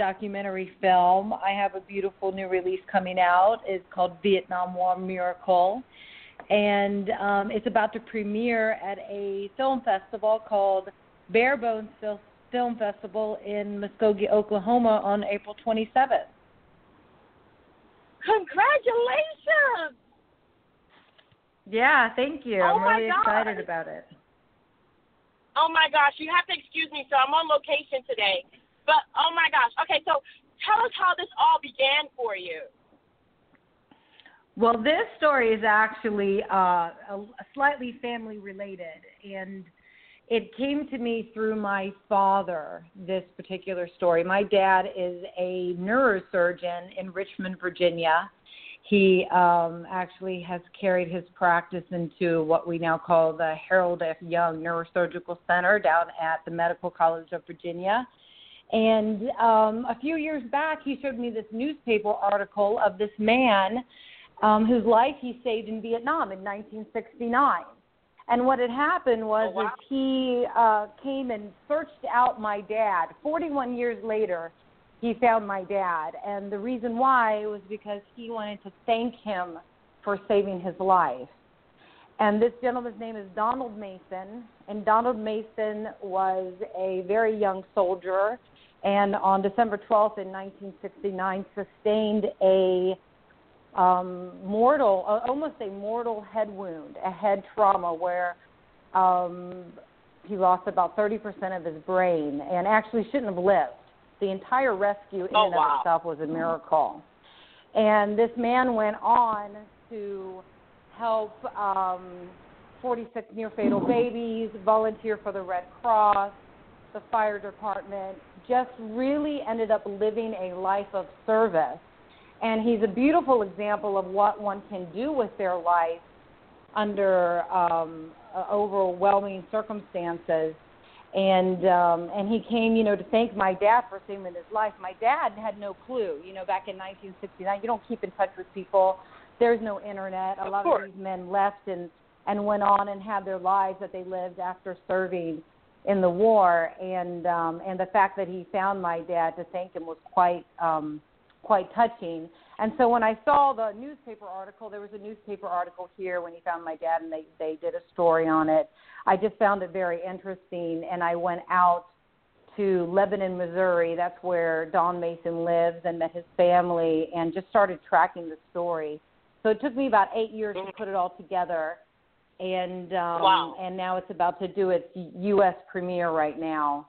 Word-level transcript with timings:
Documentary 0.00 0.72
film. 0.80 1.34
I 1.34 1.50
have 1.50 1.74
a 1.74 1.80
beautiful 1.80 2.32
new 2.32 2.48
release 2.48 2.80
coming 2.90 3.18
out. 3.18 3.58
It's 3.66 3.84
called 3.94 4.12
Vietnam 4.22 4.74
War 4.74 4.98
Miracle. 4.98 5.82
And 6.48 7.10
um, 7.20 7.50
it's 7.50 7.66
about 7.66 7.92
to 7.92 8.00
premiere 8.00 8.72
at 8.82 8.96
a 9.10 9.50
film 9.58 9.82
festival 9.82 10.40
called 10.48 10.88
Bare 11.28 11.58
Bones 11.58 11.90
Film 12.50 12.76
Festival 12.78 13.38
in 13.44 13.78
Muskogee, 13.78 14.30
Oklahoma 14.32 15.02
on 15.04 15.22
April 15.22 15.54
27th. 15.64 16.32
Congratulations! 18.24 19.96
Yeah, 21.70 22.08
thank 22.16 22.46
you. 22.46 22.62
Oh 22.62 22.78
I'm 22.78 22.96
really 22.96 23.10
God. 23.10 23.20
excited 23.20 23.60
about 23.62 23.86
it. 23.86 24.06
Oh 25.56 25.68
my 25.70 25.88
gosh, 25.92 26.14
you 26.16 26.30
have 26.34 26.46
to 26.46 26.54
excuse 26.58 26.88
me, 26.90 27.06
so 27.10 27.16
I'm 27.16 27.34
on 27.34 27.46
location 27.48 28.02
today. 28.08 28.44
But 28.90 29.06
oh 29.14 29.30
my 29.36 29.46
gosh, 29.54 29.70
okay, 29.86 30.02
so 30.04 30.18
tell 30.66 30.84
us 30.84 30.90
how 30.98 31.14
this 31.16 31.30
all 31.38 31.62
began 31.62 32.10
for 32.16 32.34
you. 32.34 32.62
Well, 34.56 34.82
this 34.82 35.06
story 35.16 35.54
is 35.54 35.62
actually 35.64 36.42
uh, 36.50 36.90
a, 37.14 37.24
slightly 37.54 37.98
family 38.02 38.38
related, 38.38 39.06
and 39.24 39.64
it 40.26 40.54
came 40.56 40.88
to 40.88 40.98
me 40.98 41.30
through 41.32 41.54
my 41.54 41.92
father. 42.08 42.84
This 42.96 43.22
particular 43.36 43.88
story. 43.96 44.24
My 44.24 44.42
dad 44.42 44.86
is 44.96 45.22
a 45.38 45.76
neurosurgeon 45.78 46.98
in 46.98 47.12
Richmond, 47.12 47.60
Virginia. 47.60 48.28
He 48.82 49.24
um, 49.32 49.86
actually 49.88 50.40
has 50.42 50.60
carried 50.78 51.12
his 51.12 51.22
practice 51.32 51.84
into 51.92 52.42
what 52.42 52.66
we 52.66 52.76
now 52.76 52.98
call 52.98 53.32
the 53.32 53.54
Harold 53.68 54.02
F. 54.02 54.16
Young 54.20 54.60
Neurosurgical 54.60 55.38
Center 55.46 55.78
down 55.78 56.06
at 56.20 56.44
the 56.44 56.50
Medical 56.50 56.90
College 56.90 57.28
of 57.30 57.46
Virginia. 57.46 58.04
And 58.72 59.30
um, 59.40 59.84
a 59.88 59.96
few 60.00 60.16
years 60.16 60.42
back, 60.50 60.80
he 60.84 60.98
showed 61.02 61.18
me 61.18 61.30
this 61.30 61.44
newspaper 61.52 62.10
article 62.10 62.80
of 62.84 62.98
this 62.98 63.10
man 63.18 63.84
um, 64.42 64.64
whose 64.66 64.84
life 64.84 65.16
he 65.20 65.40
saved 65.42 65.68
in 65.68 65.82
Vietnam 65.82 66.32
in 66.32 66.38
1969. 66.44 67.62
And 68.28 68.46
what 68.46 68.60
had 68.60 68.70
happened 68.70 69.26
was 69.26 69.52
Oh, 69.52 69.56
wow. 69.56 69.66
is 69.66 69.70
he 69.88 70.46
uh, 70.56 70.86
came 71.02 71.30
and 71.32 71.50
searched 71.66 71.90
out 72.12 72.40
my 72.40 72.60
dad. 72.62 73.06
41 73.22 73.74
years 73.76 74.02
later, 74.04 74.52
he 75.00 75.14
found 75.20 75.46
my 75.46 75.64
dad, 75.64 76.12
and 76.26 76.52
the 76.52 76.58
reason 76.58 76.98
why 76.98 77.46
was 77.46 77.62
because 77.70 78.02
he 78.14 78.30
wanted 78.30 78.62
to 78.62 78.72
thank 78.84 79.14
him 79.24 79.58
for 80.04 80.20
saving 80.28 80.60
his 80.60 80.74
life. 80.78 81.28
And 82.18 82.40
this 82.40 82.52
gentleman's 82.60 83.00
name 83.00 83.16
is 83.16 83.26
Donald 83.34 83.78
Mason, 83.78 84.44
and 84.68 84.84
Donald 84.84 85.18
Mason 85.18 85.88
was 86.02 86.52
a 86.78 87.02
very 87.08 87.34
young 87.34 87.64
soldier, 87.74 88.38
and 88.82 89.14
on 89.16 89.42
December 89.42 89.78
12th 89.78 90.18
in 90.18 90.28
1969 90.28 91.44
sustained 91.54 92.26
a 92.42 92.94
um, 93.78 94.32
mortal, 94.44 95.04
uh, 95.06 95.20
almost 95.28 95.54
a 95.60 95.66
mortal 95.66 96.22
head 96.22 96.48
wound, 96.48 96.96
a 97.04 97.10
head 97.10 97.42
trauma 97.54 97.92
where 97.92 98.36
um, 98.94 99.64
he 100.26 100.36
lost 100.36 100.66
about 100.66 100.96
30% 100.96 101.56
of 101.56 101.64
his 101.64 101.80
brain 101.84 102.40
and 102.50 102.66
actually 102.66 103.04
shouldn't 103.04 103.26
have 103.26 103.38
lived. 103.42 103.72
The 104.20 104.30
entire 104.30 104.76
rescue 104.76 105.24
in 105.24 105.30
Oh, 105.34 105.46
and 105.46 105.54
wow. 105.54 105.74
of 105.74 105.80
itself 105.80 106.04
was 106.04 106.18
a 106.20 106.26
miracle. 106.26 107.02
And 107.74 108.18
this 108.18 108.30
man 108.36 108.74
went 108.74 108.96
on 109.02 109.50
to 109.90 110.42
help 110.98 111.44
um, 111.56 112.28
46 112.82 113.28
near 113.34 113.50
fatal 113.50 113.80
babies, 113.80 114.50
volunteer 114.64 115.18
for 115.22 115.32
the 115.32 115.40
Red 115.40 115.64
Cross, 115.80 116.32
the 116.92 117.02
fire 117.10 117.38
department, 117.38 118.18
just 118.50 118.70
really 118.80 119.40
ended 119.48 119.70
up 119.70 119.82
living 119.86 120.34
a 120.34 120.54
life 120.54 120.92
of 120.92 121.06
service. 121.24 121.78
And 122.42 122.62
he's 122.68 122.82
a 122.82 122.92
beautiful 122.92 123.42
example 123.42 123.96
of 123.96 124.06
what 124.06 124.40
one 124.40 124.62
can 124.68 124.86
do 124.92 125.12
with 125.12 125.30
their 125.38 125.56
life 125.56 126.00
under 126.74 127.42
um, 127.52 128.10
uh, 128.34 128.44
overwhelming 128.50 129.44
circumstances. 129.52 130.54
And 131.14 131.66
um, 131.66 132.10
and 132.14 132.28
he 132.28 132.40
came, 132.48 132.76
you 132.76 132.84
know, 132.84 132.94
to 132.94 133.02
thank 133.10 133.36
my 133.36 133.52
dad 133.52 133.82
for 133.88 134.00
saving 134.06 134.26
his 134.26 134.44
life. 134.52 134.72
My 134.80 134.92
dad 135.00 135.32
had 135.32 135.58
no 135.58 135.74
clue, 135.86 136.20
you 136.24 136.32
know, 136.32 136.44
back 136.44 136.68
in 136.68 136.76
1969. 136.76 137.60
You 137.62 137.66
don't 137.66 137.82
keep 137.88 138.04
in 138.04 138.12
touch 138.12 138.30
with 138.38 138.46
people. 138.54 138.98
There's 139.40 139.60
no 139.60 139.80
internet. 139.80 140.38
A 140.38 140.42
Of 140.42 140.52
lot 140.52 140.62
course. 140.62 140.88
of 140.88 140.94
these 140.94 141.02
men 141.02 141.30
left 141.30 141.66
and 141.66 141.90
and 142.28 142.44
went 142.44 142.62
on 142.62 142.88
and 142.88 143.02
had 143.02 143.24
their 143.24 143.38
lives 143.38 143.78
that 143.80 143.92
they 143.92 144.04
lived 144.04 144.38
after 144.38 144.76
serving 144.86 145.42
in 145.86 146.00
the 146.00 146.10
war. 146.10 146.72
And 146.80 147.26
um, 147.26 147.60
and 147.66 147.78
the 147.78 147.86
fact 147.86 148.16
that 148.16 148.28
he 148.28 148.46
found 148.52 148.80
my 148.80 149.00
dad 149.00 149.36
to 149.36 149.44
thank 149.52 149.74
him 149.74 149.86
was 149.86 149.98
quite 150.04 150.44
um, 150.60 151.00
quite 151.42 151.72
touching. 151.74 152.28
And 152.58 152.72
so 152.76 152.88
when 152.88 153.02
I 153.02 153.18
saw 153.24 153.54
the 153.54 153.72
newspaper 153.72 154.26
article, 154.26 154.68
there 154.68 154.82
was 154.82 154.90
a 154.92 154.98
newspaper 154.98 155.46
article 155.46 155.88
here 155.96 156.20
when 156.20 156.34
he 156.34 156.40
found 156.44 156.62
my 156.64 156.76
dad, 156.76 157.02
and 157.02 157.10
they 157.10 157.24
they 157.38 157.58
did 157.60 157.74
a 157.74 157.80
story 157.92 158.28
on 158.28 158.48
it. 158.48 158.68
I 159.06 159.16
just 159.16 159.36
found 159.36 159.62
it 159.62 159.70
very 159.70 160.00
interesting, 160.06 160.84
and 160.90 161.02
I 161.02 161.16
went 161.16 161.40
out 161.50 161.86
to 162.56 162.84
Lebanon, 162.92 163.38
Missouri. 163.38 163.96
That's 163.96 164.22
where 164.22 164.66
Don 164.66 165.00
Mason 165.00 165.44
lives, 165.44 165.78
and 165.84 165.98
met 165.98 166.12
his 166.12 166.24
family, 166.36 167.08
and 167.16 167.32
just 167.32 167.48
started 167.48 167.78
tracking 167.88 168.28
the 168.28 168.36
story. 168.50 169.00
So 169.42 169.48
it 169.48 169.60
took 169.62 169.74
me 169.74 169.86
about 169.86 170.08
eight 170.14 170.32
years 170.32 170.54
to 170.54 170.72
put 170.76 170.86
it 170.86 170.94
all 170.94 171.14
together, 171.16 171.76
and 172.40 172.92
um, 172.94 173.22
Wow. 173.22 173.54
and 173.60 173.76
now 173.76 173.96
it's 173.96 174.10
about 174.10 174.40
to 174.40 174.48
do 174.48 174.70
its 174.70 174.86
U.S. 174.94 175.54
premiere 175.70 176.10
right 176.10 176.38
now 176.38 176.88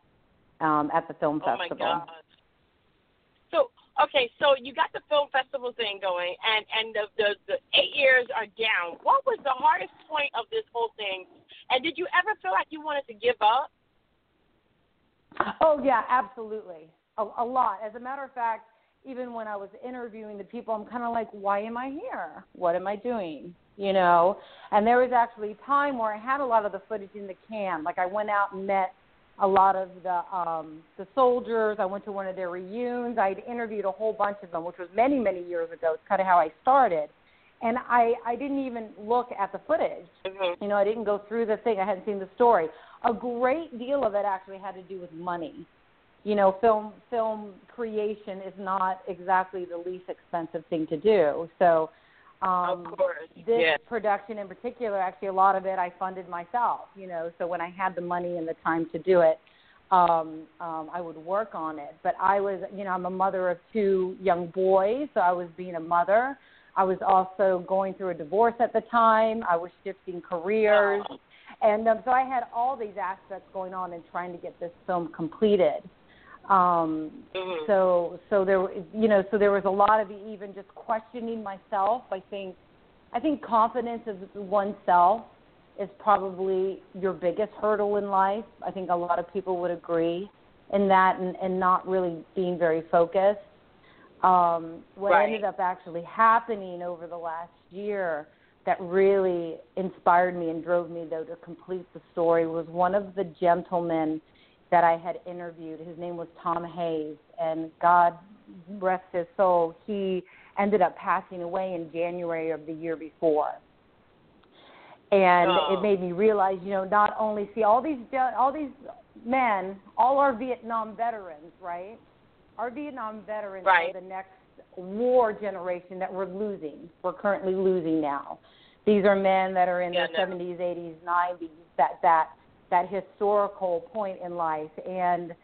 um, 0.62 0.89
at 0.94 1.07
the 1.07 1.13
film 1.15 1.42
Oh 1.45 1.57
my 1.57 1.68
festival. 1.68 1.86
God. 1.86 2.07
So 3.51 3.69
okay, 4.01 4.31
so 4.39 4.56
you 4.59 4.74
got 4.74 4.89
the 4.94 5.01
film 5.09 5.27
festival 5.31 5.74
thing 5.75 6.00
going, 6.01 6.36
and 6.42 6.65
and 6.74 6.95
the, 6.95 7.01
the 7.18 7.36
the 7.48 7.80
eight 7.80 7.95
years 7.95 8.27
are 8.33 8.45
down. 8.45 8.98
What 9.03 9.25
was 9.25 9.39
the 9.44 9.51
hardest 9.51 9.92
point 10.09 10.31
of 10.39 10.45
this 10.51 10.63
whole 10.71 10.92
thing? 10.95 11.25
And 11.69 11.83
did 11.83 11.98
you 11.98 12.07
ever 12.18 12.38
feel 12.42 12.51
like 12.51 12.68
you 12.69 12.81
wanted 12.81 13.06
to 13.07 13.13
give 13.13 13.36
up? 13.42 13.69
Oh 15.59 15.81
yeah, 15.83 16.03
absolutely, 16.09 16.89
a, 17.18 17.25
a 17.39 17.45
lot. 17.45 17.80
As 17.86 17.95
a 17.95 18.00
matter 18.00 18.24
of 18.24 18.31
fact, 18.33 18.69
even 19.06 19.33
when 19.33 19.48
I 19.48 19.57
was 19.57 19.69
interviewing 19.86 20.38
the 20.38 20.44
people, 20.45 20.74
I'm 20.74 20.86
kind 20.86 21.03
of 21.03 21.12
like, 21.12 21.27
why 21.31 21.59
am 21.59 21.77
I 21.77 21.89
here? 21.89 22.45
What 22.53 22.75
am 22.75 22.88
I 22.88 22.95
doing? 22.95 23.53
You 23.78 23.94
know. 23.94 24.38
And 24.72 24.88
there 24.88 25.00
was 25.00 25.12
actually 25.14 25.52
a 25.52 25.66
time 25.66 25.98
where 25.98 26.14
I 26.14 26.18
had 26.18 26.40
a 26.40 26.46
lot 26.46 26.66
of 26.66 26.72
the 26.72 26.82
footage 26.88 27.10
in 27.14 27.28
the 27.28 27.36
can. 27.50 27.84
Like 27.84 27.98
I 27.98 28.06
went 28.06 28.30
out 28.30 28.54
and 28.54 28.66
met 28.66 28.94
a 29.42 29.48
lot 29.48 29.76
of 29.76 29.90
the 30.04 30.22
um 30.36 30.82
the 30.98 31.08
soldiers. 31.16 31.78
I 31.80 31.86
went 31.86 32.06
to 32.06 32.12
one 32.12 32.28
of 32.28 32.36
their 32.36 32.50
reunions. 32.50 33.18
I'd 33.18 33.44
interviewed 33.50 33.86
a 33.86 33.92
whole 33.92 34.14
bunch 34.14 34.38
of 34.44 34.52
them, 34.52 34.64
which 34.64 34.78
was 34.78 34.88
many 34.96 35.20
many 35.20 35.44
years 35.44 35.72
ago. 35.72 35.94
It's 35.94 36.04
kind 36.08 36.22
of 36.22 36.28
how 36.28 36.38
I 36.38 36.52
started. 36.62 37.10
And 37.62 37.78
I 37.78 38.14
I 38.26 38.36
didn't 38.36 38.66
even 38.66 38.90
look 39.00 39.30
at 39.38 39.52
the 39.52 39.60
footage. 39.68 40.08
Mm-hmm. 40.26 40.64
You 40.64 40.70
know, 40.70 40.76
I 40.76 40.84
didn't 40.84 41.04
go 41.04 41.22
through 41.28 41.48
the 41.48 41.58
thing. 41.58 41.80
I 41.80 41.86
hadn't 41.86 42.06
seen 42.06 42.20
the 42.20 42.30
story. 42.36 42.68
A 43.04 43.14
great 43.14 43.78
deal 43.80 44.04
of 44.06 44.14
it 44.14 44.26
actually 44.26 44.60
had 44.60 44.74
to 44.76 44.84
do 44.84 45.00
with 45.00 45.12
money. 45.12 45.66
You 46.24 46.36
know, 46.36 46.56
film 46.62 46.94
film 47.10 47.54
creation 47.68 48.40
is 48.46 48.54
not 48.60 49.02
exactly 49.08 49.66
the 49.66 49.78
least 49.78 50.06
expensive 50.08 50.64
thing 50.70 50.86
to 50.88 50.98
do. 50.98 51.50
So 51.58 51.90
um, 52.42 52.86
of 52.86 52.98
course. 52.98 53.18
this 53.36 53.60
yes. 53.60 53.80
production 53.88 54.38
in 54.40 54.48
particular, 54.48 55.00
actually, 55.00 55.28
a 55.28 55.34
lot 55.34 55.56
of 55.56 55.66
it 55.66 55.78
I 55.78 55.94
funded 56.00 56.28
myself. 56.28 56.82
You 56.96 57.08
know, 57.08 57.32
so 57.38 57.48
when 57.48 57.62
I 57.62 57.70
had 57.70 57.96
the 57.96 58.02
money 58.02 58.38
and 58.38 58.48
the 58.48 58.56
time 58.64 58.88
to 58.92 59.00
do 59.00 59.22
it, 59.22 59.40
um, 59.92 60.44
um, 60.60 60.90
I 60.94 61.02
would 61.02 61.18
work 61.18 61.54
on 61.54 61.78
it. 61.78 61.96
But 62.02 62.16
I 62.20 62.40
was, 62.40 62.62
you 62.76 62.84
know, 62.84 62.92
I'm 62.92 63.06
a 63.06 63.10
mother 63.12 63.50
of 63.50 63.58
two 63.74 64.16
young 64.22 64.48
boys, 64.48 65.08
so 65.14 65.20
I 65.20 65.32
was 65.32 65.48
being 65.58 65.76
a 65.76 65.80
mother. 65.80 66.38
I 66.76 66.84
was 66.86 66.98
also 67.06 67.66
going 67.68 67.94
through 67.96 68.10
a 68.10 68.14
divorce 68.14 68.54
at 68.60 68.72
the 68.72 68.82
time. 68.90 69.44
I 69.50 69.58
was 69.58 69.72
shifting 69.84 70.22
careers, 70.22 71.04
Oh. 71.10 71.20
and 71.62 71.88
um, 71.88 72.00
so 72.06 72.12
I 72.12 72.24
had 72.24 72.44
all 72.56 72.78
these 72.78 72.96
aspects 73.02 73.48
going 73.54 73.74
on 73.74 73.92
and 73.94 74.02
trying 74.10 74.32
to 74.32 74.38
get 74.38 74.58
this 74.60 74.72
film 74.88 75.10
completed. 75.14 75.84
Um, 76.50 77.12
Mhm. 77.36 77.68
so 77.68 78.20
so 78.30 78.44
there 78.44 78.68
you 78.94 79.08
know 79.08 79.24
so 79.32 79.38
there 79.38 79.52
was 79.52 79.66
a 79.66 79.70
lot 79.70 80.00
of 80.00 80.10
even 80.12 80.54
just 80.54 80.68
questioning 80.70 81.44
myself 81.44 82.04
i 82.12 82.20
think 82.30 82.56
i 83.14 83.20
think 83.20 83.42
confidence 83.44 84.02
of 84.08 84.18
oneself 84.36 85.22
is 85.80 85.90
probably 86.00 86.82
your 87.00 87.14
biggest 87.14 87.52
hurdle 87.62 87.98
in 87.98 88.10
life 88.10 88.46
i 88.66 88.72
think 88.72 88.90
a 88.90 88.96
lot 88.96 89.20
of 89.20 89.32
people 89.32 89.60
would 89.62 89.72
agree 89.72 90.30
in 90.74 90.88
that 90.88 91.20
and, 91.20 91.36
and 91.42 91.60
not 91.60 91.88
really 91.88 92.18
being 92.36 92.58
very 92.58 92.82
focused 92.92 93.40
um 94.24 94.84
what 94.96 95.12
Right. 95.12 95.26
ended 95.26 95.44
up 95.44 95.60
actually 95.60 96.04
happening 96.04 96.82
over 96.82 97.08
the 97.08 97.18
last 97.18 97.54
year 97.70 98.28
that 98.66 98.80
really 98.82 99.58
inspired 99.78 100.36
me 100.36 100.50
and 100.50 100.64
drove 100.64 100.90
me 100.90 101.06
though 101.10 101.24
to 101.24 101.36
complete 101.38 101.86
the 101.94 102.02
story 102.12 102.48
was 102.48 102.66
one 102.68 102.96
of 102.96 103.16
the 103.16 103.26
gentlemen 103.40 104.22
that 104.72 104.84
I 104.84 104.98
had 104.98 105.20
interviewed. 105.26 105.80
His 105.82 105.98
name 105.98 106.18
was 106.18 106.28
Tom 106.42 106.64
Hayes, 106.64 107.18
and 107.40 107.70
God 107.82 108.18
rest 108.80 109.04
his 109.12 109.28
soul, 109.38 109.78
he 109.86 110.24
ended 110.58 110.82
up 110.82 110.98
passing 110.98 111.44
away 111.44 111.74
in 111.76 111.92
January 111.92 112.52
of 112.52 112.66
the 112.66 112.74
year 112.74 112.96
before. 112.96 113.52
And 115.12 115.52
Oh. 115.52 115.74
it 115.74 115.82
made 115.82 116.00
me 116.02 116.14
realize, 116.14 116.58
you 116.64 116.72
know, 116.72 116.86
not 116.86 117.16
only 117.20 117.50
see 117.54 117.64
all 117.64 117.82
these 117.82 118.00
all 118.38 118.52
these 118.52 118.72
men, 119.26 119.80
all 119.98 120.20
our 120.20 120.32
Vietnam 120.34 120.96
veterans, 120.96 121.52
right? 121.60 122.00
Our 122.58 122.70
Vietnam 122.70 123.22
veterans 123.22 123.66
Right. 123.66 123.90
are 123.94 124.00
the 124.00 124.08
next 124.08 124.32
war 124.78 125.34
generation 125.34 126.00
that 126.00 126.12
we're 126.12 126.26
losing. 126.26 126.90
We're 127.04 127.14
currently 127.14 127.56
losing 127.56 128.00
now. 128.00 128.40
These 128.86 129.06
are 129.06 129.16
men 129.16 129.54
that 129.54 129.68
are 129.68 129.82
in 129.82 129.94
Yeah, 129.94 130.08
their 130.08 130.28
no. 130.28 130.36
70s, 130.36 130.60
80s, 130.62 130.96
90s. 131.04 131.50
That 131.78 132.02
that 132.02 132.30
that 132.72 132.90
historical 132.90 133.82
point 133.94 134.18
in 134.26 134.36
life. 134.36 134.72
And 134.90 135.36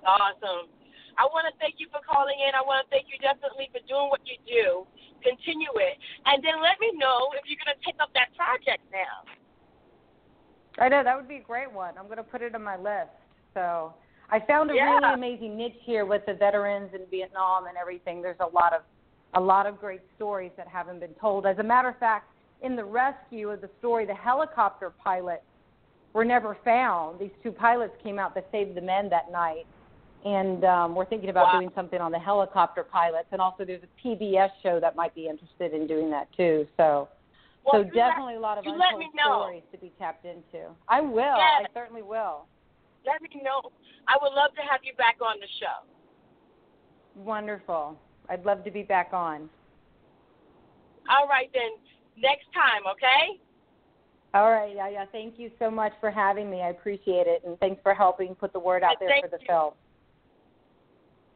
Awesome. 0.05 0.69
I 1.17 1.25
want 1.25 1.45
to 1.51 1.53
thank 1.59 1.75
you 1.77 1.87
for 1.91 1.99
calling 2.05 2.37
in. 2.47 2.55
I 2.55 2.61
want 2.61 2.85
to 2.85 2.89
thank 2.89 3.07
you 3.09 3.17
definitely 3.19 3.69
for 3.73 3.81
doing 3.87 4.09
what 4.09 4.21
you 4.25 4.37
do. 4.47 4.85
Continue 5.21 5.73
it. 5.75 5.97
And 6.25 6.43
then 6.43 6.61
let 6.61 6.79
me 6.79 6.93
know 6.97 7.29
if 7.37 7.45
you're 7.45 7.59
going 7.61 7.73
to 7.75 7.81
take 7.85 7.99
up 8.01 8.09
that 8.13 8.33
project 8.37 8.81
now. 8.93 9.25
I 10.79 10.89
know 10.89 11.03
that 11.03 11.17
would 11.17 11.27
be 11.27 11.37
a 11.37 11.45
great 11.45 11.71
one. 11.71 11.93
I'm 11.99 12.05
going 12.05 12.17
to 12.17 12.23
put 12.23 12.41
it 12.41 12.55
on 12.55 12.63
my 12.63 12.77
list. 12.77 13.11
So 13.53 13.93
I 14.29 14.39
found 14.39 14.71
a 14.71 14.75
Yeah. 14.75 14.97
really 14.97 15.13
amazing 15.13 15.57
niche 15.57 15.77
here 15.83 16.05
with 16.05 16.25
the 16.25 16.33
veterans 16.33 16.93
in 16.93 17.05
Vietnam 17.11 17.67
and 17.67 17.77
everything. 17.77 18.21
There's 18.21 18.39
a 18.39 18.47
lot 18.47 18.73
of 18.73 18.81
a 19.33 19.39
lot 19.39 19.65
of 19.65 19.79
great 19.79 20.01
stories 20.17 20.51
that 20.57 20.67
haven't 20.67 20.99
been 20.99 21.13
told. 21.15 21.45
As 21.45 21.57
a 21.57 21.63
matter 21.63 21.87
of 21.87 21.97
fact, 21.99 22.27
in 22.61 22.75
the 22.75 22.83
rescue 22.83 23.49
of 23.49 23.61
the 23.61 23.69
story, 23.79 24.05
the 24.05 24.13
helicopter 24.13 24.91
pilots 25.03 25.43
were 26.13 26.25
never 26.25 26.57
found. 26.63 27.19
These 27.19 27.31
two 27.41 27.51
pilots 27.51 27.93
came 28.03 28.19
out 28.19 28.35
that 28.35 28.47
saved 28.51 28.75
the 28.75 28.81
men 28.81 29.09
that 29.09 29.31
night. 29.31 29.65
And 30.23 30.63
um, 30.65 30.93
we're 30.93 31.05
thinking 31.05 31.29
about 31.29 31.47
Wow. 31.53 31.59
doing 31.59 31.71
something 31.73 31.99
on 31.99 32.11
the 32.11 32.19
helicopter 32.19 32.83
pilots. 32.83 33.27
And 33.31 33.41
also, 33.41 33.65
there's 33.65 33.81
a 33.81 34.07
PBS 34.07 34.49
show 34.61 34.79
that 34.79 34.95
might 34.95 35.15
be 35.15 35.27
interested 35.27 35.73
in 35.73 35.87
doing 35.87 36.11
that 36.11 36.27
too. 36.37 36.67
So, 36.77 37.09
Well, 37.65 37.73
so 37.73 37.77
you 37.79 37.83
let- 37.85 37.93
definitely 37.93 38.35
a 38.35 38.39
lot 38.39 38.57
of 38.59 38.65
untold 38.65 39.03
stories 39.19 39.63
to 39.71 39.77
be 39.79 39.91
tapped 39.97 40.25
into. 40.25 40.67
I 40.87 41.01
will. 41.01 41.15
Yeah. 41.23 41.61
I 41.61 41.65
certainly 41.73 42.03
will. 42.03 42.45
Let 43.05 43.19
me 43.23 43.41
know. 43.41 43.71
I 44.07 44.17
would 44.21 44.33
love 44.33 44.53
to 44.55 44.61
have 44.69 44.81
you 44.83 44.93
back 44.95 45.17
on 45.25 45.39
the 45.39 45.47
show. 45.59 45.87
Wonderful. 47.15 47.97
I'd 48.29 48.45
love 48.45 48.63
to 48.65 48.71
be 48.71 48.83
back 48.83 49.09
on. 49.13 49.49
All 51.09 51.27
right, 51.27 51.49
then. 51.53 51.71
Next 52.21 52.45
time, 52.53 52.83
okay? 52.91 53.41
All 54.33 54.49
right, 54.51 54.73
yeah, 54.75 54.87
yeah. 54.89 55.05
Thank 55.11 55.37
you 55.37 55.51
so 55.59 55.69
much 55.69 55.91
for 55.99 56.09
having 56.11 56.49
me. 56.49 56.61
I 56.61 56.69
appreciate 56.69 57.27
it, 57.27 57.41
and 57.45 57.59
thanks 57.59 57.81
for 57.83 57.93
helping 57.93 58.35
put 58.35 58.53
the 58.53 58.59
word 58.59 58.83
out 58.83 58.95
And 59.01 59.09
there 59.09 59.21
for 59.21 59.27
the 59.27 59.41
you. 59.41 59.47
film. 59.47 59.73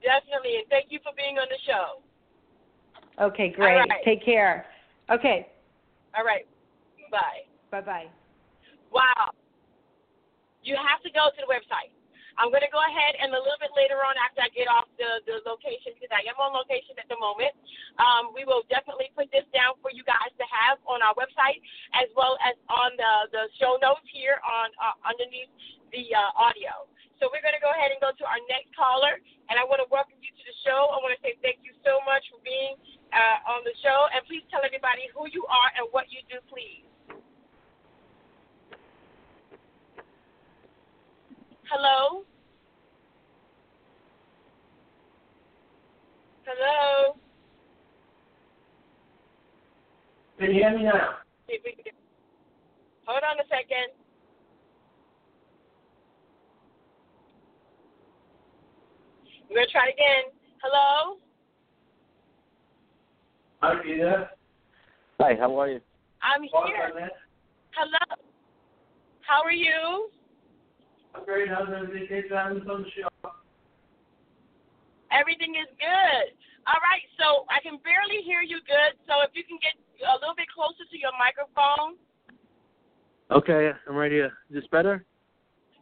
Definitely. 0.03 0.57
And 0.57 0.67
thank 0.69 0.87
you 0.89 0.99
for 1.03 1.11
being 1.17 1.37
on 1.39 1.47
the 1.49 1.57
show. 1.65 2.03
Okay, 3.23 3.49
great. 3.49 3.75
right. 3.75 3.89
Take 4.05 4.23
care. 4.23 4.65
Okay, 5.09 5.47
All 6.17 6.23
right. 6.23 6.45
Bye. 7.11 7.45
bye 7.71 7.81
bye. 7.81 8.07
Wow. 8.91 9.31
You 10.63 10.75
have 10.75 11.01
to 11.03 11.09
go 11.11 11.29
to 11.29 11.41
the 11.45 11.51
website. 11.51 11.94
I'm 12.35 12.51
going 12.51 12.63
to 12.67 12.73
go 12.73 12.83
ahead 12.83 13.15
and 13.19 13.31
a 13.31 13.39
little 13.39 13.59
bit 13.63 13.71
later 13.75 14.03
on 14.03 14.15
after 14.19 14.43
I 14.43 14.51
get 14.51 14.67
off 14.67 14.91
the, 14.99 15.23
the 15.23 15.39
location, 15.47 15.95
because 15.95 16.11
I 16.11 16.27
am 16.27 16.35
on 16.35 16.51
location 16.51 16.99
at 16.99 17.07
the 17.07 17.15
moment, 17.15 17.55
um, 17.95 18.35
we 18.35 18.43
will 18.43 18.67
definitely 18.67 19.07
put 19.15 19.31
this 19.31 19.47
down 19.55 19.79
for 19.79 19.87
you 19.91 20.03
guys 20.03 20.31
to 20.35 20.45
have 20.47 20.77
on 20.83 20.99
our 20.99 21.15
website 21.15 21.63
as 21.95 22.11
well 22.13 22.35
as 22.43 22.59
on 22.67 22.91
the, 22.99 23.13
the 23.31 23.43
show 23.55 23.79
notes 23.79 24.03
here 24.11 24.43
on 24.43 24.67
uh, 24.83 24.95
underneath 25.07 25.51
the 25.95 26.11
uh, 26.11 26.35
audio. 26.35 26.87
So 27.23 27.31
we're 27.31 27.43
going 27.43 27.55
to 27.55 27.63
go 27.63 27.71
ahead 27.71 27.95
and 27.95 27.99
go 28.03 28.11
to 28.11 28.25
our 28.27 28.41
next 28.51 28.75
caller, 28.75 29.15
and 29.47 29.55
I 29.55 29.63
want 29.63 29.79
to 29.79 29.87
welcome 29.87 30.19
you 30.19 30.31
to 30.35 30.43
the 30.43 30.55
show. 30.67 30.91
I 30.91 30.99
want 30.99 31.15
to 31.15 31.21
say 31.23 31.39
thank 31.39 31.63
you 31.63 31.71
so 31.87 32.03
much 32.03 32.27
for 32.27 32.43
being 32.43 32.75
uh, 33.15 33.55
on 33.55 33.63
the 33.63 33.71
show, 33.79 34.11
and 34.11 34.19
please 34.27 34.43
tell 34.51 34.59
everybody 34.67 35.07
who 35.15 35.23
you 35.31 35.47
are 35.47 35.71
and 35.79 35.87
what 35.95 36.11
you 36.11 36.19
do, 36.27 36.43
please. 36.51 36.83
Hello? 41.69 42.23
Hello? 46.45 47.15
Can 50.37 50.47
you 50.47 50.53
hear 50.53 50.77
me 50.77 50.83
now? 50.83 51.17
See 51.47 51.55
if 51.55 51.63
we 51.65 51.71
can 51.73 51.83
get- 51.85 51.95
Hold 53.07 53.23
on 53.23 53.39
a 53.39 53.47
second. 53.47 53.93
We're 59.49 59.55
going 59.57 59.67
to 59.67 59.71
try 59.71 59.87
it 59.87 59.93
again. 59.93 60.31
Hello? 60.61 61.17
Are 63.61 63.83
you 63.85 63.97
there? 63.97 64.31
Hi, 65.19 65.35
how 65.39 65.57
are 65.59 65.69
you? 65.69 65.81
I'm 66.21 66.43
here. 66.43 67.11
Hello? 67.71 68.15
How 69.21 69.41
are 69.43 69.51
you? 69.51 70.09
I'm 71.15 71.23
great. 71.25 71.47
How's 71.47 71.71
everything? 71.71 72.07
Thanks 72.09 72.27
for 72.27 72.35
having 72.35 72.61
us 72.61 72.67
on 72.69 72.83
the 72.83 72.89
show. 72.91 73.09
Everything 75.11 75.55
is 75.55 75.71
good. 75.79 76.35
All 76.67 76.81
right, 76.81 77.05
so 77.21 77.45
I 77.47 77.61
can 77.61 77.77
barely 77.85 78.25
hear 78.25 78.41
you 78.41 78.57
good, 78.65 78.97
so 79.05 79.21
if 79.21 79.31
you 79.37 79.45
can 79.45 79.61
get 79.61 79.77
a 80.01 80.17
little 80.19 80.35
bit 80.35 80.49
closer 80.49 80.83
to 80.89 80.97
your 80.97 81.13
microphone. 81.15 81.95
Okay, 83.31 83.71
I'm 83.87 83.95
right 83.95 84.11
here. 84.11 84.33
Is 84.49 84.61
this 84.61 84.67
better? 84.71 85.05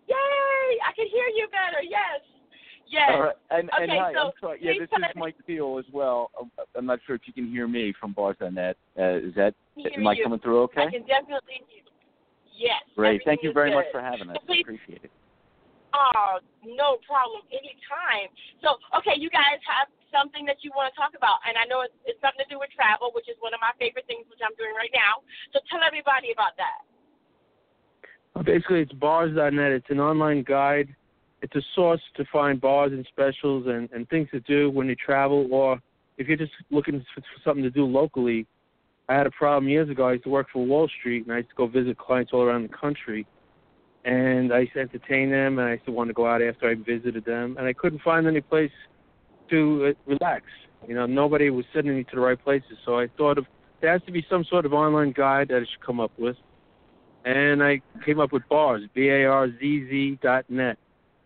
Yay! 0.08 0.68
I 0.84 0.92
can 0.94 1.08
hear 1.08 1.26
you 1.34 1.48
better. 1.50 1.82
Yes. 1.82 2.20
Yes. 2.92 3.10
All 3.10 3.22
right. 3.24 3.36
And, 3.50 3.70
and 3.80 3.90
Okay, 3.90 3.98
hi, 3.98 4.14
so 4.14 4.20
I'm 4.20 4.32
sorry. 4.40 4.60
Yeah, 4.62 4.74
this 4.78 4.90
is 4.92 5.16
Mike 5.16 5.36
Thiel 5.48 5.80
as 5.80 5.86
well. 5.92 6.30
I'm- 6.38 6.52
I'm 6.76 6.86
not 6.86 7.00
sure 7.08 7.16
if 7.16 7.26
you 7.26 7.34
can 7.34 7.48
hear 7.50 7.68
me 7.68 7.94
from 7.94 8.14
Barzz.net. 8.14 8.78
Uh, 9.00 9.04
is 9.24 9.34
that, 9.36 9.56
Hear 9.76 9.90
am 9.96 10.06
I 10.06 10.14
you. 10.14 10.24
coming 10.24 10.40
through 10.40 10.62
okay? 10.64 10.84
I 10.84 10.92
can 10.92 11.06
definitely 11.08 11.64
hear 11.68 11.80
you. 11.80 11.92
Yes. 12.56 12.84
Great. 12.96 13.22
Thank 13.26 13.42
you 13.42 13.50
is 13.50 13.54
very 13.54 13.74
much 13.74 13.86
for 13.92 14.02
having 14.02 14.30
us. 14.30 14.38
So 14.42 14.46
please- 14.46 14.62
Appreciate 14.62 15.06
it. 15.06 15.12
Oh, 15.94 16.42
no 16.66 16.98
problem. 17.06 17.46
Anytime. 17.54 18.34
So, 18.66 18.82
okay, 18.98 19.14
you 19.14 19.30
guys 19.30 19.62
have 19.70 19.88
something 20.10 20.46
that 20.46 20.66
you 20.66 20.74
want 20.74 20.90
to 20.90 20.96
talk 20.98 21.14
about, 21.14 21.42
and 21.46 21.54
I 21.58 21.66
know 21.70 21.86
it's, 21.86 21.94
it's 22.06 22.22
something 22.22 22.42
to 22.42 22.50
do 22.50 22.58
with 22.58 22.74
travel, 22.74 23.14
which 23.14 23.30
is 23.30 23.38
one 23.46 23.54
of 23.54 23.62
my 23.62 23.74
favorite 23.78 24.10
things, 24.10 24.26
which 24.30 24.42
I'm 24.42 24.58
doing 24.58 24.74
right 24.74 24.94
now. 24.94 25.22
So, 25.54 25.62
tell 25.70 25.86
everybody 25.86 26.34
about 26.34 26.58
that. 26.58 26.82
Uh, 28.34 28.42
Basically, 28.42 28.82
it's 28.82 28.94
barzz.net. 28.98 29.72
It's 29.72 29.90
an 29.90 30.02
online 30.02 30.42
guide. 30.42 30.90
It's 31.42 31.56
a 31.56 31.62
source 31.76 32.02
to 32.16 32.26
find 32.32 32.60
bars 32.60 32.94
and 32.94 33.06
specials 33.12 33.68
and, 33.68 33.90
and 33.92 34.08
things 34.10 34.30
to 34.32 34.40
do 34.42 34.72
when 34.72 34.88
you 34.88 34.96
travel, 34.96 35.48
or 35.52 35.78
if 36.18 36.28
you're 36.28 36.38
just 36.38 36.54
looking 36.72 37.04
for 37.14 37.22
something 37.44 37.64
to 37.64 37.70
do 37.70 37.86
locally. 37.86 38.48
I 39.10 39.16
had 39.16 39.28
a 39.28 39.32
problem 39.32 39.68
years 39.68 39.90
ago. 39.90 40.08
I 40.08 40.14
used 40.14 40.24
to 40.24 40.30
work 40.30 40.48
for 40.54 40.66
Wall 40.66 40.88
Street, 41.00 41.26
and 41.26 41.34
I 41.34 41.38
used 41.38 41.50
to 41.50 41.56
go 41.56 41.68
visit 41.68 41.98
clients 41.98 42.32
all 42.34 42.42
around 42.42 42.64
the 42.64 42.76
country. 42.76 43.28
And 44.06 44.54
I 44.54 44.60
used 44.60 44.74
to 44.74 44.82
entertain 44.82 45.32
them, 45.32 45.60
and 45.60 45.70
I 45.70 45.72
used 45.74 45.86
to 45.86 45.92
want 45.92 46.10
to 46.10 46.14
go 46.14 46.28
out 46.28 46.42
after 46.42 46.70
I 46.70 46.76
visited 46.76 47.24
them, 47.24 47.56
and 47.58 47.66
I 47.66 47.74
couldn't 47.74 48.02
find 48.02 48.28
any 48.28 48.42
place 48.42 48.72
to 49.50 49.94
uh, 49.94 49.94
relax. 50.06 50.44
You 50.88 50.96
know, 50.96 51.06
nobody 51.06 51.50
was 51.50 51.66
sending 51.74 51.96
me 51.96 52.04
to 52.04 52.16
the 52.16 52.22
right 52.22 52.42
places. 52.42 52.78
So 52.86 53.00
I 53.00 53.08
thought 53.18 53.38
of 53.38 53.46
there 53.80 53.92
has 53.92 54.02
to 54.06 54.12
be 54.12 54.26
some 54.30 54.44
sort 54.44 54.66
of 54.66 54.74
online 54.74 55.14
guide 55.14 55.48
that 55.50 55.58
I 55.58 55.60
should 55.60 55.86
come 55.86 56.00
up 56.02 56.12
with 56.18 56.36
and 57.26 57.64
I 57.64 57.82
came 58.06 58.20
up 58.20 58.32
with 58.32 58.44
barzz, 58.52 58.90
B 58.94 59.08
A 59.10 59.26
R 59.26 59.48
Z 59.48 59.88
Z 59.90 60.20
dot 60.22 60.46
net. 60.50 60.78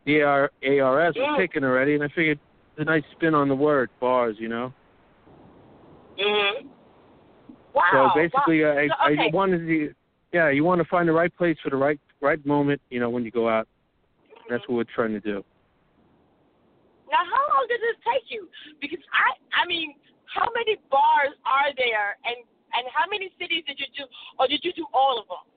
B 0.05 0.17
A 0.19 0.23
R 0.23 0.51
A 0.63 0.79
R 0.79 1.07
S 1.07 1.13
was 1.15 1.37
taken 1.37 1.63
already, 1.63 1.95
and 1.95 2.03
I 2.03 2.07
figured 2.09 2.39
it's 2.71 2.81
a 2.81 2.83
nice 2.85 3.03
spin 3.13 3.33
on 3.33 3.47
the 3.47 3.55
word 3.55 3.89
bars, 3.99 4.35
you 4.39 4.47
know. 4.47 4.73
Mm-hmm. 6.19 6.67
Wow. 7.73 8.11
so 8.13 8.19
basically, 8.19 8.63
wow. 8.63 8.77
I, 8.77 8.87
So, 8.87 9.21
I 9.23 9.29
wanted 9.31 9.67
to, 9.67 9.93
yeah, 10.33 10.49
you 10.49 10.63
want 10.63 10.81
to 10.81 10.87
find 10.87 11.07
the 11.07 11.13
right 11.13 11.35
place 11.35 11.57
for 11.63 11.69
the 11.69 11.75
right 11.75 11.99
right 12.21 12.43
moment, 12.45 12.81
you 12.89 12.99
know, 12.99 13.09
when 13.09 13.23
you 13.23 13.31
go 13.31 13.49
out. 13.49 13.67
That's 14.49 14.63
what 14.67 14.75
we're 14.75 14.95
trying 14.95 15.11
to 15.13 15.19
do. 15.19 15.43
Now, 17.11 17.23
how 17.23 17.43
long 17.55 17.67
did 17.67 17.79
this 17.81 17.97
take 18.03 18.23
you? 18.29 18.47
Because 18.81 18.99
I, 19.11 19.63
I 19.63 19.67
mean, 19.67 19.93
how 20.33 20.47
many 20.53 20.77
bars 20.89 21.35
are 21.45 21.73
there, 21.77 22.17
and 22.25 22.37
and 22.73 22.85
how 22.93 23.09
many 23.09 23.31
cities 23.39 23.63
did 23.67 23.79
you 23.79 23.85
do, 23.95 24.03
or 24.39 24.47
did 24.47 24.61
you 24.63 24.73
do 24.73 24.85
all 24.93 25.19
of 25.19 25.27
them? 25.27 25.51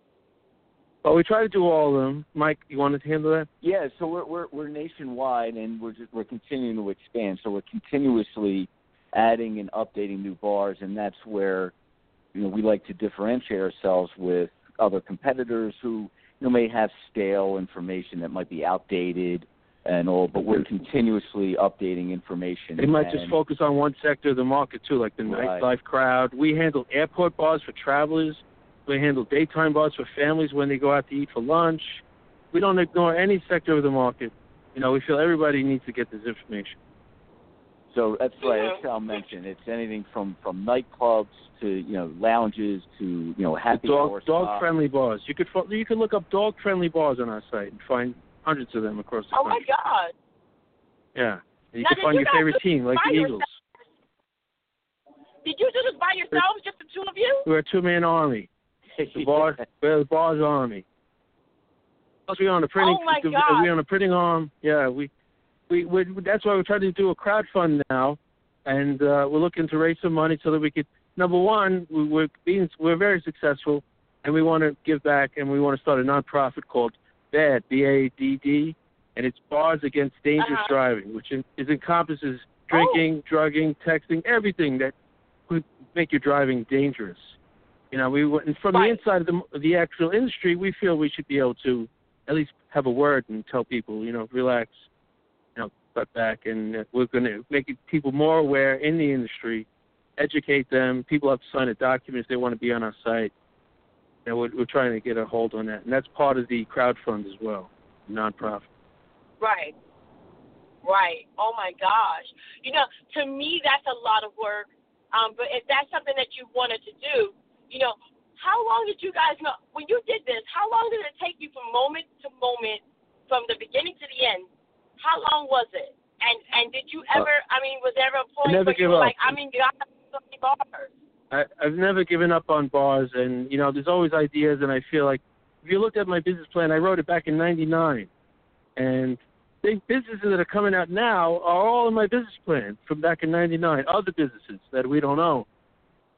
But 1.03 1.15
we 1.15 1.23
try 1.23 1.43
to 1.43 1.49
do 1.49 1.65
all 1.65 1.97
of 1.97 2.03
them. 2.03 2.25
Mike, 2.35 2.59
you 2.69 2.79
wanted 2.79 3.03
to 3.03 3.09
handle 3.09 3.31
that? 3.33 3.49
Yeah, 3.61 3.89
so 3.99 4.07
we're 4.07 4.25
we're 4.25 4.47
we're 4.53 4.69
nationwide 4.69 5.55
and 5.55 5.81
we're 5.81 5.93
just 5.93 6.13
we're 6.13 6.25
continuing 6.25 6.77
to 6.77 6.91
expand. 6.91 7.41
So 7.43 7.51
we're 7.51 7.63
continuously 7.71 8.69
adding 9.15 9.59
and 9.59 9.71
updating 9.73 10.23
new 10.23 10.37
bars 10.37 10.79
and 10.81 10.97
that's 10.97 11.17
where 11.25 11.73
you 12.33 12.43
know 12.43 12.49
we 12.49 12.63
like 12.63 12.87
to 12.87 12.93
differentiate 12.93 13.61
ourselves 13.61 14.11
with 14.17 14.51
other 14.79 15.01
competitors 15.01 15.75
who 15.83 16.09
you 16.41 16.51
may 16.51 16.69
have 16.69 16.91
stale 17.11 17.57
information 17.59 18.21
that 18.21 18.31
might 18.31 18.49
be 18.49 18.65
outdated 18.65 19.47
and 19.85 20.09
all, 20.09 20.29
but 20.29 20.45
we're 20.45 20.65
continuously 20.65 21.57
updating 21.59 22.13
information. 22.13 22.77
They 22.77 22.87
might 22.87 23.07
and, 23.07 23.19
just 23.19 23.31
focus 23.31 23.59
on 23.61 23.77
one 23.77 23.95
sector 24.03 24.31
of 24.31 24.37
the 24.37 24.45
market 24.45 24.83
too, 24.87 24.99
like 24.99 25.17
the 25.17 25.25
Right. 25.25 25.63
nightlife 25.63 25.83
crowd. 25.85 26.35
We 26.35 26.55
handle 26.55 26.87
airport 26.91 27.37
bars 27.37 27.63
for 27.63 27.73
travelers. 27.73 28.37
We 28.87 28.99
handle 28.99 29.25
daytime 29.25 29.73
bars 29.73 29.95
for 29.95 30.07
families 30.17 30.53
when 30.53 30.69
they 30.69 30.77
go 30.77 30.93
out 30.93 31.09
to 31.09 31.15
eat 31.15 31.31
for 31.33 31.43
lunch. 31.43 31.83
We 32.53 32.61
don't 32.61 32.79
ignore 32.79 33.15
any 33.15 33.43
sector 33.49 33.77
of 33.77 33.83
the 33.83 33.91
market. 33.91 34.33
You 34.75 34.81
know, 34.81 34.93
we 34.93 35.01
feel 35.01 35.19
everybody 35.19 35.63
needs 35.63 35.85
to 35.87 35.93
get 35.93 36.11
this 36.11 36.23
information. 36.27 36.79
So 37.95 38.17
that's 38.21 38.35
right. 38.45 38.61
Mhm. 38.61 38.69
That's 38.75 38.83
how 38.85 38.97
I 38.97 38.99
mentioned. 39.01 39.47
It's 39.47 39.61
anything 39.67 40.05
from 40.13 40.37
from 40.43 40.65
nightclubs 40.65 41.27
to 41.61 41.67
you 41.69 41.93
know 41.95 42.13
lounges 42.19 42.83
to 42.99 43.05
you 43.37 43.43
know 43.43 43.55
happy 43.57 43.89
dog 43.89 44.11
hour 44.11 44.21
dog 44.21 44.45
spots. 44.47 44.61
friendly 44.61 44.89
bars. 44.89 45.21
You 45.27 45.35
could 45.35 45.49
you 45.71 45.85
could 45.85 45.99
look 45.99 46.15
up 46.15 46.29
dog 46.31 46.55
friendly 46.63 46.89
bars 46.89 47.19
on 47.21 47.29
our 47.29 47.43
site 47.51 47.73
and 47.73 47.81
find 47.89 48.15
hundreds 48.43 48.75
of 48.75 48.83
them 48.83 48.99
across 49.01 49.25
the 49.27 49.37
country. 49.37 49.53
Oh 49.53 49.59
my. 49.59 49.67
God. 49.67 50.13
Yeah. 51.17 51.33
And 51.73 51.81
you 51.81 51.83
Now, 51.83 51.89
can 51.95 52.03
find 52.03 52.15
you 52.15 52.21
your 52.21 52.33
favorite 52.33 52.63
team, 52.63 52.85
like 52.85 52.97
buy 52.97 53.03
the 53.11 53.15
yourself- 53.17 53.29
Eagles. 53.43 53.43
Did 55.45 55.55
you 55.59 55.71
do 55.73 55.81
this 55.91 55.99
by 55.99 56.13
yourselves, 56.17 56.61
just 56.65 56.79
the 56.79 56.85
two 56.95 57.03
of 57.03 57.17
you? 57.17 57.43
We're 57.47 57.59
a 57.59 57.63
two 57.65 57.83
man 57.83 58.05
army. 58.05 58.49
The 58.99 59.25
bar 59.25 59.57
we're 59.83 59.99
the 60.01 60.05
bars 60.05 60.41
army. 60.43 60.85
Plus 62.27 62.39
we 62.39 62.47
on 62.49 62.61
the 62.61 62.69
printing 62.69 62.99
Oh, 63.01 63.05
my 63.05 63.19
the- 63.23 63.31
God. 63.31 63.63
we 63.63 63.69
on 63.69 63.79
the 63.79 63.85
printing 63.85 64.13
arm. 64.13 64.51
Yeah, 64.63 64.89
we 64.89 65.11
we, 65.71 65.85
we 65.85 66.05
that's 66.25 66.45
why 66.45 66.55
we're 66.55 66.63
trying 66.63 66.81
to 66.81 66.93
do 66.93 67.11
a 67.11 67.15
crowdfund 67.15 67.81
now 67.91 68.19
and 68.67 69.01
uh 69.03 69.27
we're 69.31 69.39
looking 69.39 69.69
to 69.69 69.79
raise 69.79 69.97
some 70.03 70.13
money 70.13 70.39
so 70.43 70.51
that 70.51 70.59
we 70.59 70.71
could 70.71 70.87
number 71.17 71.39
one, 71.39 71.87
we, 71.91 72.07
we're 72.07 72.29
being 72.45 72.69
we're 72.79 72.97
very 72.97 73.23
successful 73.23 73.83
and 74.25 74.35
we 74.35 74.43
want 74.43 74.63
to 74.63 74.77
give 74.85 75.03
back 75.03 75.33
and 75.37 75.51
we 75.51 75.61
want 75.61 75.77
to 75.77 75.81
start 75.83 75.99
a 76.01 76.03
nonprofit 76.03 76.67
called 76.69 76.93
BAD 77.33 77.63
B 77.69 77.85
A 77.85 78.09
D 78.19 78.39
D 78.43 78.75
and 79.17 79.25
it's 79.27 79.39
Bars 79.49 79.81
Against 79.83 80.15
Dangerous 80.25 80.51
Uh-huh. 80.53 80.67
Driving, 80.69 81.15
which 81.15 81.31
in, 81.31 81.45
is 81.57 81.69
encompasses 81.69 82.41
drinking, 82.69 83.23
drugging, 83.29 83.75
texting, 83.87 84.25
everything 84.25 84.79
that 84.79 84.95
could 85.49 85.65
make 85.95 86.13
your 86.13 86.21
driving 86.21 86.65
dangerous. 86.71 87.19
You 87.91 87.99
know, 87.99 88.09
we 88.09 88.23
and 88.23 88.57
from 88.63 88.77
Right. 88.77 88.87
the 88.87 88.99
inside 88.99 89.21
of 89.23 89.27
the 89.27 89.59
the 89.59 89.75
actual 89.77 90.11
industry, 90.11 90.55
we 90.55 90.73
feel 90.81 90.97
we 90.97 91.11
should 91.11 91.27
be 91.27 91.39
able 91.39 91.55
to 91.67 91.89
at 92.29 92.35
least 92.37 92.53
have 92.69 92.87
a 92.87 92.91
word 92.91 93.25
and 93.29 93.45
tell 93.51 93.65
people, 93.65 94.05
you 94.05 94.13
know, 94.13 94.29
relax, 94.33 94.71
cut 95.95 96.13
back, 96.13 96.47
and 96.47 96.85
we're 96.93 97.07
going 97.07 97.25
to 97.25 97.45
make 97.51 97.77
people 97.87 98.13
more 98.13 98.39
aware 98.39 98.75
in 98.77 98.99
the 98.99 99.13
industry, 99.13 99.67
educate 100.19 100.69
them. 100.71 101.05
People 101.09 101.31
have 101.31 101.41
to 101.41 101.59
sign 101.59 101.69
a 101.69 101.75
document 101.75 102.25
if 102.25 102.29
they 102.29 102.37
want 102.37 102.53
to 102.53 102.59
be 102.59 102.73
on 102.73 102.83
our 102.83 102.95
site. 103.05 103.33
And 104.27 104.37
we're, 104.37 104.51
we're 104.55 104.67
trying 104.67 104.93
to 104.93 105.01
get 105.01 105.17
a 105.17 105.25
hold 105.25 105.55
on 105.55 105.67
that, 105.67 105.85
and 105.85 105.93
that's 105.93 106.07
part 106.15 106.37
of 106.37 106.47
the 106.49 106.67
crowdfund 106.67 107.27
as 107.27 107.41
well, 107.41 107.71
nonprofit. 108.11 108.69
Right. 109.41 109.75
Right. 110.85 111.29
Oh 111.39 111.53
my 111.57 111.73
gosh. 111.81 112.29
You 112.63 112.73
know, 112.73 112.85
to 113.17 113.27
me 113.27 113.61
that's 113.65 113.85
a 113.89 113.97
lot 114.05 114.25
of 114.25 114.33
work. 114.41 114.69
Um, 115.13 115.35
but 115.37 115.49
if 115.51 115.65
that's 115.69 115.91
something 115.91 116.15
that 116.17 116.37
you 116.37 116.47
wanted 116.55 116.81
to 116.87 116.93
do, 117.01 117.33
you 117.69 117.81
know, 117.81 117.97
how 118.39 118.57
long 118.65 118.89
did 118.89 119.03
you 119.05 119.13
guys 119.13 119.37
know 119.45 119.53
when 119.73 119.85
you 119.89 120.01
did 120.09 120.25
this, 120.25 120.41
how 120.49 120.65
long 120.71 120.89
did 120.89 121.05
it 121.05 121.17
take 121.21 121.37
you 121.41 121.53
from 121.53 121.69
moment 121.73 122.09
to 122.25 122.29
moment, 122.41 122.81
from 123.29 123.45
the 123.49 123.57
beginning 123.61 123.97
to 124.01 124.07
the 124.09 124.21
end? 124.25 124.49
How 125.03 125.19
long 125.33 125.47
was 125.49 125.67
it? 125.73 125.95
And 126.21 126.39
and 126.53 126.73
did 126.73 126.85
you 126.93 127.01
uh, 127.01 127.21
ever 127.21 127.35
I 127.51 127.61
mean, 127.63 127.79
was 127.83 127.93
there 127.97 128.07
ever 128.07 128.23
a 128.23 128.29
point 128.29 128.67
where 128.67 128.75
you 128.77 128.89
were 128.89 128.97
up. 128.97 129.01
like, 129.01 129.17
I 129.21 129.33
mean, 129.33 129.51
God, 129.53 129.73
so 130.13 130.19
many 130.27 130.39
bars. 130.41 130.91
I, 131.33 131.45
I've 131.65 131.75
never 131.75 132.05
given 132.05 132.33
up 132.33 132.51
on 132.51 132.69
bars, 132.69 133.11
and 133.15 133.51
you 133.51 133.59
know, 133.59 133.73
there's 133.73 133.89
always 133.89 134.13
ideas, 134.13 134.59
and 134.63 134.71
I 134.71 134.81
feel 134.91 135.05
like 135.05 135.21
if 135.63 135.71
you 135.71 135.81
looked 135.81 135.97
at 135.97 136.09
my 136.09 136.21
business 136.21 136.47
plan, 136.53 136.73
I 136.73 136.77
wrote 136.77 136.99
it 136.99 137.07
back 137.07 137.27
in 137.27 137.39
'99, 137.39 138.09
and 138.77 139.17
the 139.63 139.81
businesses 139.89 140.21
that 140.25 140.41
are 140.41 140.45
coming 140.45 140.75
out 140.75 140.91
now 140.91 141.37
are 141.43 141.69
all 141.69 141.89
in 141.89 141.95
my 141.95 142.07
business 142.07 142.33
plan 142.45 142.77
from 142.87 143.01
back 143.01 143.23
in 143.23 143.31
'99. 143.31 143.85
Other 143.89 144.13
businesses 144.13 144.59
that 144.73 144.87
we 144.87 145.01
don't 145.01 145.21
own, 145.21 145.45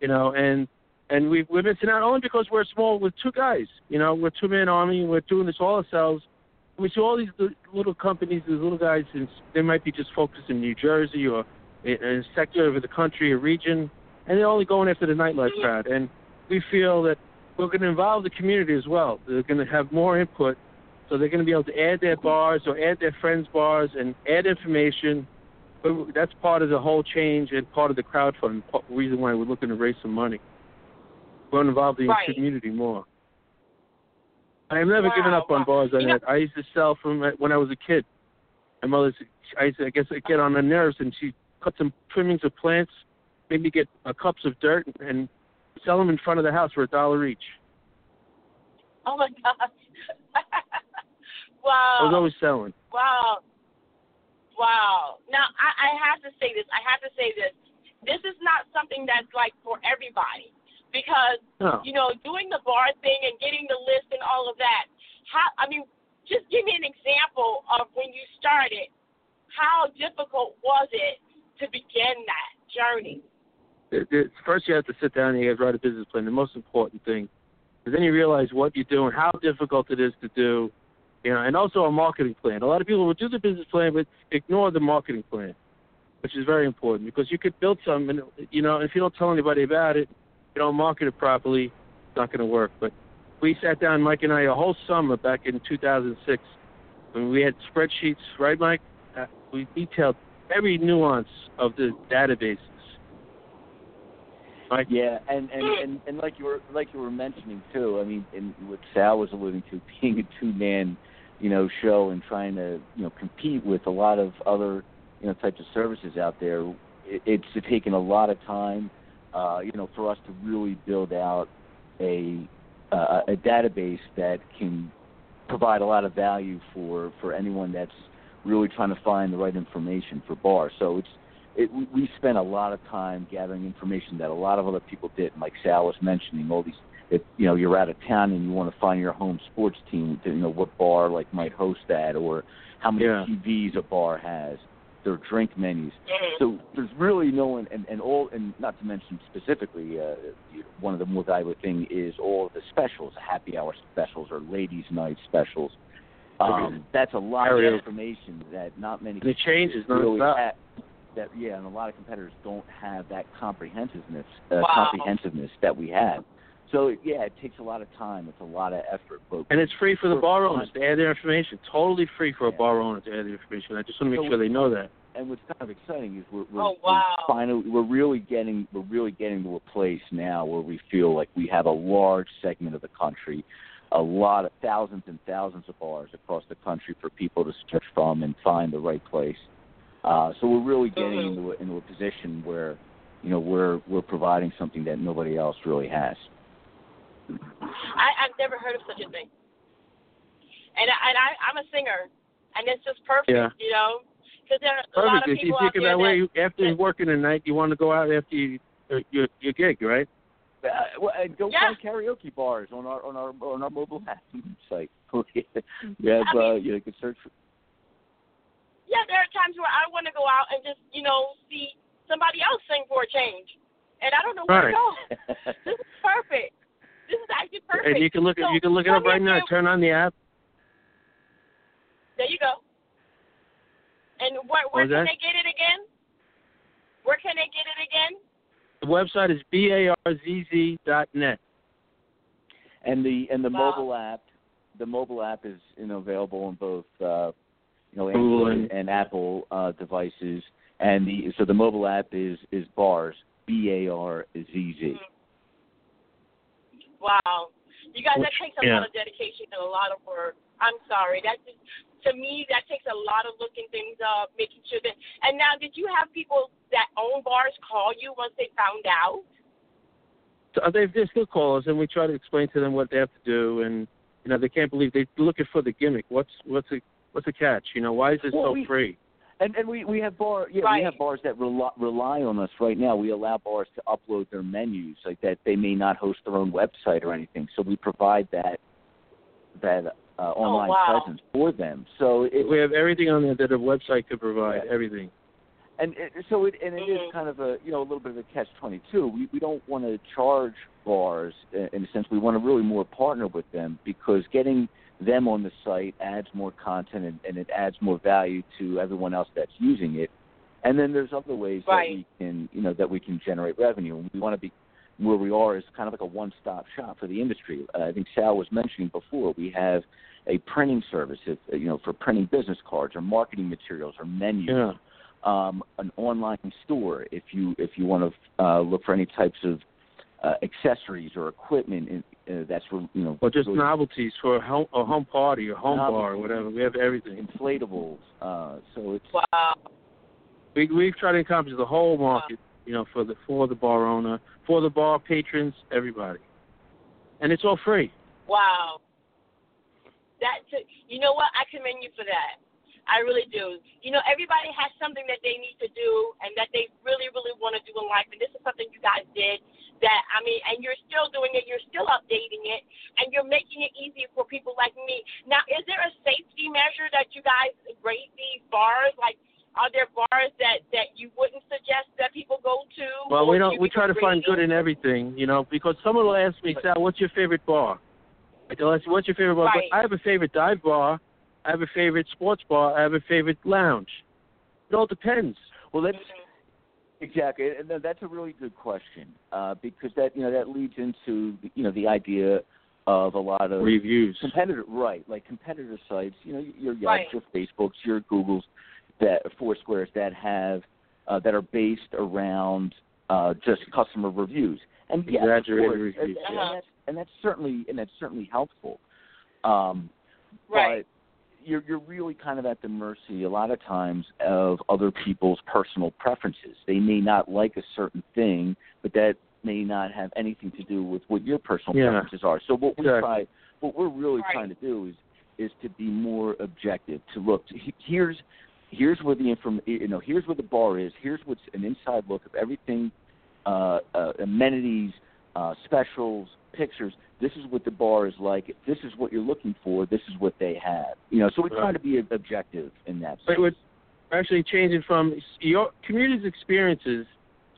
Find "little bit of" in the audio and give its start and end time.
297.90-298.18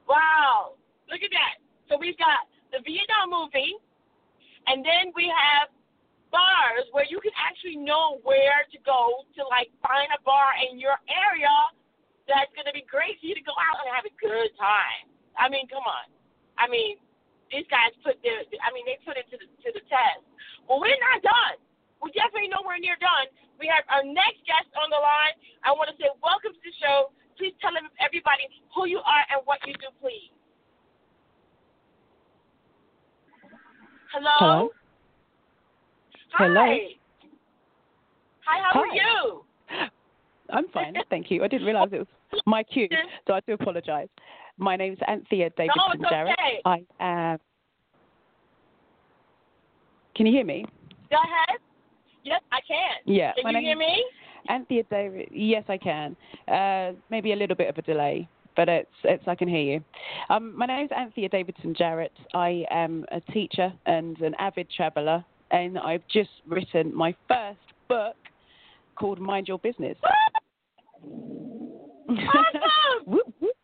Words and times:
Wow, 0.07 0.75
look 1.09 1.23
at 1.23 1.31
that. 1.31 1.55
So 1.89 1.97
we've 1.99 2.19
got 2.19 2.47
the 2.71 2.81
Vietnam 2.87 3.31
movie, 3.31 3.75
and 4.67 4.85
then 4.87 5.11
we 5.15 5.27
have 5.31 5.71
bars 6.31 6.87
where 6.95 7.07
you 7.11 7.19
can 7.19 7.35
actually 7.35 7.77
know 7.77 8.23
where 8.23 8.63
to 8.71 8.79
go 8.87 9.27
to 9.35 9.43
like 9.51 9.71
find 9.83 10.09
a 10.15 10.21
bar 10.23 10.55
in 10.71 10.79
your 10.79 10.95
area 11.11 11.53
that's 12.31 12.51
gonna 12.55 12.75
be 12.75 12.87
great 12.87 13.19
for 13.19 13.27
you 13.27 13.35
to 13.35 13.43
go 13.43 13.55
out 13.59 13.83
and 13.83 13.91
have 13.91 14.07
a 14.07 14.15
good 14.23 14.55
time. 14.55 15.11
I 15.35 15.51
mean, 15.51 15.67
come 15.67 15.83
on. 15.83 16.07
I 16.55 16.71
mean, 16.71 17.03
these 17.51 17.67
guys 17.67 17.91
put 18.07 18.23
their 18.23 18.47
I 18.63 18.71
mean 18.71 18.87
they 18.87 18.99
put 19.03 19.19
it 19.19 19.27
to 19.35 19.37
the 19.37 19.47
to 19.67 19.69
the 19.75 19.83
test. 19.91 20.23
Well 20.71 20.79
we're 20.79 20.99
not 21.03 21.19
done. 21.27 21.59
We're 21.99 22.15
definitely 22.15 22.49
nowhere 22.49 22.79
near 22.79 22.97
done. 23.03 23.27
We 23.59 23.69
have 23.69 23.85
our 23.91 24.07
next 24.07 24.47
guest 24.47 24.71
on 24.79 24.89
the 24.89 25.03
line. 25.03 25.35
I 25.67 25.75
want 25.75 25.91
to 25.91 25.97
say 25.99 26.09
welcome 26.23 26.55
to 26.55 26.63
the 26.63 26.75
show. 26.79 27.11
Please 27.35 27.53
tell 27.59 27.75
everybody 27.99 28.47
who 28.73 28.87
you 28.87 29.03
are 29.03 29.25
and 29.35 29.43
what 29.45 29.59
you 29.67 29.75
do, 29.83 29.91
please. 29.99 30.31
Hello. 34.13 34.31
Hello? 34.39 34.71
Hi. 36.33 36.45
Hello. 36.45 36.77
Hi. 38.45 38.71
How 38.73 38.81
are 38.81 38.87
you? 38.95 39.45
I'm 40.53 40.69
fine, 40.69 40.95
thank 41.11 41.31
you. 41.31 41.45
I 41.45 41.49
didn't 41.49 41.67
realise 41.67 41.91
it 41.93 41.99
was 41.99 42.41
my 42.45 42.65
cue, 42.65 42.89
so 43.27 43.35
I 43.35 43.41
do 43.47 43.53
apologise. 43.55 44.09
My 44.59 44.77
name's 44.77 44.99
Anthea 45.07 45.51
Davidson 45.51 45.75
no, 45.77 45.93
it's 45.93 46.11
Jarrett. 46.11 46.37
okay. 46.39 46.61
I 46.65 46.83
am. 47.33 47.39
Can 50.17 50.27
you 50.27 50.33
hear 50.33 50.45
me? 50.45 50.65
Go 51.09 51.17
ahead. 51.17 51.61
Yes, 52.25 52.41
I 52.51 52.61
can. 52.67 52.97
Yeah. 53.07 53.33
Can 53.35 53.45
my 53.45 53.59
you 53.59 53.67
hear 53.67 53.77
me? 53.77 54.05
Anthea 54.49 54.83
David. 54.91 55.29
Yes, 55.31 55.65
I 55.69 55.79
can. 55.79 56.17
Uh, 56.49 56.93
maybe 57.11 57.33
a 57.33 57.37
little 57.37 57.57
bit 57.57 57.69
of 57.69 57.79
a 57.79 57.83
delay, 57.83 58.29
but 58.61 58.69
it's 58.69 58.91
it's 59.05 59.25
I 59.27 59.35
can 59.35 59.49
hear 59.49 59.63
you. 59.63 59.83
Um, 60.29 60.55
my 60.55 60.67
name 60.67 60.85
is 60.85 60.91
Anthea 60.95 61.31
Davidson 61.31 61.75
Jarrett. 61.75 62.13
I 62.35 62.67
am 62.71 63.07
a 63.11 63.19
teacher 63.33 63.73
and 63.87 64.21
an 64.21 64.35
avid 64.39 64.67
traveller, 64.77 65.25
and 65.51 65.79
I've 65.79 66.03
just 66.13 66.29
written 66.47 66.95
my 66.95 67.17
first 67.27 67.59
book 67.89 68.17
called 68.97 69.19
Mind 69.19 69.49
Your 69.49 69.59
Business. 69.59 69.97
Awesome! 72.11 73.07
Whoop, 73.07 73.33
whoop. 73.41 73.57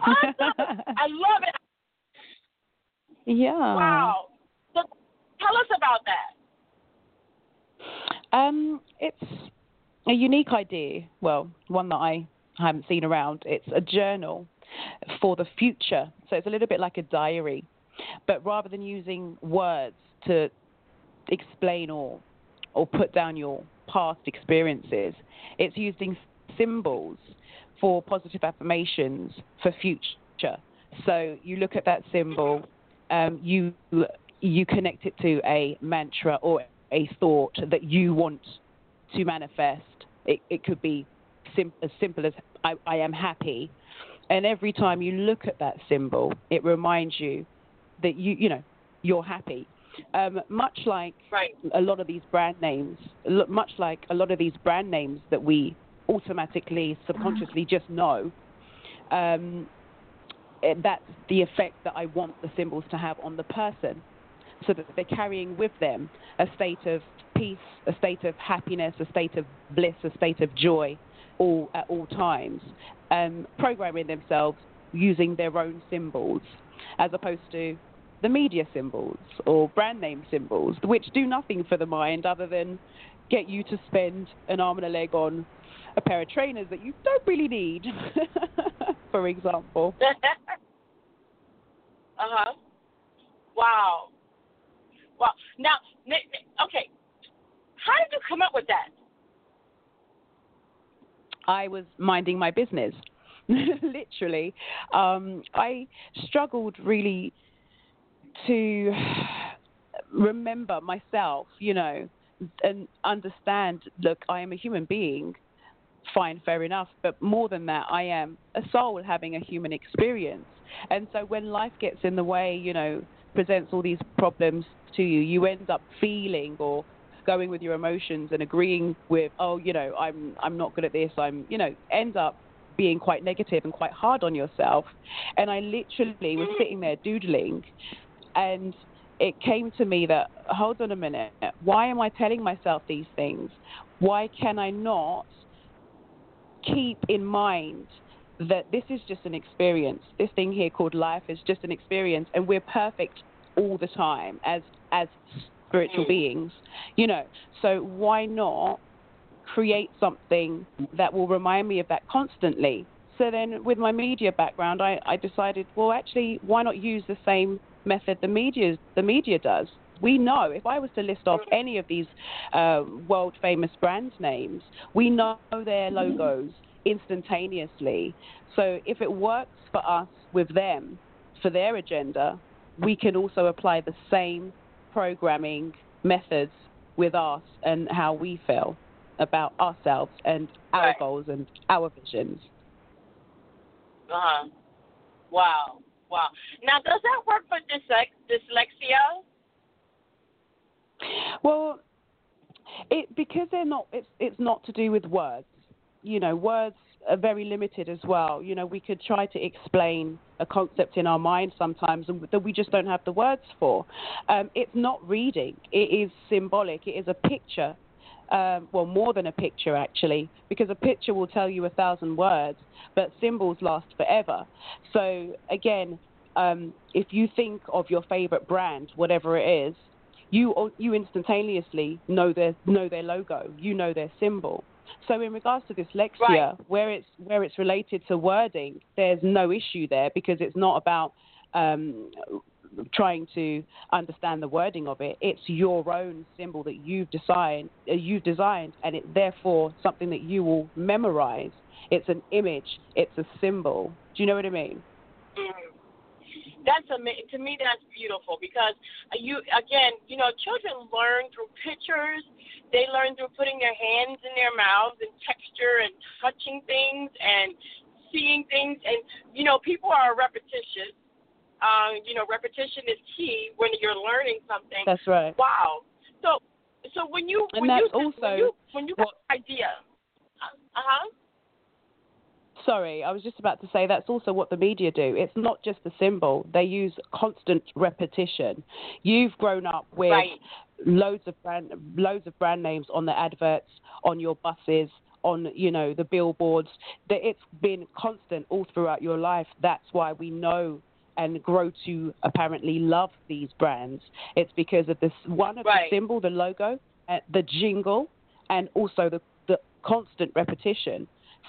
Awesome! 0.00 0.34
I 0.58 1.06
love 1.08 1.42
it. 1.42 1.54
yeah. 3.26 3.52
Wow. 3.52 4.28
So 4.72 4.80
tell 5.38 5.56
us 5.56 5.66
about 5.76 6.00
that. 8.32 8.36
Um, 8.36 8.80
it's 8.98 9.22
a 10.08 10.12
unique 10.12 10.48
idea. 10.48 11.02
Well, 11.20 11.50
one 11.68 11.90
that 11.90 11.96
I 11.96 12.26
haven't 12.62 12.84
seen 12.88 13.04
around. 13.04 13.42
It's 13.46 13.66
a 13.74 13.80
journal 13.80 14.46
for 15.20 15.36
the 15.36 15.46
future. 15.58 16.10
So 16.28 16.36
it's 16.36 16.46
a 16.46 16.50
little 16.50 16.68
bit 16.68 16.80
like 16.80 16.98
a 16.98 17.02
diary, 17.02 17.64
but 18.26 18.44
rather 18.44 18.68
than 18.68 18.82
using 18.82 19.36
words 19.42 19.96
to 20.26 20.50
explain 21.28 21.90
or 21.90 22.18
or 22.74 22.86
put 22.86 23.12
down 23.12 23.36
your 23.36 23.62
past 23.86 24.20
experiences, 24.26 25.14
it's 25.58 25.76
using 25.76 26.16
symbols 26.56 27.18
for 27.80 28.00
positive 28.02 28.42
affirmations 28.42 29.32
for 29.62 29.74
future. 29.82 30.56
So 31.04 31.36
you 31.42 31.56
look 31.56 31.76
at 31.76 31.84
that 31.84 32.02
symbol, 32.10 32.66
um, 33.10 33.40
you 33.42 33.74
you 34.40 34.66
connect 34.66 35.04
it 35.06 35.14
to 35.18 35.40
a 35.44 35.76
mantra 35.80 36.38
or 36.42 36.62
a 36.92 37.08
thought 37.20 37.56
that 37.70 37.82
you 37.84 38.14
want 38.14 38.40
to 39.14 39.24
manifest. 39.24 39.82
It, 40.26 40.40
it 40.50 40.64
could 40.64 40.80
be 40.80 41.06
sim- 41.56 41.72
as 41.82 41.90
simple 42.00 42.26
as 42.26 42.32
I, 42.64 42.74
I 42.86 42.96
am 42.96 43.12
happy, 43.12 43.70
and 44.30 44.46
every 44.46 44.72
time 44.72 45.02
you 45.02 45.12
look 45.12 45.46
at 45.46 45.58
that 45.58 45.76
symbol, 45.88 46.32
it 46.50 46.62
reminds 46.64 47.18
you 47.18 47.46
that 48.02 48.16
you 48.16 48.34
you 48.38 48.48
know 48.48 48.62
you're 49.02 49.22
happy. 49.24 49.68
Um, 50.14 50.40
much 50.48 50.78
like 50.86 51.14
Right. 51.30 51.50
a 51.74 51.80
lot 51.80 52.00
of 52.00 52.06
these 52.06 52.22
brand 52.30 52.60
names, 52.60 52.98
much 53.48 53.72
like 53.78 54.00
a 54.10 54.14
lot 54.14 54.30
of 54.30 54.38
these 54.38 54.52
brand 54.64 54.90
names 54.90 55.20
that 55.30 55.42
we 55.42 55.76
automatically, 56.08 56.98
subconsciously 57.06 57.64
just 57.64 57.88
know, 57.88 58.30
um, 59.10 59.66
that's 60.82 61.04
the 61.28 61.42
effect 61.42 61.74
that 61.84 61.92
I 61.96 62.06
want 62.06 62.40
the 62.42 62.50
symbols 62.56 62.84
to 62.90 62.96
have 62.96 63.18
on 63.22 63.36
the 63.36 63.44
person, 63.44 64.02
so 64.66 64.72
that 64.74 64.86
they're 64.94 65.04
carrying 65.06 65.56
with 65.56 65.72
them 65.80 66.08
a 66.38 66.46
state 66.54 66.86
of 66.86 67.02
peace, 67.36 67.58
a 67.86 67.94
state 67.96 68.24
of 68.24 68.34
happiness, 68.36 68.94
a 69.00 69.06
state 69.06 69.36
of 69.36 69.46
bliss, 69.70 69.96
a 70.04 70.10
state 70.16 70.40
of 70.40 70.54
joy, 70.54 70.96
all 71.38 71.70
at 71.74 71.84
all 71.88 72.06
times, 72.06 72.60
um, 73.10 73.46
programming 73.58 74.06
themselves 74.06 74.58
using 74.92 75.34
their 75.36 75.56
own 75.58 75.82
symbols, 75.90 76.42
as 76.98 77.10
opposed 77.12 77.40
to 77.52 77.76
the 78.22 78.28
media 78.28 78.66
symbols 78.72 79.18
or 79.46 79.68
brand 79.70 80.00
name 80.00 80.22
symbols, 80.30 80.76
which 80.84 81.04
do 81.12 81.26
nothing 81.26 81.64
for 81.68 81.76
the 81.76 81.86
mind 81.86 82.24
other 82.24 82.46
than 82.46 82.78
get 83.30 83.48
you 83.48 83.62
to 83.64 83.78
spend 83.88 84.26
an 84.48 84.60
arm 84.60 84.78
and 84.78 84.86
a 84.86 84.90
leg 84.90 85.14
on 85.14 85.44
a 85.96 86.00
pair 86.00 86.22
of 86.22 86.28
trainers 86.28 86.66
that 86.70 86.84
you 86.84 86.92
don't 87.04 87.22
really 87.26 87.48
need, 87.48 87.84
for 89.10 89.28
example. 89.28 89.94
uh 90.00 90.04
huh. 92.18 92.52
Wow. 93.56 94.08
Wow. 95.18 95.30
Now, 95.58 95.76
okay. 96.64 96.88
How 97.84 97.98
did 97.98 98.12
you 98.12 98.20
come 98.28 98.42
up 98.42 98.52
with 98.54 98.66
that? 98.68 98.88
I 101.52 101.68
was 101.68 101.84
minding 101.98 102.38
my 102.38 102.50
business, 102.50 102.94
literally. 103.48 104.54
Um, 104.94 105.42
I 105.54 105.86
struggled 106.24 106.76
really 106.82 107.32
to 108.46 108.92
remember 110.12 110.80
myself, 110.80 111.46
you 111.58 111.74
know, 111.74 112.08
and 112.62 112.88
understand 113.04 113.82
look, 114.02 114.18
I 114.28 114.40
am 114.40 114.52
a 114.52 114.56
human 114.56 114.86
being. 114.86 115.34
Fine, 116.14 116.42
fair 116.44 116.64
enough. 116.64 116.88
But 117.02 117.20
more 117.20 117.48
than 117.48 117.66
that, 117.66 117.86
I 117.90 118.02
am 118.02 118.38
a 118.56 118.62
soul 118.72 119.00
having 119.02 119.36
a 119.36 119.40
human 119.40 119.72
experience. 119.72 120.46
And 120.90 121.06
so 121.12 121.24
when 121.26 121.46
life 121.46 121.72
gets 121.80 121.98
in 122.02 122.16
the 122.16 122.24
way, 122.24 122.56
you 122.56 122.72
know, 122.72 123.02
presents 123.34 123.72
all 123.72 123.82
these 123.82 123.98
problems 124.18 124.64
to 124.96 125.02
you, 125.02 125.20
you 125.20 125.46
end 125.46 125.70
up 125.70 125.82
feeling 126.00 126.56
or 126.58 126.84
going 127.26 127.50
with 127.50 127.62
your 127.62 127.74
emotions 127.74 128.30
and 128.32 128.42
agreeing 128.42 128.96
with, 129.08 129.32
oh, 129.38 129.58
you 129.58 129.72
know, 129.72 129.94
I'm 129.98 130.36
I'm 130.42 130.56
not 130.56 130.74
good 130.74 130.84
at 130.84 130.92
this. 130.92 131.10
I'm, 131.18 131.44
you 131.48 131.58
know, 131.58 131.74
end 131.90 132.16
up 132.16 132.36
being 132.76 132.98
quite 132.98 133.22
negative 133.22 133.64
and 133.64 133.72
quite 133.72 133.92
hard 133.92 134.24
on 134.24 134.34
yourself. 134.34 134.84
And 135.36 135.50
I 135.50 135.60
literally 135.60 136.36
was 136.36 136.48
sitting 136.58 136.80
there 136.80 136.96
doodling, 137.04 137.62
and 138.34 138.74
it 139.20 139.34
came 139.40 139.70
to 139.72 139.84
me 139.84 140.06
that 140.06 140.30
hold 140.46 140.80
on 140.80 140.92
a 140.92 140.96
minute, 140.96 141.32
why 141.64 141.86
am 141.86 142.00
I 142.00 142.08
telling 142.10 142.42
myself 142.42 142.82
these 142.88 143.06
things? 143.14 143.50
Why 144.00 144.28
can 144.40 144.58
I 144.58 144.70
not 144.70 145.26
keep 146.64 146.98
in 147.08 147.24
mind 147.24 147.86
that 148.48 148.66
this 148.72 148.82
is 148.88 149.00
just 149.06 149.20
an 149.24 149.34
experience. 149.34 150.02
This 150.18 150.30
thing 150.34 150.52
here 150.52 150.70
called 150.70 150.94
life 150.94 151.22
is 151.28 151.38
just 151.46 151.62
an 151.64 151.72
experience, 151.72 152.28
and 152.34 152.46
we're 152.46 152.60
perfect 152.60 153.22
all 153.56 153.78
the 153.78 153.88
time 153.88 154.40
as 154.44 154.62
as 154.92 155.08
spiritual 155.72 156.04
mm. 156.04 156.08
beings, 156.08 156.52
you 156.96 157.06
know. 157.06 157.24
So 157.62 157.80
why 157.80 158.26
not 158.26 158.80
create 159.54 159.90
something 159.98 160.66
that 160.96 161.12
will 161.12 161.28
remind 161.28 161.68
me 161.68 161.80
of 161.80 161.88
that 161.88 162.06
constantly? 162.08 162.86
So 163.18 163.30
then, 163.30 163.62
with 163.64 163.78
my 163.78 163.92
media 163.92 164.32
background, 164.32 164.82
I, 164.82 164.98
I 165.06 165.16
decided, 165.16 165.66
well, 165.76 165.92
actually, 165.92 166.40
why 166.46 166.62
not 166.62 166.78
use 166.78 167.02
the 167.08 167.16
same 167.24 167.60
method 167.84 168.18
the 168.20 168.28
media 168.28 168.78
the 168.96 169.02
media 169.02 169.38
does? 169.38 169.68
We 170.00 170.18
know 170.18 170.50
if 170.50 170.66
I 170.66 170.78
was 170.78 170.90
to 170.96 171.02
list 171.02 171.26
off 171.26 171.40
mm. 171.40 171.58
any 171.58 171.78
of 171.78 171.86
these 171.88 172.06
uh, 172.52 172.82
world 173.08 173.34
famous 173.40 173.70
brand 173.80 174.12
names, 174.18 174.62
we 174.94 175.10
know 175.10 175.38
their 175.52 175.90
mm-hmm. 175.90 176.18
logos 176.18 176.50
instantaneously. 176.84 178.14
So 178.56 178.80
if 178.84 179.00
it 179.00 179.12
works 179.12 179.50
for 179.70 179.86
us 179.88 180.08
with 180.32 180.52
them 180.54 180.98
for 181.40 181.50
their 181.50 181.76
agenda, 181.76 182.38
we 182.78 182.96
can 182.96 183.14
also 183.14 183.46
apply 183.46 183.82
the 183.82 183.94
same 184.10 184.52
programming 184.92 185.72
methods 186.02 186.52
with 186.96 187.14
us 187.14 187.42
and 187.62 187.88
how 187.90 188.12
we 188.12 188.40
feel 188.46 188.76
about 189.18 189.52
ourselves 189.60 190.12
and 190.24 190.48
our 190.72 190.88
right. 190.88 190.98
goals 190.98 191.26
and 191.28 191.46
our 191.68 191.90
visions. 191.90 192.38
Uh 194.10 194.14
huh. 194.14 194.48
Wow. 195.30 195.78
Wow. 196.10 196.28
Now, 196.62 196.78
does 196.84 197.00
that 197.02 197.22
work 197.26 197.44
for 197.48 197.58
dyslexia? 197.70 199.22
Well, 201.42 201.80
it 202.90 203.14
because 203.16 203.48
they're 203.50 203.64
not. 203.64 203.86
It's 203.92 204.06
it's 204.20 204.38
not 204.38 204.62
to 204.64 204.72
do 204.72 204.90
with 204.90 205.04
words. 205.06 205.46
You 206.02 206.20
know, 206.20 206.36
words 206.36 206.76
are 207.08 207.16
very 207.16 207.44
limited 207.44 207.88
as 207.88 207.98
well. 208.04 208.42
You 208.42 208.54
know, 208.54 208.66
we 208.66 208.80
could 208.80 209.00
try 209.00 209.26
to 209.26 209.44
explain 209.44 210.18
a 210.40 210.46
concept 210.46 210.96
in 210.96 211.06
our 211.06 211.18
mind 211.18 211.52
sometimes 211.58 212.06
that 212.30 212.42
we 212.42 212.52
just 212.52 212.70
don't 212.70 212.86
have 212.86 213.00
the 213.04 213.12
words 213.12 213.42
for. 213.58 213.84
Um, 214.28 214.50
it's 214.54 214.70
not 214.74 215.06
reading, 215.06 215.56
it 215.70 215.78
is 215.78 216.10
symbolic, 216.28 216.86
it 216.86 216.92
is 216.92 217.08
a 217.08 217.14
picture. 217.28 217.76
Um, 218.30 218.68
well, 218.72 218.86
more 218.86 219.12
than 219.12 219.26
a 219.26 219.32
picture 219.32 219.76
actually, 219.76 220.30
because 220.48 220.70
a 220.70 220.74
picture 220.74 221.12
will 221.12 221.26
tell 221.26 221.50
you 221.50 221.66
a 221.66 221.70
thousand 221.70 222.16
words, 222.16 222.58
but 222.94 223.12
symbols 223.20 223.58
last 223.60 223.86
forever. 223.96 224.44
So, 224.92 225.34
again, 225.50 225.98
um, 226.36 226.72
if 226.94 227.08
you 227.10 227.28
think 227.36 227.60
of 227.70 227.86
your 227.90 228.02
favorite 228.08 228.48
brand, 228.48 228.90
whatever 228.96 229.36
it 229.36 229.68
is, 229.68 229.74
you 230.30 230.72
you 230.78 230.94
instantaneously 230.94 232.00
know 232.08 232.32
their 232.32 232.54
know 232.64 232.88
their 232.88 233.02
logo, 233.02 233.52
you 233.58 233.74
know 233.74 233.92
their 233.92 234.10
symbol. 234.18 234.64
So 235.08 235.20
in 235.20 235.32
regards 235.32 235.64
to 235.68 235.74
dyslexia, 235.74 236.18
right. 236.20 236.54
where 236.68 236.90
it's 236.90 237.06
where 237.18 237.44
it's 237.44 237.58
related 237.58 238.02
to 238.08 238.16
wording, 238.16 238.80
there's 238.96 239.20
no 239.22 239.50
issue 239.50 239.86
there 239.88 240.10
because 240.14 240.38
it's 240.40 240.56
not 240.56 240.76
about 240.76 241.12
um, 241.54 242.10
trying 242.94 243.26
to 243.34 243.62
understand 243.92 244.42
the 244.42 244.48
wording 244.48 244.88
of 244.88 245.00
it. 245.00 245.16
It's 245.20 245.40
your 245.46 245.92
own 245.92 246.24
symbol 246.36 246.62
that 246.64 246.76
you've 246.76 247.10
designed, 247.10 247.70
uh, 247.88 247.94
you've 247.94 248.24
designed, 248.24 248.72
and 248.84 248.96
it's 248.96 249.06
therefore 249.14 249.74
something 249.82 250.10
that 250.10 250.22
you 250.22 250.42
will 250.44 250.68
memorize. 250.76 251.50
It's 251.90 252.08
an 252.08 252.22
image. 252.30 252.80
It's 252.96 253.16
a 253.18 253.24
symbol. 253.40 253.92
Do 254.16 254.22
you 254.22 254.26
know 254.26 254.36
what 254.36 254.46
I 254.46 254.50
mean? 254.50 254.82
Mm 255.36 255.71
that's 256.64 256.88
amazing. 256.90 257.28
To 257.32 257.38
me, 257.38 257.58
that's 257.58 257.82
beautiful 257.92 258.38
because 258.40 258.74
uh, 259.10 259.18
you 259.18 259.38
again, 259.52 259.98
you 260.08 260.16
know, 260.16 260.30
children 260.42 260.88
learn 260.90 261.30
through 261.34 261.50
pictures. 261.62 262.24
They 262.72 262.88
learn 262.88 263.14
through 263.16 263.34
putting 263.36 263.60
their 263.60 263.76
hands 263.76 264.16
in 264.24 264.32
their 264.32 264.54
mouths 264.56 264.96
and 265.00 265.12
texture 265.22 265.84
and 265.84 265.92
touching 266.24 266.64
things 266.64 267.12
and 267.20 267.52
seeing 268.10 268.48
things. 268.48 268.80
And 268.84 269.00
you 269.34 269.44
know, 269.44 269.58
people 269.60 269.92
are 269.92 270.16
repetitious. 270.16 270.96
Um, 271.62 272.02
you 272.02 272.14
know, 272.18 272.26
repetition 272.26 272.90
is 272.90 272.98
key 273.14 273.54
when 273.56 273.70
you're 273.78 273.94
learning 273.94 274.42
something. 274.50 274.82
That's 274.82 275.06
right. 275.06 275.36
Wow. 275.38 275.86
So, 276.18 276.42
so 276.94 277.06
when 277.06 277.28
you 277.28 277.46
and 277.54 277.62
when 277.62 277.70
that's 277.70 277.86
you 277.92 278.06
also 278.06 278.18
when 278.18 278.38
you 278.38 278.48
when 278.72 278.84
you 278.88 278.94
got 278.96 279.14
an 279.30 279.38
idea, 279.38 279.78
uh 280.42 280.50
huh 280.74 281.06
sorry, 282.66 283.04
I 283.04 283.10
was 283.12 283.22
just 283.22 283.38
about 283.38 283.60
to 283.60 283.68
say 283.72 283.86
that's 283.86 284.08
also 284.08 284.32
what 284.32 284.50
the 284.50 284.56
media 284.56 284.90
do. 284.90 285.14
It's 285.16 285.32
not 285.36 285.62
just 285.62 285.82
the 285.84 285.92
symbol; 285.98 286.46
they 286.52 286.62
use 286.62 286.92
constant 287.14 287.62
repetition. 287.74 288.62
You've 289.02 289.32
grown 289.38 289.66
up 289.66 289.86
with 289.96 290.10
right. 290.10 290.38
loads 290.84 291.22
of 291.26 291.40
brand 291.42 291.72
loads 291.96 292.26
of 292.26 292.38
brand 292.38 292.62
names 292.62 292.86
on 292.92 293.06
the 293.06 293.18
adverts, 293.18 293.70
on 294.04 294.20
your 294.20 294.36
buses, 294.36 294.90
on 295.22 295.48
you 295.54 295.70
know 295.70 295.94
the 295.94 296.04
billboards. 296.04 296.68
That 297.08 297.18
it's 297.22 297.40
been 297.60 297.86
constant 297.96 298.46
all 298.48 298.66
throughout 298.72 299.02
your 299.02 299.18
life. 299.18 299.46
That's 299.60 299.84
why 299.92 300.12
we 300.12 300.30
know 300.30 300.80
and 301.16 301.42
grow 301.42 301.70
to 301.84 302.14
apparently 302.22 302.78
love 302.78 303.10
these 303.28 303.48
brands. 303.58 304.02
It's 304.36 304.52
because 304.56 304.88
of 304.88 304.98
this 305.00 305.12
one 305.26 305.58
of 305.58 305.66
right. 305.66 305.90
the 305.90 305.96
symbol, 305.96 306.20
the 306.20 306.30
logo, 306.30 306.78
the 307.32 307.42
jingle, 307.42 308.08
and 308.50 308.68
also 308.74 309.08
the 309.08 309.20
the 309.48 309.58
constant 309.82 310.32
repetition. 310.34 311.06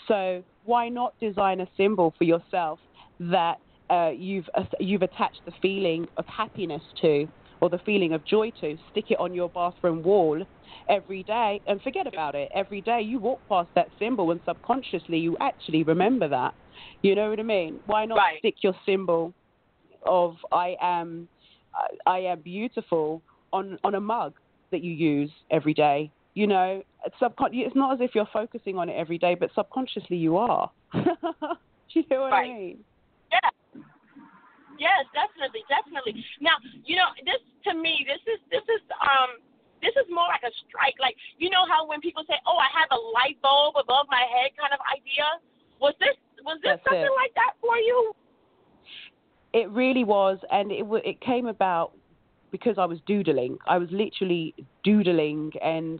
So 0.07 0.43
why 0.63 0.89
not 0.89 1.13
design 1.21 1.61
a 1.61 1.67
symbol 1.77 2.13
for 2.17 2.23
yourself 2.23 2.79
that 3.19 3.57
uh, 3.89 4.11
you've 4.15 4.49
uh, 4.55 4.63
you've 4.79 5.01
attached 5.01 5.41
the 5.45 5.53
feeling 5.61 6.07
of 6.17 6.25
happiness 6.25 6.81
to 7.01 7.27
or 7.61 7.69
the 7.69 7.79
feeling 7.85 8.13
of 8.13 8.25
joy 8.25 8.51
to? 8.61 8.77
Stick 8.91 9.05
it 9.09 9.19
on 9.19 9.33
your 9.33 9.49
bathroom 9.49 10.03
wall 10.03 10.43
every 10.89 11.23
day 11.23 11.61
and 11.67 11.81
forget 11.81 12.07
about 12.07 12.35
it. 12.35 12.49
Every 12.53 12.81
day 12.81 13.01
you 13.01 13.19
walk 13.19 13.41
past 13.49 13.69
that 13.75 13.87
symbol 13.99 14.31
and 14.31 14.41
subconsciously 14.45 15.17
you 15.19 15.37
actually 15.39 15.83
remember 15.83 16.27
that. 16.27 16.53
You 17.01 17.15
know 17.15 17.29
what 17.29 17.39
I 17.39 17.43
mean? 17.43 17.79
Why 17.85 18.05
not 18.05 18.17
right. 18.17 18.39
stick 18.39 18.55
your 18.63 18.75
symbol 18.85 19.33
of 20.05 20.35
I 20.51 20.75
am 20.81 21.27
I 22.05 22.19
am 22.19 22.41
beautiful 22.41 23.21
on 23.51 23.77
on 23.83 23.95
a 23.95 23.99
mug 24.01 24.33
that 24.71 24.83
you 24.83 24.91
use 24.91 25.31
every 25.51 25.73
day 25.73 26.11
you 26.33 26.47
know, 26.47 26.81
subcon- 27.21 27.49
it's 27.53 27.75
not 27.75 27.93
as 27.93 28.01
if 28.01 28.15
you're 28.15 28.29
focusing 28.33 28.77
on 28.77 28.89
it 28.89 28.93
every 28.93 29.17
day, 29.17 29.35
but 29.35 29.51
subconsciously 29.53 30.17
you 30.17 30.37
are. 30.37 30.71
Do 30.93 30.99
you 31.99 32.03
know 32.09 32.21
what 32.21 32.31
right. 32.31 32.49
I 32.49 32.53
mean? 32.53 32.77
Yeah. 33.31 33.81
Yes, 34.79 35.05
definitely, 35.13 35.61
definitely. 35.69 36.25
Now, 36.41 36.57
you 36.85 36.95
know, 36.95 37.13
this 37.25 37.37
to 37.69 37.77
me, 37.77 38.05
this 38.09 38.21
is 38.25 38.41
this 38.49 38.65
is 38.65 38.81
um 38.97 39.37
this 39.81 39.93
is 39.93 40.09
more 40.09 40.25
like 40.25 40.41
a 40.41 40.53
strike. 40.65 40.97
Like 40.99 41.15
you 41.37 41.49
know 41.49 41.69
how 41.69 41.85
when 41.85 42.01
people 42.01 42.23
say, 42.25 42.35
"Oh, 42.47 42.57
I 42.57 42.69
have 42.73 42.89
a 42.89 42.99
light 43.13 43.37
bulb 43.41 43.75
above 43.77 44.07
my 44.09 44.25
head," 44.25 44.57
kind 44.57 44.73
of 44.73 44.81
idea. 44.89 45.27
Was 45.79 45.93
this 45.99 46.17
was 46.41 46.57
this 46.63 46.81
That's 46.81 46.83
something 46.89 47.13
it. 47.13 47.21
like 47.21 47.33
that 47.35 47.53
for 47.61 47.77
you? 47.77 48.13
It 49.53 49.69
really 49.69 50.03
was, 50.03 50.39
and 50.51 50.71
it 50.71 50.85
it 51.05 51.21
came 51.21 51.45
about 51.45 51.93
because 52.53 52.75
I 52.77 52.85
was 52.85 52.99
doodling. 53.07 53.57
I 53.67 53.79
was 53.79 53.89
literally 53.91 54.53
doodling, 54.83 55.51
and 55.61 55.99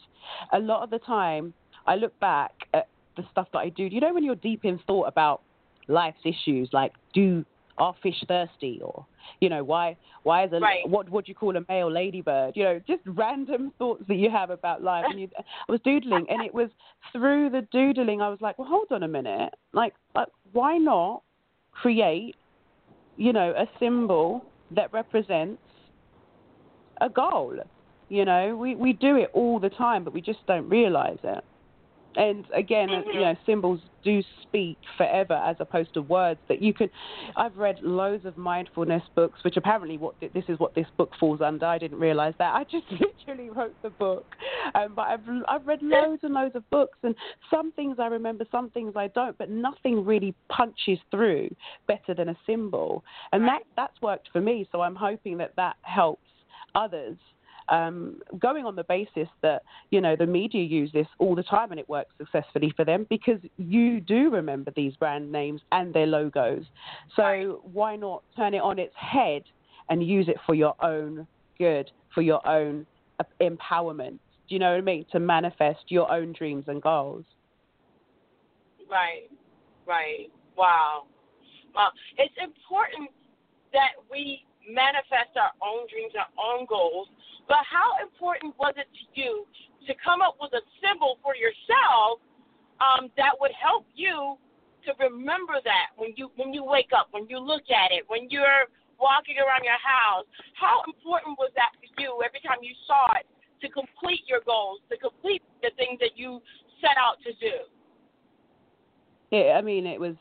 a 0.54 0.60
lot 0.60 0.84
of 0.84 0.92
the 0.92 1.00
time, 1.00 1.52
I 1.88 1.96
look 1.96 2.18
back 2.20 2.52
at 2.76 2.88
the 3.18 3.24
stuff 3.32 3.48
that 3.54 3.60
I 3.60 3.70
do. 3.70 3.84
You 3.84 4.00
know, 4.00 4.14
when 4.14 4.24
you're 4.24 4.36
deep 4.36 4.64
in 4.64 4.80
thought 4.86 5.08
about 5.08 5.42
life's 5.88 6.22
issues, 6.24 6.70
like 6.72 6.94
do 7.14 7.44
are 7.80 7.96
fish 8.04 8.24
thirsty, 8.28 8.80
or 8.84 9.04
you 9.40 9.50
know, 9.50 9.64
why 9.64 9.98
why 10.22 10.46
is 10.46 10.54
a 10.54 10.60
right. 10.60 10.88
what 10.88 11.10
would 11.10 11.28
you 11.28 11.34
call 11.34 11.58
a 11.58 11.66
male 11.68 11.92
ladybird? 11.92 12.56
You 12.56 12.66
know, 12.66 12.82
just 12.86 13.02
random 13.08 13.74
thoughts 13.80 14.04
that 14.08 14.16
you 14.16 14.30
have 14.30 14.52
about 14.52 14.84
life. 14.84 15.06
And 15.10 15.20
you, 15.20 15.30
I 15.40 15.72
was 15.72 15.82
doodling, 15.84 16.28
and 16.30 16.46
it 16.46 16.54
was 16.54 16.70
through 17.12 17.50
the 17.50 17.68
doodling 17.72 18.22
I 18.22 18.30
was 18.30 18.40
like, 18.42 18.60
well, 18.60 18.68
hold 18.68 18.92
on 18.92 19.02
a 19.02 19.08
minute, 19.08 19.56
like, 19.74 19.96
like 20.16 20.28
why 20.52 20.78
not 20.78 21.24
create, 21.72 22.36
you 23.18 23.34
know, 23.34 23.56
a 23.58 23.66
symbol 23.80 24.46
that 24.70 24.94
represents 24.94 25.60
a 27.02 27.10
goal. 27.10 27.56
You 28.10 28.26
know, 28.26 28.56
we, 28.56 28.76
we 28.76 28.94
do 28.94 29.16
it 29.18 29.30
all 29.34 29.60
the 29.60 29.70
time, 29.70 30.04
but 30.04 30.14
we 30.14 30.22
just 30.22 30.46
don't 30.48 30.70
realize 30.70 31.18
it. 31.24 31.44
And 32.16 32.46
again, 32.54 32.90
mm-hmm. 32.90 33.10
you 33.10 33.22
know, 33.22 33.36
symbols 33.46 33.80
do 34.04 34.22
speak 34.42 34.78
forever 34.98 35.34
as 35.34 35.56
opposed 35.60 35.94
to 35.94 36.02
words 36.02 36.40
that 36.48 36.62
you 36.62 36.74
can. 36.74 36.90
I've 37.36 37.58
read 37.58 37.80
loads 37.82 38.26
of 38.26 38.38
mindfulness 38.38 39.02
books, 39.16 39.40
which 39.44 39.58
apparently 39.58 39.98
what 39.98 40.16
this 40.20 40.44
is 40.48 40.60
what 40.60 40.76
this 40.76 40.86
book 40.98 41.12
falls 41.20 41.42
under. 41.42 41.66
I 41.66 41.78
didn't 41.78 42.00
realize 42.00 42.34
that. 42.38 42.54
I 42.54 42.66
just 42.66 42.86
literally 42.92 43.50
wrote 43.50 43.76
the 43.82 43.90
book, 43.90 44.26
um, 44.76 44.94
but 44.96 45.04
I've 45.04 45.22
I've 45.48 45.66
read 45.66 45.82
loads 45.82 46.24
and 46.24 46.34
loads 46.34 46.56
of 46.56 46.70
books, 46.70 46.98
and 47.04 47.16
some 47.50 47.72
things 47.72 47.98
I 48.00 48.08
remember, 48.08 48.46
some 48.52 48.70
things 48.70 48.94
I 48.96 49.08
don't. 49.08 49.38
But 49.38 49.50
nothing 49.50 50.06
really 50.06 50.36
punches 50.50 51.00
through 51.10 51.50
better 51.88 52.14
than 52.14 52.30
a 52.30 52.36
symbol, 52.46 53.04
and 53.32 53.48
that 53.48 53.62
that's 53.76 54.00
worked 54.02 54.30
for 54.32 54.42
me. 54.42 54.68
So 54.72 54.82
I'm 54.82 54.96
hoping 54.96 55.38
that 55.38 55.54
that 55.56 55.78
helps 55.82 56.23
others 56.76 57.18
um, 57.70 58.20
going 58.40 58.66
on 58.66 58.76
the 58.76 58.84
basis 58.84 59.28
that 59.42 59.62
you 59.90 60.02
know 60.02 60.16
the 60.16 60.26
media 60.26 60.64
use 60.64 60.92
this 60.92 61.08
all 61.20 61.36
the 61.36 61.44
time 61.44 61.72
and 61.72 61.80
it 61.80 61.88
works 61.88 62.14
successfully 62.18 62.74
for 62.76 62.86
them 62.86 63.06
because 63.10 63.40
you 63.58 64.00
do 64.00 64.30
remember 64.30 64.72
these 64.76 64.96
brand 64.98 65.32
names 65.32 65.62
and 65.72 65.94
their 65.94 66.08
logos. 66.08 66.64
So 67.16 67.62
why 67.72 67.96
not 67.96 68.24
turn 68.36 68.54
it 68.54 68.62
on 68.62 68.80
its 68.80 68.94
head 68.96 69.44
and 69.90 70.06
use 70.06 70.28
it 70.28 70.38
for 70.46 70.56
your 70.56 70.76
own 70.84 71.28
good, 71.58 71.90
for 72.14 72.22
your 72.22 72.46
own 72.48 72.86
uh, 73.20 73.24
empowerment? 73.42 74.20
Do 74.50 74.56
you 74.56 74.60
know 74.60 74.72
what 74.72 74.80
I 74.80 74.82
mean? 74.82 75.06
To 75.12 75.20
manifest 75.20 75.86
your 75.88 76.12
own 76.12 76.34
dreams 76.34 76.66
and 76.68 76.82
goals. 76.82 77.26
Right, 78.90 79.30
right. 79.88 80.32
Wow. 80.58 81.06
Wow. 81.74 81.90
It's 82.18 82.36
important 82.44 83.10
that 83.72 83.94
we 84.12 84.44
manifest 84.68 85.36
our 85.36 85.52
own 85.60 85.88
dreams, 85.92 86.14
our 86.16 86.32
own 86.40 86.66
goals. 86.66 87.10
But 87.48 87.64
how 87.68 88.00
important 88.00 88.56
was 88.58 88.74
it 88.78 88.88
to 88.88 89.04
you 89.20 89.46
to 89.88 89.94
come 90.00 90.22
up 90.22 90.40
with 90.40 90.54
a 90.56 90.64
symbol 90.80 91.20
for 91.22 91.36
yourself 91.36 92.24
um, 92.80 93.12
that 93.20 93.36
would 93.40 93.52
help 93.56 93.86
you 93.96 94.40
to 94.88 94.92
remember 95.00 95.60
that 95.64 95.96
when 95.96 96.12
you 96.16 96.32
when 96.36 96.54
you 96.54 96.64
wake 96.64 96.92
up, 96.96 97.08
when 97.12 97.28
you 97.30 97.40
look 97.40 97.64
at 97.72 97.92
it, 97.92 98.04
when 98.08 98.28
you're 98.30 98.68
walking 99.00 99.36
around 99.36 99.68
your 99.68 99.80
house? 99.84 100.24
How 100.56 100.80
important 100.88 101.36
was 101.38 101.52
that 101.60 101.76
for 101.76 101.88
you 102.00 102.24
every 102.24 102.40
time 102.40 102.64
you 102.64 102.72
saw 102.88 103.12
it 103.20 103.28
to 103.60 103.68
complete 103.68 104.24
your 104.28 104.40
goals, 104.46 104.80
to 104.88 104.98
complete 104.98 105.44
the 105.62 105.72
things 105.76 106.00
that 106.00 106.16
you 106.16 106.40
set 106.80 106.96
out 106.96 107.20
to 107.28 107.32
do? 107.40 107.68
Yeah, 109.32 109.60
I 109.60 109.62
mean, 109.62 109.88
it 109.88 110.00
was 110.00 110.16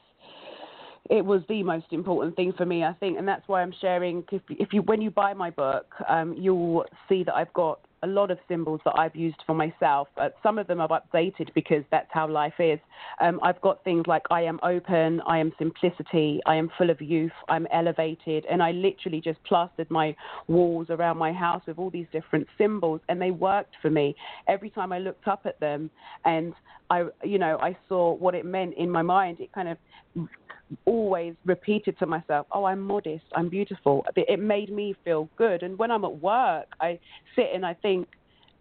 it 1.12 1.22
was 1.26 1.42
the 1.46 1.62
most 1.62 1.86
important 1.90 2.34
thing 2.36 2.54
for 2.56 2.64
me, 2.64 2.84
I 2.84 2.94
think, 2.94 3.18
and 3.18 3.28
that's 3.28 3.46
why 3.46 3.60
I'm 3.60 3.74
sharing. 3.82 4.24
If, 4.32 4.40
if 4.48 4.72
you 4.72 4.80
when 4.80 5.02
you 5.02 5.10
buy 5.10 5.34
my 5.34 5.50
book, 5.50 5.92
um, 6.08 6.34
you'll 6.38 6.86
see 7.06 7.22
that 7.24 7.34
I've 7.34 7.52
got 7.52 7.80
a 8.02 8.06
lot 8.06 8.30
of 8.30 8.38
symbols 8.48 8.80
that 8.86 8.94
I've 8.98 9.14
used 9.14 9.36
for 9.46 9.54
myself. 9.54 10.08
Uh, 10.16 10.30
some 10.42 10.58
of 10.58 10.66
them 10.66 10.80
I've 10.80 10.90
updated 10.90 11.52
because 11.54 11.84
that's 11.90 12.08
how 12.10 12.26
life 12.26 12.54
is. 12.58 12.80
Um, 13.20 13.38
I've 13.42 13.60
got 13.60 13.84
things 13.84 14.04
like 14.06 14.22
I 14.30 14.40
am 14.40 14.58
open, 14.62 15.20
I 15.26 15.38
am 15.38 15.52
simplicity, 15.58 16.40
I 16.46 16.56
am 16.56 16.70
full 16.78 16.88
of 16.88 17.00
youth, 17.02 17.30
I'm 17.48 17.66
elevated, 17.72 18.46
and 18.50 18.62
I 18.62 18.72
literally 18.72 19.20
just 19.20 19.38
plastered 19.44 19.90
my 19.90 20.16
walls 20.48 20.86
around 20.88 21.18
my 21.18 21.32
house 21.32 21.62
with 21.66 21.78
all 21.78 21.90
these 21.90 22.08
different 22.10 22.48
symbols, 22.56 23.02
and 23.10 23.20
they 23.20 23.30
worked 23.30 23.74
for 23.82 23.90
me. 23.90 24.16
Every 24.48 24.70
time 24.70 24.92
I 24.92 24.98
looked 24.98 25.28
up 25.28 25.42
at 25.44 25.60
them, 25.60 25.90
and 26.24 26.54
I, 26.90 27.04
you 27.22 27.38
know, 27.38 27.58
I 27.60 27.76
saw 27.88 28.14
what 28.14 28.34
it 28.34 28.44
meant 28.44 28.74
in 28.78 28.90
my 28.90 29.02
mind. 29.02 29.40
It 29.40 29.52
kind 29.52 29.68
of 29.68 29.78
always 30.84 31.34
repeated 31.44 31.98
to 31.98 32.06
myself, 32.06 32.46
"Oh, 32.52 32.64
I'm 32.64 32.80
modest, 32.80 33.24
I'm 33.34 33.48
beautiful." 33.48 34.04
It 34.16 34.38
made 34.40 34.70
me 34.70 34.94
feel 35.04 35.28
good. 35.36 35.62
And 35.62 35.78
when 35.78 35.90
I'm 35.90 36.04
at 36.04 36.16
work, 36.16 36.66
I 36.80 36.98
sit 37.34 37.50
and 37.52 37.64
I 37.64 37.74
think, 37.74 38.08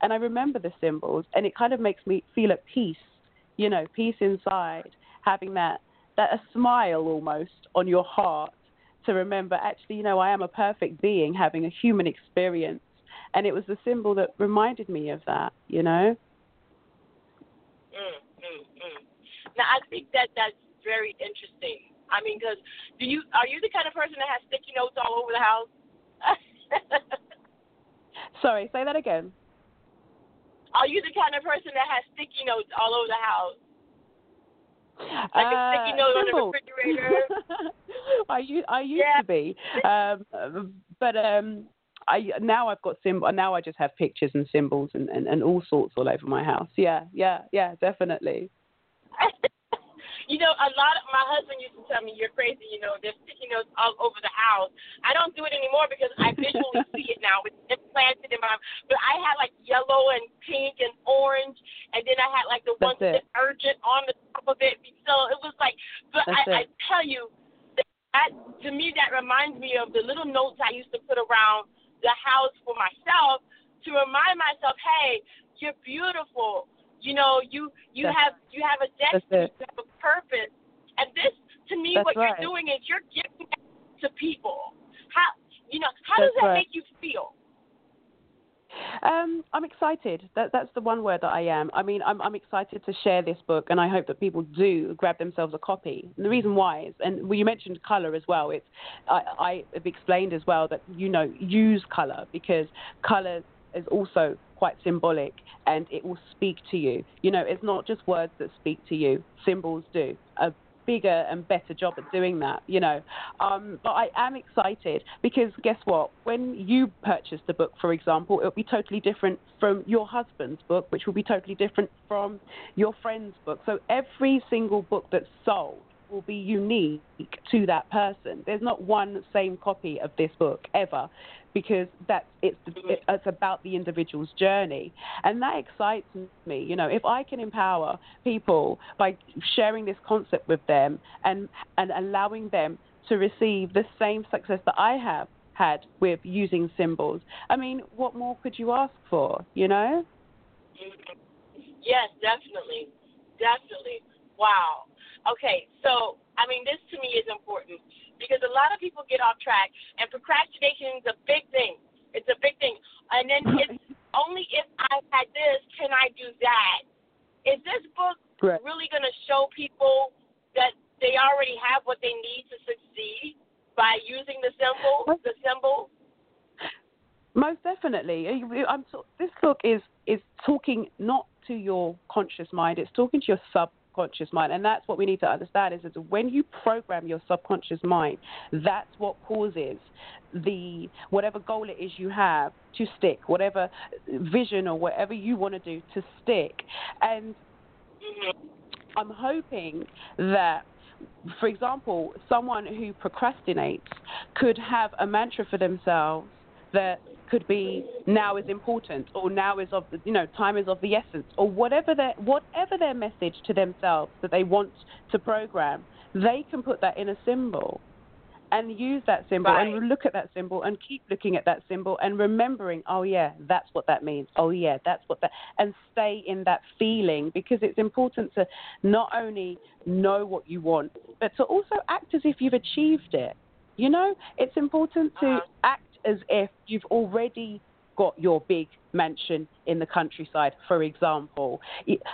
and 0.01 0.11
I 0.11 0.17
remember 0.17 0.59
the 0.59 0.73
symbols, 0.81 1.25
and 1.35 1.45
it 1.45 1.55
kind 1.55 1.73
of 1.73 1.79
makes 1.79 2.05
me 2.07 2.23
feel 2.33 2.51
at 2.51 2.65
peace. 2.65 2.97
You 3.57 3.69
know, 3.69 3.85
peace 3.93 4.15
inside, 4.19 4.89
having 5.23 5.53
that 5.55 5.81
that 6.17 6.33
a 6.33 6.41
smile 6.53 7.07
almost 7.07 7.67
on 7.75 7.87
your 7.87 8.03
heart 8.03 8.51
to 9.05 9.13
remember. 9.13 9.55
Actually, 9.55 9.97
you 9.97 10.03
know, 10.03 10.19
I 10.19 10.31
am 10.31 10.41
a 10.41 10.47
perfect 10.47 11.01
being 11.01 11.33
having 11.33 11.65
a 11.65 11.69
human 11.81 12.07
experience, 12.07 12.81
and 13.33 13.45
it 13.45 13.53
was 13.53 13.65
the 13.67 13.77
symbol 13.83 14.15
that 14.15 14.31
reminded 14.37 14.89
me 14.89 15.09
of 15.11 15.21
that. 15.27 15.53
You 15.67 15.83
know. 15.83 16.15
Mm, 17.93 18.19
mm, 18.39 18.63
mm. 18.77 19.05
Now 19.57 19.65
I 19.65 19.79
think 19.89 20.11
that 20.13 20.29
that's 20.35 20.55
very 20.83 21.15
interesting 21.19 21.90
I 22.11 22.21
mean, 22.23 22.39
because 22.39 22.57
do 22.99 23.05
you 23.05 23.23
are 23.33 23.47
you 23.47 23.61
the 23.63 23.69
kind 23.71 23.87
of 23.87 23.93
person 23.93 24.15
that 24.19 24.27
has 24.27 24.41
sticky 24.47 24.73
notes 24.75 24.97
all 24.99 25.23
over 25.23 25.31
the 25.31 25.39
house? 25.39 25.69
Sorry, 28.41 28.69
say 28.71 28.83
that 28.83 28.95
again. 28.95 29.31
Are 30.73 30.87
you 30.87 31.01
the 31.01 31.11
kind 31.13 31.35
of 31.35 31.43
person 31.43 31.71
that 31.73 31.87
has 31.87 32.03
sticky 32.13 32.45
notes 32.45 32.69
all 32.79 32.95
over 32.95 33.07
the 33.07 33.21
house? 33.21 33.55
Like 35.35 35.45
uh, 35.45 35.55
a 35.55 35.73
sticky 35.73 35.93
note 35.97 36.15
simple. 36.25 36.41
on 36.41 36.51
the 36.51 36.57
refrigerator. 36.77 37.23
I 38.29 38.39
used 38.39 38.65
I 38.69 38.81
used 38.81 39.03
yeah. 39.03 39.21
to 39.21 39.27
be, 39.27 39.55
um, 39.83 40.25
but 40.99 41.17
um, 41.17 41.65
I 42.07 42.31
now 42.39 42.67
I've 42.67 42.81
got 42.81 42.97
symbol. 43.03 43.31
Now 43.31 43.53
I 43.53 43.61
just 43.61 43.77
have 43.79 43.95
pictures 43.97 44.31
and 44.33 44.47
symbols 44.51 44.91
and, 44.93 45.09
and, 45.09 45.27
and 45.27 45.43
all 45.43 45.61
sorts 45.67 45.93
all 45.97 46.07
over 46.07 46.25
my 46.25 46.43
house. 46.43 46.69
Yeah, 46.77 47.03
yeah, 47.13 47.41
yeah, 47.51 47.75
definitely. 47.81 48.49
You 50.31 50.39
know, 50.39 50.55
a 50.55 50.69
lot 50.79 50.95
of 50.95 51.03
my 51.11 51.27
husband 51.27 51.59
used 51.59 51.75
to 51.75 51.83
tell 51.91 51.99
me, 51.99 52.15
"You're 52.15 52.31
crazy." 52.31 52.63
You 52.71 52.79
know, 52.79 52.95
there's 53.03 53.19
sticky 53.27 53.51
notes 53.51 53.67
all 53.75 53.99
over 53.99 54.15
the 54.23 54.31
house. 54.31 54.71
I 55.03 55.11
don't 55.11 55.35
do 55.35 55.43
it 55.43 55.51
anymore 55.51 55.91
because 55.91 56.07
I 56.23 56.31
visually 56.31 56.87
see 56.95 57.11
it 57.11 57.19
now. 57.19 57.43
It's 57.43 57.59
implanted 57.67 58.31
in 58.31 58.39
my. 58.39 58.55
But 58.87 58.95
I 59.03 59.19
had 59.19 59.35
like 59.35 59.51
yellow 59.67 60.15
and 60.15 60.23
pink 60.39 60.79
and 60.79 60.95
orange, 61.03 61.59
and 61.91 61.99
then 62.07 62.15
I 62.15 62.31
had 62.31 62.47
like 62.47 62.63
the 62.63 62.79
ones 62.79 63.03
that 63.03 63.27
urgent 63.35 63.75
on 63.83 64.07
the 64.07 64.15
top 64.31 64.47
of 64.47 64.57
it. 64.63 64.79
So 65.03 65.13
it 65.35 65.39
was 65.43 65.51
like, 65.59 65.75
but 66.15 66.23
I, 66.31 66.63
I 66.63 66.71
tell 66.87 67.03
you, 67.03 67.27
that 67.75 68.31
to 68.63 68.69
me 68.71 68.95
that 68.95 69.11
reminds 69.11 69.59
me 69.59 69.75
of 69.75 69.91
the 69.91 69.99
little 69.99 70.27
notes 70.27 70.59
I 70.63 70.71
used 70.71 70.91
to 70.95 70.99
put 71.07 71.19
around 71.19 71.67
the 72.03 72.15
house 72.23 72.55
for 72.63 72.75
myself 72.75 73.43
to 73.83 73.89
remind 73.91 74.37
myself, 74.37 74.75
hey, 74.79 75.21
you're 75.59 75.77
beautiful. 75.83 76.67
You 77.01 77.13
know, 77.13 77.41
you 77.49 77.71
you 77.93 78.05
That's 78.05 78.17
have 78.17 78.33
you 78.51 78.61
have 78.63 78.79
a 78.81 78.89
destiny, 78.97 79.51
you 79.59 79.65
have 79.67 79.79
a 79.81 79.87
purpose, 80.01 80.53
and 80.97 81.09
this 81.15 81.33
to 81.69 81.75
me, 81.81 81.93
That's 81.95 82.05
what 82.05 82.15
right. 82.15 82.37
you're 82.39 82.53
doing 82.53 82.67
is 82.67 82.79
you're 82.87 83.05
giving 83.09 83.47
to 84.01 84.09
people. 84.19 84.73
How 85.13 85.33
you 85.69 85.79
know 85.79 85.87
how 86.05 86.21
That's 86.21 86.33
does 86.33 86.41
that 86.41 86.47
right. 86.47 86.53
make 86.61 86.69
you 86.71 86.83
feel? 87.01 87.33
Um, 89.03 89.43
I'm 89.53 89.63
excited. 89.63 90.29
That, 90.35 90.51
that's 90.53 90.69
the 90.75 90.81
one 90.81 91.03
word 91.03 91.21
that 91.21 91.31
I 91.33 91.41
am. 91.41 91.69
I 91.73 91.83
mean, 91.83 92.01
I'm, 92.05 92.21
I'm 92.21 92.35
excited 92.35 92.83
to 92.85 92.93
share 93.03 93.21
this 93.21 93.37
book, 93.47 93.67
and 93.69 93.79
I 93.79 93.87
hope 93.87 94.07
that 94.07 94.19
people 94.19 94.43
do 94.43 94.93
grab 94.95 95.17
themselves 95.17 95.53
a 95.53 95.57
copy. 95.57 96.09
And 96.15 96.25
the 96.25 96.29
reason 96.29 96.55
why 96.55 96.85
is, 96.87 96.93
and 96.99 97.27
well, 97.27 97.37
you 97.37 97.45
mentioned 97.45 97.81
color 97.83 98.15
as 98.15 98.23
well. 98.27 98.51
It's 98.51 98.65
I, 99.09 99.21
I 99.39 99.63
have 99.73 99.85
explained 99.85 100.33
as 100.33 100.41
well 100.47 100.67
that 100.69 100.81
you 100.95 101.09
know 101.09 101.31
use 101.39 101.83
color 101.93 102.25
because 102.31 102.67
color 103.03 103.41
is 103.75 103.85
also 103.87 104.37
quite 104.55 104.75
symbolic 104.83 105.33
and 105.65 105.87
it 105.91 106.03
will 106.03 106.19
speak 106.31 106.57
to 106.69 106.77
you. 106.77 107.03
You 107.21 107.31
know, 107.31 107.43
it's 107.45 107.63
not 107.63 107.87
just 107.87 108.07
words 108.07 108.31
that 108.39 108.49
speak 108.59 108.79
to 108.89 108.95
you, 108.95 109.23
symbols 109.45 109.83
do. 109.93 110.15
A 110.37 110.53
bigger 110.85 111.25
and 111.29 111.47
better 111.47 111.73
job 111.73 111.93
at 111.97 112.11
doing 112.11 112.39
that, 112.39 112.61
you 112.67 112.79
know. 112.79 113.01
Um, 113.39 113.79
but 113.83 113.91
I 113.91 114.09
am 114.15 114.35
excited 114.35 115.03
because 115.21 115.51
guess 115.63 115.77
what? 115.85 116.11
When 116.23 116.55
you 116.55 116.91
purchase 117.03 117.39
the 117.47 117.53
book, 117.53 117.71
for 117.79 117.93
example, 117.93 118.39
it'll 118.39 118.51
be 118.51 118.63
totally 118.63 118.99
different 118.99 119.39
from 119.59 119.83
your 119.85 120.07
husband's 120.07 120.61
book, 120.67 120.87
which 120.89 121.05
will 121.05 121.13
be 121.13 121.23
totally 121.23 121.55
different 121.55 121.89
from 122.07 122.39
your 122.75 122.93
friend's 123.01 123.35
book. 123.45 123.59
So 123.65 123.79
every 123.89 124.43
single 124.49 124.81
book 124.83 125.05
that's 125.11 125.27
sold 125.45 125.81
will 126.11 126.21
be 126.23 126.35
unique 126.35 127.01
to 127.49 127.65
that 127.65 127.89
person. 127.89 128.43
There's 128.45 128.61
not 128.61 128.83
one 128.83 129.23
same 129.33 129.57
copy 129.57 129.99
of 130.01 130.11
this 130.17 130.31
book 130.37 130.61
ever 130.75 131.07
because 131.53 131.87
that's 132.07 132.25
it's 132.41 132.57
it's 132.87 133.25
about 133.25 133.61
the 133.63 133.75
individual's 133.75 134.31
journey 134.39 134.93
and 135.25 135.41
that 135.41 135.57
excites 135.57 136.07
me 136.45 136.63
you 136.63 136.77
know 136.77 136.87
if 136.87 137.03
i 137.03 137.23
can 137.23 137.41
empower 137.41 137.99
people 138.23 138.79
by 138.97 139.17
sharing 139.53 139.83
this 139.83 139.97
concept 140.07 140.47
with 140.47 140.65
them 140.67 140.97
and 141.25 141.49
and 141.77 141.91
allowing 141.91 142.47
them 142.49 142.77
to 143.07 143.17
receive 143.17 143.73
the 143.73 143.83
same 143.99 144.23
success 144.31 144.59
that 144.65 144.75
I 144.77 144.93
have 144.93 145.27
had 145.53 145.81
with 145.99 146.19
using 146.23 146.69
symbols. 146.77 147.21
I 147.49 147.55
mean, 147.55 147.81
what 147.89 148.15
more 148.15 148.37
could 148.41 148.57
you 148.57 148.71
ask 148.71 148.93
for, 149.09 149.45
you 149.53 149.67
know? 149.67 150.03
Yes, 151.83 152.07
definitely. 152.21 152.89
Definitely. 153.37 154.01
Wow. 154.37 154.83
Okay, 155.29 155.69
so 155.85 156.17
I 156.37 156.49
mean, 156.49 156.65
this 156.65 156.81
to 156.89 156.97
me 156.97 157.13
is 157.13 157.27
important 157.29 157.77
because 158.17 158.41
a 158.41 158.51
lot 158.53 158.73
of 158.73 158.81
people 158.81 159.05
get 159.05 159.21
off 159.21 159.37
track, 159.37 159.69
and 160.01 160.09
procrastination 160.09 161.01
is 161.01 161.05
a 161.09 161.17
big 161.29 161.45
thing. 161.53 161.77
It's 162.13 162.27
a 162.27 162.37
big 162.41 162.57
thing, 162.59 162.75
and 163.13 163.29
then 163.29 163.41
it's 163.61 163.77
only 164.13 164.47
if 164.51 164.67
I 164.79 164.99
had 165.13 165.27
this 165.31 165.61
can 165.77 165.93
I 165.93 166.09
do 166.17 166.33
that. 166.41 166.81
Is 167.45 167.61
this 167.65 167.85
book 167.95 168.17
really 168.41 168.89
going 168.91 169.05
to 169.05 169.15
show 169.29 169.49
people 169.55 170.13
that 170.53 170.73
they 170.99 171.17
already 171.17 171.57
have 171.57 171.81
what 171.85 171.97
they 172.01 172.13
need 172.13 172.45
to 172.49 172.57
succeed 172.65 173.37
by 173.77 173.97
using 174.05 174.41
the 174.41 174.53
symbol? 174.57 175.05
The 175.23 175.33
symbol. 175.41 175.89
Most 177.33 177.63
definitely. 177.63 178.27
I'm, 178.67 178.85
this 179.17 179.31
book 179.41 179.59
is 179.63 179.81
is 180.05 180.19
talking 180.45 180.89
not 180.99 181.27
to 181.47 181.53
your 181.53 181.95
conscious 182.11 182.47
mind; 182.51 182.77
it's 182.77 182.91
talking 182.93 183.21
to 183.21 183.27
your 183.27 183.41
subconscious 183.91 184.29
mind, 184.31 184.51
and 184.51 184.63
that's 184.63 184.87
what 184.87 184.97
we 184.97 185.05
need 185.05 185.19
to 185.19 185.27
understand. 185.27 185.73
Is 185.73 185.81
that 185.83 185.97
when 186.09 186.29
you 186.29 186.43
program 186.63 187.07
your 187.07 187.21
subconscious 187.27 187.79
mind, 187.83 188.17
that's 188.51 188.89
what 188.97 189.15
causes 189.27 189.77
the 190.33 190.89
whatever 191.09 191.39
goal 191.39 191.67
it 191.69 191.81
is 191.81 191.91
you 191.97 192.09
have 192.09 192.53
to 192.77 192.85
stick, 192.97 193.19
whatever 193.27 193.69
vision 194.07 194.67
or 194.67 194.77
whatever 194.77 195.13
you 195.13 195.35
want 195.35 195.53
to 195.53 195.59
do 195.59 195.81
to 195.93 196.03
stick. 196.21 196.53
And. 197.01 197.35
I'm 198.97 199.09
hoping 199.09 199.85
that 200.17 200.63
for 201.39 201.47
example, 201.47 202.13
someone 202.27 202.65
who 202.65 202.93
procrastinates 202.93 203.79
could 204.35 204.57
have 204.57 204.91
a 204.99 205.07
mantra 205.07 205.45
for 205.49 205.57
themselves 205.57 206.27
that 206.73 206.99
could 207.31 207.47
be 207.47 207.85
now 208.05 208.35
is 208.35 208.45
important 208.49 209.07
or 209.15 209.29
now 209.29 209.57
is 209.57 209.69
of 209.71 209.85
the 209.89 209.99
you 210.03 210.11
know 210.11 210.27
time 210.37 210.57
is 210.57 210.67
of 210.67 210.79
the 210.81 210.93
essence 210.93 211.25
or 211.37 211.49
whatever 211.49 211.95
their 211.95 212.13
whatever 212.17 212.77
their 212.77 212.93
message 212.93 213.35
to 213.47 213.53
themselves 213.53 214.11
that 214.21 214.29
they 214.29 214.43
want 214.43 214.69
to 215.11 215.17
program 215.17 215.83
they 216.13 216.45
can 216.51 216.61
put 216.61 216.81
that 216.81 216.97
in 216.97 217.07
a 217.09 217.17
symbol 217.25 217.79
and 218.51 218.77
use 218.77 219.01
that 219.07 219.25
symbol 219.29 219.49
right. 219.49 219.73
and 219.73 219.87
look 219.87 220.05
at 220.05 220.11
that 220.11 220.29
symbol 220.33 220.63
and 220.63 220.77
keep 220.85 221.01
looking 221.09 221.37
at 221.37 221.45
that 221.45 221.63
symbol 221.69 221.97
and 222.03 222.19
remembering 222.19 222.83
oh 222.89 223.03
yeah 223.03 223.31
that's 223.47 223.69
what 223.71 223.87
that 223.87 224.03
means 224.03 224.27
oh 224.35 224.49
yeah 224.49 224.77
that's 224.83 225.03
what 225.07 225.21
that 225.21 225.31
and 225.57 225.73
stay 225.93 226.21
in 226.27 226.43
that 226.43 226.59
feeling 226.77 227.31
because 227.33 227.59
it's 227.61 227.77
important 227.77 228.29
to 228.35 228.45
not 228.83 229.09
only 229.15 229.57
know 229.85 230.25
what 230.25 230.47
you 230.49 230.59
want 230.59 230.91
but 231.21 231.31
to 231.37 231.43
also 231.43 231.75
act 231.87 232.13
as 232.13 232.21
if 232.25 232.35
you've 232.39 232.53
achieved 232.53 233.13
it 233.13 233.37
you 233.77 233.89
know 233.89 234.13
it's 234.37 234.57
important 234.57 235.13
to 235.21 235.27
uh-huh. 235.27 235.39
act 235.63 235.83
as 236.05 236.17
if 236.29 236.49
you've 236.67 236.85
already 236.85 237.61
got 237.95 238.13
your 238.17 238.41
big 238.47 238.67
mansion 238.93 239.47
in 239.67 239.79
the 239.79 239.85
countryside, 239.85 240.53
for 240.67 240.83
example. 240.83 241.61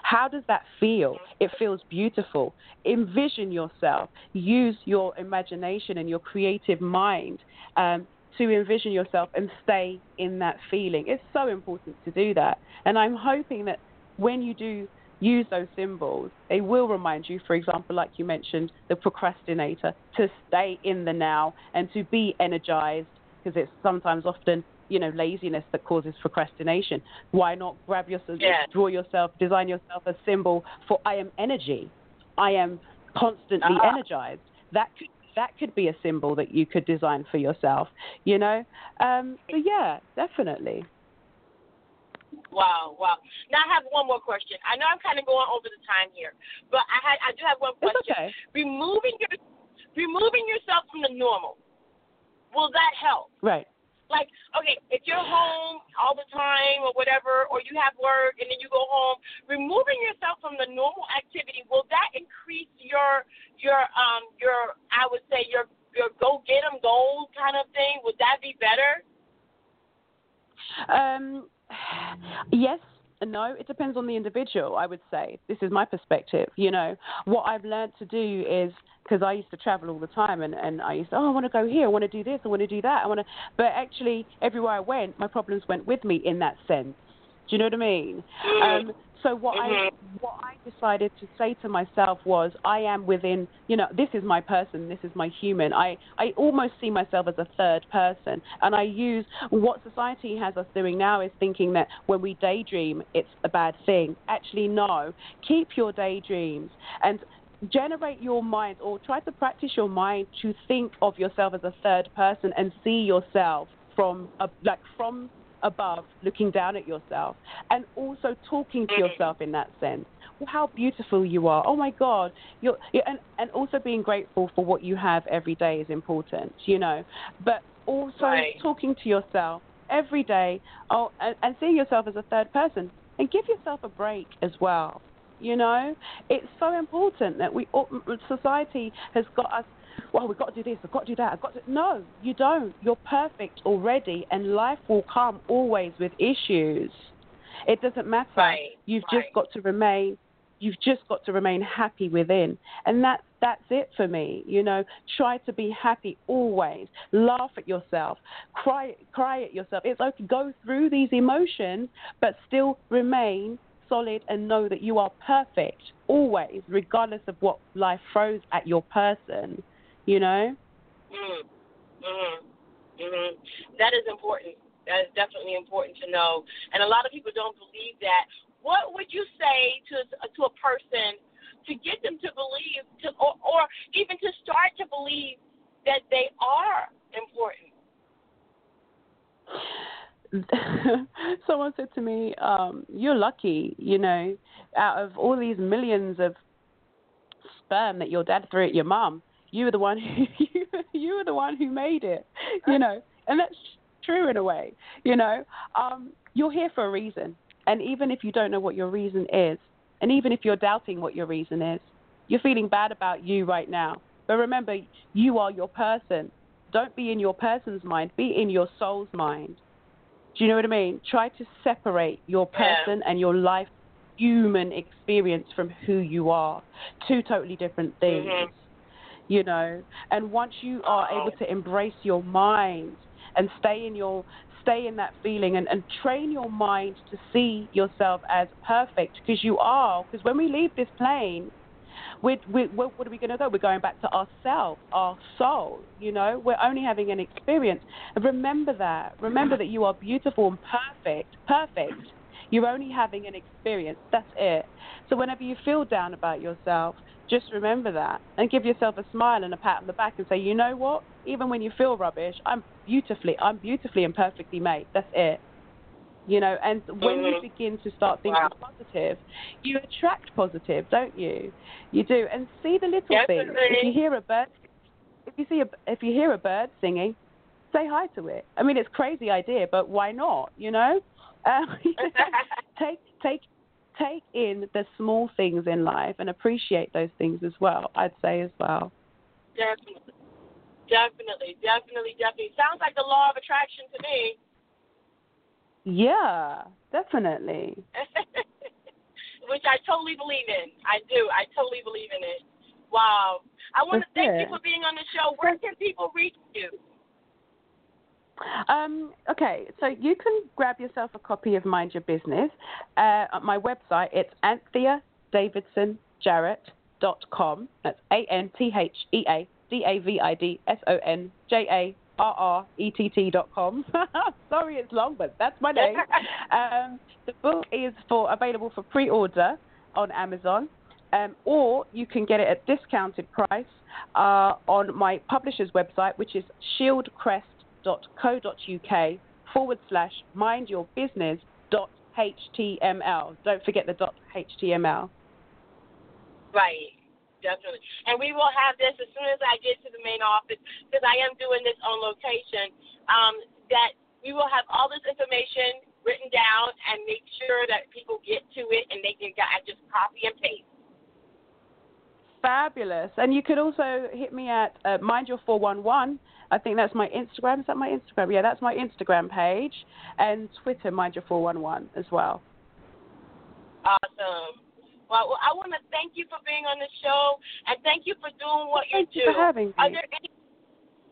How 0.03 0.27
does 0.27 0.43
that 0.47 0.63
feel? 0.79 1.17
It 1.39 1.51
feels 1.57 1.81
beautiful. 1.89 2.53
Envision 2.85 3.51
yourself. 3.51 4.09
Use 4.33 4.75
your 4.85 5.17
imagination 5.17 5.97
and 5.97 6.09
your 6.09 6.19
creative 6.19 6.81
mind 6.81 7.39
um, 7.77 8.07
to 8.37 8.51
envision 8.51 8.91
yourself 8.91 9.29
and 9.33 9.49
stay 9.63 9.99
in 10.17 10.39
that 10.39 10.57
feeling. 10.69 11.05
It's 11.07 11.23
so 11.33 11.47
important 11.47 11.95
to 12.05 12.11
do 12.11 12.33
that. 12.33 12.59
And 12.85 12.97
I'm 12.97 13.15
hoping 13.15 13.65
that 13.65 13.79
when 14.17 14.41
you 14.41 14.53
do 14.53 14.87
use 15.19 15.45
those 15.49 15.67
symbols, 15.75 16.31
they 16.49 16.61
will 16.61 16.87
remind 16.87 17.27
you, 17.27 17.39
for 17.47 17.55
example, 17.55 17.95
like 17.95 18.11
you 18.17 18.25
mentioned, 18.25 18.71
the 18.89 18.95
procrastinator, 18.95 19.93
to 20.15 20.27
stay 20.47 20.79
in 20.83 21.05
the 21.05 21.13
now 21.13 21.53
and 21.73 21.91
to 21.93 22.03
be 22.05 22.35
energized 22.39 23.07
because 23.47 23.61
it's 23.61 23.71
sometimes 23.81 24.25
often 24.25 24.63
you 24.89 24.99
know 24.99 25.11
laziness 25.15 25.63
that 25.71 25.83
causes 25.85 26.13
procrastination. 26.21 27.01
Why 27.31 27.55
not 27.55 27.75
grab 27.85 28.09
yourself, 28.09 28.39
yes. 28.39 28.67
draw 28.71 28.87
yourself, 28.87 29.31
design 29.39 29.67
yourself 29.67 30.03
a 30.05 30.15
symbol 30.25 30.65
for 30.87 30.99
I 31.05 31.15
am 31.15 31.31
energy, 31.37 31.89
I 32.37 32.51
am 32.51 32.79
constantly 33.15 33.75
uh-huh. 33.75 33.89
energized. 33.89 34.41
That 34.73 34.89
could 34.97 35.07
that 35.35 35.51
could 35.59 35.73
be 35.75 35.87
a 35.87 35.95
symbol 36.01 36.35
that 36.35 36.53
you 36.53 36.65
could 36.65 36.85
design 36.85 37.25
for 37.31 37.37
yourself. 37.37 37.87
You 38.25 38.37
know, 38.37 38.65
um, 38.99 39.37
so 39.49 39.57
yeah, 39.57 39.99
definitely. 40.15 40.85
Wow, 42.51 42.97
wow. 42.99 43.15
Now 43.51 43.59
I 43.59 43.73
have 43.75 43.83
one 43.91 44.07
more 44.07 44.19
question. 44.19 44.57
I 44.67 44.75
know 44.77 44.85
I'm 44.91 44.99
kind 44.99 45.19
of 45.19 45.25
going 45.25 45.47
over 45.47 45.63
the 45.63 45.81
time 45.87 46.09
here, 46.13 46.33
but 46.71 46.81
I 46.91 46.99
had 46.99 47.17
I 47.23 47.31
do 47.31 47.43
have 47.47 47.57
one 47.59 47.75
question. 47.79 48.01
It's 48.01 48.11
okay. 48.11 48.33
Removing 48.53 49.15
your 49.23 49.39
removing 49.95 50.45
yourself 50.51 50.83
from 50.91 51.01
the 51.01 51.13
normal 51.15 51.57
will 52.57 52.73
that 52.73 52.93
help? 52.97 53.29
Right. 53.45 53.69
Like, 54.09 54.33
okay, 54.57 54.81
if 54.89 55.05
you're 55.05 55.21
home 55.21 55.83
all 55.99 56.15
the 56.17 56.25
time 56.33 56.81
or 56.81 56.95
whatever, 56.97 57.45
or 57.51 57.61
you 57.61 57.77
have 57.77 57.93
work 58.01 58.39
and 58.41 58.49
then 58.49 58.57
you 58.57 58.71
go 58.71 58.87
home, 58.89 59.21
removing 59.45 59.99
yourself 60.01 60.41
from 60.41 60.57
the 60.57 60.65
normal 60.65 61.05
activity, 61.13 61.61
will 61.69 61.85
that 61.93 62.09
increase 62.17 62.71
your 62.81 63.27
your 63.61 63.85
um 63.93 64.31
your 64.41 64.79
I 64.89 65.05
would 65.11 65.21
say 65.29 65.45
your 65.51 65.69
your 65.93 66.09
go 66.17 66.41
get 66.47 66.65
'em 66.65 66.79
goals 66.81 67.29
kind 67.37 67.59
of 67.59 67.67
thing? 67.75 67.99
Would 68.07 68.17
that 68.17 68.41
be 68.41 68.55
better? 68.57 69.03
Um, 70.87 71.51
yes 72.51 72.79
no, 73.25 73.55
it 73.57 73.67
depends 73.67 73.97
on 73.97 74.05
the 74.07 74.15
individual, 74.15 74.75
I 74.75 74.85
would 74.85 74.99
say. 75.09 75.39
This 75.47 75.57
is 75.61 75.71
my 75.71 75.85
perspective. 75.85 76.47
You 76.55 76.71
know, 76.71 76.95
what 77.25 77.43
I've 77.43 77.65
learned 77.65 77.93
to 77.99 78.05
do 78.05 78.45
is 78.49 78.71
because 79.03 79.23
I 79.23 79.33
used 79.33 79.49
to 79.51 79.57
travel 79.57 79.89
all 79.89 79.99
the 79.99 80.07
time 80.07 80.41
and, 80.41 80.53
and 80.53 80.81
I 80.81 80.93
used 80.93 81.11
to, 81.11 81.15
oh, 81.15 81.27
I 81.27 81.31
want 81.31 81.45
to 81.45 81.49
go 81.49 81.65
here, 81.65 81.85
I 81.85 81.87
want 81.87 82.03
to 82.03 82.09
do 82.09 82.23
this, 82.23 82.39
I 82.43 82.47
want 82.47 82.59
to 82.61 82.67
do 82.67 82.81
that. 82.81 83.03
I 83.03 83.07
want 83.07 83.19
to, 83.19 83.25
but 83.55 83.67
actually, 83.67 84.25
everywhere 84.41 84.73
I 84.73 84.79
went, 84.79 85.17
my 85.17 85.27
problems 85.27 85.63
went 85.69 85.87
with 85.87 86.03
me 86.03 86.21
in 86.25 86.39
that 86.39 86.57
sense. 86.67 86.93
Do 87.49 87.55
you 87.55 87.57
know 87.59 87.65
what 87.65 87.73
I 87.73 87.77
mean? 87.77 88.23
Um, 88.63 88.91
so 89.23 89.35
what 89.35 89.59
I 89.59 89.67
mm-hmm. 89.67 90.17
what 90.19 90.39
I 90.43 90.55
decided 90.69 91.11
to 91.19 91.27
say 91.37 91.55
to 91.61 91.69
myself 91.69 92.19
was, 92.25 92.51
I 92.65 92.79
am 92.79 93.05
within, 93.05 93.47
you 93.67 93.77
know, 93.77 93.87
this 93.95 94.09
is 94.13 94.23
my 94.23 94.41
person, 94.41 94.89
this 94.89 94.99
is 95.03 95.11
my 95.15 95.29
human. 95.39 95.73
I 95.73 95.97
I 96.17 96.33
almost 96.35 96.73
see 96.79 96.89
myself 96.89 97.27
as 97.27 97.35
a 97.37 97.47
third 97.57 97.85
person, 97.91 98.41
and 98.61 98.75
I 98.75 98.83
use 98.83 99.25
what 99.49 99.81
society 99.83 100.37
has 100.37 100.57
us 100.57 100.65
doing 100.73 100.97
now 100.97 101.21
is 101.21 101.31
thinking 101.39 101.73
that 101.73 101.87
when 102.05 102.21
we 102.21 102.35
daydream, 102.35 103.03
it's 103.13 103.29
a 103.43 103.49
bad 103.49 103.75
thing. 103.85 104.15
Actually, 104.27 104.67
no. 104.67 105.13
Keep 105.47 105.69
your 105.75 105.91
daydreams 105.91 106.71
and 107.03 107.19
generate 107.69 108.21
your 108.21 108.43
mind 108.43 108.77
or 108.81 108.99
try 108.99 109.19
to 109.21 109.31
practice 109.31 109.71
your 109.75 109.89
mind 109.89 110.27
to 110.41 110.53
think 110.67 110.91
of 111.01 111.17
yourself 111.17 111.53
as 111.53 111.63
a 111.63 111.73
third 111.81 112.07
person 112.15 112.53
and 112.55 112.71
see 112.83 113.01
yourself 113.01 113.67
from 113.95 114.29
a, 114.39 114.49
like 114.63 114.79
from 114.95 115.29
above 115.63 116.05
looking 116.23 116.51
down 116.51 116.75
at 116.75 116.87
yourself 116.87 117.35
and 117.71 117.85
also 117.95 118.35
talking 118.49 118.87
to 118.87 118.93
mm-hmm. 118.93 119.03
yourself 119.03 119.41
in 119.41 119.51
that 119.51 119.69
sense. 119.79 120.05
How 120.45 120.67
beautiful 120.75 121.25
you 121.25 121.47
are. 121.47 121.65
Oh 121.65 121.75
my 121.75 121.91
god 121.91 122.31
you're, 122.61 122.77
and 122.93 123.19
and 123.39 123.49
also 123.51 123.79
being 123.79 124.01
grateful 124.01 124.51
for 124.55 124.63
what 124.63 124.83
you 124.83 124.95
have 124.95 125.25
every 125.27 125.55
day 125.55 125.79
is 125.79 125.89
important 125.89 126.53
you 126.65 126.79
know. 126.79 127.03
But 127.43 127.61
also 127.85 128.23
right. 128.23 128.55
talking 128.61 128.95
to 129.03 129.09
yourself 129.09 129.61
every 129.89 130.23
day 130.23 130.61
oh 130.89 131.11
and, 131.21 131.35
and 131.41 131.55
seeing 131.59 131.75
yourself 131.75 132.07
as 132.07 132.15
a 132.15 132.23
third 132.23 132.51
person 132.51 132.91
and 133.17 133.31
give 133.31 133.47
yourself 133.47 133.79
a 133.83 133.89
break 133.89 134.27
as 134.41 134.51
well 134.59 135.01
you 135.39 135.55
know 135.55 135.95
it's 136.29 136.47
so 136.59 136.77
important 136.77 137.37
that 137.37 137.53
we 137.53 137.67
all 137.71 137.87
society 138.27 138.91
has 139.13 139.25
got 139.35 139.51
us 139.53 139.65
well, 140.13 140.27
we've 140.27 140.37
got 140.37 140.53
to 140.53 140.63
do 140.63 140.69
this, 140.69 140.79
I've 140.83 140.91
got 140.91 141.05
to 141.05 141.05
do 141.07 141.15
that, 141.17 141.33
I've 141.33 141.41
got 141.41 141.53
to. 141.53 141.61
No, 141.67 142.03
you 142.21 142.33
don't. 142.33 142.73
You're 142.81 142.97
perfect 143.09 143.61
already, 143.65 144.25
and 144.31 144.53
life 144.53 144.79
will 144.87 145.05
come 145.11 145.39
always 145.47 145.93
with 145.99 146.11
issues. 146.19 146.91
It 147.67 147.81
doesn't 147.81 148.07
matter. 148.07 148.29
Right. 148.35 148.69
You've 148.85 149.03
right. 149.11 149.23
just 149.23 149.33
got 149.33 149.51
to 149.53 149.61
remain. 149.61 150.17
You've 150.59 150.79
just 150.83 151.01
got 151.07 151.23
to 151.25 151.33
remain 151.33 151.61
happy 151.61 152.09
within, 152.09 152.57
and 152.85 153.03
that's 153.03 153.23
that's 153.41 153.61
it 153.69 153.89
for 153.95 154.07
me. 154.07 154.43
You 154.47 154.63
know, 154.63 154.83
try 155.17 155.37
to 155.39 155.53
be 155.53 155.75
happy 155.79 156.17
always. 156.27 156.87
Laugh 157.11 157.51
at 157.57 157.67
yourself, 157.67 158.17
cry 158.53 158.95
cry 159.11 159.43
at 159.43 159.53
yourself. 159.53 159.83
It's 159.85 159.99
okay. 160.01 160.23
Go 160.23 160.51
through 160.63 160.89
these 160.89 161.09
emotions, 161.11 161.89
but 162.21 162.35
still 162.47 162.79
remain 162.89 163.59
solid 163.89 164.23
and 164.29 164.47
know 164.47 164.67
that 164.69 164.81
you 164.81 164.97
are 164.97 165.11
perfect 165.25 165.81
always, 166.07 166.61
regardless 166.67 167.21
of 167.27 167.35
what 167.39 167.59
life 167.75 167.99
throws 168.13 168.41
at 168.53 168.67
your 168.67 168.83
person 168.83 169.63
you 170.07 170.19
know? 170.19 170.55
Mm. 171.11 171.43
Mhm. 172.01 172.43
Mhm. 172.97 173.37
That 173.77 173.93
is 173.93 174.07
important. 174.07 174.55
That 174.87 175.01
is 175.05 175.13
definitely 175.13 175.55
important 175.55 175.97
to 175.97 176.09
know. 176.09 176.45
And 176.73 176.81
a 176.81 176.87
lot 176.87 177.05
of 177.05 177.11
people 177.11 177.31
don't 177.35 177.55
believe 177.59 177.99
that. 177.99 178.25
What 178.61 178.93
would 178.93 179.13
you 179.13 179.23
say 179.37 179.83
to 179.89 180.27
to 180.27 180.43
a 180.45 180.49
person 180.51 181.19
to 181.67 181.75
get 181.75 182.01
them 182.01 182.17
to 182.19 182.31
believe 182.33 182.83
to 183.03 183.09
or, 183.19 183.35
or 183.43 183.67
even 183.93 184.17
to 184.17 184.31
start 184.41 184.71
to 184.77 184.87
believe 184.87 185.37
that 185.85 186.01
they 186.09 186.31
are 186.39 186.89
important? 187.13 187.73
Someone 191.47 191.73
said 191.77 191.87
to 191.95 192.01
me, 192.01 192.33
um, 192.35 192.85
"You're 192.93 193.15
lucky, 193.15 193.75
you 193.77 193.97
know, 193.97 194.35
out 194.75 194.97
of 194.97 195.17
all 195.17 195.37
these 195.37 195.57
millions 195.57 196.19
of 196.19 196.35
sperm 197.65 197.99
that 197.99 198.09
your 198.09 198.23
dad 198.23 198.47
threw 198.51 198.65
at 198.65 198.75
your 198.75 198.85
mom, 198.85 199.21
you 199.51 199.65
were 199.65 199.71
the 199.71 199.79
one 199.79 199.97
who 199.97 200.25
you 200.93 201.15
were 201.15 201.23
the 201.23 201.33
one 201.33 201.55
who 201.55 201.69
made 201.69 202.03
it, 202.03 202.25
you 202.67 202.79
know, 202.79 203.01
and 203.27 203.39
that's 203.39 203.55
true 204.03 204.29
in 204.29 204.37
a 204.37 204.43
way, 204.43 204.73
you 205.03 205.15
know. 205.15 205.43
Um, 205.79 206.11
you're 206.33 206.51
here 206.51 206.69
for 206.75 206.85
a 206.85 206.89
reason, 206.89 207.35
and 207.65 207.81
even 207.81 208.11
if 208.11 208.23
you 208.23 208.31
don't 208.31 208.51
know 208.51 208.59
what 208.59 208.75
your 208.75 208.89
reason 208.89 209.25
is, 209.33 209.57
and 210.01 210.11
even 210.11 210.31
if 210.31 210.41
you're 210.43 210.55
doubting 210.55 211.01
what 211.01 211.15
your 211.15 211.25
reason 211.25 211.61
is, 211.61 211.79
you're 212.27 212.41
feeling 212.41 212.67
bad 212.67 212.91
about 212.91 213.23
you 213.23 213.45
right 213.45 213.69
now. 213.69 214.01
But 214.27 214.35
remember, 214.35 214.77
you 215.13 215.39
are 215.39 215.51
your 215.51 215.69
person. 215.69 216.31
Don't 216.73 216.93
be 216.95 217.11
in 217.11 217.19
your 217.19 217.33
person's 217.33 217.83
mind, 217.83 218.11
be 218.17 218.35
in 218.37 218.49
your 218.49 218.67
soul's 218.77 219.07
mind. 219.13 219.55
Do 220.37 220.43
you 220.43 220.49
know 220.49 220.55
what 220.57 220.65
I 220.65 220.69
mean? 220.69 221.01
Try 221.09 221.29
to 221.29 221.45
separate 221.63 222.21
your 222.27 222.45
person 222.47 222.99
Yeah. 222.99 223.09
and 223.09 223.19
your 223.19 223.33
life 223.35 223.67
human 224.17 224.71
experience 224.71 225.47
from 225.55 225.69
who 225.85 225.97
you 225.97 226.29
are. 226.29 226.63
Two 227.07 227.21
totally 227.23 227.55
different 227.55 227.97
things. 227.99 228.27
Mhm. 228.27 228.51
You 229.27 229.43
know, 229.43 229.83
and 230.11 230.31
once 230.31 230.61
you 230.61 230.81
are 230.83 231.07
Oh. 231.11 231.21
able 231.21 231.31
to 231.37 231.51
embrace 231.51 231.95
your 232.03 232.23
mind 232.23 232.97
and 233.35 233.51
stay 233.57 233.85
in 233.85 233.95
your 233.95 234.25
stay 234.61 234.87
in 234.87 234.95
that 234.97 235.15
feeling 235.21 235.57
and, 235.57 235.67
and 235.69 235.87
train 236.01 236.31
your 236.31 236.49
mind 236.49 236.97
to 237.09 237.17
see 237.31 237.69
yourself 237.73 238.21
as 238.29 238.47
perfect 238.65 239.17
because 239.25 239.43
you 239.43 239.57
are 239.59 240.03
because 240.09 240.23
when 240.23 240.37
we 240.37 240.47
leave 240.47 240.73
this 240.75 240.89
plane 240.97 241.51
we're, 242.21 242.37
we're, 242.47 242.67
what 242.67 243.07
are 243.07 243.11
we 243.11 243.17
going 243.17 243.29
to 243.29 243.37
go? 243.37 243.49
We're 243.49 243.59
going 243.59 243.81
back 243.81 243.99
to 244.01 244.09
ourselves, 244.11 244.81
our 244.91 245.17
soul. 245.37 245.81
You 245.99 246.11
know, 246.11 246.41
we're 246.43 246.57
only 246.63 246.83
having 246.83 247.11
an 247.11 247.19
experience. 247.19 247.81
Remember 248.21 248.73
that. 248.77 249.13
Remember 249.19 249.57
that 249.57 249.67
you 249.67 249.83
are 249.83 249.93
beautiful 249.93 250.47
and 250.47 250.57
perfect. 251.03 251.35
Perfect. 251.47 252.01
You're 252.49 252.67
only 252.67 252.91
having 252.95 253.27
an 253.27 253.35
experience. 253.35 253.99
That's 254.11 254.27
it. 254.37 254.65
So 255.09 255.15
whenever 255.15 255.43
you 255.43 255.55
feel 255.65 255.85
down 255.85 256.13
about 256.13 256.41
yourself, 256.41 256.95
just 257.29 257.45
remember 257.51 257.91
that 257.91 258.21
and 258.37 258.49
give 258.49 258.63
yourself 258.65 258.97
a 258.97 259.03
smile 259.11 259.43
and 259.43 259.53
a 259.53 259.57
pat 259.57 259.79
on 259.81 259.87
the 259.87 259.93
back 259.93 260.13
and 260.17 260.25
say, 260.29 260.37
you 260.37 260.55
know 260.55 260.75
what? 260.77 261.03
Even 261.25 261.49
when 261.49 261.61
you 261.61 261.71
feel 261.77 261.97
rubbish, 261.97 262.35
I'm 262.45 262.63
beautifully, 262.85 263.35
I'm 263.41 263.57
beautifully 263.57 264.05
and 264.05 264.15
perfectly 264.15 264.59
made. 264.59 264.87
That's 264.93 265.09
it. 265.13 265.41
You 266.27 266.41
know, 266.41 266.57
and 266.61 266.83
when 266.99 267.23
you 267.23 267.35
Mhm. 267.35 267.41
begin 267.41 267.77
to 267.79 267.91
start 267.91 268.21
thinking 268.21 268.41
Wow. 268.41 268.49
positive, 268.59 269.17
you 269.63 269.77
attract 269.77 270.35
positive, 270.35 270.87
don't 270.89 271.15
you? 271.17 271.53
You 271.91 272.03
do, 272.03 272.27
and 272.27 272.49
see 272.61 272.77
the 272.77 272.87
little 272.87 273.25
things. 273.25 273.55
If 273.57 273.83
you 273.83 273.93
hear 273.93 274.13
a 274.13 274.21
bird, 274.21 274.49
if 275.25 275.33
you 275.37 275.45
see 275.45 275.61
a, 275.61 275.69
if 275.87 276.03
you 276.03 276.11
hear 276.11 276.33
a 276.33 276.37
bird 276.37 276.69
singing, 276.81 277.15
say 277.71 277.87
hi 277.87 278.07
to 278.15 278.27
it. 278.27 278.45
I 278.57 278.63
mean, 278.63 278.75
it's 278.75 278.89
a 278.89 278.91
crazy 278.91 279.31
idea, 279.31 279.69
but 279.71 279.87
why 279.87 280.11
not? 280.11 280.51
You 280.57 280.71
know, 280.71 280.99
um, 281.45 281.79
take 282.77 282.99
take 283.23 283.41
take 283.97 284.23
in 284.33 284.69
the 284.73 284.85
small 284.97 285.29
things 285.37 285.65
in 285.65 285.85
life 285.85 286.15
and 286.19 286.29
appreciate 286.29 286.91
those 286.91 287.09
things 287.17 287.41
as 287.41 287.53
well. 287.61 287.89
I'd 287.95 288.11
say 288.21 288.41
as 288.41 288.51
well. 288.59 288.91
Definitely. 289.55 290.13
Definitely, 290.89 291.55
definitely, 291.63 292.15
definitely. 292.19 292.53
Sounds 292.55 292.79
like 292.79 292.95
the 292.95 293.01
law 293.01 293.29
of 293.29 293.37
attraction 293.37 293.85
to 293.95 294.01
me. 294.03 294.37
Yeah, 295.87 296.63
definitely. 296.91 297.77
Which 299.49 299.63
I 299.63 299.77
totally 299.87 300.17
believe 300.17 300.49
in. 300.49 300.71
I 300.85 300.99
do. 301.07 301.29
I 301.31 301.45
totally 301.55 301.79
believe 301.85 302.09
in 302.11 302.23
it. 302.23 302.41
Wow. 302.91 303.39
I 303.73 303.83
want 303.83 304.03
to 304.03 304.07
thank 304.13 304.33
it. 304.33 304.41
you 304.41 304.47
for 304.49 304.59
being 304.61 304.83
on 304.83 304.95
the 304.95 305.01
show. 305.15 305.35
Where 305.39 305.57
can 305.57 305.75
people 305.75 306.11
reach 306.13 306.35
you? 306.53 306.69
Um, 308.67 309.13
okay, 309.31 309.67
so 309.79 309.87
you 309.87 310.15
can 310.15 310.41
grab 310.55 310.79
yourself 310.79 311.09
a 311.15 311.19
copy 311.19 311.55
of 311.55 311.65
Mind 311.65 311.93
Your 311.93 312.01
Business 312.01 312.51
uh, 312.97 313.25
at 313.33 313.43
my 313.43 313.57
website. 313.57 314.09
It's 314.11 314.33
antheadavidsonjarrett.com. 315.33 317.69
That's 317.83 317.99
A 318.11 318.27
N 318.29 318.51
T 318.57 318.71
H 318.77 318.95
E 319.13 319.23
A 319.27 319.47
D 319.69 319.83
A 319.87 319.99
V 319.99 320.19
I 320.19 320.33
D 320.35 320.59
S 320.67 320.77
O 320.87 320.97
N 320.97 321.31
J 321.49 321.65
A 321.71 321.95
R 322.19 322.35
R 322.37 322.65
T 322.77 323.11
T 323.13 323.31
dot 323.31 323.49
com. 323.53 323.83
Sorry, 324.49 324.75
it's 324.75 324.91
long, 324.91 325.15
but 325.17 325.35
that's 325.39 325.59
my 325.61 325.71
name. 325.71 325.95
um, 326.51 326.99
the 327.25 327.33
book 327.41 327.65
is 327.71 327.93
for 328.07 328.31
available 328.31 328.71
for 328.73 328.83
pre-order 328.83 329.57
on 329.95 330.11
Amazon, 330.11 330.69
um, 331.13 331.35
or 331.45 331.85
you 331.93 332.05
can 332.05 332.25
get 332.25 332.39
it 332.39 332.47
at 332.47 332.65
discounted 332.65 333.27
price 333.31 333.65
uh, 334.15 334.53
on 334.67 334.95
my 334.95 335.19
publisher's 335.29 335.71
website, 335.71 336.17
which 336.17 336.35
is 336.35 336.43
shieldcrest.co.uk 336.79 339.19
forward 339.53 339.79
slash 339.89 340.11
mind 340.33 340.69
your 340.69 340.87
business 340.95 341.39
dot 341.71 341.89
html. 342.17 343.35
Don't 343.43 343.63
forget 343.63 343.85
the 343.85 343.93
dot 343.93 344.15
html. 344.35 345.09
Right. 346.53 346.96
Definitely. 347.45 347.81
And 348.09 348.17
we 348.17 348.33
will 348.33 348.49
have 348.49 348.77
this 348.81 348.97
as 348.97 349.09
soon 349.13 349.29
as 349.29 349.37
I 349.45 349.61
get 349.61 349.77
to 349.85 349.89
the 349.93 350.01
main 350.01 350.25
office, 350.25 350.57
because 350.89 351.05
I 351.05 351.21
am 351.21 351.37
doing 351.37 351.61
this 351.61 351.77
on 351.85 352.01
location, 352.01 352.73
um, 353.07 353.37
that 353.69 353.93
we 354.25 354.33
will 354.33 354.49
have 354.49 354.65
all 354.73 354.89
this 354.89 355.05
information 355.05 355.85
written 356.01 356.31
down 356.31 356.71
and 356.89 357.03
make 357.05 357.23
sure 357.43 357.67
that 357.67 357.91
people 357.93 358.23
get 358.25 358.41
to 358.55 358.63
it 358.71 358.87
and 358.89 359.03
they 359.03 359.13
can 359.19 359.35
just 359.67 359.83
copy 359.91 360.25
and 360.25 360.35
paste. 360.41 360.65
Fabulous. 362.41 363.11
And 363.17 363.33
you 363.33 363.43
could 363.43 363.57
also 363.57 364.07
hit 364.13 364.31
me 364.31 364.49
at 364.49 364.75
uh, 364.85 364.97
Mind 365.01 365.27
Your 365.27 365.39
411. 365.45 366.19
I 366.49 366.57
think 366.57 366.77
that's 366.77 366.95
my 366.95 367.07
Instagram. 367.09 367.59
Is 367.59 367.67
that 367.67 367.77
my 367.77 367.89
Instagram? 367.89 368.31
Yeah, 368.31 368.41
that's 368.41 368.61
my 368.61 368.73
Instagram 368.73 369.29
page. 369.29 369.73
And 370.17 370.47
Twitter, 370.63 370.91
Mind 370.91 371.15
Your 371.15 371.25
411 371.27 371.89
as 371.95 372.05
well. 372.11 372.41
Awesome. 373.83 374.66
Well, 375.09 375.39
I 375.39 375.55
want 375.55 375.71
to 375.71 375.79
thank 375.89 376.19
you 376.19 376.27
for 376.27 376.39
being 376.43 376.67
on 376.67 376.79
the 376.79 376.91
show 376.99 377.39
and 377.67 377.79
thank 377.83 378.03
you 378.03 378.15
for 378.19 378.27
doing 378.35 378.67
what 378.67 378.83
Thank 378.91 379.15
you 379.15 379.23
do. 379.23 379.31
for 379.31 379.39
having 379.39 379.71
Are 379.79 379.87
me. 379.87 379.95
there 379.95 380.09
any, 380.11 380.29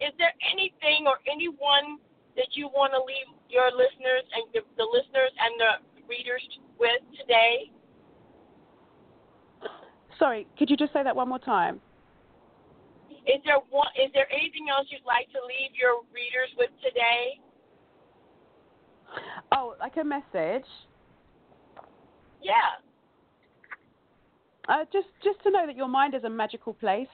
is 0.03 0.13
there 0.19 0.35
anything 0.51 1.07
or 1.07 1.23
anyone 1.31 2.03
that 2.35 2.51
you 2.59 2.67
want 2.67 2.91
to 2.91 2.99
leave 2.99 3.31
your 3.47 3.71
listeners 3.71 4.27
and 4.35 4.43
the, 4.51 4.61
the 4.75 4.83
listeners 4.83 5.31
and 5.39 5.53
the 5.55 5.71
readers 6.11 6.43
with 6.75 6.99
today? 7.15 7.71
Sorry, 10.19 10.47
could 10.59 10.69
you 10.69 10.75
just 10.75 10.91
say 10.91 11.03
that 11.03 11.15
one 11.15 11.27
more 11.27 11.39
time? 11.39 11.79
Is 13.25 13.41
there 13.43 13.57
one? 13.71 13.89
Is 13.97 14.11
there 14.13 14.27
anything 14.31 14.69
else 14.69 14.85
you'd 14.91 15.07
like 15.07 15.25
to 15.31 15.39
leave 15.41 15.73
your 15.73 16.05
readers 16.13 16.53
with 16.57 16.69
today? 16.83 17.41
Oh, 19.51 19.75
like 19.79 19.97
a 19.97 20.03
message. 20.03 20.67
Yeah. 22.43 22.77
Uh, 24.68 24.84
just 24.91 25.07
just 25.24 25.41
to 25.43 25.51
know 25.51 25.66
that 25.66 25.76
your 25.76 25.88
mind 25.88 26.16
is 26.16 26.24
a 26.24 26.30
magical 26.30 26.74
place, 26.74 27.07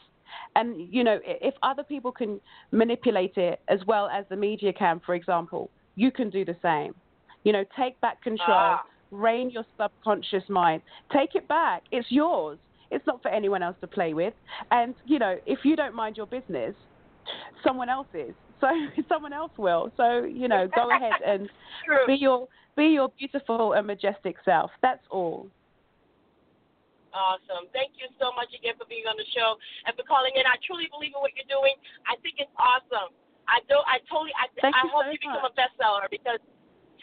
and 0.56 0.76
you 0.94 1.04
know 1.04 1.20
if 1.26 1.54
other 1.64 1.84
people 1.84 2.12
can 2.12 2.40
manipulate 2.72 3.36
it 3.38 3.60
as 3.68 3.80
well 3.86 4.08
as 4.08 4.26
the 4.30 4.36
media 4.36 4.72
can, 4.74 5.02
for 5.06 5.16
example, 5.16 5.72
you 5.96 6.12
can 6.12 6.30
do 6.30 6.46
the 6.46 6.56
same. 6.62 6.94
You 7.44 7.54
know, 7.54 7.64
take 7.78 8.00
back 8.02 8.22
control, 8.22 8.58
Ah. 8.58 8.84
rein 9.12 9.50
your 9.50 9.66
subconscious 9.80 10.48
mind, 10.50 10.82
take 11.12 11.36
it 11.36 11.48
back. 11.48 11.84
It's 11.92 12.10
yours. 12.12 12.60
It's 12.92 13.06
not 13.08 13.22
for 13.22 13.30
anyone 13.30 13.64
else 13.64 13.78
to 13.82 13.88
play 13.88 14.14
with. 14.14 14.34
And 14.70 14.96
you 15.06 15.20
know, 15.20 15.38
if 15.46 15.60
you 15.66 15.76
don't 15.76 15.96
mind 15.96 16.18
your 16.18 16.28
business, 16.28 16.76
someone 17.64 17.90
else 17.90 18.08
is. 18.14 18.36
So 18.62 18.68
someone 19.10 19.34
else 19.34 19.54
will. 19.58 19.92
So 19.98 20.24
you 20.24 20.48
know, 20.48 20.68
go 20.76 20.92
ahead 20.92 21.14
and 21.26 21.50
True. 21.86 22.06
be 22.06 22.14
your 22.14 22.48
be 22.78 22.90
your 22.90 23.10
beautiful 23.18 23.74
and 23.74 23.88
majestic 23.88 24.36
self. 24.46 24.70
That's 24.84 25.02
all. 25.10 25.50
Awesome. 27.14 27.68
Thank 27.76 28.00
you 28.00 28.08
so 28.20 28.32
much 28.36 28.52
again 28.56 28.76
for 28.80 28.88
being 28.88 29.04
on 29.08 29.16
the 29.20 29.28
show 29.36 29.60
and 29.86 29.92
for 29.96 30.04
calling 30.08 30.32
in. 30.40 30.48
I 30.48 30.56
truly 30.64 30.88
believe 30.92 31.12
in 31.16 31.22
what 31.22 31.36
you're 31.36 31.50
doing. 31.52 31.76
I 32.08 32.16
think 32.24 32.40
it's 32.40 32.52
awesome. 32.56 33.12
I 33.52 33.60
do. 33.68 33.76
I 33.84 34.00
totally. 34.08 34.32
I, 34.40 34.48
Thank 34.64 34.76
I 34.80 34.88
you 34.88 34.92
hope 34.96 35.06
so 35.08 35.12
you 35.12 35.20
become 35.20 35.44
much. 35.44 35.52
a 35.52 35.60
bestseller 35.60 36.08
because 36.08 36.40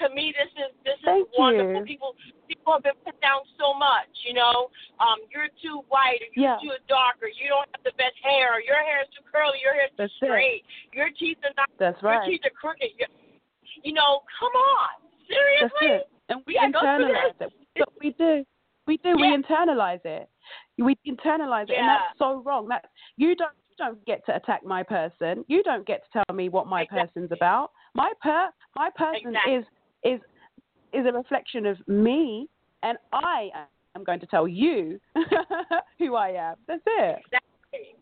to 0.01 0.07
me 0.15 0.31
this 0.33 0.49
is 0.57 0.71
this 0.87 0.97
is 1.03 1.05
Thank 1.05 1.29
wonderful. 1.37 1.83
you. 1.83 1.85
People 1.85 2.17
people 2.49 2.73
have 2.73 2.87
been 2.87 2.97
put 3.05 3.19
down 3.21 3.45
so 3.61 3.75
much. 3.77 4.09
You 4.25 4.33
know, 4.39 4.73
um, 5.03 5.21
you're 5.29 5.53
too 5.61 5.85
white 5.93 6.23
or 6.25 6.31
you're 6.33 6.57
Yeah. 6.57 6.63
too 6.63 6.73
dark 6.89 7.21
or 7.21 7.29
you 7.29 7.51
don't 7.53 7.69
have 7.77 7.85
the 7.85 7.93
best 8.01 8.17
hair 8.25 8.57
or 8.57 8.61
your 8.65 8.81
hair 8.81 9.03
is 9.05 9.11
too 9.13 9.27
curly. 9.29 9.61
Your 9.61 9.75
hair 9.77 9.91
is 9.91 9.95
too 9.99 10.09
That's 10.09 10.17
it. 10.23 10.31
straight. 10.31 10.63
Your 10.97 11.11
teeth 11.13 11.37
are 11.45 11.53
not. 11.59 11.69
That's 11.77 12.01
right. 12.01 12.25
Your 12.25 12.39
teeth 12.39 12.49
are 12.49 12.57
crooked. 12.57 12.89
you 12.97 13.07
you 13.85 13.93
know, 13.93 14.25
come 14.41 14.55
on. 14.57 15.05
seriously. 15.29 15.69
That's 15.85 16.07
it. 16.07 16.11
And 16.31 16.41
we 16.47 16.55
Yeah, 16.55 16.71
go 16.71 16.81
through 16.81 17.13
this. 17.13 17.35
it. 17.41 17.53
But 17.77 17.89
we 18.01 18.11
do. 18.17 18.45
We 18.89 18.97
do. 18.97 19.11
Yeah. 19.11 19.37
We 19.37 19.45
internalize 19.45 20.01
it. 20.05 20.29
We 20.79 20.97
internalize 21.07 21.69
it, 21.69 21.77
and 21.79 21.89
that's 21.89 22.19
so 22.19 22.43
wrong. 22.45 22.69
That 22.69 22.87
you 23.19 23.37
don't 23.37 23.53
you 23.69 23.77
don't 23.85 24.05
get 24.07 24.25
to 24.27 24.35
attack 24.35 24.65
my 24.65 24.83
person. 24.83 25.45
You 25.47 25.63
don't 25.63 25.87
get 25.87 26.03
to 26.05 26.25
tell 26.27 26.35
me 26.35 26.49
what 26.49 26.67
my 26.67 26.83
Exactly. 26.83 27.07
person's 27.07 27.33
about. 27.33 27.71
My 27.95 28.13
per 28.23 28.49
my 28.75 28.89
person 28.97 29.37
Exactly. 29.37 29.55
is 29.55 29.65
is 30.05 30.21
is 30.95 31.07
a 31.07 31.13
reflection 31.13 31.67
of 31.67 31.77
me, 31.87 32.49
and 32.83 32.97
I 33.13 33.51
am 33.95 34.05
going 34.05 34.21
to 34.21 34.27
tell 34.27 34.49
you 34.49 34.99
who 35.99 36.15
I 36.15 36.31
am. 36.31 36.57
That's 36.67 36.83
it. 36.87 37.19
Exactly. 37.27 37.95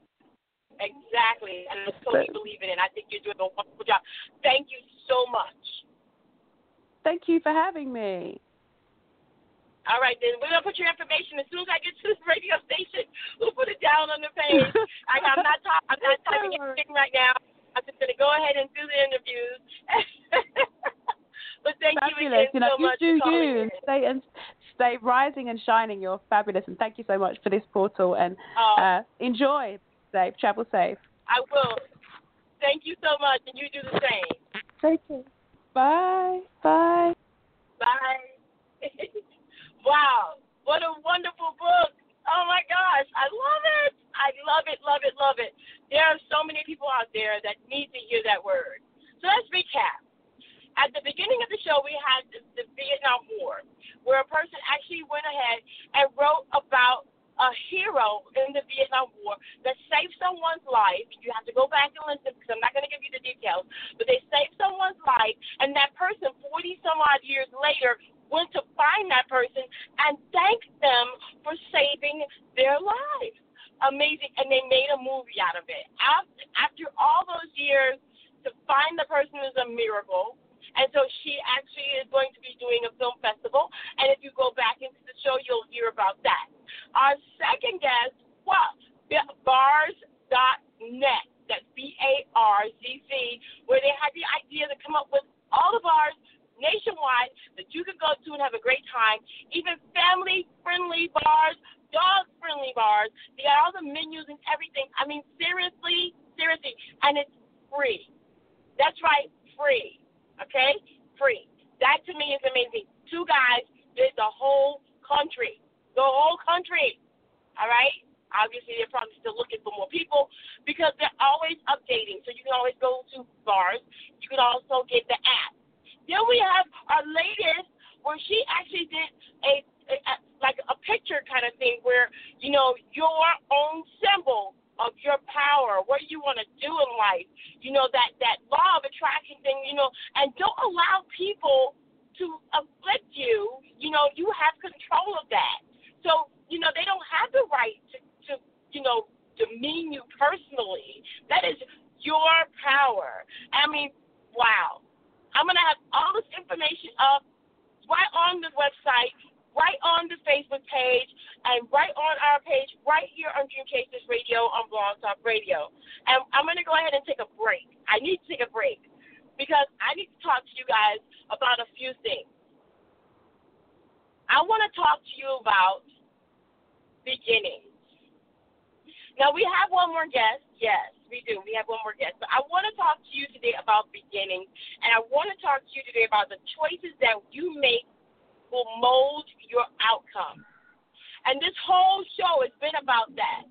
Exactly. 0.79 1.65
And 1.71 1.81
I 1.89 2.05
totally 2.05 2.29
believe 2.33 2.63
in 2.63 2.71
it. 2.71 2.79
I 2.79 2.89
think 2.95 3.09
you're 3.11 3.23
doing 3.25 3.41
a 3.41 3.49
wonderful 3.57 3.85
job. 3.85 4.03
Thank 4.45 4.69
you 4.71 4.79
so 5.09 5.29
much. 5.33 5.67
Thank 7.03 7.23
you 7.27 7.41
for 7.43 7.51
having 7.51 7.93
me. 7.93 8.41
All 9.87 10.03
right, 10.03 10.19
then 10.19 10.39
we're 10.43 10.51
gonna 10.51 10.67
put 10.67 10.79
your 10.79 10.91
information 10.91 11.39
as 11.39 11.47
soon 11.51 11.63
as 11.63 11.71
I 11.71 11.79
get 11.79 11.95
to 12.03 12.07
this 12.11 12.21
radio 12.27 12.59
station. 12.69 13.07
We'll 13.39 13.55
put 13.55 13.71
it 13.71 13.79
down 13.79 14.11
on 14.11 14.19
the 14.23 14.33
page. 14.35 14.67
I, 15.07 15.23
I'm 15.23 15.43
not 15.43 15.63
talk, 15.63 15.83
I'm 15.87 16.01
not 16.03 16.19
typing 16.27 16.59
anything 16.59 16.91
right 16.91 17.15
now. 17.15 17.35
I'm 17.77 17.85
just 17.85 18.01
going 18.01 18.09
to 18.09 18.17
go 18.17 18.33
ahead 18.33 18.57
and 18.57 18.73
do 18.73 18.89
the 18.89 18.99
interviews. 19.05 19.61
but 21.65 21.77
thank 21.79 22.01
fabulous. 22.01 22.19
you 22.19 22.27
again 22.33 22.47
you 22.55 22.61
know, 22.61 22.73
so 22.73 22.81
you 22.81 22.87
much 22.89 22.99
do 22.99 23.19
for 23.19 23.29
calling 23.29 23.49
you 23.49 23.71
stay 23.85 24.05
and 24.09 24.23
stay 24.75 24.97
rising 25.03 25.51
and 25.51 25.61
shining. 25.61 26.01
You're 26.01 26.21
fabulous, 26.31 26.65
and 26.67 26.79
thank 26.79 26.97
you 26.97 27.05
so 27.07 27.19
much 27.19 27.37
for 27.45 27.51
this 27.51 27.63
portal. 27.73 28.17
And 28.17 28.37
Oh, 28.59 28.81
uh, 28.81 29.03
enjoy. 29.21 29.79
Safe, 30.13 30.35
travel 30.41 30.65
safe. 30.73 30.99
I 31.29 31.41
will. 31.53 31.77
Thank 32.61 32.83
you 32.85 32.95
so 33.03 33.19
much, 33.21 33.41
and 33.47 33.59
you 33.59 33.69
do 33.73 33.87
the 33.93 34.01
same. 34.01 34.63
Take 34.81 35.07
care. 35.09 35.23
Bye. 35.75 36.41
Bye. 36.63 37.15
Bye. 37.79 38.89
wow, 39.87 40.43
what 40.67 40.83
a 40.83 40.99
wonderful 41.07 41.55
book. 41.55 41.95
Oh 42.27 42.43
my 42.51 42.67
gosh, 42.67 43.07
I 43.15 43.31
love 43.31 43.65
it. 43.87 43.95
I 44.19 44.35
love 44.43 44.67
it, 44.67 44.83
love 44.83 45.07
it, 45.07 45.15
love 45.15 45.39
it. 45.39 45.55
There 45.95 46.03
are 46.03 46.19
so 46.27 46.43
many 46.43 46.67
people 46.67 46.91
out 46.91 47.07
there 47.15 47.39
that 47.47 47.63
need 47.71 47.95
to 47.95 48.01
hear 48.11 48.19
that 48.27 48.43
word. 48.43 48.83
So 49.23 49.31
let's 49.31 49.47
recap. 49.55 50.03
At 50.77 50.93
the 50.93 51.01
beginning 51.07 51.41
of 51.41 51.49
the 51.49 51.61
show, 51.63 51.81
we 51.87 51.95
had 51.97 52.27
the, 52.35 52.43
the 52.59 52.67
Vietnam 52.75 53.25
War, 53.39 53.65
where 54.03 54.21
a 54.21 54.29
person 54.29 54.59
actually 54.67 55.07
went 55.09 55.25
ahead 55.25 55.63
and 55.97 56.11
wrote 56.19 56.45
about 56.53 57.09
a 57.37 57.53
hero 57.69 58.25
in 58.33 58.57
the 58.57 58.65
Vietnam 58.65 59.13
War 59.21 59.37
that 59.65 59.77
saved 59.93 60.17
someone's 60.17 60.65
life. 60.65 61.09
You 61.21 61.33
have 61.37 61.45
to 61.49 61.55
go 61.55 61.69
back 61.69 61.93
and 61.93 62.05
listen 62.09 62.33
because 62.33 62.49
I'm 62.49 62.65
not 62.65 62.73
going 62.73 62.85
to 62.85 62.93
give 62.93 63.05
you 63.05 63.13
the 63.13 63.25
details, 63.25 63.69
but 64.01 64.09
they 64.09 64.21
saved 64.33 64.57
someone's 64.57 65.01
life, 65.05 65.37
and 65.61 65.77
that 65.77 65.93
person, 65.97 66.33
40 66.33 66.81
some 66.81 67.01
odd 67.01 67.21
years 67.25 67.49
later, 67.53 68.01
went 68.31 68.51
to 68.53 68.63
find 68.75 69.11
that 69.11 69.29
person 69.31 69.65
and 70.07 70.19
thank 70.33 70.61
them 70.83 71.07
for 71.43 71.55
saving 71.71 72.25
their 72.57 72.79
life. 72.81 73.37
Amazing, 73.85 74.33
and 74.41 74.49
they 74.49 74.65
made 74.73 74.89
a 74.89 74.97
movie 74.97 75.37
out 75.37 75.53
of 75.53 75.69
it. 75.69 75.85
After, 76.01 76.45
after 76.57 76.85
all 76.97 77.29
those 77.29 77.53
years, 77.61 78.01
to 78.49 78.55
find 78.65 78.97
the 78.97 79.05
person 79.11 79.37
is 79.45 79.53
a 79.61 79.69
miracle. 79.69 80.41
And 80.77 80.89
so 80.93 81.05
she 81.25 81.37
actually 81.45 81.89
is 82.01 82.09
going 82.13 82.33
to 82.37 82.41
be 82.41 82.57
doing 82.61 82.85
a 82.89 82.93
film 83.01 83.17
festival. 83.21 83.69
And 84.01 84.13
if 84.13 84.21
you 84.21 84.33
go 84.37 84.53
back 84.57 84.81
into 84.81 85.01
the 85.05 85.17
show, 85.25 85.37
you'll 85.45 85.69
hear 85.73 85.89
about 85.89 86.21
that. 86.25 86.49
Our 86.93 87.17
second 87.37 87.81
guest, 87.81 88.17
well, 88.45 88.77
Barzz.net. 89.45 91.27
That's 91.47 91.63
B 91.79 91.95
A 92.03 92.27
R 92.35 92.67
Z 92.67 92.83
Z, 92.83 93.11
where 93.71 93.79
they 93.79 93.95
had 94.03 94.11
the 94.19 94.27
idea 94.35 94.67
to 94.67 94.75
come 94.83 94.99
up 94.99 95.07
with 95.15 95.23
all 95.55 95.71
the 95.71 95.79
bars 95.79 96.19
nationwide 96.59 97.33
that 97.57 97.69
you 97.73 97.85
could 97.85 97.99
go 98.01 98.17
to 98.17 98.29
and 98.33 98.41
have 98.43 98.57
a 98.57 98.63
great 98.63 98.83
time. 98.89 99.21
Even 99.53 99.77
family 99.93 100.49
friendly 100.65 101.13
bars, 101.13 101.57
dog 101.93 102.29
friendly 102.41 102.73
bars. 102.75 103.13
They 103.37 103.47
got 103.47 103.61
all 103.63 103.75
the 103.75 103.85
menus 103.85 104.27
and 104.29 104.41
everything. 104.51 104.89
I 104.97 105.07
mean, 105.07 105.23
seriously, 105.41 106.17
seriously. 106.37 106.75
And 107.05 107.17
it's 107.17 107.33
free. 107.71 108.09
That's 108.77 108.99
right, 109.01 109.29
free. 109.57 110.01
Okay? 110.41 110.77
Free. 111.17 111.49
That 111.81 112.05
to 112.09 112.13
me 112.17 112.37
is 112.37 112.43
amazing. 112.45 112.89
Two 113.09 113.25
guys 113.29 113.65
did 113.97 114.13
the 114.17 114.29
whole 114.29 114.85
country. 115.05 115.61
The 115.97 116.05
whole 116.05 116.37
country. 116.45 117.01
All 117.57 117.69
right? 117.69 117.93
Obviously, 118.37 118.77
they're 118.77 118.93
probably 118.93 119.17
still 119.23 119.39
looking 119.39 119.63
for 119.65 119.73
more 119.73 119.89
people 119.89 120.29
because 120.69 120.93
they're 121.01 121.15
always 121.23 121.57
updating. 121.73 122.21
So 122.27 122.37
you 122.37 122.45
can 122.45 122.53
always 122.53 122.77
go 122.83 123.07
to 123.17 123.25
bars. 123.49 123.81
You 124.21 124.29
can 124.29 124.43
also 124.43 124.85
get 124.93 125.09
the 125.09 125.17
app. 125.17 125.57
Then 126.09 126.23
we 126.31 126.39
have 126.43 126.67
our 126.89 127.05
latest 127.07 127.71
where 128.03 128.19
she 128.31 128.43
actually 128.47 128.87
did 128.87 129.11
a, 129.43 129.53
a, 129.91 129.95
a 129.99 130.15
like 130.43 130.59
a 130.71 130.77
picture 130.87 131.25
kind 131.27 131.43
of 131.43 131.53
thing 131.59 131.83
where 131.83 132.11
you 132.39 132.51
know 132.51 132.75
your 132.95 133.27
own 133.51 133.83
symbol 133.99 134.55
of 134.79 134.93
your 135.01 135.19
power. 135.27 135.83
What 135.85 136.07
you 136.09 136.21
want 136.21 136.39
to 136.39 136.47
do 136.61 136.71
in 136.71 136.91
life? 136.95 137.29
You 137.61 137.73
know 137.73 137.89
that 137.93 138.15
that 138.21 138.39
law 138.53 138.79
of 138.79 138.87
attraction 138.87 139.41
thing. 139.43 139.59
You 139.67 139.75
know, 139.75 139.91
and 140.17 140.31
don't 140.37 140.61
allow 140.63 141.05
people 141.11 141.75
to 142.23 142.41
afflict 142.57 143.11
you. 143.13 143.61
You 143.79 143.91
know, 143.91 144.09
you 144.15 144.31
have 144.33 144.57
control 144.63 145.19
of 145.19 145.27
that. 145.33 145.59
So 146.05 146.31
you 146.49 146.61
know 146.63 146.71
they 146.79 146.87
don't 146.87 147.05
have 147.11 147.33
the 147.33 147.45
right 147.51 147.81
to 147.91 147.99
to 148.31 148.33
you 148.71 148.83
know 148.87 149.11
demean 149.35 149.93
you 149.93 150.03
personally. 150.15 151.03
That 151.29 151.45
is 151.45 151.59
your 152.01 152.47
power. 152.63 153.27
I 153.53 153.67
mean, 153.67 153.91
wow. 154.37 154.86
I'm 155.37 155.45
gonna 155.45 155.63
have 155.69 155.81
all 155.93 156.17
this 156.17 156.27
information 156.33 156.97
up 156.97 157.21
right 157.87 158.09
on 158.17 158.41
the 158.41 158.49
website, 158.57 159.13
right 159.53 159.77
on 159.85 160.09
the 160.09 160.17
Facebook 160.25 160.65
page, 160.67 161.11
and 161.45 161.69
right 161.69 161.93
on 161.93 162.15
our 162.33 162.41
page, 162.43 162.73
right 162.89 163.07
here 163.13 163.29
on 163.37 163.45
Dream 163.53 163.69
Chasers 163.69 164.03
Radio 164.09 164.49
on 164.51 164.67
Blog 164.73 164.97
Talk 165.05 165.21
Radio. 165.21 165.69
And 166.09 166.25
I'm 166.33 166.49
gonna 166.49 166.65
go 166.65 166.73
ahead 166.73 166.97
and 166.97 167.05
take 167.05 167.21
a 167.21 167.29
break. 167.37 167.69
I 167.87 168.01
need 168.01 168.17
to 168.25 168.27
take 168.27 168.41
a 168.41 168.49
break 168.49 168.81
because 169.37 169.69
I 169.85 169.93
need 169.93 170.09
to 170.09 170.21
talk 170.25 170.41
to 170.41 170.55
you 170.57 170.65
guys 170.65 171.05
about 171.29 171.61
a 171.61 171.69
few 171.77 171.93
things. 172.01 172.27
I 174.29 174.43
want 174.43 174.65
to 174.67 174.71
talk 174.75 175.05
to 175.05 175.15
you 175.15 175.39
about 175.39 175.87
beginnings. 177.05 177.71
Now 179.19 179.31
we 179.31 179.47
have 179.47 179.71
one 179.71 179.95
more 179.95 180.09
guest. 180.11 180.43
Yes, 180.59 180.96
we 181.11 181.23
do. 181.27 181.43
We 181.43 181.55
have 181.57 181.67
one 181.71 181.83
more 181.83 181.95
guest. 181.95 182.19
But 182.19 182.31
I 182.31 182.43
want 182.51 182.67
to 182.69 182.75
talk 182.75 182.99
to 183.01 183.13
you 183.15 183.27
today 183.31 183.55
about 183.59 183.91
beginnings, 183.95 184.51
and 184.83 184.91
I 184.93 185.01
want 185.11 185.31
to 185.31 185.39
talk 185.41 185.63
to 185.63 185.73
you 185.73 185.83
today 185.87 186.07
about 186.07 186.29
the 186.29 186.39
choices 186.59 186.95
that 187.03 187.19
you 187.31 187.55
make 187.59 187.87
will 188.51 188.69
mold 188.79 189.27
your 189.51 189.67
outcome. 189.83 190.43
And 191.27 191.43
this 191.43 191.55
whole 191.67 192.07
show 192.15 192.47
has 192.47 192.55
been 192.63 192.75
about 192.79 193.11
that. 193.19 193.51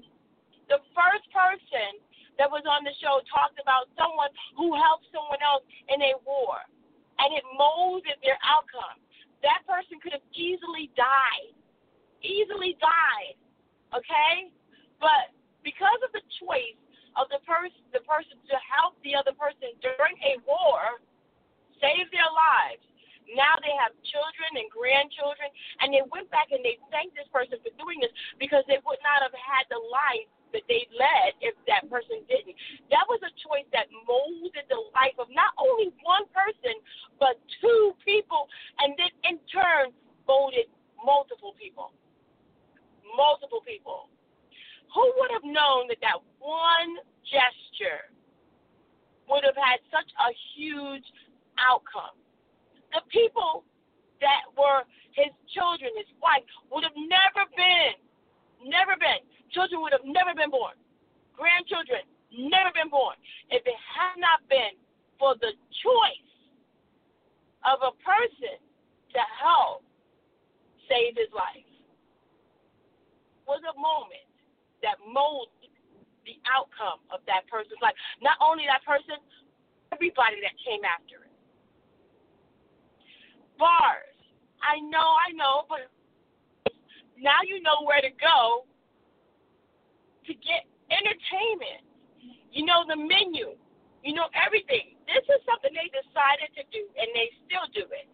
The 0.72 0.80
first 0.96 1.28
person 1.36 2.00
that 2.40 2.48
was 2.48 2.64
on 2.68 2.88
the 2.88 2.96
show 3.04 3.20
talked 3.28 3.60
about 3.60 3.92
someone 4.00 4.32
who 4.56 4.76
helped 4.76 5.08
someone 5.12 5.40
else 5.44 5.64
in 5.92 6.00
a 6.00 6.16
war, 6.24 6.64
and 7.20 7.36
it 7.36 7.44
molded 7.56 8.16
their 8.24 8.40
outcome. 8.44 9.00
That 9.44 9.64
person 9.68 10.00
could 10.00 10.16
have 10.16 10.26
easily 10.32 10.90
died, 10.96 11.54
easily 12.24 12.80
died, 12.80 13.36
okay? 13.92 14.52
But 15.00 15.36
because 15.64 16.00
of 16.02 16.12
the 16.16 16.24
choice 16.40 16.80
of 17.16 17.32
the 17.32 17.40
person, 17.48 17.82
the 17.96 18.04
person 18.04 18.38
to 18.52 18.58
help 18.60 19.00
the 19.02 19.16
other 19.16 19.32
person 19.36 19.72
during 19.80 20.16
a 20.24 20.40
war, 20.44 21.00
save 21.80 22.08
their 22.12 22.28
lives. 22.32 22.84
Now 23.34 23.58
they 23.58 23.74
have 23.74 23.96
children 24.06 24.62
and 24.62 24.70
grandchildren, 24.70 25.50
and 25.82 25.90
they 25.90 26.06
went 26.14 26.30
back 26.30 26.54
and 26.54 26.62
they 26.62 26.78
thanked 26.94 27.18
this 27.18 27.26
person 27.34 27.58
for 27.64 27.74
doing 27.82 27.98
this 27.98 28.14
because 28.38 28.62
they 28.70 28.78
would 28.86 29.02
not 29.02 29.26
have 29.26 29.34
had 29.34 29.66
the 29.74 29.82
life 29.90 30.30
that 30.54 30.62
they 30.70 30.86
led 30.94 31.34
if 31.42 31.58
that 31.66 31.90
person 31.90 32.22
didn't. 32.30 32.54
That 32.94 33.04
was 33.10 33.20
a 33.26 33.34
choice 33.42 33.66
that 33.74 33.90
molded 34.06 34.70
the 34.70 34.82
life 34.94 35.18
of 35.18 35.28
not 35.34 35.58
only 35.58 35.92
one 36.06 36.30
person, 36.32 36.78
but 37.18 37.42
two 37.60 37.98
people, 38.06 38.46
and 38.80 38.94
then 38.96 39.12
in 39.26 39.42
turn 39.50 39.90
molded 40.30 40.70
multiple 41.02 41.58
people. 41.58 41.92
Multiple 43.04 43.66
people. 43.66 44.08
Who 44.96 45.04
would 45.20 45.32
have 45.36 45.44
known 45.44 45.92
that 45.92 46.00
that 46.00 46.24
one 46.40 46.92
gesture 47.28 48.08
would 49.28 49.44
have 49.44 49.60
had 49.60 49.84
such 49.92 50.08
a 50.24 50.32
huge 50.56 51.04
outcome? 51.60 52.16
The 52.96 53.04
people 53.12 53.68
that 54.24 54.48
were 54.56 54.88
his 55.12 55.36
children, 55.52 55.92
his 56.00 56.08
wife, 56.24 56.48
would 56.72 56.88
have 56.88 56.96
never 56.96 57.44
been, 57.60 58.00
never 58.64 58.96
been. 58.96 59.20
Children 59.52 59.84
would 59.84 59.92
have 59.92 60.08
never 60.08 60.32
been 60.32 60.52
born. 60.52 60.80
Grandchildren, 61.36 62.08
never 62.32 62.72
been 62.72 62.88
born. 62.88 63.20
If 63.52 63.68
it 63.68 63.80
had 63.84 64.16
not 64.16 64.48
been 64.48 64.80
for 65.20 65.36
the 65.44 65.52
choice 65.84 66.32
of 67.68 67.84
a 67.84 67.92
person 68.00 68.60
to 69.12 69.22
help 69.44 69.84
save 70.88 71.20
his 71.20 71.32
life, 71.36 71.68
was 73.44 73.60
a 73.68 73.76
moment 73.76 74.25
that 74.86 75.02
molded 75.02 75.74
the 76.30 76.38
outcome 76.46 77.02
of 77.10 77.26
that 77.26 77.50
person's 77.50 77.82
life. 77.82 77.98
Not 78.22 78.38
only 78.42 78.70
that 78.70 78.86
person, 78.86 79.18
everybody 79.90 80.42
that 80.46 80.54
came 80.62 80.86
after 80.86 81.26
it. 81.26 81.34
Bars. 83.58 84.14
I 84.62 84.82
know, 84.82 85.10
I 85.22 85.30
know, 85.34 85.66
but 85.70 85.90
now 87.18 87.46
you 87.46 87.62
know 87.62 87.86
where 87.86 88.02
to 88.02 88.10
go 88.18 88.66
to 90.26 90.34
get 90.42 90.66
entertainment. 90.90 91.86
You 92.50 92.66
know 92.66 92.82
the 92.90 92.98
menu. 92.98 93.54
You 94.02 94.14
know 94.14 94.30
everything. 94.34 94.98
This 95.06 95.22
is 95.30 95.42
something 95.46 95.70
they 95.74 95.90
decided 95.94 96.50
to 96.58 96.64
do, 96.74 96.82
and 96.98 97.10
they 97.14 97.30
still 97.46 97.66
do 97.74 97.86
it. 97.94 98.10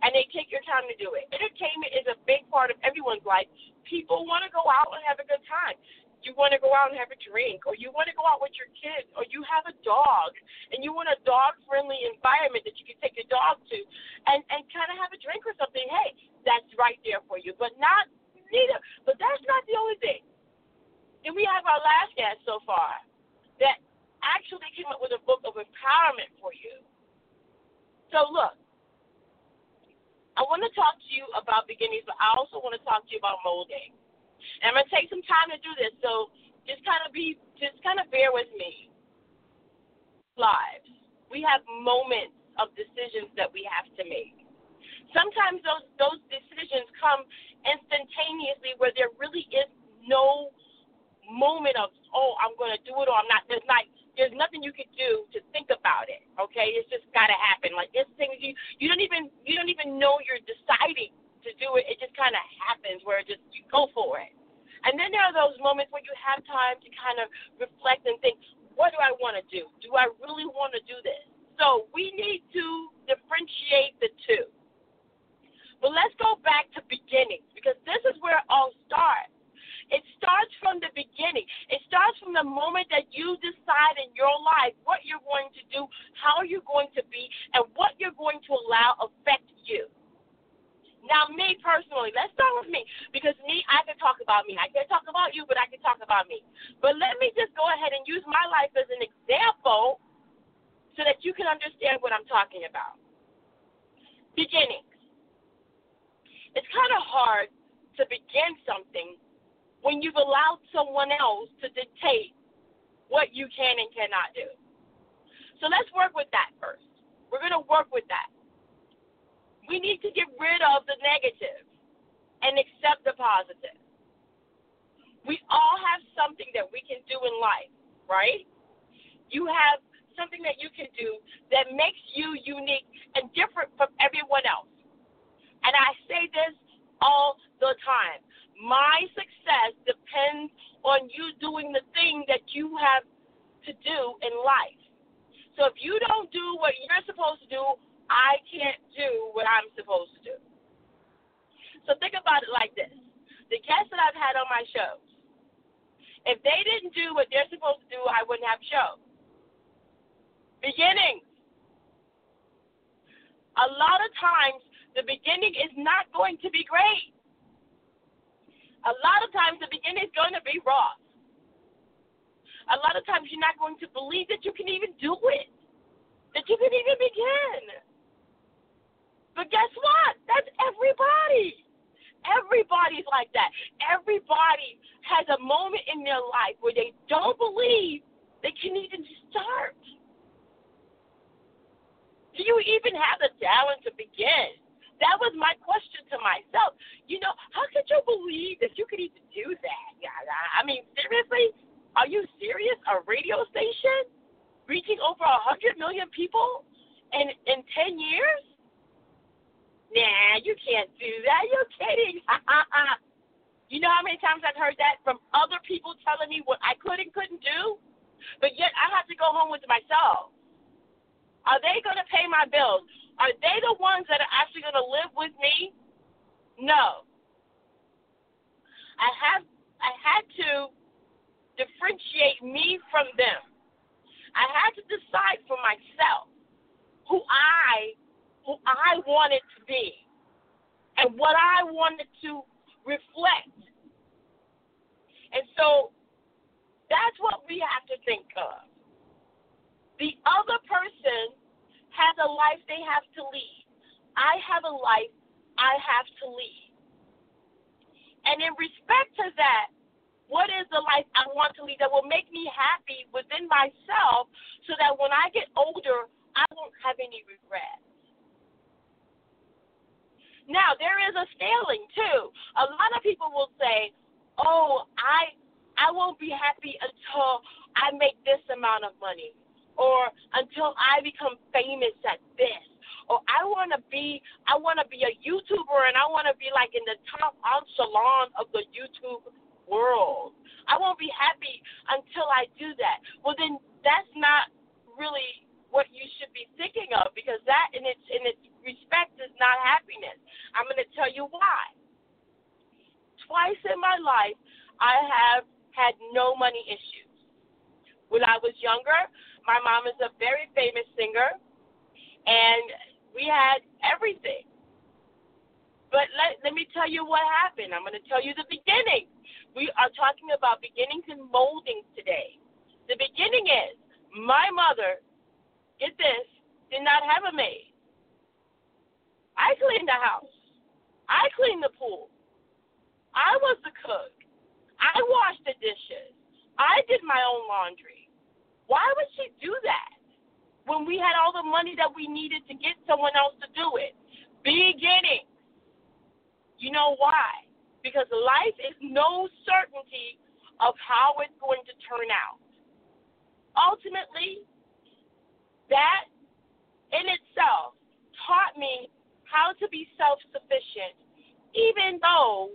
And 0.00 0.16
they 0.16 0.24
take 0.32 0.48
your 0.48 0.64
time 0.64 0.88
to 0.88 0.96
do 0.96 1.12
it. 1.12 1.28
Entertainment 1.28 1.92
is 1.92 2.08
a 2.08 2.16
big 2.24 2.48
part 2.48 2.72
of 2.72 2.80
everyone's 2.80 3.24
life. 3.28 3.48
People 3.84 4.24
want 4.24 4.44
to 4.44 4.50
go 4.52 4.64
out 4.64 4.92
and 4.96 5.04
have 5.04 5.20
a 5.20 5.26
good 5.28 5.44
time. 5.44 5.76
You 6.20 6.36
want 6.36 6.52
to 6.52 6.60
go 6.60 6.76
out 6.76 6.92
and 6.92 7.00
have 7.00 7.08
a 7.08 7.16
drink, 7.16 7.64
or 7.64 7.72
you 7.72 7.88
want 7.96 8.04
to 8.12 8.16
go 8.16 8.28
out 8.28 8.44
with 8.44 8.52
your 8.52 8.68
kids, 8.76 9.08
or 9.16 9.24
you 9.32 9.40
have 9.48 9.64
a 9.64 9.72
dog, 9.80 10.36
and 10.68 10.84
you 10.84 10.92
want 10.92 11.08
a 11.08 11.16
dog-friendly 11.24 11.96
environment 12.12 12.60
that 12.68 12.76
you 12.76 12.84
can 12.84 13.00
take 13.00 13.16
your 13.16 13.24
dog 13.32 13.56
to, 13.72 13.78
and 14.28 14.44
and 14.52 14.60
kind 14.68 14.92
of 14.92 15.00
have 15.00 15.08
a 15.16 15.20
drink 15.20 15.40
or 15.48 15.56
something. 15.56 15.80
Hey, 15.80 16.12
that's 16.44 16.68
right 16.76 17.00
there 17.08 17.24
for 17.24 17.40
you. 17.40 17.56
But 17.56 17.72
not 17.80 18.04
neither. 18.52 18.76
But 19.08 19.16
that's 19.16 19.40
not 19.48 19.64
the 19.64 19.76
only 19.80 19.96
thing. 20.04 20.20
And 21.24 21.32
we 21.32 21.48
have 21.48 21.64
our 21.64 21.80
last 21.80 22.12
guest 22.16 22.44
so 22.44 22.60
far 22.68 23.00
that 23.60 23.80
actually 24.20 24.68
came 24.76 24.88
up 24.92 25.00
with 25.00 25.16
a 25.16 25.20
book 25.24 25.40
of 25.48 25.56
empowerment 25.56 26.32
for 26.36 26.52
you. 26.52 26.84
So, 28.12 28.28
look, 28.28 28.60
I 30.40 30.42
want 30.48 30.64
to 30.64 30.72
talk 30.72 30.96
to 30.96 31.10
you 31.12 31.28
about 31.36 31.68
beginnings, 31.68 32.08
but 32.08 32.16
I 32.16 32.32
also 32.32 32.64
want 32.64 32.72
to 32.72 32.80
talk 32.88 33.04
to 33.04 33.12
you 33.12 33.20
about 33.20 33.44
molding. 33.44 33.92
And 34.64 34.72
I'm 34.72 34.80
going 34.80 34.88
to 34.88 34.92
take 34.92 35.12
some 35.12 35.20
time 35.28 35.52
to 35.52 35.60
do 35.60 35.68
this, 35.76 35.92
so 36.00 36.32
just 36.64 36.80
kind 36.88 37.04
of 37.04 37.12
be, 37.12 37.36
just 37.60 37.76
kind 37.84 38.00
of 38.00 38.08
bear 38.08 38.32
with 38.32 38.48
me. 38.56 38.88
Lives. 40.40 40.88
We 41.28 41.44
have 41.44 41.60
moments 41.68 42.32
of 42.56 42.72
decisions 42.72 43.28
that 43.36 43.52
we 43.52 43.68
have 43.68 43.84
to 44.00 44.02
make. 44.08 44.40
Sometimes 45.12 45.60
those 45.60 45.84
those 46.00 46.16
decisions 46.32 46.88
come 46.96 47.28
instantaneously 47.60 48.78
where 48.80 48.94
there 48.96 49.12
really 49.20 49.44
is 49.52 49.68
no 50.08 50.54
moment 51.28 51.76
of 51.76 51.92
oh 52.16 52.38
I'm 52.40 52.56
going 52.56 52.72
to 52.72 52.80
do 52.88 52.96
it 53.04 53.06
or 53.10 53.16
I'm 53.20 53.28
not. 53.28 53.44
There's 53.50 53.66
not 53.68 53.84
there's 54.20 54.36
nothing 54.36 54.60
you 54.60 54.76
could 54.76 54.92
do 54.92 55.24
to 55.32 55.40
think 55.56 55.72
about 55.72 56.12
it. 56.12 56.20
Okay, 56.36 56.76
it's 56.76 56.84
just 56.92 57.08
got 57.16 57.32
to 57.32 57.38
happen. 57.40 57.72
Like 57.72 57.88
it's 57.96 58.12
things 58.20 58.36
you 58.36 58.52
you 58.76 58.92
don't 58.92 59.00
even 59.00 59.32
you 59.48 59.56
don't 59.56 59.72
even 59.72 59.96
know 59.96 60.20
you're 60.20 60.44
deciding 60.44 61.16
to 61.40 61.50
do 61.56 61.80
it. 61.80 61.88
It 61.88 61.96
just 61.96 62.12
kind 62.12 62.36
of 62.36 62.44
happens 62.60 63.00
where 63.08 63.24
it 63.24 63.32
just 63.32 63.40
you 63.56 63.64
go 63.72 63.88
for 63.96 64.20
it. 64.20 64.36
And 64.84 65.00
then 65.00 65.08
there 65.08 65.24
are 65.24 65.32
those 65.32 65.56
moments 65.64 65.88
where 65.88 66.04
you 66.04 66.12
have 66.20 66.44
time 66.44 66.76
to 66.84 66.88
kind 66.92 67.16
of 67.24 67.32
reflect 67.56 68.04
and 68.04 68.20
think, 68.20 68.36
what 68.76 68.92
do 68.92 69.00
I 69.00 69.12
want 69.16 69.40
to 69.40 69.44
do? 69.48 69.68
Do 69.80 69.96
I 69.96 70.08
really 70.20 70.48
want 70.48 70.76
to 70.76 70.80
do 70.84 71.00
this? 71.00 71.24
So 71.56 71.88
we 71.96 72.12
need 72.12 72.44
to 72.52 72.64
differentiate 73.08 73.96
the 74.04 74.12
two. 74.28 74.48
But 75.80 75.96
let's 75.96 76.12
go 76.20 76.36
back 76.44 76.68
to 76.76 76.84
beginnings 76.92 77.48
because 77.56 77.76
this 77.88 78.00
is 78.08 78.16
where 78.20 78.40
it 78.40 78.48
all 78.52 78.72
starts. 78.84 79.32
It 79.90 80.06
starts 80.16 80.54
from 80.62 80.78
the 80.78 80.90
beginning. 80.94 81.44
It 81.66 81.82
starts 81.90 82.14
from 82.22 82.30
the 82.32 82.46
moment 82.46 82.86
that 82.94 83.10
you 83.10 83.34
decide 83.42 83.98
in 83.98 84.14
your 84.14 84.32
life 84.42 84.74
what 84.86 85.02
you're 85.02 85.22
going 85.26 85.50
to 85.50 85.62
do, 85.74 85.90
how 86.14 86.46
you're 86.46 86.66
going 86.66 86.94
to 86.94 87.02
be, 87.10 87.26
and 87.58 87.66
what 87.74 87.98
you're 87.98 88.14
going 88.14 88.38
to 88.46 88.52
allow 88.54 88.94
affect 89.02 89.50
you. 89.66 89.90
Now, 91.08 91.26
me 91.32 91.56
personally, 91.64 92.12
let's 92.12 92.30
start 92.36 92.52
with 92.60 92.68
me 92.68 92.84
because 93.10 93.32
me, 93.48 93.64
I 93.66 93.80
can 93.88 93.96
talk 93.96 94.20
about 94.20 94.44
me. 94.44 94.60
I 94.60 94.68
can't 94.68 94.86
talk 94.86 95.08
about 95.08 95.32
you, 95.32 95.48
but 95.48 95.56
I 95.56 95.64
can 95.66 95.80
talk 95.80 95.98
about 96.04 96.28
me. 96.28 96.44
But 96.84 97.00
let 97.00 97.16
me 97.18 97.32
just 97.32 97.56
go 97.56 97.64
ahead 97.72 97.96
and 97.96 98.04
use 98.04 98.22
my 98.28 98.44
life 98.52 98.70
as 98.76 98.86
an 98.92 99.00
example 99.00 99.98
so 100.94 101.00
that 101.02 101.24
you 101.24 101.32
can 101.32 101.48
understand 101.48 102.04
what 102.04 102.12
I'm 102.12 102.28
talking 102.28 102.68
about. 102.68 103.00
Beginnings. 104.36 104.86
It's 106.52 106.68
kind 106.68 106.92
of 106.92 107.02
hard 107.06 107.48
to 107.96 108.02
begin 108.12 108.52
something 108.68 109.16
when 109.82 110.02
you've 110.02 110.16
allowed 110.16 110.60
someone 110.72 111.08
else 111.12 111.48
to 111.62 111.68
dictate 111.72 112.36
what 113.08 113.34
you 113.34 113.48
can 113.50 113.80
and 113.80 113.88
cannot 113.94 114.30
do. 114.36 114.46
So 115.60 115.68
let's 115.68 115.88
work 115.92 116.14
with 116.14 116.28
that 116.32 116.52
first. 116.60 116.84
We're 117.28 117.40
going 117.40 117.56
to 117.56 117.66
work 117.68 117.88
with 117.92 118.04
that. 118.08 118.28
We 119.68 119.78
need 119.78 120.02
to 120.02 120.10
get 120.10 120.26
rid 120.40 120.60
of 120.64 120.84
the 120.88 120.96
negative 121.04 121.64
and 122.42 122.56
accept 122.56 123.04
the 123.04 123.14
positive. 123.14 123.76
We 125.28 125.38
all 125.52 125.76
have 125.78 126.00
something 126.16 126.48
that 126.56 126.64
we 126.72 126.80
can 126.88 127.04
do 127.04 127.20
in 127.20 127.34
life, 127.38 127.70
right? 128.08 128.48
You 129.28 129.46
have 129.46 129.84
something 130.16 130.40
that 130.42 130.58
you 130.58 130.72
can 130.72 130.88
do 130.96 131.20
that 131.52 131.70
makes 131.76 132.00
you 132.16 132.34
unique 132.42 132.88
and 133.14 133.28
different 133.36 133.68
from 133.76 133.92
everyone 134.00 134.42
else. 134.48 134.68
And 135.62 135.76
I 135.76 135.92
say 136.08 136.26
this 136.32 136.56
all 137.04 137.36
the 137.60 137.76
time 137.84 138.24
my 138.60 139.08
success 139.16 139.72
depends 139.88 140.52
on 140.84 141.08
you 141.08 141.32
doing 141.40 141.72
the 141.72 141.80
thing 141.96 142.24
that 142.28 142.44
you 142.52 142.76
have 142.76 143.04
to 143.64 143.72
do 143.80 144.00
in 144.20 144.32
life. 144.44 144.80
So 145.56 145.64
if 145.66 145.76
you 145.80 145.96
don't 146.08 146.28
do 146.32 146.56
what 146.60 146.76
you're 146.76 147.04
supposed 147.08 147.40
to 147.44 147.48
do, 147.48 147.64
I 148.08 148.40
can't 148.48 148.80
do 148.96 149.32
what 149.32 149.48
I'm 149.48 149.68
supposed 149.76 150.12
to 150.20 150.36
do. 150.36 150.36
So 151.88 151.96
think 152.00 152.12
about 152.16 152.44
it 152.44 152.52
like 152.52 152.76
this 152.76 152.92
the 153.50 153.58
guests 153.66 153.90
that 153.90 153.98
I've 153.98 154.14
had 154.14 154.38
on 154.38 154.46
my 154.46 154.62
shows, 154.70 155.02
if 156.22 156.38
they 156.46 156.60
didn't 156.62 156.94
do 156.94 157.18
what 157.18 157.26
they're 157.34 157.50
supposed 157.50 157.82
to 157.82 157.88
do, 157.90 158.00
I 158.06 158.22
wouldn't 158.22 158.46
have 158.46 158.62
shows. 158.62 159.02
Beginnings. 160.62 161.26
A 163.58 163.66
lot 163.74 163.98
of 163.98 164.10
times, 164.22 164.62
the 164.94 165.02
beginning 165.02 165.58
is 165.58 165.74
not 165.74 166.06
going 166.14 166.38
to 166.46 166.48
be 166.54 166.62
great 166.62 167.09
a 168.86 168.92
lot 169.04 169.20
of 169.20 169.28
times 169.32 169.60
the 169.60 169.68
beginning 169.68 170.08
is 170.08 170.14
going 170.16 170.32
to 170.32 170.44
be 170.44 170.56
rough. 170.64 171.00
A 172.70 172.78
lot 172.80 172.94
of 172.94 173.02
times 173.04 173.28
you're 173.28 173.42
not 173.42 173.58
going 173.58 173.76
to 173.82 173.88
believe 173.92 174.30
that 174.30 174.46
you 174.46 174.54
can 174.54 174.70
even 174.70 174.94
do 175.02 175.18
it, 175.36 175.50
that 176.32 176.46
you 176.46 176.56
can 176.56 176.70
even 176.70 176.96
begin. 176.96 177.62
But 179.34 179.50
guess 179.50 179.70
what? 179.74 180.14
That's 180.30 180.48
everybody. 180.62 181.66
Everybody's 182.24 183.08
like 183.10 183.32
that. 183.32 183.50
Everybody 183.80 184.78
has 185.02 185.24
a 185.32 185.40
moment 185.40 185.82
in 185.88 186.04
their 186.04 186.20
life 186.20 186.56
where 186.60 186.76
they 186.76 186.92
don't 187.08 187.36
believe 187.40 188.04
they 188.44 188.52
can 188.54 188.76
even 188.76 189.02
start. 189.28 189.76
Do 192.36 192.44
you 192.44 192.56
even 192.60 192.94
have 192.94 193.18
the 193.20 193.32
talent 193.42 193.82
to 193.84 193.90
begin? 193.96 194.56
That 195.00 195.16
was 195.16 195.32
my 195.36 195.56
question 195.64 196.04
to 196.12 196.16
myself. 196.20 196.76
You 197.08 197.20
know, 197.24 197.32
how 197.56 197.64
could 197.72 197.88
you 197.88 198.00
believe 198.04 198.60
that 198.60 198.76
you 198.76 198.84
could 198.84 199.00
even 199.00 199.24
do 199.32 199.56
that? 199.56 199.90
I 200.54 200.64
mean, 200.64 200.84
seriously? 200.96 201.56
Are 201.96 202.06
you 202.06 202.22
serious? 202.38 202.76
A 202.86 203.02
radio 203.08 203.42
station 203.50 204.06
reaching 204.68 205.00
over 205.02 205.24
a 205.26 205.40
hundred 205.42 205.80
million 205.80 206.06
people 206.14 206.62
in 207.16 207.32
in 207.48 207.64
ten 207.74 207.98
years? 207.98 208.44
Nah, 209.90 210.38
you 210.46 210.54
can't 210.62 210.90
do 211.02 211.10
that. 211.26 211.42
You're 211.50 211.70
kidding. 211.74 212.22
you 213.72 213.82
know 213.82 213.90
how 213.90 214.06
many 214.06 214.22
times 214.22 214.46
I've 214.46 214.54
heard 214.54 214.78
that 214.78 215.02
from 215.02 215.18
other 215.34 215.58
people 215.66 215.98
telling 216.06 216.30
me 216.30 216.46
what 216.46 216.62
I 216.62 216.78
could 216.78 217.02
and 217.02 217.10
couldn't 217.10 217.42
do? 217.42 217.80
But 218.38 218.54
yet 218.54 218.70
I 218.78 218.92
have 218.94 219.10
to 219.10 219.16
go 219.18 219.34
home 219.34 219.50
with 219.50 219.64
myself. 219.66 220.30
Are 221.48 221.58
they 221.58 221.82
going 221.82 221.98
to 221.98 222.06
pay 222.12 222.28
my 222.30 222.46
bills? 222.46 222.86
Are 223.20 223.36
they 223.44 223.56
the 223.60 223.76
ones 223.76 224.08
that 224.08 224.24
are 224.24 224.32
actually 224.32 224.64
going 224.64 224.80
to 224.80 224.88
live 224.88 225.12
with 225.12 225.36
me? 225.36 225.76
No. 226.56 227.04
I 228.96 229.08
have 229.20 229.44
I 229.80 229.92
had 230.00 230.24
to 230.44 230.72
differentiate 231.56 232.40
me 232.40 232.80
from 232.88 233.08
them. 233.16 233.40
I 234.32 234.44
had 234.48 234.72
to 234.76 234.84
decide 234.88 235.44
for 235.44 235.60
myself 235.60 236.32
who 237.08 237.20
I 237.28 237.92
who 238.48 238.56
I 238.64 239.04
wanted 239.04 239.44
to 239.56 239.60
be 239.68 239.92
and 240.96 241.12
what 241.16 241.36
I 241.36 241.64
wanted 241.64 242.08
to 242.24 242.40
reflect. 242.88 243.56
And 245.32 245.44
so 245.56 245.92
that's 246.88 247.16
what 247.20 247.44
we 247.48 247.60
have 247.60 247.84
to 247.92 247.96
think 248.04 248.26
of. 248.36 248.64
The 250.00 250.16
other 250.24 250.56
person 250.64 251.36
has 252.00 252.16
a 252.24 252.28
life 252.28 252.60
they 252.64 252.80
have 252.80 253.04
to 253.20 253.22
lead. 253.28 253.64
I 254.16 254.40
have 254.48 254.64
a 254.64 254.72
life 254.72 255.12
I 255.60 255.76
have 255.76 256.08
to 256.24 256.26
lead. 256.32 256.72
And 258.24 258.40
in 258.40 258.52
respect 258.56 259.12
to 259.20 259.28
that, 259.36 259.68
what 260.28 260.48
is 260.48 260.64
the 260.70 260.80
life 260.80 261.04
I 261.12 261.26
want 261.34 261.52
to 261.58 261.66
lead 261.66 261.82
that 261.82 261.90
will 261.90 262.06
make 262.06 262.30
me 262.32 262.46
happy 262.54 263.04
within 263.10 263.50
myself 263.50 264.30
so 264.64 264.72
that 264.78 264.94
when 264.96 265.10
I 265.10 265.28
get 265.34 265.50
older, 265.58 266.06
I 266.38 266.46
won't 266.54 266.72
have 266.80 266.96
any 267.02 267.26
regrets? 267.26 267.84
Now, 270.46 270.78
there 270.78 270.98
is 271.02 271.14
a 271.14 271.26
scaling 271.34 271.84
too. 271.94 272.18
A 272.58 272.66
lot 272.66 272.90
of 272.94 273.02
people 273.02 273.30
will 273.30 273.50
say, 273.58 273.92
"Oh, 274.38 274.86
I 274.98 275.34
I 275.78 275.90
won't 275.90 276.18
be 276.18 276.30
happy 276.30 276.78
until 276.78 277.42
I 277.76 277.90
make 277.92 278.18
this 278.24 278.42
amount 278.50 278.84
of 278.84 278.92
money 279.00 279.34
or 279.80 280.12
until 280.36 280.76
I 280.76 281.00
become 281.00 281.40
famous 281.56 281.96
at 282.04 282.20
this. 282.36 282.64
Or 283.08 283.24
I 283.26 283.42
want 283.48 283.72
to 283.72 283.80
be, 283.88 284.20
I 284.46 284.54
want 284.54 284.78
to 284.78 284.86
be 284.86 285.02
a 285.02 285.12
YouTuber, 285.24 285.80
and 285.88 285.96
I 285.96 286.06
want 286.06 286.28
to 286.28 286.36
be 286.36 286.52
like 286.52 286.76
in 286.76 286.84
the 286.84 287.00
top 287.16 287.34
echelon 287.42 288.30
of 288.36 288.46
the 288.52 288.62
YouTube 288.70 289.24
world. 289.66 290.36
I 290.68 290.78
won't 290.78 291.00
be 291.00 291.10
happy 291.10 291.58
until 291.90 292.28
I 292.30 292.46
do 292.54 292.70
that. 292.78 293.02
Well, 293.24 293.34
then 293.34 293.58
that's 293.82 294.12
not 294.14 294.52
really 294.94 295.48
what 295.72 295.90
you 295.90 296.04
should 296.20 296.30
be 296.36 296.46
thinking 296.54 296.92
of 296.94 297.10
because 297.16 297.42
that, 297.48 297.74
in 297.74 297.82
its 297.82 298.04
in 298.12 298.22
its 298.28 298.42
respect, 298.62 299.16
is 299.18 299.32
not 299.42 299.58
happiness. 299.64 300.20
I'm 300.54 300.68
going 300.70 300.78
to 300.78 300.90
tell 300.94 301.10
you 301.10 301.26
why. 301.32 301.72
Twice 303.26 303.58
in 303.66 303.78
my 303.80 303.98
life, 303.98 304.38
I 304.78 305.02
have 305.08 305.42
had 305.74 305.98
no 306.14 306.38
money 306.38 306.62
issues. 306.68 307.10
When 308.10 308.26
I 308.26 308.42
was 308.42 308.54
younger, 308.58 309.06
my 309.50 309.58
mom 309.66 309.90
is 309.90 309.98
a 309.98 310.14
very 310.22 310.46
famous 310.54 310.86
singer, 310.94 311.34
and 311.34 312.66
we 313.10 313.26
had 313.26 313.66
everything. 313.82 314.46
But 315.90 316.06
let, 316.14 316.38
let 316.46 316.54
me 316.54 316.70
tell 316.70 316.86
you 316.86 317.02
what 317.02 317.26
happened. 317.42 317.74
I'm 317.74 317.82
going 317.82 317.98
to 317.98 318.06
tell 318.06 318.22
you 318.22 318.30
the 318.38 318.46
beginning. 318.46 319.10
We 319.58 319.66
are 319.74 319.90
talking 319.98 320.30
about 320.30 320.62
beginnings 320.62 321.02
and 321.10 321.26
moldings 321.34 321.82
today. 321.98 322.38
The 322.86 322.94
beginning 322.94 323.50
is 323.50 323.74
My 324.14 324.46
mother, 324.54 325.02
get 325.82 325.98
this, 325.98 326.26
did 326.70 326.86
not 326.86 327.02
have 327.02 327.26
a 327.26 327.34
maid. 327.34 327.74
I 329.34 329.58
cleaned 329.58 329.90
the 329.90 329.98
house. 329.98 330.30
I 331.10 331.26
cleaned 331.34 331.66
the 331.66 331.74
pool. 331.74 332.06
I 333.18 333.34
was 333.42 333.58
the 333.66 333.74
cook. 333.82 334.14
I 334.78 334.94
washed 334.94 335.42
the 335.42 335.58
dishes. 335.58 336.14
I 336.54 336.86
did 336.86 337.02
my 337.02 337.18
own 337.18 337.50
laundry. 337.50 337.99
Why 338.70 338.86
would 338.94 339.10
she 339.18 339.34
do 339.42 339.50
that 339.66 339.90
when 340.70 340.86
we 340.86 340.94
had 340.94 341.18
all 341.18 341.34
the 341.34 341.42
money 341.42 341.74
that 341.74 341.90
we 341.90 342.06
needed 342.06 342.46
to 342.46 342.54
get 342.54 342.78
someone 342.86 343.10
else 343.18 343.34
to 343.42 343.50
do 343.50 343.66
it? 343.82 343.98
Beginning. 344.46 345.26
You 346.62 346.70
know 346.70 346.94
why? 347.02 347.42
Because 347.82 348.06
life 348.14 348.54
is 348.62 348.78
no 348.78 349.26
certainty 349.42 350.22
of 350.62 350.78
how 350.78 351.18
it's 351.18 351.34
going 351.42 351.66
to 351.66 351.74
turn 351.82 352.14
out. 352.14 352.38
Ultimately, 353.58 354.46
that 355.66 356.06
in 356.94 357.10
itself 357.10 357.74
taught 358.22 358.54
me 358.54 358.86
how 359.26 359.50
to 359.58 359.66
be 359.74 359.90
self 359.98 360.22
sufficient, 360.30 360.94
even 361.58 361.98
though 361.98 362.54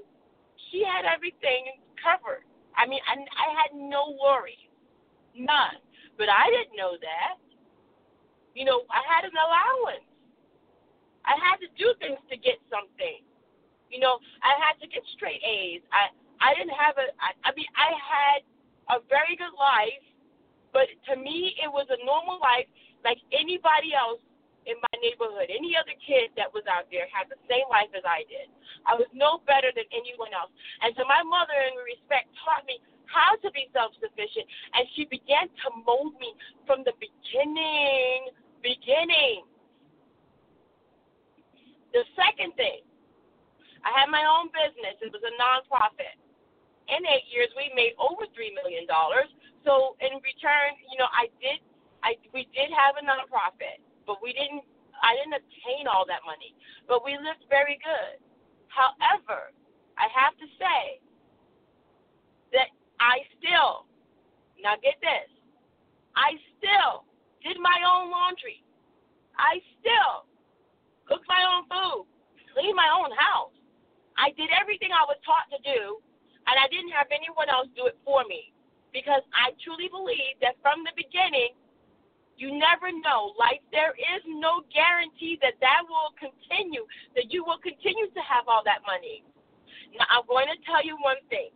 she 0.71 0.79
had 0.79 1.03
everything 1.03 1.75
covered. 1.99 2.47
I 2.79 2.87
mean, 2.87 3.03
I, 3.03 3.19
I 3.19 3.47
had 3.51 3.75
no 3.75 4.15
worries, 4.15 4.63
none. 5.35 5.83
But 6.17 6.31
I 6.31 6.47
didn't 6.51 6.75
know 6.75 6.95
that. 6.99 7.37
You 8.55 8.63
know, 8.63 8.87
I 8.87 9.03
had 9.03 9.27
an 9.27 9.35
allowance. 9.35 10.07
I 11.27 11.35
had 11.41 11.59
to 11.59 11.69
do 11.75 11.91
things 11.99 12.21
to 12.31 12.37
get 12.39 12.61
something. 12.71 13.19
You 13.91 13.99
know, 13.99 14.17
I 14.43 14.55
had 14.61 14.79
to 14.79 14.87
get 14.87 15.03
straight 15.15 15.43
A's. 15.43 15.83
I 15.91 16.13
I 16.39 16.55
didn't 16.55 16.75
have 16.75 16.95
a. 16.99 17.11
I, 17.19 17.35
I 17.47 17.49
mean, 17.55 17.67
I 17.75 17.89
had 17.95 18.39
a 18.95 18.97
very 19.09 19.35
good 19.35 19.55
life, 19.55 20.03
but 20.71 20.87
to 21.11 21.13
me, 21.19 21.55
it 21.59 21.69
was 21.71 21.87
a 21.89 21.99
normal 22.05 22.39
life 22.39 22.67
like 23.03 23.19
anybody 23.33 23.93
else 23.93 24.21
in 24.65 24.77
my 24.81 24.95
neighborhood. 25.01 25.49
Any 25.49 25.77
other 25.77 25.93
kid 26.01 26.33
that 26.35 26.49
was 26.49 26.65
out 26.65 26.89
there 26.89 27.05
had 27.09 27.29
the 27.29 27.39
same 27.45 27.65
life 27.69 27.89
as 27.93 28.03
I 28.05 28.25
did. 28.25 28.49
I 28.89 28.97
was 28.97 29.09
no 29.13 29.41
better 29.45 29.69
than 29.73 29.85
anyone 29.93 30.33
else. 30.33 30.49
And 30.81 30.93
so 30.97 31.05
my 31.05 31.21
mother, 31.21 31.55
in 31.69 31.77
respect, 31.85 32.33
taught 32.41 32.65
me 32.65 32.81
how 33.07 33.35
to 33.39 33.49
be 33.51 33.69
self 33.73 33.93
sufficient. 34.01 34.45
And 34.73 34.83
she 34.95 35.05
began 35.07 35.47
to 35.47 35.67
mold 35.85 36.17
me 36.19 36.33
from 36.65 36.85
the 36.85 36.93
beginning. 36.97 38.33
Beginning. 38.61 39.45
The 41.93 42.03
second 42.17 42.51
thing, 42.59 42.83
I 43.87 43.93
had 43.95 44.11
my 44.11 44.27
own 44.27 44.51
business. 44.51 44.99
It 44.99 45.13
was 45.15 45.23
a 45.23 45.33
nonprofit. 45.39 46.19
In 46.91 47.01
eight 47.07 47.25
years, 47.31 47.49
we 47.55 47.71
made 47.71 47.95
over 47.97 48.27
three 48.35 48.51
million 48.51 48.85
dollars. 48.85 49.31
So 49.63 49.95
in 50.03 50.19
return, 50.21 50.75
you 50.91 50.99
know, 50.99 51.09
I 51.09 51.31
did, 51.39 51.63
I 52.03 52.19
we 52.33 52.45
did 52.53 52.69
have 52.75 52.99
a 52.99 53.03
nonprofit 53.05 53.81
but 54.05 54.21
we 54.21 54.33
didn't 54.33 54.63
I 55.03 55.13
didn't 55.19 55.37
obtain 55.37 55.85
all 55.91 56.07
that 56.07 56.23
money, 56.23 56.55
but 56.87 57.03
we 57.03 57.19
lived 57.19 57.45
very 57.51 57.77
good. 57.83 58.15
However, 58.71 59.51
I 59.99 60.07
have 60.07 60.33
to 60.39 60.47
say 60.55 61.03
that 62.55 62.71
I 63.05 63.21
still 63.37 63.85
now 64.57 64.73
get 64.81 64.97
this. 64.97 65.29
I 66.17 66.41
still 66.57 67.05
did 67.45 67.61
my 67.61 67.77
own 67.85 68.09
laundry. 68.09 68.65
I 69.37 69.61
still 69.77 70.25
cooked 71.05 71.29
my 71.29 71.45
own 71.45 71.69
food, 71.69 72.09
cleaned 72.49 72.73
my 72.73 72.89
own 72.89 73.13
house. 73.13 73.53
I 74.17 74.33
did 74.33 74.49
everything 74.49 74.89
I 74.89 75.05
was 75.05 75.21
taught 75.21 75.45
to 75.53 75.59
do, 75.61 76.01
and 76.49 76.55
I 76.57 76.65
didn't 76.73 76.95
have 76.97 77.13
anyone 77.13 77.45
else 77.45 77.69
do 77.77 77.85
it 77.85 77.99
for 78.01 78.25
me 78.25 78.49
because 78.89 79.21
I 79.37 79.53
truly 79.61 79.91
believe 79.91 80.41
that 80.41 80.57
from 80.65 80.81
the 80.81 80.95
beginning 80.97 81.53
you 82.41 82.51
never 82.51 82.91
know. 82.91 83.35
Like, 83.39 83.61
there 83.71 83.95
is 83.95 84.23
no 84.27 84.63
guarantee 84.73 85.39
that 85.45 85.55
that 85.61 85.87
will 85.87 86.11
continue, 86.19 86.83
that 87.15 87.31
you 87.31 87.45
will 87.45 87.59
continue 87.59 88.11
to 88.11 88.23
have 88.23 88.47
all 88.47 88.63
that 88.67 88.83
money. 88.83 89.23
Now, 89.95 90.07
I'm 90.11 90.27
going 90.27 90.47
to 90.51 90.59
tell 90.67 90.83
you 90.83 90.99
one 90.99 91.21
thing 91.31 91.55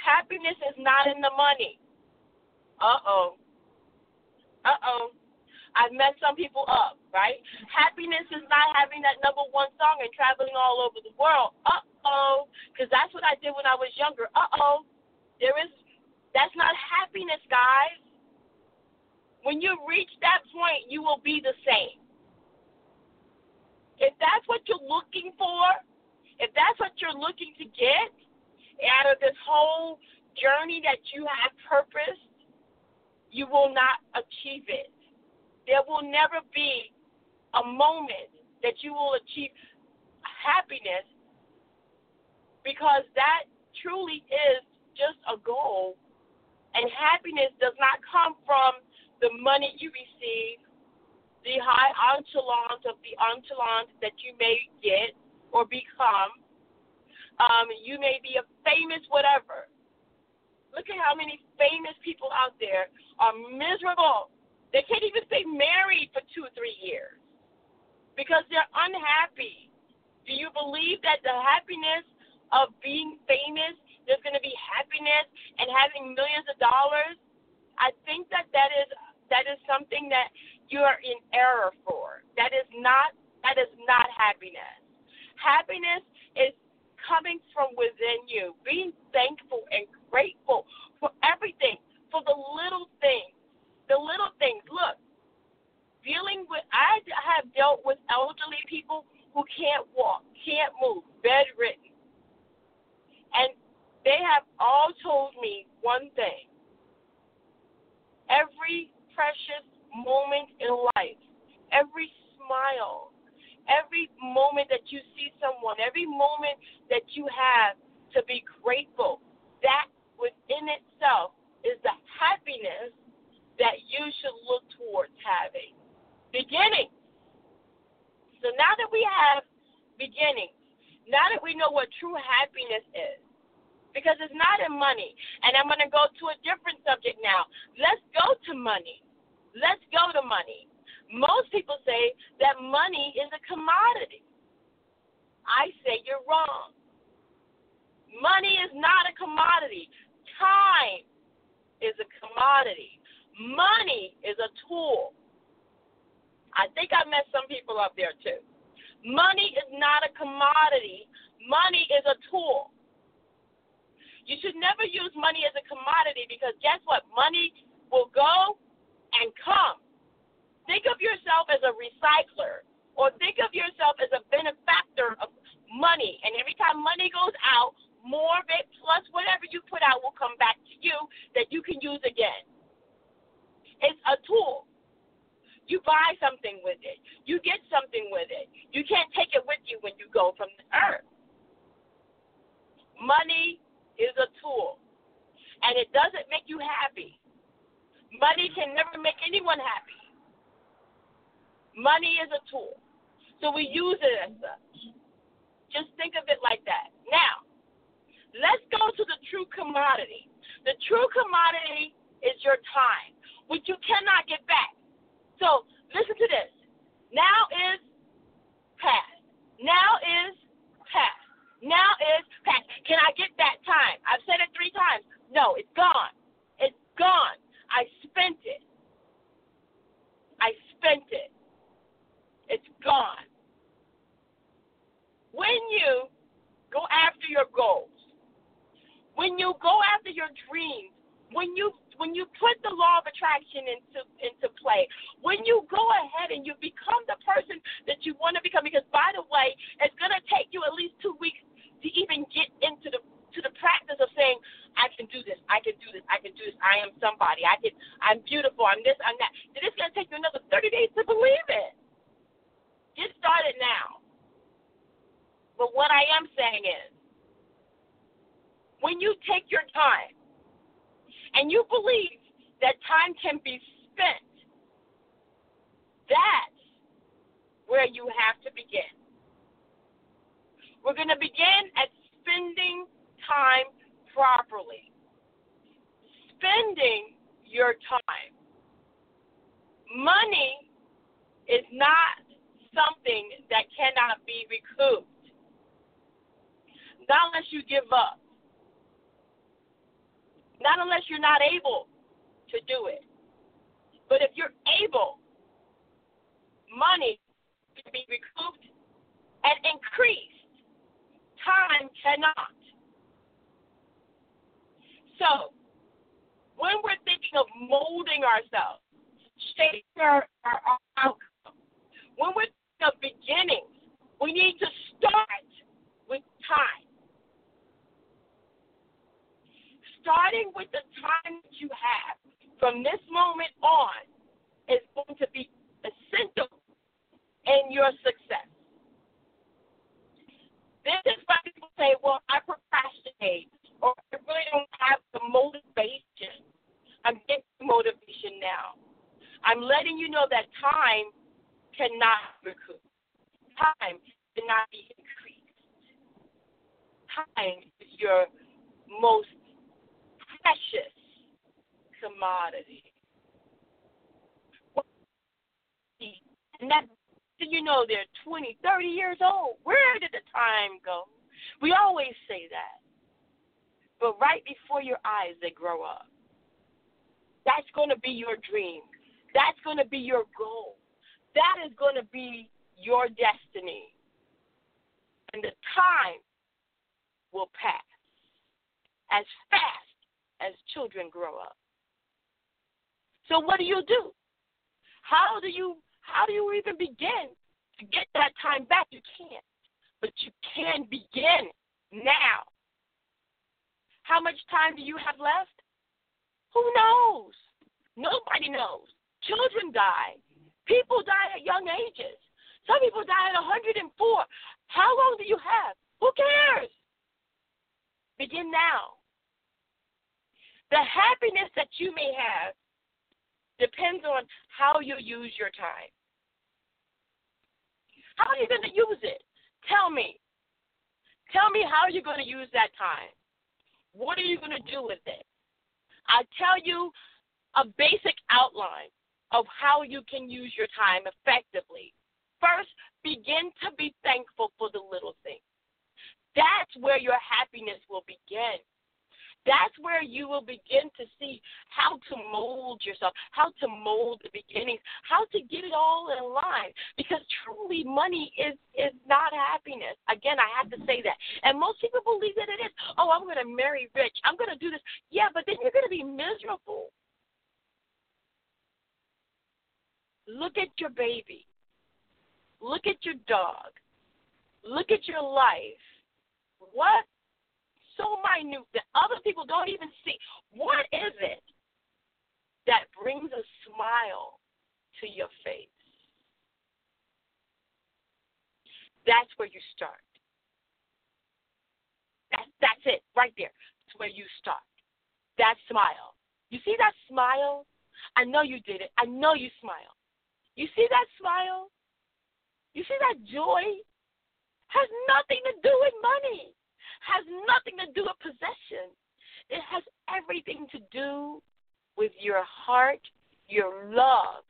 happiness 0.00 0.56
is 0.68 0.76
not 0.80 1.06
in 1.06 1.20
the 1.20 1.30
money. 1.36 1.78
Uh 2.80 3.00
oh. 3.06 3.36
Uh 4.64 4.80
oh. 4.84 5.04
I've 5.78 5.94
met 5.94 6.18
some 6.18 6.34
people 6.34 6.66
up, 6.66 6.98
right? 7.14 7.38
Happiness 7.70 8.26
is 8.34 8.42
not 8.50 8.74
having 8.74 9.04
that 9.06 9.22
number 9.22 9.46
one 9.54 9.70
song 9.78 10.02
and 10.02 10.10
traveling 10.10 10.56
all 10.58 10.82
over 10.82 10.98
the 11.04 11.14
world. 11.14 11.54
Uh 11.68 11.84
oh. 12.04 12.50
Because 12.72 12.90
that's 12.90 13.12
what 13.14 13.22
I 13.22 13.38
did 13.38 13.54
when 13.54 13.68
I 13.68 13.76
was 13.78 13.92
younger. 13.94 14.26
Uh 14.34 14.50
oh. 14.58 14.82
There 15.38 15.54
is, 15.62 15.72
that's 16.34 16.52
not 16.58 16.74
happiness, 16.76 17.40
guys. 17.48 18.00
When 19.42 19.64
you 19.64 19.78
reach 19.88 20.10
that 20.20 20.44
point, 20.52 20.84
you 20.92 21.00
will 21.00 21.20
be 21.24 21.40
the 21.40 21.56
same. 21.64 21.96
If 24.00 24.12
that's 24.20 24.44
what 24.48 24.60
you're 24.68 24.84
looking 24.84 25.32
for, 25.36 25.64
if 26.40 26.52
that's 26.56 26.76
what 26.80 26.92
you're 27.00 27.16
looking 27.16 27.52
to 27.60 27.64
get 27.72 28.12
out 28.88 29.10
of 29.12 29.20
this 29.20 29.36
whole 29.44 29.98
journey 30.36 30.80
that 30.84 30.98
you 31.12 31.26
have 31.26 31.52
purposed, 31.68 32.24
you 33.30 33.46
will 33.46 33.72
not 33.72 34.00
achieve 34.16 34.64
it. 34.68 34.90
There 35.66 35.82
will 35.86 36.02
never 36.02 36.42
be 36.54 36.90
a 37.54 37.64
moment 37.64 38.30
that 38.62 38.82
you 38.82 38.92
will 38.92 39.14
achieve 39.14 39.50
happiness 40.22 41.06
because 42.64 43.04
that 43.14 43.44
truly 43.82 44.24
is 44.28 44.60
just 44.96 45.18
a 45.28 45.36
goal. 45.40 45.96
And 46.74 46.86
happiness 46.90 47.50
does 47.60 47.74
not 47.80 47.98
come 48.06 48.38
from 48.46 48.78
the 49.20 49.30
money 49.42 49.74
you 49.78 49.90
receive, 49.90 50.62
the 51.44 51.58
high 51.60 51.92
echelons 52.14 52.84
of 52.86 52.96
the 53.02 53.16
echelons 53.18 53.90
that 54.00 54.14
you 54.22 54.36
may 54.38 54.60
get 54.82 55.16
or 55.52 55.66
become. 55.66 56.39
Um, 57.40 57.72
you 57.80 57.96
may 57.96 58.20
be 58.20 58.36
a 58.36 58.44
famous 58.68 59.00
whatever. 59.08 59.64
Look 60.76 60.86
at 60.92 61.00
how 61.00 61.16
many 61.16 61.40
famous 61.56 61.96
people 62.04 62.28
out 62.30 62.52
there 62.60 62.92
are 63.16 63.34
miserable. 63.34 64.28
They 64.70 64.84
can't 64.86 65.02
even 65.02 65.24
stay 65.26 65.42
married 65.48 66.12
for 66.14 66.22
two 66.30 66.46
or 66.46 66.52
three 66.54 66.76
years 66.78 67.18
because 68.14 68.44
they're 68.52 68.68
unhappy. 68.76 69.72
Do 70.28 70.36
you 70.36 70.52
believe 70.54 71.02
that 71.02 71.24
the 71.24 71.32
happiness 71.32 72.06
of 72.52 72.70
being 72.84 73.18
famous, 73.26 73.74
there's 74.06 74.22
going 74.22 74.36
to 74.36 74.44
be 74.44 74.54
happiness 74.60 75.26
and 75.58 75.66
having 75.72 76.14
millions 76.14 76.46
of 76.46 76.60
dollars? 76.60 77.18
I 77.80 77.90
think 78.04 78.28
that 78.30 78.46
that 78.52 78.70
is 78.84 78.92
that 79.32 79.46
is 79.46 79.58
something 79.64 80.10
that 80.10 80.28
you 80.68 80.82
are 80.84 80.98
in 81.00 81.16
error 81.32 81.72
for. 81.82 82.22
That 82.36 82.52
is 82.52 82.68
not 82.76 83.16
that 83.42 83.56
is 83.56 83.72
not 83.88 84.06
happiness. 84.12 84.78
Happiness 85.40 86.04
is 86.36 86.52
coming 87.06 87.38
from 87.54 87.72
within 87.76 88.26
you, 88.26 88.54
being 88.64 88.92
thankful 89.12 89.64
and 89.70 89.86
grateful 90.10 90.66
for 90.98 91.10
everything, 91.22 91.76
for 92.10 92.22
the 92.26 92.34
little 92.34 92.88
things. 93.00 93.34
The 93.88 93.98
little 93.98 94.30
things. 94.38 94.62
Look, 94.70 94.98
dealing 96.04 96.46
with 96.48 96.62
I 96.70 97.02
have 97.10 97.50
dealt 97.54 97.82
with 97.84 97.98
elderly 98.10 98.62
people 98.68 99.04
who 99.34 99.42
can't 99.50 99.86
walk, 99.96 100.22
can't 100.44 100.72
move, 100.80 101.02
bedridden. 101.22 101.90
And 103.34 103.50
they 104.04 104.18
have 104.22 104.44
all 104.58 104.90
told 105.02 105.34
me 105.40 105.66
one 105.82 106.10
thing. 106.14 106.48
Every 108.30 108.90
precious 109.14 109.66
moment 109.94 110.48
in 110.60 110.70
life, 110.96 111.18
every 111.72 112.10
smile, 112.38 113.09
every 113.70 114.10
moment 114.18 114.66
that 114.68 114.90
you 114.90 115.00
see 115.14 115.30
someone, 115.38 115.78
every 115.78 116.04
moment 116.04 116.58
that 116.90 117.06
you 117.14 117.26
have 117.30 117.78
to 118.12 118.20
be 118.26 118.42
grateful, 118.62 119.22
that 119.62 119.86
within 120.18 120.66
itself 120.68 121.32
is 121.62 121.78
the 121.86 121.94
happiness 122.18 122.90
that 123.62 123.78
you 123.86 124.02
should 124.20 124.36
look 124.48 124.66
towards 124.74 125.14
having. 125.22 125.72
Beginning. 126.34 126.90
So 128.42 128.50
now 128.56 128.72
that 128.78 128.88
we 128.90 129.04
have 129.04 129.44
beginnings, 130.00 130.56
now 131.04 131.28
that 131.28 131.42
we 131.42 131.52
know 131.52 131.68
what 131.68 131.92
true 132.00 132.16
happiness 132.16 132.86
is, 132.96 133.20
because 133.92 134.16
it's 134.22 134.34
not 134.34 134.62
in 134.62 134.72
money. 134.72 135.12
And 135.42 135.58
I'm 135.58 135.66
going 135.66 135.82
to 135.82 135.90
go 135.90 136.06
to 136.06 136.24
a 136.30 136.36
different 136.46 136.78
subject 136.86 137.18
now. 137.20 137.50
Let's 137.74 138.02
go 138.14 138.38
to 138.48 138.52
money. 138.54 139.02
Let's 139.52 139.82
go 139.90 140.14
to 140.14 140.22
money. 140.22 140.69
Most 141.12 141.50
people 141.50 141.76
say 141.82 142.14
that 142.38 142.62
money 142.62 143.14
is 143.18 143.26
a 143.34 143.42
commodity. 143.42 144.22
I 145.42 145.74
say 145.82 146.06
you're 146.06 146.22
wrong. 146.30 146.70
Money 148.22 148.58
is 148.62 148.70
not 148.74 149.10
a 149.10 149.14
commodity. 149.18 149.90
Time 150.38 151.02
is 151.82 151.94
a 151.98 152.08
commodity. 152.22 153.02
Money 153.34 154.14
is 154.22 154.38
a 154.38 154.50
tool. 154.66 155.14
I 156.54 156.70
think 156.74 156.90
I 156.94 157.06
met 157.06 157.26
some 157.30 157.46
people 157.46 157.78
up 157.78 157.94
there 157.98 158.14
too. 158.22 158.42
Money 159.06 159.54
is 159.56 159.68
not 159.78 160.06
a 160.06 160.10
commodity. 160.14 161.10
Money 161.42 161.86
is 161.90 162.04
a 162.06 162.16
tool. 162.30 162.70
You 164.26 164.36
should 164.38 164.54
never 164.54 164.86
use 164.86 165.10
money 165.16 165.42
as 165.42 165.54
a 165.58 165.64
commodity 165.66 166.28
because 166.30 166.54
guess 166.62 166.78
what? 166.84 167.02
Money 167.10 167.50
will 167.90 168.10
go 168.14 168.60
and 169.18 169.32
come. 169.40 169.82
Think 170.70 170.86
of 170.86 171.02
yourself 171.02 171.50
as 171.50 171.58
a 171.66 171.74
recycler 171.74 172.62
or 172.94 173.10
think 173.18 173.42
of 173.42 173.50
yourself 173.50 173.98
as 173.98 174.06
a 174.14 174.22
benefactor 174.30 175.18
of 175.18 175.34
money. 175.66 176.22
And 176.22 176.38
every 176.38 176.54
time 176.54 176.78
money 176.78 177.10
goes 177.10 177.34
out, 177.42 177.74
more 178.06 178.38
of 178.38 178.46
it 178.46 178.70
plus 178.78 179.02
whatever 179.10 179.50
you 179.50 179.66
put 179.66 179.82
out 179.82 179.98
will 179.98 180.14
come 180.14 180.38
back 180.38 180.62
to 180.70 180.74
you 180.78 180.94
that 181.34 181.50
you 181.50 181.58
can 181.58 181.82
use 181.82 181.98
again. 182.06 182.46
It's 183.82 183.98
a 184.06 184.14
tool. 184.22 184.70
You 185.66 185.82
buy 185.82 186.14
something 186.22 186.62
with 186.62 186.78
it. 186.86 187.02
You 187.26 187.42
get 187.42 187.58
something 187.66 188.06
with 188.14 188.30
it. 188.30 188.46
You 188.70 188.86
can't 188.86 189.10
take 189.10 189.34
it 189.34 189.42
with 189.50 189.58
you 189.66 189.82
when 189.82 189.98
you 189.98 190.06
go 190.14 190.38
from 190.38 190.54
the 190.54 190.66
earth. 190.70 191.06
Money 192.94 193.58
is 193.98 194.14
a 194.22 194.30
tool, 194.38 194.78
and 195.66 195.74
it 195.74 195.90
doesn't 195.90 196.30
make 196.30 196.46
you 196.46 196.62
happy. 196.62 197.18
Money 198.22 198.54
can 198.54 198.70
never 198.74 199.02
make 199.02 199.18
anyone 199.26 199.58
happy. 199.58 199.99
Money 201.80 202.20
is 202.20 202.28
a 202.28 202.44
tool, 202.52 202.76
so 203.40 203.48
we 203.56 203.64
use 203.64 203.96
it 204.04 204.16
as 204.28 204.36
such. 204.36 204.92
Just 205.72 205.88
think 205.96 206.12
of 206.12 206.28
it 206.28 206.36
like 206.44 206.60
that. 206.68 206.92
Now, 207.08 207.40
let's 208.36 208.60
go 208.68 208.92
to 208.92 209.02
the 209.08 209.16
true 209.32 209.48
commodity. 209.48 210.28
The 210.68 210.76
true 210.84 211.08
commodity 211.08 211.96
is 212.20 212.36
your 212.44 212.60
time, 212.76 213.16
which 213.48 213.64
you 213.64 213.80
cannot 213.80 214.28
get 214.28 214.44
back. 214.44 214.76
So 215.40 215.64
listen 215.96 216.20
to 216.20 216.28
this. 216.28 216.52
Now 217.16 217.48
is 217.48 217.80
past. 218.76 219.24
Now 219.56 219.96
is 220.04 220.36
past. 220.84 221.24
Now 221.64 221.96
is 222.20 222.28
past. 222.44 222.68
Can 222.84 223.00
I 223.00 223.08
get 223.16 223.32
that 223.40 223.56
time? 223.64 223.96
I've 224.04 224.20
said 224.28 224.44
it 224.44 224.52
three 224.52 224.72
times. 224.76 225.08
No, 225.32 225.56
it's 225.56 225.72
gone. 225.72 226.12
It's 226.60 226.76
gone. 227.00 227.40
I 227.72 227.88
spent 228.04 228.36
it. 228.44 228.60
I 230.44 230.52
spent 230.76 231.08
it. 231.08 231.32
It's 232.50 232.66
gone. 232.82 233.24
When 235.32 235.60
you 235.70 236.10
go 236.74 236.82
after 236.90 237.30
your 237.30 237.46
goals, 237.54 237.94
when 239.14 239.38
you 239.38 239.54
go 239.62 239.78
after 239.94 240.10
your 240.10 240.30
dreams, 240.50 240.90
when 241.32 241.54
you 241.54 241.70
when 242.00 242.16
you 242.16 242.24
put 242.40 242.56
the 242.64 242.72
law 242.72 242.98
of 242.98 243.06
attraction 243.06 243.62
into 243.70 244.00
into 244.18 244.50
play, 244.58 244.90
when 245.22 245.44
you 245.46 245.62
go 245.70 245.82
ahead 246.02 246.34
and 246.34 246.42
you 246.42 246.58
become 246.58 247.06
the 247.06 247.18
person 247.22 247.62
that 247.86 248.02
you 248.02 248.18
want 248.18 248.34
to 248.34 248.42
become, 248.42 248.66
because 248.66 248.86
by 248.90 249.14
the 249.14 249.22
way, 249.30 249.54
it's 249.78 249.94
gonna 250.02 250.18
take 250.26 250.50
you 250.50 250.66
at 250.66 250.74
least 250.74 250.98
two 250.98 251.14
weeks 251.22 251.38
to 251.84 251.88
even 251.94 252.26
get 252.34 252.50
into 252.66 252.90
the 252.90 252.98
to 253.30 253.40
the 253.46 253.54
practice 253.62 253.94
of 254.02 254.10
saying, 254.18 254.34
I 254.74 254.90
can 254.98 255.06
do 255.14 255.22
this, 255.22 255.38
I 255.46 255.62
can 255.62 255.78
do 255.78 255.94
this, 255.94 256.02
I 256.10 256.18
can 256.18 256.34
do 256.34 256.50
this, 256.50 256.58
I 256.58 256.82
am 256.82 256.90
somebody, 256.98 257.46
I 257.46 257.54
can 257.62 257.70
I'm 258.02 258.18
beautiful, 258.26 258.66
I'm 258.66 258.82
this, 258.82 258.98
I'm 259.06 259.14
that. 259.22 259.30
It's 259.62 259.76
gonna 259.78 259.94
take 259.94 260.10
you 260.10 260.18
another 260.18 260.42
thirty 260.50 260.74
days 260.74 260.90
to 260.98 261.06
believe 261.06 261.46
it. 261.46 261.72
Get 262.96 263.10
started 263.18 263.54
now. 263.60 264.00
But 265.58 265.74
what 265.74 265.90
I 265.90 266.02
am 266.16 266.24
saying 266.36 266.64
is 266.64 266.90
when 268.80 269.00
you 269.00 269.14
take 269.28 269.44
your 269.50 269.64
time 269.74 270.16
and 271.34 271.52
you 271.52 271.64
believe 271.68 272.18
that 272.60 272.74
time 272.88 273.12
can 273.20 273.40
be 273.44 273.60
spent, 273.92 274.24
that's 276.08 276.60
where 277.66 277.86
you 277.86 278.08
have 278.16 278.40
to 278.42 278.50
begin. 278.56 278.92
We're 280.84 280.96
going 280.96 281.12
to 281.12 281.20
begin 281.20 281.62
at 281.76 281.92
spending 282.20 282.86
time 283.28 283.68
properly. 284.14 284.90
Spending 286.36 287.14
your 287.44 287.74
time. 287.84 288.32
Money 289.94 290.56
is 291.48 291.64
not 291.72 292.24
something 292.74 293.30
that 293.50 293.64
cannot 293.74 294.24
be 294.26 294.46
recouped. 294.50 295.08
Not 297.08 297.32
unless 297.32 297.48
you 297.50 297.62
give 297.66 297.90
up. 297.92 298.18
Not 300.60 300.78
unless 300.78 301.02
you're 301.08 301.22
not 301.22 301.40
able 301.42 301.88
to 302.50 302.58
do 302.68 302.86
it. 302.86 303.02
But 304.08 304.22
if 304.22 304.30
you're 304.34 304.54
able, 304.82 305.18
money 306.70 307.18
can 307.74 307.90
be 307.92 308.04
recouped 308.10 308.66
and 309.44 309.56
increased. 309.64 310.46
Time 311.42 311.88
cannot. 311.96 312.54
So, 315.18 315.52
when 316.56 316.76
we're 316.84 317.00
thinking 317.04 317.36
of 317.40 317.46
molding 317.56 318.24
ourselves, 318.24 318.84
shaping 319.56 319.84
our, 320.00 320.28
our, 320.44 320.60
outcome, 320.96 321.56
when 322.16 322.32
we're 322.36 322.52
of 322.86 322.94
beginnings, 323.00 323.72
we 324.20 324.32
need 324.32 324.58
to 324.58 324.68
start 324.96 325.46
with 326.08 326.22
time. 326.46 326.90
starting 330.02 330.50
with 330.56 330.68
the 330.72 330.84
time 331.00 331.40
that 331.44 331.56
you 331.60 331.68
have 331.70 332.16
from 332.58 332.82
this 332.82 333.00
moment 333.12 333.52
on 333.62 334.04
is 334.68 334.82
going 334.96 335.16
to 335.16 335.26
be 335.32 335.48
essential 335.84 336.48
in 337.46 337.72
your 337.72 337.92
success. 338.04 338.48
This 340.84 341.00
is 341.06 341.20
why 341.28 341.36
people 341.44 341.68
say, 341.76 341.94
well, 342.02 342.24
I 342.28 342.40
procrastinate 342.44 343.52
or 343.84 343.92
I 344.12 344.16
really 344.24 344.48
don't 344.52 344.72
have 344.80 345.00
the 345.12 345.20
motivation. 345.28 346.44
I'm 347.04 347.20
getting 347.28 347.44
motivation 347.60 348.40
now. 348.40 348.76
I'm 349.44 349.60
letting 349.60 349.96
you 349.96 350.08
know 350.08 350.28
that 350.28 350.48
time 350.60 351.12
cannot 351.76 352.40
recoup. 352.44 352.80
Time 353.56 353.98
cannot 354.34 354.70
be 354.70 354.88
increased. 354.96 355.58
Time 357.10 357.64
is 357.80 357.88
your 357.98 358.26
most 359.00 359.28
precious 360.42 360.94
commodity. 362.00 362.82
And 366.60 366.70
that, 366.70 366.84
you 367.38 367.62
know, 367.62 367.84
they're 367.88 368.04
20, 368.24 368.58
30 368.62 368.86
years 368.86 369.16
old. 369.20 369.56
Where 369.64 369.98
did 369.98 370.10
the 370.12 370.20
time 370.32 370.78
go? 370.84 371.04
We 371.62 371.72
always 371.72 372.12
say 372.28 372.48
that. 372.50 372.80
But 374.00 374.18
right 374.20 374.42
before 374.44 374.82
your 374.82 374.98
eyes, 375.04 375.36
they 375.40 375.50
grow 375.50 375.82
up. 375.82 376.06
That's 377.44 377.66
going 377.74 377.88
to 377.90 377.98
be 377.98 378.10
your 378.10 378.36
dream. 378.50 378.82
That's 379.34 379.58
going 379.64 379.78
to 379.78 379.84
be 379.84 379.98
your 379.98 380.24
goal. 380.36 380.76
That 381.34 381.56
is 381.66 381.72
going 381.78 381.94
to 381.94 382.06
be 382.12 382.48
your 382.76 383.08
destiny. 383.08 383.92
And 385.32 385.42
the 385.42 385.54
time 385.74 386.18
will 387.32 387.50
pass 387.54 387.86
as 389.12 389.24
fast 389.50 389.90
as 390.40 390.54
children 390.74 391.08
grow 391.10 391.38
up. 391.38 391.56
So 393.28 393.38
what 393.38 393.58
do 393.58 393.64
you 393.64 393.82
do? 393.86 394.10
How 395.02 395.38
do 395.40 395.48
you 395.48 395.76
how 396.02 396.26
do 396.26 396.32
you 396.32 396.52
even 396.54 396.76
begin 396.76 397.30
to 397.78 397.84
get 397.86 398.06
that 398.14 398.32
time 398.42 398.64
back? 398.64 398.86
You 398.90 399.00
can't. 399.16 399.44
But 400.00 400.10
you 400.18 400.30
can 400.54 400.86
begin 400.90 401.46
now. 401.92 402.42
How 404.02 404.20
much 404.20 404.34
time 404.50 404.74
do 404.74 404.82
you 404.82 404.96
have 404.96 405.14
left? 405.20 405.54
Who 406.54 406.64
knows? 406.74 407.34
Nobody 407.96 408.50
knows. 408.50 408.90
Children 409.22 409.70
die. 409.72 410.18
People 410.70 411.02
die 411.02 411.34
at 411.34 411.42
young 411.42 411.66
ages. 411.66 412.14
Some 412.62 412.78
people 412.78 413.02
die 413.02 413.34
at 413.34 413.42
104. 413.42 413.90
How 414.70 414.90
long 414.94 415.18
do 415.18 415.26
you 415.26 415.34
have? 415.42 415.74
Who 415.98 416.14
cares? 416.14 416.70
Begin 418.22 418.54
now. 418.54 418.94
The 420.70 420.78
happiness 420.78 421.50
that 421.58 421.66
you 421.82 421.90
may 421.90 422.14
have 422.14 422.54
depends 423.58 424.06
on 424.06 424.22
how 424.54 424.78
you 424.78 424.94
use 425.02 425.34
your 425.34 425.50
time. 425.58 425.90
How 428.14 428.30
are 428.30 428.38
you 428.38 428.46
going 428.46 428.62
to 428.62 428.70
use 428.70 429.02
it? 429.02 429.26
Tell 429.66 429.90
me. 429.90 430.22
Tell 431.34 431.50
me 431.50 431.66
how 431.66 431.90
you're 431.90 432.06
going 432.06 432.22
to 432.22 432.30
use 432.30 432.46
that 432.54 432.70
time. 432.78 433.10
What 433.90 434.18
are 434.18 434.28
you 434.28 434.38
going 434.38 434.54
to 434.54 434.70
do 434.70 434.86
with 434.86 435.02
it? 435.06 435.26
I 436.06 436.22
tell 436.38 436.62
you 436.62 436.94
a 437.58 437.66
basic 437.74 438.14
outline 438.30 438.94
of 439.32 439.46
how 439.48 439.82
you 439.82 440.02
can 440.10 440.28
use 440.28 440.52
your 440.56 440.68
time 440.76 441.02
effectively. 441.06 441.94
First, 442.40 442.70
begin 443.04 443.52
to 443.62 443.74
be 443.76 443.94
thankful 444.02 444.52
for 444.58 444.70
the 444.72 444.80
little 444.80 445.14
things. 445.22 445.44
That's 446.34 446.72
where 446.80 446.98
your 446.98 447.18
happiness 447.20 447.80
will 447.88 448.04
begin. 448.06 448.58
That's 449.46 449.72
where 449.80 450.02
you 450.02 450.28
will 450.28 450.44
begin 450.44 450.92
to 451.00 451.04
see 451.18 451.40
how 451.68 451.96
to 451.96 452.14
mold 452.30 452.82
yourself, 452.84 453.14
how 453.32 453.48
to 453.60 453.68
mold 453.68 454.20
the 454.22 454.28
beginnings, 454.36 454.80
how 455.08 455.24
to 455.32 455.40
get 455.40 455.64
it 455.64 455.72
all 455.72 456.12
in 456.12 456.24
line. 456.28 456.76
Because 456.96 457.24
truly, 457.40 457.84
money 457.84 458.32
is 458.36 458.54
is 458.76 458.92
not 459.08 459.32
happiness. 459.32 459.96
Again, 460.12 460.36
I 460.36 460.48
have 460.60 460.68
to 460.76 460.78
say 460.84 461.00
that. 461.02 461.16
And 461.42 461.58
most 461.58 461.80
people 461.80 462.04
believe 462.04 462.36
that 462.36 462.52
it 462.52 462.60
is. 462.60 462.72
Oh, 462.98 463.10
I'm 463.10 463.24
going 463.24 463.40
to 463.40 463.48
marry 463.48 463.88
rich. 463.96 464.16
I'm 464.24 464.36
going 464.36 464.52
to 464.52 464.60
do 464.60 464.70
this. 464.70 464.84
Yeah, 465.10 465.32
but 465.32 465.44
then 465.46 465.56
you're 465.62 465.72
going 465.72 465.88
to 465.88 465.92
be 465.92 466.04
miserable. 466.04 466.92
Look 470.38 470.58
at 470.58 470.68
your 470.78 470.90
baby. 470.90 471.46
Look 472.60 472.86
at 472.86 473.04
your 473.04 473.14
dog. 473.26 473.72
Look 474.62 474.90
at 474.90 475.08
your 475.08 475.22
life. 475.22 475.84
What 476.72 477.04
so 477.96 478.20
minute 478.22 478.64
that 478.74 478.84
other 478.94 479.20
people 479.24 479.44
don't 479.44 479.68
even 479.68 479.88
see? 480.04 480.16
What 480.52 480.86
is 480.92 481.12
it 481.20 481.42
that 482.66 482.84
brings 483.02 483.30
a 483.32 483.44
smile 483.66 484.38
to 485.00 485.06
your 485.08 485.28
face? 485.44 485.68
That's 489.06 489.30
where 489.36 489.48
you 489.48 489.60
start. 489.74 490.04
That's 492.30 492.50
that's 492.60 492.84
it 492.84 493.02
right 493.16 493.32
there. 493.36 493.50
That's 493.50 493.98
where 493.98 494.08
you 494.08 494.24
start. 494.40 494.62
That 495.38 495.56
smile. 495.68 496.14
You 496.50 496.60
see 496.64 496.76
that 496.78 496.92
smile? 497.08 497.66
I 498.16 498.24
know 498.24 498.42
you 498.42 498.60
did 498.60 498.80
it. 498.80 498.90
I 498.98 499.04
know 499.06 499.34
you 499.34 499.48
smile. 499.60 499.96
You 500.56 500.66
see 500.76 500.86
that 500.90 501.06
smile? 501.18 501.70
You 502.74 502.82
see 502.84 502.98
that 503.00 503.18
joy? 503.26 503.62
Has 504.68 504.88
nothing 505.08 505.42
to 505.44 505.54
do 505.62 505.74
with 505.82 505.94
money. 506.02 506.54
Has 507.02 507.24
nothing 507.46 507.78
to 507.82 507.92
do 507.92 508.06
with 508.06 508.18
possession. 508.22 508.94
It 509.48 509.62
has 509.66 509.82
everything 510.06 510.66
to 510.70 510.78
do 510.92 511.42
with 511.96 512.12
your 512.20 512.42
heart, 512.46 513.00
your 513.48 513.90
love, 513.90 514.46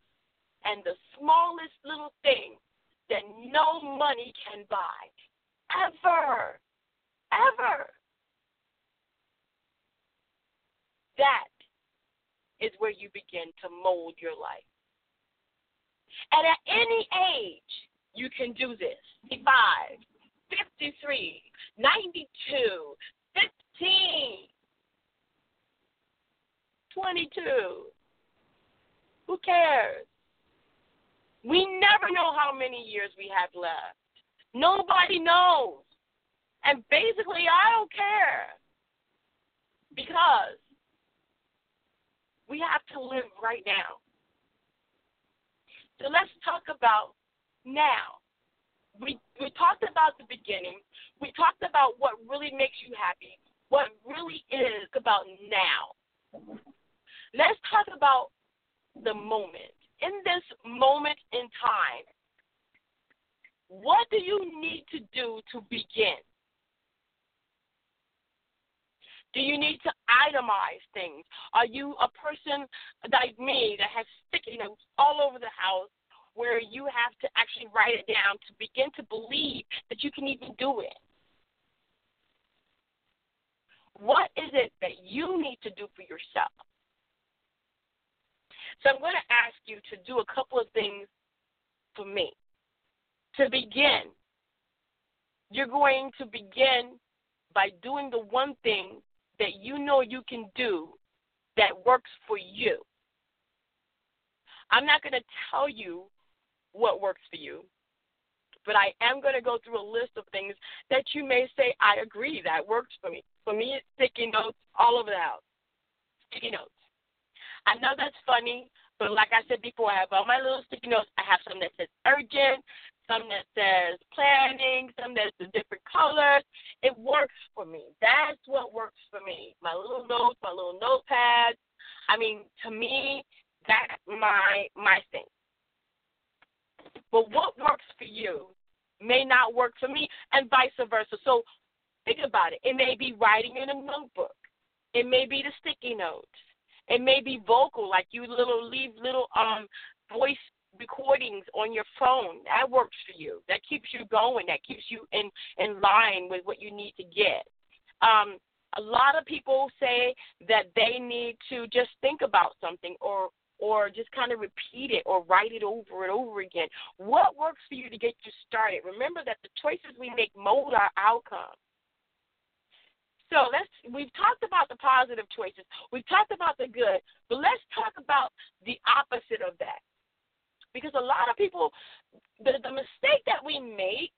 and 0.65 0.83
the 0.85 0.93
smallest 1.17 1.77
little 1.85 2.13
thing 2.23 2.57
that 3.09 3.23
no 3.51 3.81
money 3.97 4.33
can 4.45 4.65
buy. 4.69 5.03
Ever. 5.73 6.61
Ever. 7.33 7.89
That 11.17 11.53
is 12.61 12.73
where 12.79 12.91
you 12.91 13.09
begin 13.15 13.53
to 13.63 13.69
mold 13.83 14.15
your 14.21 14.33
life. 14.33 14.70
And 16.33 16.47
at 16.47 16.59
any 16.69 17.09
age, 17.37 17.73
you 18.15 18.29
can 18.37 18.53
do 18.53 18.77
this. 18.77 18.99
55, 19.29 19.99
53, 20.79 21.43
92, 21.79 22.27
15, 23.35 24.51
22. 26.95 27.41
Who 29.27 29.39
cares? 29.45 30.07
We 31.45 31.67
never 31.81 32.13
know 32.13 32.33
how 32.37 32.53
many 32.57 32.83
years 32.83 33.11
we 33.17 33.33
have 33.35 33.51
left. 33.55 33.97
Nobody 34.53 35.19
knows. 35.19 35.79
And 36.65 36.83
basically, 36.91 37.47
I 37.49 37.73
don't 37.73 37.93
care. 37.93 38.59
Because 39.95 40.59
we 42.49 42.61
have 42.61 42.83
to 42.93 43.01
live 43.01 43.31
right 43.43 43.63
now. 43.65 44.03
So 46.01 46.09
let's 46.09 46.33
talk 46.45 46.65
about 46.73 47.15
now. 47.65 48.19
We 48.99 49.21
we 49.39 49.53
talked 49.55 49.85
about 49.85 50.17
the 50.19 50.25
beginning. 50.29 50.81
We 51.21 51.33
talked 51.37 51.63
about 51.63 52.01
what 52.01 52.17
really 52.29 52.51
makes 52.57 52.81
you 52.81 52.97
happy. 52.97 53.39
What 53.69 53.93
really 54.03 54.43
is 54.51 54.89
about 54.97 55.29
now. 55.47 55.95
Let's 57.37 57.61
talk 57.71 57.87
about 57.95 58.33
the 59.05 59.15
moment 59.15 59.77
in 60.03 60.13
this 60.25 60.45
moment 60.65 61.19
in 61.33 61.47
time, 61.61 62.07
what 63.69 64.09
do 64.11 64.17
you 64.17 64.61
need 64.61 64.85
to 64.93 64.99
do 65.13 65.41
to 65.53 65.61
begin? 65.71 66.21
Do 69.33 69.41
you 69.41 69.59
need 69.59 69.79
to 69.85 69.93
itemize 70.11 70.83
things? 70.93 71.25
Are 71.55 71.67
you 71.67 71.95
a 72.03 72.09
person 72.11 72.67
like 73.13 73.39
me 73.39 73.77
that 73.79 73.89
has 73.95 74.07
sticky 74.29 74.59
notes 74.59 74.83
all 74.99 75.21
over 75.23 75.39
the 75.39 75.55
house 75.55 75.91
where 76.35 76.61
you 76.61 76.87
have 76.87 77.15
to 77.21 77.29
actually 77.37 77.69
write 77.75 77.95
it 77.95 78.07
down 78.11 78.37
to 78.47 78.53
begin 78.59 78.91
to 78.97 79.03
believe 79.05 79.65
that 79.89 80.03
you 80.03 80.11
can 80.11 80.27
even 80.27 80.51
do 80.59 80.81
it? 80.81 80.99
What 83.95 84.31
is 84.37 84.51
it 84.55 84.73
that 84.81 85.05
you 85.05 85.41
need 85.41 85.59
to 85.63 85.71
do 85.71 85.87
for 85.95 86.03
yourself? 86.03 86.55
So 88.83 88.91
I'm 88.91 89.01
going 89.01 89.13
to 89.13 89.33
ask 89.33 89.55
you 89.67 89.77
to 89.91 89.97
do 90.07 90.19
a 90.19 90.35
couple 90.35 90.59
of 90.59 90.67
things 90.73 91.07
for 91.95 92.07
me. 92.07 92.33
To 93.37 93.49
begin, 93.51 94.11
you're 95.51 95.67
going 95.67 96.11
to 96.19 96.27
begin 96.27 96.99
by 97.55 97.69
doing 97.83 98.11
the 98.11 98.19
one 98.19 98.55
thing 98.63 99.03
that 99.41 99.57
you 99.61 99.79
know 99.79 100.03
you 100.03 100.23
can 100.29 100.49
do 100.55 100.91
that 101.57 101.85
works 101.85 102.11
for 102.29 102.39
you. 102.39 102.79
I'm 104.71 104.87
not 104.87 105.03
going 105.03 105.15
to 105.15 105.25
tell 105.51 105.69
you 105.69 106.05
what 106.73 107.01
works 107.01 107.23
for 107.29 107.37
you, 107.37 107.65
but 108.65 108.77
I 108.77 108.93
am 109.03 109.21
going 109.21 109.35
to 109.35 109.41
go 109.41 109.59
through 109.65 109.81
a 109.81 109.93
list 109.93 110.13
of 110.17 110.25
things 110.31 110.55
that 110.91 111.03
you 111.13 111.27
may 111.27 111.49
say, 111.57 111.75
I 111.81 112.01
agree, 112.03 112.41
that 112.45 112.67
works 112.67 112.95
for 113.01 113.11
me. 113.11 113.25
For 113.45 113.53
me, 113.53 113.75
it's 113.75 113.87
sticky 113.97 114.31
notes 114.31 114.57
all 114.79 114.97
over 114.97 115.11
the 115.11 115.19
house. 115.19 115.43
Sticky 116.31 116.53
notes. 116.53 116.71
I 117.67 117.75
know 117.77 117.93
that's 117.97 118.15
funny, 118.25 118.71
but 118.99 119.11
like 119.11 119.33
I 119.33 119.43
said 119.49 119.61
before, 119.63 119.91
I 119.91 120.01
have 120.01 120.13
all 120.13 120.25
my 120.25 120.39
little 120.39 120.63
sticky 120.67 120.89
notes. 120.89 121.11
I 121.19 121.23
have 121.29 121.41
some 121.49 121.59
that 121.61 121.73
says 121.77 121.89
urgent, 122.07 122.63
some 123.11 123.27
that 123.29 123.47
says 123.59 123.99
planning, 124.15 124.91
some 125.01 125.15
that's 125.15 125.35
a 125.41 125.51
different 125.51 125.83
colors. 125.91 126.45
It 126.83 126.97
works 126.97 127.35
for 127.55 127.67
me. 127.67 127.83
That's 128.01 128.39
what 128.47 128.73
works 128.73 129.01
for 129.11 129.19
me. 129.27 129.57
My 129.61 129.75
little 129.75 130.07
notes, 130.07 130.39
my 130.43 130.51
little 130.51 130.79
notepad. 130.81 131.59
I 132.09 132.17
mean, 132.17 132.43
to 132.65 132.71
me, 132.71 133.25
that's 133.67 134.01
my 134.07 134.67
my 134.77 135.01
thing. 135.11 135.27
But 137.11 137.31
what 137.31 137.59
works 137.59 137.85
for 137.99 138.05
you 138.05 138.47
may 139.03 139.25
not 139.25 139.55
work 139.55 139.73
for 139.81 139.89
me, 139.89 140.09
and 140.33 140.49
vice 140.49 140.71
versa. 140.79 141.17
So 141.25 141.43
think 142.05 142.19
about 142.25 142.53
it. 142.53 142.61
It 142.63 142.77
may 142.77 142.95
be 142.97 143.15
writing 143.21 143.57
in 143.57 143.71
a 143.71 143.75
notebook. 143.75 144.37
It 144.95 145.09
may 145.09 145.27
be 145.27 145.43
the 145.43 145.53
sticky 145.61 145.95
notes. 145.95 146.29
It 146.89 147.01
may 147.01 147.21
be 147.25 147.41
vocal, 147.47 147.89
like 147.89 148.07
you 148.11 148.23
little 148.23 148.69
leave 148.69 148.91
little 149.03 149.27
um 149.37 149.67
voice 150.13 150.37
recordings 150.79 151.45
on 151.55 151.73
your 151.73 151.85
phone. 151.99 152.45
That 152.45 152.71
works 152.71 152.97
for 153.07 153.21
you. 153.21 153.43
That 153.49 153.61
keeps 153.69 153.89
you 153.93 154.05
going. 154.07 154.47
That 154.47 154.65
keeps 154.67 154.85
you 154.89 155.07
in 155.13 155.31
in 155.59 155.81
line 155.81 156.29
with 156.29 156.43
what 156.45 156.61
you 156.61 156.71
need 156.71 156.95
to 156.97 157.05
get. 157.05 157.47
Um, 158.03 158.39
a 158.79 158.81
lot 158.81 159.19
of 159.19 159.25
people 159.27 159.69
say 159.81 160.15
that 160.49 160.71
they 160.77 160.99
need 160.99 161.37
to 161.51 161.67
just 161.69 161.91
think 162.01 162.23
about 162.23 162.55
something 162.61 162.95
or 163.01 163.31
or 163.59 163.91
just 163.91 164.11
kind 164.13 164.33
of 164.33 164.41
repeat 164.41 164.91
it 164.91 165.03
or 165.05 165.23
write 165.25 165.53
it 165.53 165.63
over 165.63 166.05
and 166.05 166.13
over 166.13 166.41
again. 166.41 166.69
What 166.97 167.37
works 167.37 167.61
for 167.69 167.75
you 167.75 167.91
to 167.91 167.99
get 167.99 168.15
you 168.25 168.33
started? 168.49 168.81
Remember 168.85 169.21
that 169.27 169.37
the 169.43 169.51
choices 169.61 169.93
we 170.01 170.11
make 170.17 170.33
mold 170.35 170.73
our 170.73 170.91
outcome. 170.97 171.53
So 173.29 173.47
let's 173.53 173.71
we've 173.87 174.11
talked 174.19 174.43
about 174.43 174.67
the 174.69 174.77
positive 174.77 175.27
choices. 175.31 175.63
We've 175.93 176.07
talked 176.09 176.33
about 176.33 176.59
the 176.59 176.67
good, 176.67 176.99
but 177.29 177.39
let's 177.39 177.63
talk 177.71 177.95
about 177.97 178.35
the 178.67 178.75
opposite 178.91 179.39
of 179.47 179.55
that. 179.63 179.79
Because 180.73 180.93
a 180.95 181.01
lot 181.01 181.29
of 181.31 181.37
people 181.37 181.73
the, 182.45 182.53
the 182.63 182.73
mistake 182.73 183.23
that 183.27 183.45
we 183.45 183.61
make, 183.61 184.17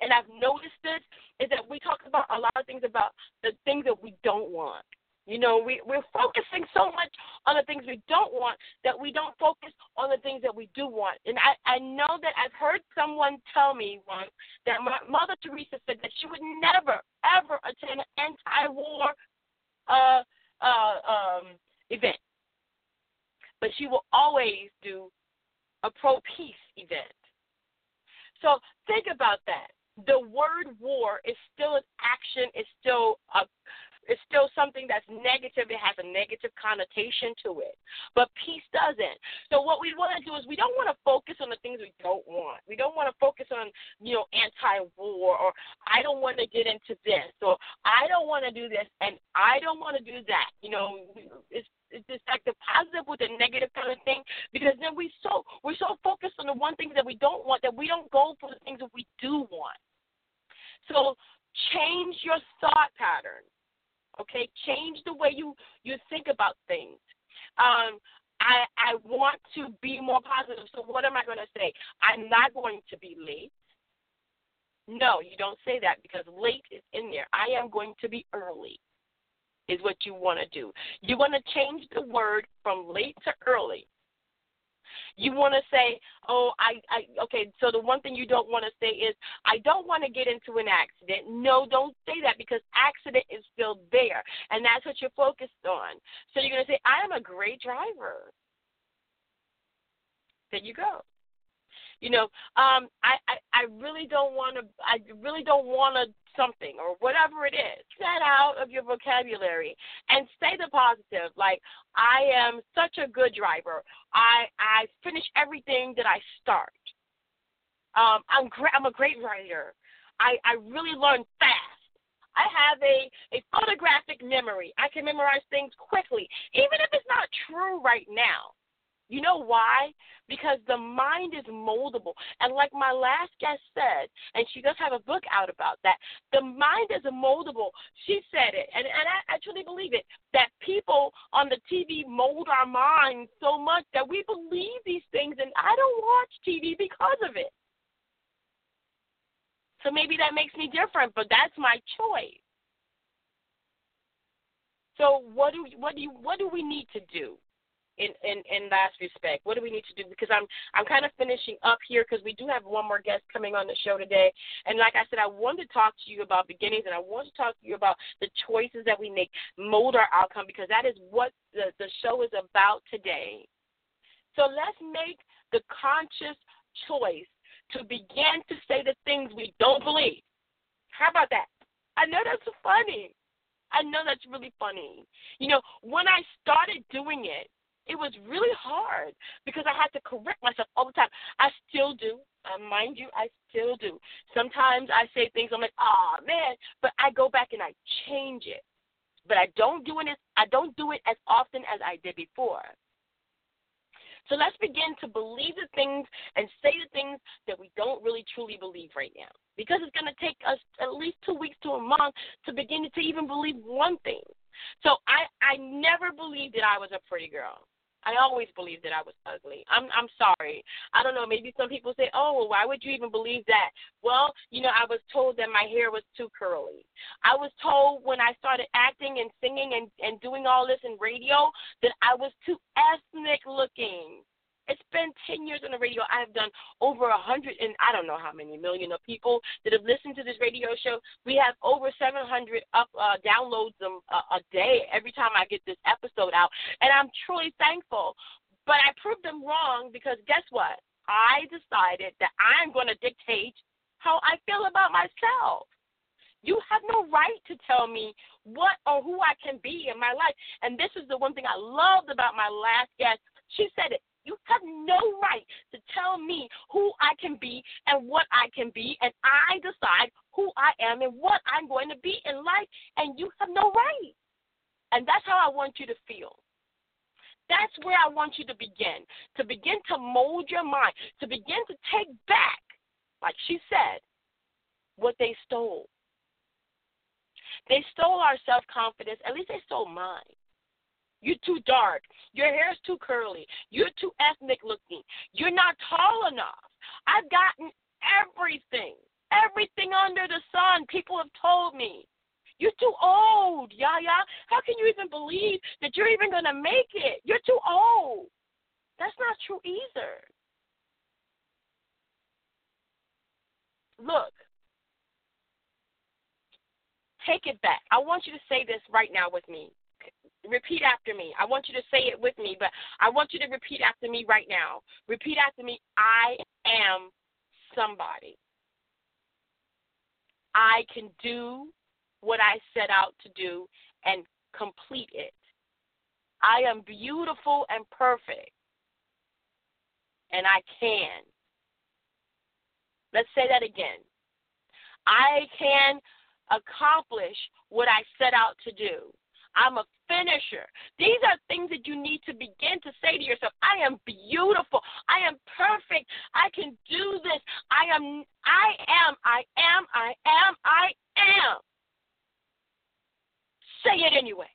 and 0.00 0.12
I've 0.12 0.28
noticed 0.28 0.78
this, 0.82 1.00
is 1.40 1.48
that 1.50 1.64
we 1.68 1.80
talk 1.80 2.00
about 2.06 2.26
a 2.30 2.38
lot 2.38 2.52
of 2.56 2.66
things 2.66 2.82
about 2.84 3.12
the 3.42 3.52
things 3.64 3.84
that 3.84 4.02
we 4.02 4.14
don't 4.22 4.50
want. 4.50 4.84
You 5.26 5.38
know, 5.38 5.56
we, 5.56 5.80
we're 5.86 6.04
focusing 6.12 6.68
so 6.76 6.92
much 6.92 7.08
on 7.46 7.56
the 7.56 7.62
things 7.64 7.84
we 7.86 8.02
don't 8.08 8.34
want 8.34 8.58
that 8.84 8.92
we 8.92 9.10
don't 9.10 9.32
focus 9.40 9.72
on 9.96 10.10
the 10.10 10.18
things 10.18 10.42
that 10.42 10.54
we 10.54 10.68
do 10.76 10.86
want. 10.86 11.16
And 11.24 11.38
I, 11.40 11.56
I 11.64 11.78
know 11.78 12.20
that 12.20 12.36
I've 12.36 12.52
heard 12.52 12.80
someone 12.94 13.38
tell 13.54 13.74
me 13.74 14.00
once 14.06 14.28
that 14.66 14.84
my, 14.84 14.98
Mother 15.08 15.32
Teresa 15.42 15.80
said 15.88 15.96
that 16.02 16.10
she 16.20 16.26
would 16.26 16.44
never, 16.60 17.00
ever 17.24 17.58
attend 17.64 18.04
an 18.04 18.10
anti 18.20 18.68
war 18.68 19.16
uh, 19.88 20.20
uh, 20.60 20.96
um, 21.08 21.56
event, 21.88 22.20
but 23.62 23.70
she 23.78 23.86
will 23.86 24.04
always 24.12 24.68
do 24.82 25.08
a 25.84 25.90
pro 26.00 26.18
peace 26.36 26.64
event. 26.76 27.12
So 28.40 28.58
think 28.88 29.06
about 29.12 29.38
that. 29.46 29.68
The 30.08 30.18
word 30.18 30.74
war 30.80 31.20
is 31.24 31.36
still 31.54 31.76
an 31.76 31.86
action, 32.02 32.50
it's 32.54 32.68
still 32.80 33.20
a 33.36 33.46
it's 34.08 34.20
still 34.28 34.52
something 34.52 34.86
that's 34.88 35.06
negative. 35.08 35.72
It 35.72 35.80
has 35.80 35.96
a 35.96 36.06
negative 36.06 36.52
connotation 36.60 37.32
to 37.44 37.64
it. 37.64 37.76
But 38.14 38.28
peace 38.36 38.64
doesn't. 38.72 39.18
So 39.48 39.64
what 39.64 39.80
we 39.80 39.96
want 39.96 40.12
to 40.16 40.22
do 40.24 40.36
is 40.36 40.44
we 40.44 40.56
don't 40.56 40.76
want 40.76 40.92
to 40.92 40.96
focus 41.04 41.40
on 41.40 41.48
the 41.48 41.60
things 41.64 41.80
we 41.80 41.92
don't 42.04 42.24
want. 42.28 42.60
We 42.68 42.76
don't 42.76 42.96
want 42.96 43.08
to 43.08 43.16
focus 43.16 43.48
on, 43.48 43.72
you 44.00 44.14
know, 44.14 44.28
anti-war 44.36 45.40
or 45.40 45.52
I 45.88 46.02
don't 46.02 46.20
want 46.20 46.38
to 46.38 46.46
get 46.46 46.68
into 46.68 46.98
this 47.04 47.32
or 47.40 47.56
I 47.84 48.04
don't 48.08 48.28
want 48.28 48.44
to 48.44 48.52
do 48.52 48.68
this 48.68 48.86
and 49.00 49.16
I 49.32 49.60
don't 49.60 49.80
want 49.80 49.96
to 49.96 50.04
do 50.04 50.20
that. 50.28 50.52
You 50.60 50.70
know, 50.70 51.08
it's 51.48 51.68
it's 51.94 52.06
just 52.10 52.26
like 52.26 52.42
the 52.42 52.52
positive 52.58 53.06
with 53.06 53.22
the 53.22 53.30
negative 53.38 53.70
kind 53.70 53.94
of 53.94 54.02
thing 54.02 54.26
because 54.52 54.74
then 54.82 54.98
we 54.98 55.08
so 55.22 55.46
we're 55.62 55.78
so 55.78 55.94
focused 56.02 56.34
on 56.42 56.50
the 56.50 56.58
one 56.58 56.74
thing 56.74 56.90
that 56.94 57.06
we 57.06 57.14
don't 57.14 57.46
want 57.46 57.62
that 57.62 57.70
we 57.70 57.86
don't 57.86 58.10
go 58.10 58.34
for 58.42 58.50
the 58.50 58.58
things 58.66 58.82
that 58.82 58.90
we 58.92 59.06
do 59.22 59.46
want. 59.48 59.78
So 60.90 61.14
change 61.70 62.18
your 62.26 62.42
thought 62.60 62.90
pattern. 62.98 63.46
Okay, 64.20 64.50
change 64.66 64.98
the 65.06 65.14
way 65.14 65.30
you 65.30 65.54
you 65.82 65.96
think 66.10 66.26
about 66.26 66.58
things. 66.66 66.98
Um, 67.58 68.02
I 68.42 68.66
I 68.74 68.98
want 69.06 69.38
to 69.54 69.70
be 69.80 70.00
more 70.02 70.20
positive. 70.20 70.66
So 70.74 70.82
what 70.82 71.04
am 71.04 71.16
I 71.16 71.24
going 71.24 71.38
to 71.38 71.50
say? 71.56 71.72
I'm 72.02 72.28
not 72.28 72.52
going 72.54 72.80
to 72.90 72.98
be 72.98 73.16
late. 73.18 73.54
No, 74.86 75.20
you 75.20 75.36
don't 75.38 75.58
say 75.64 75.80
that 75.80 76.02
because 76.02 76.24
late 76.28 76.66
is 76.70 76.82
in 76.92 77.10
there. 77.10 77.26
I 77.32 77.56
am 77.58 77.70
going 77.70 77.94
to 78.02 78.08
be 78.08 78.26
early. 78.34 78.78
Is 79.66 79.80
what 79.80 79.96
you 80.04 80.12
want 80.12 80.38
to 80.40 80.60
do. 80.60 80.72
You 81.00 81.16
want 81.16 81.32
to 81.32 81.52
change 81.54 81.88
the 81.94 82.02
word 82.02 82.46
from 82.62 82.92
late 82.92 83.16
to 83.24 83.32
early. 83.46 83.86
You 85.16 85.32
want 85.32 85.54
to 85.54 85.60
say, 85.70 85.98
"Oh, 86.28 86.52
I, 86.58 86.82
I." 86.90 87.06
Okay, 87.24 87.52
so 87.60 87.70
the 87.70 87.80
one 87.80 88.00
thing 88.00 88.14
you 88.14 88.26
don't 88.26 88.50
want 88.50 88.64
to 88.64 88.70
say 88.78 88.92
is, 88.92 89.14
"I 89.46 89.58
don't 89.58 89.86
want 89.86 90.04
to 90.04 90.10
get 90.10 90.26
into 90.26 90.58
an 90.58 90.66
accident." 90.68 91.30
No, 91.30 91.66
don't 91.70 91.96
say 92.04 92.20
that 92.22 92.36
because 92.36 92.60
accident 92.74 93.24
is 93.30 93.44
still 93.52 93.78
there, 93.92 94.22
and 94.50 94.64
that's 94.64 94.84
what 94.84 95.00
you're 95.00 95.10
focused 95.16 95.52
on. 95.66 95.96
So 96.32 96.40
you're 96.40 96.50
going 96.50 96.64
to 96.66 96.72
say, 96.72 96.80
"I 96.84 97.04
am 97.04 97.12
a 97.12 97.20
great 97.20 97.60
driver." 97.60 98.32
There 100.50 100.60
you 100.60 100.74
go. 100.74 101.02
You 102.00 102.10
know, 102.10 102.24
um, 102.56 102.88
I, 103.02 103.16
I 103.28 103.36
I 103.54 103.62
really 103.80 104.06
don't 104.06 104.34
want 104.34 104.56
to. 104.56 104.62
I 104.84 104.98
really 105.22 105.42
don't 105.42 105.66
want 105.66 105.94
to 105.96 106.12
something 106.36 106.76
or 106.78 106.96
whatever 107.00 107.46
it 107.46 107.54
is. 107.54 107.84
Get 107.98 108.22
out 108.22 108.54
of 108.60 108.70
your 108.70 108.82
vocabulary 108.82 109.76
and 110.10 110.26
say 110.40 110.56
the 110.58 110.68
positive. 110.70 111.32
Like 111.36 111.60
I 111.96 112.26
am 112.34 112.60
such 112.74 112.98
a 113.02 113.10
good 113.10 113.34
driver. 113.34 113.82
I 114.12 114.46
I 114.58 114.86
finish 115.02 115.24
everything 115.36 115.94
that 115.96 116.06
I 116.06 116.18
start. 116.42 116.74
Um, 117.94 118.22
I'm 118.28 118.48
great. 118.48 118.74
I'm 118.74 118.86
a 118.86 118.92
great 118.92 119.18
writer. 119.22 119.74
I 120.18 120.36
I 120.44 120.58
really 120.66 120.98
learn 120.98 121.24
fast. 121.38 121.74
I 122.34 122.50
have 122.50 122.82
a, 122.82 123.06
a 123.30 123.38
photographic 123.54 124.18
memory. 124.18 124.74
I 124.74 124.90
can 124.90 125.04
memorize 125.04 125.46
things 125.50 125.70
quickly, 125.78 126.28
even 126.52 126.82
if 126.82 126.90
it's 126.92 127.06
not 127.06 127.30
true 127.46 127.80
right 127.80 128.06
now. 128.10 128.58
You 129.14 129.20
know 129.20 129.38
why? 129.38 129.94
Because 130.26 130.58
the 130.66 130.76
mind 130.76 131.34
is 131.38 131.44
moldable. 131.46 132.18
And 132.40 132.52
like 132.52 132.72
my 132.72 132.90
last 132.90 133.30
guest 133.38 133.62
said, 133.72 134.10
and 134.34 134.44
she 134.50 134.60
does 134.60 134.74
have 134.80 134.92
a 134.92 134.98
book 135.06 135.22
out 135.30 135.48
about 135.48 135.78
that, 135.84 136.02
the 136.32 136.40
mind 136.40 136.90
is 136.90 137.04
moldable. 137.06 137.70
She 138.06 138.18
said 138.32 138.58
it, 138.58 138.66
and, 138.74 138.82
and 138.82 139.06
I, 139.06 139.34
I 139.34 139.38
truly 139.38 139.62
believe 139.62 139.94
it, 139.94 140.02
that 140.32 140.48
people 140.58 141.12
on 141.32 141.48
the 141.48 141.62
TV 141.70 142.02
mold 142.08 142.48
our 142.50 142.66
minds 142.66 143.30
so 143.38 143.56
much 143.56 143.84
that 143.94 144.02
we 144.02 144.24
believe 144.26 144.82
these 144.84 145.06
things, 145.12 145.36
and 145.38 145.52
I 145.54 145.70
don't 145.76 146.02
watch 146.02 146.32
TV 146.42 146.76
because 146.76 147.20
of 147.22 147.36
it. 147.36 147.54
So 149.84 149.92
maybe 149.92 150.16
that 150.16 150.34
makes 150.34 150.56
me 150.56 150.66
different, 150.66 151.14
but 151.14 151.26
that's 151.30 151.54
my 151.56 151.76
choice. 151.94 152.42
So 154.98 155.22
what 155.32 155.52
do 155.52 155.66
what 155.78 155.94
do 155.94 156.00
you, 156.00 156.10
what 156.10 156.40
do 156.40 156.50
we 156.52 156.64
need 156.64 156.88
to 156.94 157.00
do? 157.12 157.38
In, 157.98 158.10
in, 158.22 158.42
in 158.50 158.70
last 158.70 158.94
respect? 159.00 159.44
What 159.44 159.56
do 159.56 159.62
we 159.62 159.70
need 159.70 159.84
to 159.88 160.02
do? 160.02 160.08
Because 160.08 160.28
I'm 160.32 160.46
I'm 160.74 160.84
kind 160.84 161.04
of 161.04 161.10
finishing 161.18 161.56
up 161.62 161.78
here 161.86 162.04
because 162.08 162.24
we 162.24 162.34
do 162.34 162.46
have 162.46 162.64
one 162.64 162.86
more 162.86 163.00
guest 163.00 163.22
coming 163.32 163.54
on 163.54 163.66
the 163.66 163.76
show 163.84 163.98
today. 163.98 164.32
And 164.66 164.78
like 164.78 164.94
I 164.94 165.04
said, 165.10 165.18
I 165.18 165.26
want 165.26 165.58
to 165.60 165.66
talk 165.68 165.94
to 166.04 166.10
you 166.10 166.22
about 166.22 166.48
beginnings 166.48 166.84
and 166.86 166.94
I 166.94 167.00
want 167.00 167.28
to 167.28 167.34
talk 167.34 167.58
to 167.60 167.66
you 167.66 167.74
about 167.74 167.96
the 168.20 168.28
choices 168.46 168.84
that 168.86 168.98
we 168.98 169.10
make 169.10 169.30
mold 169.58 169.94
our 169.94 170.08
outcome 170.12 170.44
because 170.46 170.68
that 170.68 170.86
is 170.86 170.96
what 171.10 171.32
the, 171.52 171.70
the 171.78 171.88
show 172.02 172.22
is 172.22 172.30
about 172.32 172.82
today. 172.90 173.46
So 174.36 174.50
let's 174.50 174.78
make 174.82 175.18
the 175.52 175.62
conscious 175.70 176.36
choice 176.88 177.28
to 177.72 177.84
begin 177.84 178.42
to 178.48 178.54
say 178.66 178.82
the 178.82 178.94
things 179.04 179.30
we 179.36 179.54
don't 179.58 179.84
believe. 179.84 180.22
How 180.90 181.10
about 181.10 181.30
that? 181.30 181.46
I 181.96 182.06
know 182.06 182.18
that's 182.24 182.42
funny. 182.62 183.14
I 183.72 183.82
know 183.82 184.02
that's 184.06 184.24
really 184.30 184.52
funny. 184.58 185.04
You 185.38 185.48
know, 185.48 185.60
when 185.82 186.06
I 186.06 186.22
started 186.42 186.84
doing 186.90 187.26
it, 187.26 187.50
it 187.86 187.96
was 187.96 188.12
really 188.28 188.54
hard 188.58 189.12
because 189.44 189.64
I 189.66 189.74
had 189.76 189.92
to 189.92 190.00
correct 190.04 190.42
myself 190.42 190.68
all 190.76 190.86
the 190.86 190.92
time. 190.92 191.08
I 191.38 191.50
still 191.68 191.94
do. 191.94 192.18
Uh, 192.44 192.58
mind 192.58 192.96
you, 192.98 193.08
I 193.14 193.28
still 193.48 193.76
do. 193.76 193.98
Sometimes 194.34 194.88
I 194.92 195.06
say 195.14 195.30
things 195.32 195.50
I'm 195.52 195.60
like, 195.60 195.76
"Oh 195.80 196.16
man," 196.26 196.56
but 196.82 196.92
I 196.98 197.10
go 197.10 197.28
back 197.28 197.52
and 197.52 197.62
I 197.62 197.72
change 198.08 198.44
it. 198.46 198.64
But 199.26 199.38
I 199.38 199.48
don't 199.56 199.84
do 199.84 200.00
it. 200.00 200.08
As, 200.08 200.16
I 200.36 200.46
don't 200.46 200.76
do 200.76 200.92
it 200.92 201.00
as 201.06 201.16
often 201.26 201.62
as 201.72 201.80
I 201.84 201.96
did 202.02 202.16
before. 202.16 202.62
So 204.28 204.36
let's 204.36 204.56
begin 204.56 204.96
to 205.00 205.08
believe 205.08 205.54
the 205.56 205.68
things 205.74 206.06
and 206.36 206.48
say 206.62 206.72
the 206.80 206.88
things 206.92 207.20
that 207.46 207.58
we 207.58 207.70
don't 207.76 208.02
really 208.02 208.24
truly 208.34 208.56
believe 208.58 208.90
right 208.96 209.12
now. 209.16 209.28
Because 209.56 209.80
it's 209.82 209.92
going 209.92 210.08
to 210.08 210.20
take 210.20 210.36
us 210.48 210.58
at 210.80 210.94
least 210.94 211.16
two 211.24 211.34
weeks 211.34 211.56
to 211.62 211.76
a 211.76 211.80
month 211.80 212.14
to 212.46 212.52
begin 212.52 212.88
to 212.88 213.00
even 213.00 213.26
believe 213.26 213.56
one 213.64 213.98
thing. 213.98 214.24
So 214.82 214.96
I, 215.06 215.28
I 215.44 215.56
never 215.56 216.12
believed 216.14 216.54
that 216.54 216.64
I 216.64 216.78
was 216.78 216.90
a 216.92 217.00
pretty 217.08 217.28
girl. 217.28 217.68
I 218.04 218.16
always 218.20 218.48
believed 218.54 218.84
that 218.84 218.92
I 218.92 219.02
was 219.02 219.14
ugly. 219.26 219.64
I'm 219.70 219.88
I'm 219.96 220.08
sorry. 220.18 220.64
I 220.92 221.02
don't 221.02 221.14
know, 221.14 221.26
maybe 221.26 221.54
some 221.56 221.68
people 221.68 221.94
say, 221.96 222.10
"Oh, 222.14 222.34
well, 222.36 222.48
why 222.48 222.64
would 222.66 222.84
you 222.84 222.92
even 222.92 223.10
believe 223.10 223.44
that?" 223.46 223.70
Well, 224.02 224.32
you 224.50 224.62
know, 224.62 224.70
I 224.70 224.86
was 224.88 225.00
told 225.12 225.36
that 225.36 225.48
my 225.52 225.68
hair 225.70 225.90
was 225.90 226.02
too 226.16 226.28
curly. 226.38 226.84
I 227.22 227.34
was 227.36 227.50
told 227.62 228.04
when 228.04 228.20
I 228.20 228.34
started 228.38 228.66
acting 228.74 229.18
and 229.20 229.30
singing 229.40 229.72
and 229.74 229.90
and 230.00 230.20
doing 230.20 230.46
all 230.46 230.66
this 230.66 230.80
in 230.84 230.96
radio 231.00 231.50
that 231.82 231.92
I 232.02 232.14
was 232.14 232.32
too 232.46 232.56
ethnic 232.76 233.40
looking. 233.46 234.22
It's 234.68 234.82
been 234.92 235.12
10 235.28 235.46
years 235.46 235.60
on 235.64 235.72
the 235.72 235.78
radio. 235.78 236.02
I 236.08 236.20
have 236.20 236.32
done 236.32 236.48
over 236.80 237.08
a 237.12 237.20
hundred 237.20 237.54
and 237.60 237.76
I 237.80 237.92
don't 237.92 238.06
know 238.06 238.18
how 238.18 238.32
many 238.32 238.56
million 238.56 238.92
of 238.92 239.04
people 239.04 239.40
that 239.64 239.72
have 239.72 239.84
listened 239.84 240.16
to 240.16 240.24
this 240.24 240.40
radio 240.40 240.72
show. 240.80 241.00
We 241.26 241.36
have 241.36 241.54
over 241.60 241.92
700 241.98 242.24
up 242.72 242.88
uh, 242.96 243.20
downloads 243.20 243.76
a, 243.84 243.92
a 244.36 244.40
day 244.52 244.88
every 244.92 245.12
time 245.12 245.36
I 245.36 245.44
get 245.46 245.60
this 245.66 245.80
episode 245.84 246.32
out, 246.32 246.48
and 246.80 246.88
I'm 246.88 247.12
truly 247.26 247.52
thankful. 247.60 248.16
But 248.64 248.80
I 248.80 248.96
proved 248.96 249.20
them 249.20 249.44
wrong 249.44 249.90
because 249.92 250.16
guess 250.24 250.44
what? 250.48 250.80
I 251.04 251.44
decided 251.52 252.16
that 252.16 252.32
I'm 252.40 252.72
going 252.72 252.88
to 252.88 252.96
dictate 253.04 253.52
how 254.00 254.20
I 254.24 254.40
feel 254.48 254.64
about 254.64 254.92
myself. 254.92 255.68
You 256.44 256.60
have 256.68 256.80
no 256.88 257.08
right 257.08 257.40
to 257.48 257.56
tell 257.68 257.88
me 257.88 258.12
what 258.44 258.76
or 258.88 259.02
who 259.02 259.20
I 259.20 259.32
can 259.40 259.60
be 259.64 259.88
in 259.92 260.00
my 260.00 260.12
life. 260.12 260.36
And 260.60 260.76
this 260.76 260.92
is 260.96 261.08
the 261.08 261.16
one 261.16 261.32
thing 261.32 261.44
I 261.48 261.56
loved 261.56 262.08
about 262.08 262.36
my 262.36 262.48
last 262.48 262.92
guest. 263.00 263.20
She 263.56 263.68
said 263.76 263.92
it 263.92 264.04
you 264.24 264.36
have 264.44 264.60
no 264.64 264.98
right 265.20 265.44
to 265.72 265.78
tell 265.92 266.18
me 266.18 266.48
who 266.70 266.92
I 267.00 267.14
can 267.20 267.36
be 267.40 267.62
and 267.86 268.08
what 268.08 268.26
I 268.32 268.48
can 268.54 268.72
be, 268.74 268.96
and 269.00 269.12
I 269.22 269.58
decide 269.58 270.10
who 270.32 270.50
I 270.56 270.72
am 270.82 271.02
and 271.02 271.14
what 271.14 271.40
I'm 271.46 271.68
going 271.68 271.88
to 271.90 271.98
be 272.02 272.18
in 272.24 272.36
life, 272.36 272.68
and 272.96 273.18
you 273.18 273.30
have 273.38 273.48
no 273.52 273.70
right. 273.72 274.14
And 274.92 275.06
that's 275.06 275.24
how 275.26 275.50
I 275.50 275.54
want 275.54 275.74
you 275.78 275.86
to 275.86 275.94
feel. 276.06 276.36
That's 277.48 277.72
where 277.82 277.96
I 277.98 278.08
want 278.08 278.38
you 278.38 278.46
to 278.46 278.54
begin. 278.54 279.04
To 279.36 279.44
begin 279.44 279.76
to 279.88 279.98
mold 279.98 280.46
your 280.48 280.64
mind, 280.64 280.94
to 281.20 281.26
begin 281.26 281.60
to 281.68 281.74
take 281.92 282.08
back, 282.26 282.62
like 283.20 283.34
she 283.46 283.58
said, 283.68 284.00
what 284.96 285.14
they 285.18 285.36
stole. 285.44 285.86
They 287.68 287.84
stole 287.92 288.20
our 288.20 288.36
self 288.46 288.64
confidence, 288.72 289.20
at 289.26 289.34
least 289.34 289.48
they 289.48 289.60
stole 289.66 289.88
mine. 289.88 290.20
You're 291.24 291.40
too 291.46 291.58
dark. 291.64 292.02
Your 292.34 292.48
hair's 292.48 292.76
too 292.84 292.98
curly. 293.00 293.46
You're 293.70 293.88
too 293.98 294.12
ethnic 294.20 294.60
looking. 294.62 295.00
You're 295.32 295.50
not 295.50 295.74
tall 295.88 296.28
enough. 296.30 296.68
I've 297.08 297.28
gotten 297.30 297.72
everything, 298.04 298.94
everything 299.32 299.92
under 299.96 300.28
the 300.28 300.40
sun. 300.52 300.84
People 300.90 301.16
have 301.16 301.32
told 301.40 301.74
me. 301.74 302.06
You're 302.58 302.76
too 302.78 302.92
old, 303.02 303.72
Yaya. 303.74 304.20
How 304.48 304.60
can 304.60 304.74
you 304.78 304.86
even 304.86 305.08
believe 305.08 305.58
that 305.80 305.96
you're 305.96 306.12
even 306.12 306.30
going 306.30 306.44
to 306.44 306.52
make 306.54 306.92
it? 306.92 307.20
You're 307.24 307.42
too 307.46 307.58
old. 307.66 308.26
That's 308.98 309.16
not 309.18 309.34
true 309.46 309.60
either. 309.64 310.20
Look, 313.98 314.32
take 317.26 317.46
it 317.46 317.60
back. 317.62 317.80
I 317.90 317.98
want 317.98 318.26
you 318.26 318.34
to 318.34 318.38
say 318.48 318.64
this 318.66 318.82
right 318.92 319.10
now 319.12 319.28
with 319.32 319.48
me 319.48 319.72
repeat 320.48 320.82
after 320.82 321.14
me. 321.14 321.34
I 321.38 321.44
want 321.44 321.68
you 321.68 321.74
to 321.74 321.82
say 321.90 322.08
it 322.08 322.20
with 322.20 322.36
me, 322.38 322.56
but 322.58 322.70
I 323.00 323.10
want 323.10 323.32
you 323.32 323.38
to 323.40 323.46
repeat 323.46 323.80
after 323.80 324.10
me 324.10 324.24
right 324.28 324.46
now. 324.48 324.80
Repeat 325.08 325.38
after 325.38 325.62
me 325.62 325.80
I 325.96 326.36
am 326.66 327.10
somebody. 327.74 328.36
I 330.54 330.84
can 330.92 331.10
do 331.22 331.68
what 332.20 332.40
I 332.40 332.58
set 332.72 332.90
out 332.90 333.14
to 333.22 333.28
do 333.34 333.66
and 334.04 334.24
complete 334.56 335.10
it. 335.12 335.34
I 336.42 336.68
am 336.68 336.82
beautiful 336.86 337.64
and 337.70 337.84
perfect, 337.90 338.52
and 340.32 340.46
I 340.46 340.60
can. 340.78 341.24
Let's 343.12 343.28
say 343.34 343.48
that 343.48 343.62
again. 343.62 344.02
I 345.06 345.46
can 345.58 346.00
accomplish 346.50 347.36
what 347.68 347.88
I 347.88 348.02
set 348.18 348.34
out 348.34 348.56
to 348.64 348.72
do. 348.72 349.12
I'm 349.56 349.78
a 349.78 349.84
finisher. 350.08 350.66
These 350.98 351.20
are 351.24 351.38
things 351.48 351.70
that 351.70 351.86
you 351.86 352.00
need 352.00 352.20
to 352.26 352.32
begin 352.32 352.80
to 352.82 352.90
say 353.02 353.18
to 353.18 353.24
yourself, 353.24 353.52
I 353.62 353.84
am 353.84 353.98
beautiful. 354.04 354.80
I 355.08 355.26
am 355.26 355.36
perfect. 355.56 356.10
I 356.34 356.50
can 356.54 356.76
do 356.88 357.20
this. 357.22 357.40
I 357.70 357.94
am 357.94 358.24
I 358.44 358.68
am 358.84 359.14
I 359.24 359.40
am 359.56 359.82
I 359.94 360.12
am 360.26 360.54
I 360.64 360.84
am. 361.16 361.58
Say 363.84 364.00
it 364.00 364.12
anyway. 364.16 364.50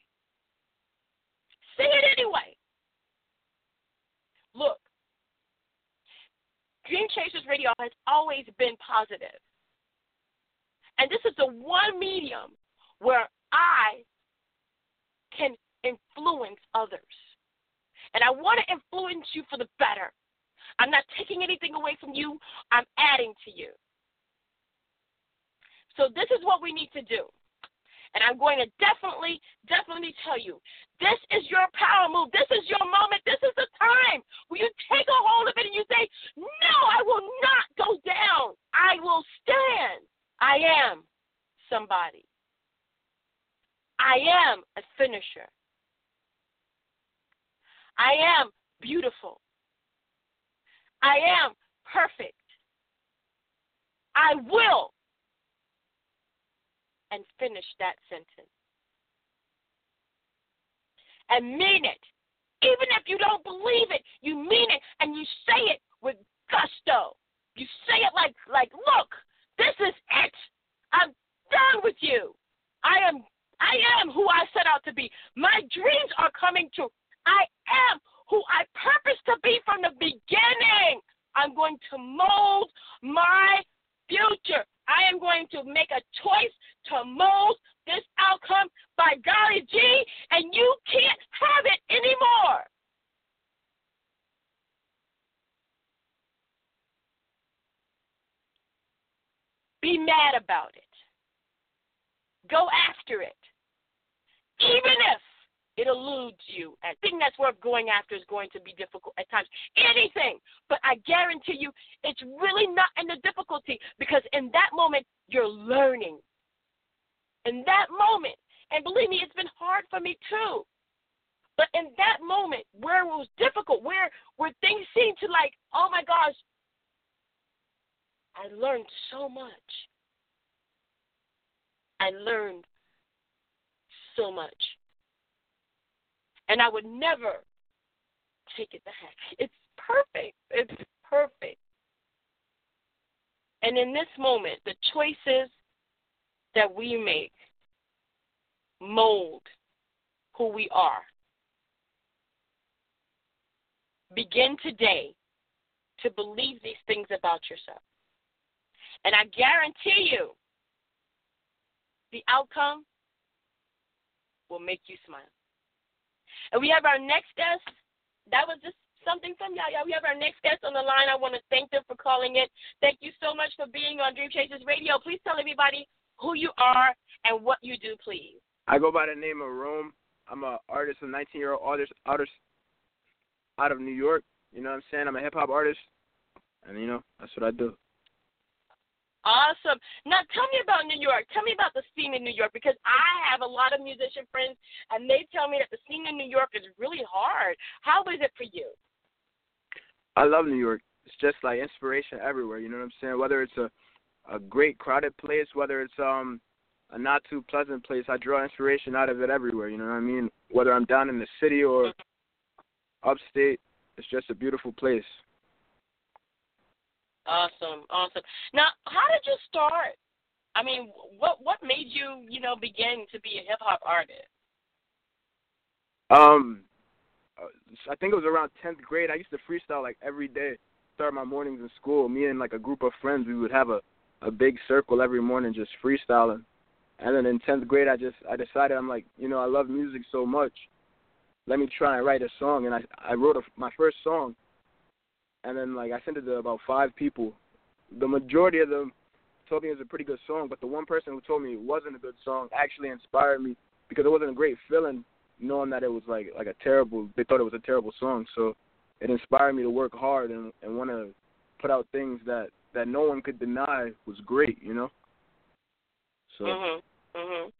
Say 1.78 1.86
it 1.86 2.06
anyway. 2.18 2.58
Look. 4.54 4.80
Dream 6.88 7.06
Chasers 7.14 7.46
Radio 7.48 7.70
has 7.80 7.92
always 8.08 8.46
been 8.58 8.76
positive. 8.82 9.38
And 10.98 11.10
this 11.10 11.22
is 11.24 11.34
the 11.38 11.46
one 11.46 12.00
medium 12.00 12.52
where 13.00 13.30
I 13.54 14.04
can 15.40 15.56
influence 15.88 16.60
others. 16.76 17.16
And 18.14 18.24
I 18.24 18.32
want 18.32 18.60
to 18.60 18.68
influence 18.68 19.26
you 19.32 19.44
for 19.48 19.56
the 19.56 19.70
better. 19.80 20.12
I'm 20.80 20.92
not 20.92 21.08
taking 21.18 21.44
anything 21.44 21.76
away 21.76 21.96
from 22.00 22.14
you, 22.14 22.40
I'm 22.72 22.86
adding 23.00 23.34
to 23.48 23.52
you. 23.52 23.72
So, 25.98 26.08
this 26.16 26.28
is 26.32 26.44
what 26.44 26.62
we 26.62 26.72
need 26.72 26.92
to 26.94 27.02
do. 27.04 27.28
And 28.16 28.24
I'm 28.26 28.40
going 28.42 28.58
to 28.58 28.68
definitely, 28.82 29.38
definitely 29.70 30.16
tell 30.26 30.40
you 30.40 30.58
this 30.98 31.20
is 31.30 31.46
your 31.50 31.68
power 31.78 32.10
move. 32.10 32.34
This 32.34 32.48
is 32.50 32.66
your 32.66 32.82
moment. 32.82 33.22
This 33.26 33.38
is 33.46 33.54
the 33.54 33.70
time 33.78 34.26
where 34.50 34.66
you 34.66 34.70
take 34.90 35.06
a 35.06 35.20
hold 35.30 35.48
of 35.48 35.54
it 35.58 35.70
and 35.70 35.76
you 35.76 35.86
say, 35.86 36.10
No, 36.38 36.76
I 36.90 37.06
will 37.06 37.26
not 37.44 37.66
go 37.78 37.90
down. 38.02 38.58
I 38.74 38.98
will 39.04 39.22
stand. 39.44 40.02
I 40.42 40.58
am 40.90 41.04
somebody. 41.70 42.29
I 44.00 44.16
am 44.52 44.64
a 44.78 44.82
finisher. 44.98 45.48
I 47.98 48.40
am 48.40 48.50
beautiful. 48.82 49.42
I 51.04 51.18
am 51.44 51.52
perfect. 51.92 52.34
I 54.16 54.36
will. 54.50 54.94
And 57.12 57.24
finish 57.40 57.66
that 57.80 57.96
sentence. 58.08 58.54
And 61.30 61.58
mean 61.58 61.84
it. 61.86 62.04
Even 62.62 62.88
if 62.96 63.04
you 63.08 63.18
don't 63.18 63.44
believe 63.44 63.92
it, 63.92 64.02
you 64.22 64.36
mean 64.36 64.70
it 64.72 64.82
and 65.00 65.16
you 65.16 65.24
say 65.48 65.74
it 65.74 65.82
with 66.02 66.16
gusto. 66.52 67.16
You 67.56 67.66
say 67.88 68.00
it 68.04 68.14
like 68.16 68.36
like, 68.52 68.72
look, 68.74 69.10
this 69.58 69.76
is 69.80 69.94
it. 70.24 70.34
I'm 70.94 71.10
done 71.52 71.84
with 71.84 71.96
you. 72.00 72.34
I 72.84 73.08
am 73.08 73.24
I 73.60 73.76
am 74.02 74.12
who 74.12 74.28
I 74.28 74.46
set 74.54 74.68
out 74.68 74.84
to 74.86 74.94
be. 74.94 75.12
My 75.36 75.62
dreams 75.72 76.12
are 76.18 76.32
coming 76.40 76.70
true. 76.74 76.90
I 77.26 77.44
am 77.92 78.00
who 78.30 78.42
I 78.48 78.64
purpose 78.74 79.20
to 79.26 79.36
be 79.44 79.60
from 79.66 79.82
the 79.82 79.92
beginning. 80.00 81.02
I'm 81.36 81.56
going 81.56 81.78
to 81.92 81.98
mold 81.98 82.70
my 83.04 83.62
future. 84.08 84.66
I 84.88 85.08
am 85.12 85.20
going 85.20 85.46
to 85.52 85.64
make 85.64 85.92
a 85.92 86.02
choice 86.24 86.54
to 86.90 87.04
mold 87.06 87.56
this 87.86 88.04
outcome 88.18 88.68
by 88.98 89.14
golly 89.24 89.66
gee, 89.70 90.06
and 90.32 90.54
you 90.54 90.76
can't 90.92 91.22
have 91.32 91.66
it 91.66 91.80
anymore. 91.90 92.64
Be 99.82 99.98
mad 99.98 100.36
about 100.38 100.72
it. 100.76 100.84
Go 102.50 102.68
after 102.90 103.22
it. 103.22 103.36
Even 104.60 104.98
if 105.16 105.22
it 105.80 105.88
eludes 105.88 106.44
you. 106.48 106.76
And 106.84 106.98
thing 107.00 107.18
that's 107.20 107.38
worth 107.40 107.60
going 107.62 107.88
after 107.88 108.16
is 108.16 108.28
going 108.28 108.50
to 108.52 108.60
be 108.60 108.74
difficult 108.76 109.16
at 109.18 109.30
times. 109.32 109.48
Anything. 109.78 110.40
But 110.68 110.80
I 110.84 110.96
guarantee 111.08 111.56
you, 111.58 111.72
it's 112.04 112.22
really 112.22 112.68
not 112.68 112.92
in 113.00 113.08
the 113.08 113.16
difficulty 113.24 113.80
because 113.98 114.22
in 114.34 114.52
that 114.52 114.70
moment, 114.74 115.06
you're 115.30 115.48
learning. 115.48 116.20
In 117.46 117.64
that 117.66 117.88
moment, 117.90 118.36
and 118.72 118.84
believe 118.84 119.10
me, 119.10 119.22
it's 119.24 119.34
been 119.36 119.50
hard 119.58 119.86
for 119.90 120.00
me 120.00 120.18
too. 120.30 120.64
But 121.56 121.68
in 121.74 121.92
that 121.98 122.20
moment 122.26 122.64
where 122.80 123.04
it 123.04 123.08
was 123.08 123.28
difficult, 123.38 123.84
where 123.84 124.10
where 124.38 124.52
things 124.62 124.86
seemed 124.96 125.18
to 125.20 125.28
like, 125.28 125.54
oh 125.74 125.90
my 125.92 126.04
gosh, 126.04 126.36
I 128.36 128.48
learned 128.56 128.86
so 129.12 129.28
much. 129.28 129.70
I 132.00 132.12
learned 132.12 132.64
so 134.16 134.32
much. 134.32 134.54
And 136.48 136.62
I 136.62 136.70
would 136.70 136.86
never 136.86 137.44
take 138.58 138.74
it 138.74 138.84
back. 138.86 138.96
It's 139.38 139.54
perfect. 139.78 140.36
It's 140.52 140.84
perfect. 141.08 141.60
And 143.62 143.78
in 143.78 143.94
this 143.94 144.08
moment, 144.18 144.58
the 144.66 144.74
choices 144.94 145.50
that 146.56 146.74
we 146.74 146.98
make 146.98 147.34
mold 148.82 149.42
who 150.34 150.48
we 150.48 150.70
are. 150.72 151.02
Begin 154.16 154.56
today 154.64 155.14
to 156.02 156.10
believe 156.12 156.58
these 156.64 156.80
things 156.88 157.08
about 157.16 157.42
yourself. 157.50 157.82
And 159.04 159.14
I 159.14 159.26
guarantee 159.26 160.10
you, 160.12 160.32
the 162.12 162.24
outcome 162.28 162.86
will 164.50 164.60
make 164.60 164.82
you 164.88 164.98
smile. 165.06 165.30
And 166.52 166.62
we 166.62 166.70
have 166.70 166.86
our 166.86 167.00
next 167.00 167.32
guest. 167.38 167.64
That 168.32 168.46
was 168.50 168.58
just 168.62 168.78
something 169.06 169.34
from 169.38 169.56
Yaya. 169.56 169.86
We 169.86 169.94
have 169.94 170.06
our 170.06 170.18
next 170.18 170.42
guest 170.42 170.66
on 170.66 170.74
the 170.74 170.82
line. 170.82 171.10
I 171.10 171.16
want 171.16 171.34
to 171.34 171.42
thank 171.50 171.72
them 171.72 171.84
for 171.88 171.96
calling 171.96 172.36
in. 172.36 172.46
Thank 172.82 173.00
you 173.02 173.12
so 173.22 173.34
much 173.34 173.54
for 173.56 173.66
being 173.72 174.00
on 174.00 174.14
Dream 174.14 174.30
Chasers 174.30 174.66
Radio. 174.66 175.00
Please 175.00 175.20
tell 175.24 175.40
everybody 175.40 175.88
who 176.18 176.36
you 176.36 176.52
are 176.58 176.94
and 177.26 177.44
what 177.44 177.58
you 177.62 177.78
do, 177.78 177.96
please. 178.04 178.42
I 178.68 178.78
go 178.78 178.92
by 178.92 179.08
the 179.08 179.20
name 179.20 179.42
of 179.42 179.50
Rome. 179.50 179.94
I'm 180.30 180.44
an 180.44 180.58
artist, 180.70 181.00
a 181.02 181.08
19 181.08 181.42
year 181.42 181.54
old 181.54 181.62
artist, 181.64 181.92
artist 182.06 182.32
out 183.58 183.72
of 183.72 183.80
New 183.80 183.94
York. 183.94 184.24
You 184.54 184.62
know 184.62 184.70
what 184.70 184.78
I'm 184.78 184.84
saying? 184.92 185.08
I'm 185.08 185.16
a 185.16 185.22
hip 185.22 185.34
hop 185.34 185.50
artist, 185.50 185.80
and 186.68 186.80
you 186.80 186.88
know 186.88 187.04
that's 187.20 187.32
what 187.36 187.48
I 187.48 187.52
do. 187.52 187.74
Awesome. 189.30 189.78
Now 190.10 190.26
tell 190.34 190.50
me 190.50 190.58
about 190.66 190.90
New 190.90 190.98
York. 190.98 191.30
Tell 191.30 191.46
me 191.46 191.54
about 191.54 191.78
the 191.78 191.86
scene 191.94 192.18
in 192.18 192.26
New 192.26 192.34
York 192.34 192.50
because 192.50 192.74
I 192.82 193.30
have 193.30 193.46
a 193.46 193.46
lot 193.46 193.78
of 193.78 193.86
musician 193.86 194.26
friends 194.34 194.58
and 194.90 195.06
they 195.06 195.30
tell 195.30 195.46
me 195.46 195.62
that 195.62 195.70
the 195.70 195.78
scene 195.86 196.10
in 196.10 196.18
New 196.18 196.26
York 196.26 196.50
is 196.58 196.66
really 196.82 197.06
hard. 197.06 197.54
How 197.86 198.02
is 198.10 198.18
it 198.26 198.34
for 198.34 198.50
you? 198.50 198.66
I 200.18 200.26
love 200.26 200.50
New 200.50 200.58
York. 200.58 200.82
It's 201.06 201.14
just 201.22 201.38
like 201.44 201.62
inspiration 201.62 202.18
everywhere, 202.18 202.58
you 202.58 202.70
know 202.70 202.78
what 202.82 202.90
I'm 202.90 202.98
saying? 203.00 203.20
Whether 203.20 203.46
it's 203.46 203.58
a 203.58 203.70
a 204.32 204.40
great 204.40 204.78
crowded 204.78 205.16
place, 205.18 205.48
whether 205.54 205.82
it's 205.82 206.00
um 206.00 206.42
a 206.92 206.98
not 206.98 207.22
too 207.30 207.44
pleasant 207.50 207.86
place, 207.86 208.06
I 208.10 208.18
draw 208.18 208.44
inspiration 208.44 208.96
out 208.96 209.10
of 209.10 209.22
it 209.22 209.30
everywhere, 209.30 209.70
you 209.70 209.78
know 209.78 209.86
what 209.86 209.94
I 209.94 210.00
mean? 210.00 210.30
Whether 210.50 210.74
I'm 210.74 210.86
down 210.86 211.10
in 211.10 211.20
the 211.20 211.28
city 211.40 211.64
or 211.64 211.94
upstate, 213.04 213.60
it's 213.98 214.10
just 214.10 214.30
a 214.32 214.36
beautiful 214.36 214.72
place. 214.72 215.04
Awesome, 217.30 217.86
awesome. 217.92 218.24
Now, 218.56 218.68
how 218.86 219.08
did 219.14 219.22
you 219.26 219.38
start? 219.48 219.94
I 220.56 220.64
mean, 220.64 220.90
what 221.20 221.38
what 221.44 221.60
made 221.62 221.88
you, 221.88 222.26
you 222.28 222.40
know, 222.40 222.56
begin 222.56 223.06
to 223.12 223.20
be 223.22 223.38
a 223.38 223.48
hip 223.48 223.60
hop 223.62 223.80
artist? 223.86 224.26
Um, 226.10 226.62
I 227.88 227.96
think 227.96 228.14
it 228.14 228.16
was 228.16 228.26
around 228.26 228.50
tenth 228.64 228.82
grade. 228.82 229.12
I 229.12 229.16
used 229.16 229.30
to 229.30 229.38
freestyle 229.48 229.84
like 229.84 229.98
every 230.02 230.28
day. 230.28 230.54
Start 230.96 231.14
my 231.14 231.24
mornings 231.24 231.60
in 231.62 231.70
school. 231.80 232.10
Me 232.10 232.26
and 232.26 232.40
like 232.40 232.54
a 232.54 232.60
group 232.60 232.82
of 232.82 232.92
friends, 233.00 233.28
we 233.28 233.36
would 233.36 233.52
have 233.52 233.70
a 233.70 233.80
a 234.24 234.32
big 234.32 234.58
circle 234.68 235.02
every 235.02 235.22
morning 235.22 235.54
just 235.54 235.72
freestyling. 235.84 236.44
And 236.98 237.16
then 237.16 237.26
in 237.28 237.40
tenth 237.40 237.68
grade, 237.68 237.88
I 237.88 237.96
just 237.96 238.18
I 238.30 238.36
decided 238.38 238.76
I'm 238.76 238.90
like, 238.90 239.06
you 239.18 239.30
know, 239.30 239.40
I 239.40 239.46
love 239.46 239.70
music 239.70 240.02
so 240.12 240.26
much. 240.26 240.52
Let 241.46 241.60
me 241.60 241.70
try 241.78 241.98
and 241.98 242.06
write 242.06 242.24
a 242.24 242.30
song. 242.40 242.66
And 242.66 242.74
I 242.74 242.82
I 242.98 243.14
wrote 243.14 243.38
a, 243.38 243.42
my 243.56 243.70
first 243.78 243.98
song 244.04 244.36
and 245.44 245.58
then 245.58 245.76
like 245.76 245.92
I 245.92 246.00
sent 246.06 246.18
it 246.18 246.22
to 246.22 246.34
about 246.34 246.60
five 246.66 246.96
people. 246.96 247.34
The 248.00 248.08
majority 248.08 248.60
of 248.60 248.70
them 248.70 248.92
told 249.48 249.64
me 249.64 249.70
it 249.70 249.78
was 249.78 249.82
a 249.82 249.90
pretty 249.90 250.06
good 250.06 250.20
song, 250.28 250.48
but 250.48 250.60
the 250.60 250.68
one 250.68 250.86
person 250.86 251.14
who 251.14 251.22
told 251.22 251.42
me 251.44 251.54
it 251.54 251.62
wasn't 251.62 251.96
a 251.96 252.00
good 252.00 252.16
song 252.24 252.50
actually 252.54 252.90
inspired 252.90 253.42
me 253.42 253.58
because 253.88 254.06
it 254.06 254.12
wasn't 254.12 254.30
a 254.30 254.34
great 254.34 254.58
feeling 254.70 255.04
knowing 255.40 255.70
that 255.70 255.84
it 255.84 255.92
was 255.92 256.04
like 256.08 256.28
like 256.38 256.48
a 256.48 256.56
terrible. 256.64 257.10
They 257.16 257.24
thought 257.24 257.40
it 257.40 257.44
was 257.44 257.54
a 257.54 257.66
terrible 257.66 257.94
song, 258.00 258.26
so 258.36 258.56
it 259.02 259.10
inspired 259.10 259.54
me 259.54 259.64
to 259.64 259.70
work 259.70 259.94
hard 259.94 260.32
and 260.32 260.52
and 260.62 260.78
want 260.78 260.90
to 260.90 261.10
put 261.60 261.72
out 261.72 261.88
things 261.92 262.20
that 262.26 262.50
that 262.74 262.88
no 262.88 263.02
one 263.02 263.22
could 263.22 263.40
deny 263.40 263.92
was 264.06 264.18
great, 264.26 264.62
you 264.62 264.74
know. 264.74 264.92
So. 266.38 266.46
Mhm. 266.46 266.82
Mhm. 267.16 267.52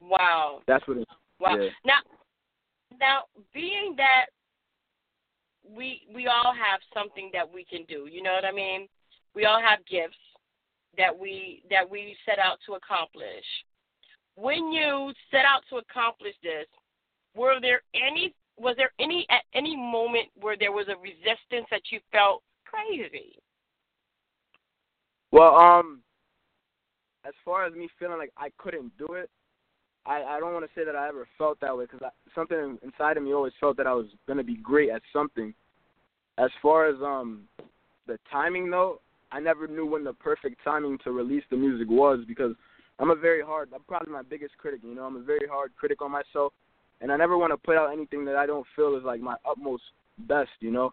Wow. 0.00 0.62
That's 0.66 0.86
what 0.88 0.98
it. 0.98 1.08
Wow. 1.38 1.56
Yeah. 1.56 1.70
Now, 1.84 1.98
now 2.98 3.24
being 3.52 3.94
that 3.96 4.26
we 5.76 6.02
we 6.14 6.26
all 6.26 6.52
have 6.52 6.80
something 6.92 7.30
that 7.32 7.48
we 7.50 7.64
can 7.64 7.84
do. 7.84 8.08
You 8.10 8.22
know 8.22 8.32
what 8.32 8.44
I 8.44 8.52
mean? 8.52 8.88
We 9.34 9.46
all 9.46 9.60
have 9.60 9.80
gifts 9.86 10.16
that 10.96 11.16
we 11.16 11.62
that 11.70 11.88
we 11.88 12.16
set 12.26 12.38
out 12.38 12.58
to 12.66 12.74
accomplish. 12.74 13.44
When 14.36 14.72
you 14.72 15.12
set 15.30 15.44
out 15.44 15.62
to 15.70 15.76
accomplish 15.76 16.34
this, 16.42 16.66
were 17.34 17.60
there 17.60 17.82
any 17.94 18.34
was 18.56 18.76
there 18.76 18.92
any 19.00 19.26
at 19.30 19.42
any 19.54 19.76
moment 19.76 20.28
where 20.40 20.56
there 20.58 20.72
was 20.72 20.86
a 20.88 20.96
resistance 20.96 21.66
that 21.70 21.82
you 21.90 22.00
felt 22.12 22.42
crazy? 22.64 23.36
Well, 25.32 25.56
um, 25.56 26.00
as 27.26 27.32
far 27.44 27.66
as 27.66 27.74
me 27.74 27.88
feeling 27.98 28.18
like 28.18 28.32
I 28.36 28.50
couldn't 28.58 28.96
do 28.98 29.14
it, 29.14 29.28
I 30.06 30.22
I 30.22 30.40
don't 30.40 30.52
want 30.52 30.64
to 30.64 30.70
say 30.78 30.84
that 30.84 30.96
I 30.96 31.08
ever 31.08 31.26
felt 31.38 31.60
that 31.60 31.76
way 31.76 31.86
because 31.90 32.06
something 32.34 32.78
inside 32.82 33.16
of 33.16 33.22
me 33.22 33.32
always 33.32 33.52
felt 33.60 33.76
that 33.78 33.86
I 33.86 33.94
was 33.94 34.06
gonna 34.26 34.44
be 34.44 34.56
great 34.56 34.90
at 34.90 35.02
something. 35.12 35.54
As 36.38 36.50
far 36.60 36.86
as 36.86 36.96
um 37.02 37.42
the 38.06 38.18
timing 38.30 38.70
though, 38.70 39.00
I 39.32 39.40
never 39.40 39.66
knew 39.66 39.86
when 39.86 40.04
the 40.04 40.12
perfect 40.12 40.62
timing 40.62 40.98
to 41.04 41.12
release 41.12 41.44
the 41.50 41.56
music 41.56 41.88
was 41.88 42.20
because 42.26 42.54
I'm 42.98 43.10
a 43.10 43.16
very 43.16 43.42
hard. 43.42 43.70
I'm 43.74 43.82
probably 43.82 44.12
my 44.12 44.22
biggest 44.22 44.56
critic. 44.58 44.80
You 44.84 44.94
know, 44.94 45.04
I'm 45.04 45.16
a 45.16 45.22
very 45.22 45.48
hard 45.50 45.72
critic 45.76 46.00
on 46.00 46.12
myself, 46.12 46.52
and 47.00 47.10
I 47.10 47.16
never 47.16 47.36
want 47.36 47.52
to 47.52 47.56
put 47.56 47.76
out 47.76 47.92
anything 47.92 48.24
that 48.26 48.36
I 48.36 48.46
don't 48.46 48.66
feel 48.76 48.96
is 48.96 49.04
like 49.04 49.20
my 49.20 49.36
utmost 49.48 49.82
best. 50.20 50.50
You 50.60 50.70
know. 50.70 50.92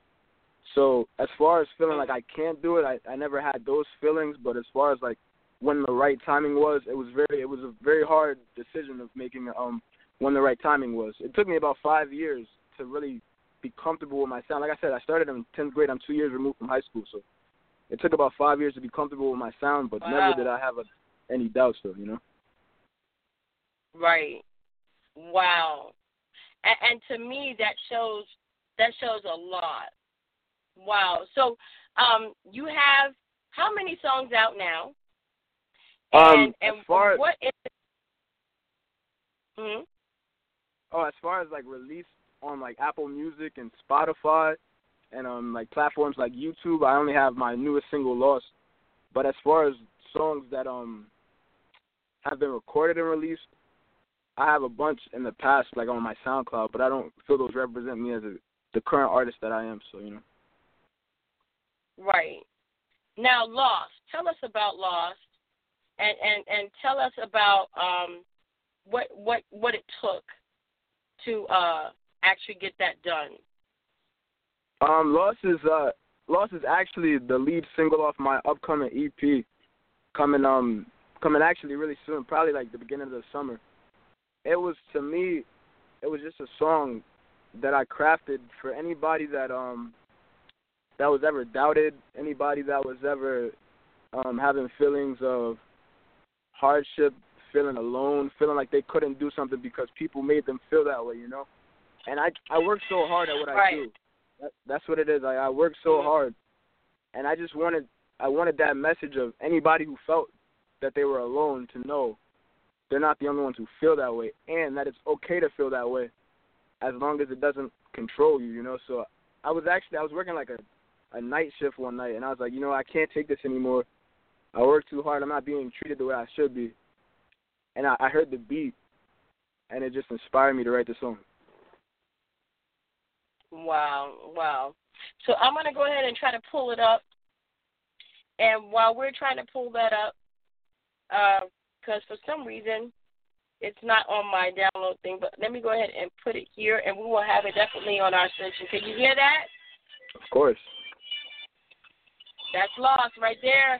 So 0.76 1.08
as 1.20 1.28
far 1.38 1.62
as 1.62 1.68
feeling 1.78 1.98
like 1.98 2.10
I 2.10 2.22
can't 2.36 2.62
do 2.62 2.78
it, 2.78 2.86
I 2.86 2.98
I 3.10 3.16
never 3.16 3.42
had 3.42 3.64
those 3.66 3.86
feelings. 4.00 4.38
But 4.44 4.58
as 4.58 4.66
far 4.74 4.92
as 4.92 5.00
like 5.02 5.20
when 5.62 5.84
the 5.84 5.94
right 5.94 6.18
timing 6.26 6.56
was, 6.56 6.82
it 6.88 6.98
was 6.98 7.08
very 7.16 7.42
it 7.42 7.48
was 7.50 7.60
a 7.62 7.74
very 7.82 8.04
hard 8.04 8.40
decision 8.56 9.00
of 9.00 9.10
making 9.16 9.50
um 9.58 9.82
when 10.20 10.34
the 10.34 10.42
right 10.42 10.60
timing 10.62 10.96
was. 10.96 11.14
It 11.20 11.34
took 11.34 11.48
me 11.48 11.56
about 11.56 11.78
five 11.82 12.12
years 12.12 12.46
to 12.78 12.86
really 12.86 13.22
be 13.62 13.72
comfortable 13.82 14.20
with 14.20 14.30
my 14.30 14.42
sound. 14.48 14.62
Like 14.62 14.72
I 14.72 14.82
said, 14.82 14.92
I 14.92 15.00
started 15.00 15.30
in 15.30 15.46
tenth 15.56 15.74
grade. 15.74 15.90
I'm 15.90 16.00
two 16.06 16.14
years 16.14 16.34
removed 16.34 16.58
from 16.58 16.68
high 16.68 16.82
school, 16.82 17.04
so 17.12 17.22
it 17.90 18.02
took 18.02 18.14
about 18.14 18.34
five 18.38 18.60
years 18.60 18.74
to 18.74 18.82
be 18.82 18.90
comfortable 18.90 19.30
with 19.30 19.40
my 19.40 19.52
sound. 19.62 19.90
But 19.90 20.02
wow. 20.02 20.10
never 20.10 20.34
did 20.36 20.48
I 20.48 20.60
have 20.60 20.78
a, 20.78 21.34
any 21.34 21.48
doubts, 21.48 21.78
though. 21.84 21.94
You 21.98 22.08
know. 22.08 22.20
Right. 23.94 24.44
Wow. 25.16 25.92
And, 26.64 26.76
and 26.92 27.02
to 27.10 27.24
me, 27.24 27.56
that 27.60 27.74
shows 27.90 28.24
that 28.78 28.92
shows 29.00 29.22
a 29.26 29.36
lot. 29.36 29.92
Wow. 30.76 31.22
So, 31.36 31.58
um, 31.98 32.34
you 32.50 32.66
have 32.66 33.14
how 33.52 33.74
many 33.74 34.00
songs 34.02 34.32
out 34.34 34.54
now? 34.58 34.92
Um, 36.14 36.34
and, 36.40 36.56
and 36.62 36.80
as 36.80 36.86
far 36.88 37.18
what 37.18 37.36
is? 37.42 37.52
hmm 39.58 39.82
Oh, 40.94 41.04
as 41.06 41.14
far 41.22 41.42
as 41.42 41.48
like 41.52 41.64
release 41.66 42.06
on 42.42 42.60
like 42.60 42.76
Apple 42.80 43.08
Music 43.08 43.54
and 43.58 43.72
Spotify, 43.90 44.56
and 45.12 45.26
um 45.26 45.54
like 45.54 45.70
platforms 45.72 46.16
like 46.18 46.34
YouTube, 46.34 46.86
I 46.86 46.98
only 46.98 47.14
have 47.14 47.36
my 47.36 47.56
newest 47.56 47.86
single 47.92 48.18
Lost. 48.18 48.46
But 49.14 49.26
as 49.26 49.36
far 49.44 49.68
as 49.68 49.76
songs 50.14 50.46
that 50.52 50.68
um 50.68 51.08
have 52.22 52.40
been 52.40 52.52
recorded 52.52 52.98
and 52.98 53.08
released, 53.08 53.42
I 54.38 54.46
have 54.46 54.64
a 54.64 54.70
bunch 54.70 55.00
in 55.14 55.24
the 55.24 55.32
past 55.34 55.70
like 55.76 55.88
on 55.88 56.04
my 56.04 56.16
SoundCloud, 56.26 56.70
but 56.72 56.82
I 56.82 56.90
don't 56.90 57.12
feel 57.26 57.38
those 57.38 57.56
represent 57.56 58.00
me 58.00 58.14
as 58.14 58.24
a, 58.24 58.36
the 58.74 58.82
current 58.82 59.12
artist 59.12 59.38
that 59.42 59.52
I 59.52 59.64
am. 59.64 59.80
So 59.92 60.00
you 60.00 60.12
know. 60.12 60.22
Right. 61.98 62.40
Now, 63.18 63.46
Lost. 63.46 63.92
Tell 64.12 64.28
us 64.28 64.36
about 64.44 64.78
Lost, 64.78 65.20
and 66.02 66.18
and 66.22 66.44
and 66.48 66.69
tell 66.82 66.99
us 66.99 67.14
about 67.22 67.68
um 67.80 68.23
what 68.86 69.07
what 69.15 69.44
what 69.52 69.76
it 69.76 69.86
took 70.02 70.23
to 71.26 71.45
uh 71.48 71.90
actually 72.23 72.56
get 72.56 72.73
that 72.80 73.02
done. 73.03 73.32
Um, 74.82 75.14
Lost 75.14 75.38
is 75.44 75.60
uh 75.72 75.90
Lost 76.28 76.53
is 76.53 76.64
actually 76.68 77.18
the 77.18 77.38
lead 77.38 77.65
single 77.76 78.02
off 78.02 78.15
my 78.18 78.40
upcoming 78.48 78.90
EP, 78.95 79.45
coming 80.15 80.45
um 80.45 80.86
coming 81.22 81.41
actually 81.41 81.76
really 81.76 81.98
soon, 82.06 82.23
probably 82.23 82.53
like 82.53 82.72
the 82.72 82.78
beginning 82.78 83.07
of 83.07 83.11
the 83.11 83.23
summer. 83.32 83.60
It 84.44 84.56
was 84.56 84.76
to 84.94 85.02
me, 85.02 85.44
it 86.02 86.07
was 86.07 86.22
just 86.22 86.40
a 86.40 86.48
song 86.57 87.03
that 87.61 87.73
I 87.73 87.84
crafted 87.86 88.40
for 88.61 88.73
anybody 88.73 89.28
that 89.28 89.52
um 89.52 89.94
that 90.98 91.07
was 91.07 91.22
ever 91.26 91.45
doubted, 91.45 91.94
anybody 92.18 92.61
that 92.64 92.84
was 92.84 92.98
ever 93.07 93.52
um 94.26 94.40
having 94.40 94.68
feelings 94.80 95.18
of 95.22 95.57
hardship, 96.62 97.14
feeling 97.52 97.78
alone, 97.78 98.32
feeling 98.38 98.56
like 98.56 98.72
they 98.72 98.84
couldn't 98.84 99.20
do 99.20 99.32
something 99.36 99.60
because 99.62 99.88
people 99.98 100.22
made 100.22 100.46
them 100.46 100.60
feel 100.70 100.86
that 100.86 101.04
way, 101.04 101.16
you 101.16 101.28
know. 101.28 101.48
And 102.08 102.20
I 102.20 102.30
I 102.50 102.60
work 102.60 102.80
so 102.88 103.06
hard 103.08 103.30
at 103.30 103.36
what 103.36 103.50
I 103.50 103.72
do. 103.72 103.92
That, 104.40 104.52
that's 104.68 104.88
what 104.88 105.00
it 105.00 105.10
is. 105.10 105.24
I 105.24 105.36
I 105.36 105.50
work 105.50 105.74
so 105.84 105.90
Mhm. 105.98 106.04
hard, 106.04 106.36
and 107.14 107.28
I 107.28 107.36
just 107.36 107.56
wanted 107.56 107.88
I 108.20 108.28
wanted 108.28 108.58
that 108.58 108.78
message 108.78 109.18
of 109.18 109.34
anybody 109.42 109.84
who 109.86 109.98
felt 110.06 110.30
that 110.82 110.94
they 110.94 111.04
were 111.04 111.20
alone 111.20 111.68
to 111.74 111.88
know 111.88 112.18
they're 112.90 113.00
not 113.00 113.18
the 113.20 113.28
only 113.28 113.42
ones 113.44 113.58
who 113.58 113.68
feel 113.80 113.96
that 113.96 114.14
way, 114.14 114.32
and 114.48 114.78
that 114.78 114.88
it's 114.88 114.98
okay 115.08 115.40
to 115.40 115.50
feel 115.58 115.70
that 115.72 115.90
way, 115.90 116.10
as 116.82 116.94
long 116.96 117.22
as 117.22 117.32
it 117.32 117.42
doesn't 117.42 117.72
control 117.94 118.40
you, 118.40 118.52
you 118.52 118.64
know. 118.64 118.78
So 118.88 119.06
I 119.44 119.52
was 119.52 119.66
actually 119.66 119.98
I 119.98 120.04
was 120.04 120.12
working 120.12 120.36
like 120.36 120.52
a 120.52 120.58
a 121.18 121.22
night 121.22 121.52
shift 121.60 121.78
one 121.78 121.98
night, 121.98 122.16
and 122.16 122.24
I 122.24 122.30
was 122.30 122.40
like, 122.40 122.54
you 122.54 122.62
know, 122.62 122.72
I 122.72 122.84
can't 122.84 123.10
take 123.12 123.28
this 123.28 123.44
anymore. 123.44 123.84
I 124.53 124.61
work 124.61 124.90
too 124.90 125.02
hard. 125.02 125.23
I'm 125.23 125.30
not 125.30 125.45
being 125.45 125.72
treated 125.78 125.98
the 125.98 126.06
way 126.06 126.15
I 126.15 126.26
should 126.36 126.53
be. 126.53 126.73
And 127.76 127.88
I, 127.88 127.95
I 127.99 128.10
heard 128.10 128.32
the 128.32 128.38
beat, 128.38 128.73
and 129.69 129.84
it 129.84 129.94
just 129.94 130.11
inspired 130.11 130.56
me 130.56 130.64
to 130.64 130.72
write 130.72 130.88
the 130.88 130.95
song. 130.99 131.18
Wow, 133.52 134.14
wow. 134.36 134.76
So 135.26 135.34
I'm 135.36 135.53
going 135.53 135.65
to 135.65 135.73
go 135.73 135.86
ahead 135.86 136.06
and 136.06 136.15
try 136.15 136.32
to 136.32 136.41
pull 136.52 136.72
it 136.72 136.80
up. 136.80 137.02
And 138.40 138.72
while 138.72 138.95
we're 138.95 139.11
trying 139.18 139.38
to 139.38 139.45
pull 139.53 139.72
that 139.72 139.94
up, 139.94 140.15
because 141.10 142.02
uh, 142.02 142.07
for 142.07 142.18
some 142.26 142.45
reason 142.45 142.91
it's 143.61 143.78
not 143.84 144.07
on 144.10 144.26
my 144.26 144.52
download 144.57 144.99
thing, 145.02 145.18
but 145.22 145.34
let 145.40 145.52
me 145.52 145.61
go 145.61 145.72
ahead 145.72 145.90
and 145.99 146.10
put 146.23 146.36
it 146.36 146.48
here, 146.56 146.82
and 146.86 146.98
we 146.98 147.03
will 147.03 147.23
have 147.23 147.45
it 147.45 147.56
definitely 147.56 147.99
on 147.99 148.14
our 148.14 148.28
session. 148.38 148.68
Can 148.72 148.90
you 148.90 148.98
hear 148.98 149.15
that? 149.15 149.45
Of 150.15 150.28
course. 150.32 150.57
That's 152.53 152.72
Lost 152.78 153.14
right 153.22 153.38
there 153.41 153.80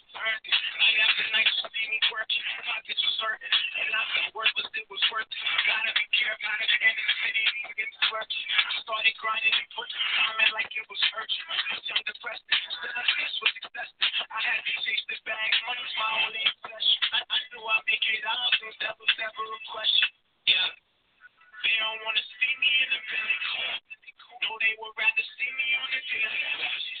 night, 1.31 1.47
are 2.99 3.15
certain. 3.21 3.51
And 3.79 3.93
I 3.95 4.03
it 4.75 4.87
was 4.91 5.01
worth 5.11 5.29
it. 5.29 5.39
Gotta 5.63 5.91
be 5.95 6.05
the 6.99 7.07
city. 7.23 7.45
I 7.71 8.71
started 8.83 9.15
grinding 9.23 9.55
and 9.55 9.69
putting 9.71 10.03
time 10.19 10.37
in 10.43 10.49
like 10.51 10.67
it 10.75 10.85
was 10.91 11.01
urgent. 11.15 11.47
Depressed, 12.01 12.43
still 12.43 12.91
obsessed 12.91 13.39
with 13.39 13.53
success. 13.61 13.89
I 14.27 14.39
had 14.41 14.59
to 14.67 14.73
chase 14.83 15.03
the 15.07 15.15
bag, 15.23 15.49
money's 15.63 15.95
my 15.95 16.09
only. 16.27 16.43
I, 16.43 17.19
knew 17.55 17.63
I'd 17.63 17.85
make 17.87 18.03
it 18.03 18.25
out, 18.27 18.51
so 18.59 18.67
question. 19.71 20.07
Yeah. 20.49 20.69
They 21.63 21.75
don't 21.79 22.01
wanna 22.03 22.25
see 22.25 22.53
me 22.59 22.71
in 22.83 22.89
the 22.91 23.01
village. 23.05 23.47
No, 24.41 24.57
they 24.59 24.73
would 24.75 24.95
rather 24.97 25.25
see 25.39 25.51
me 25.55 25.67
on 25.77 25.87
the. 25.93 27.00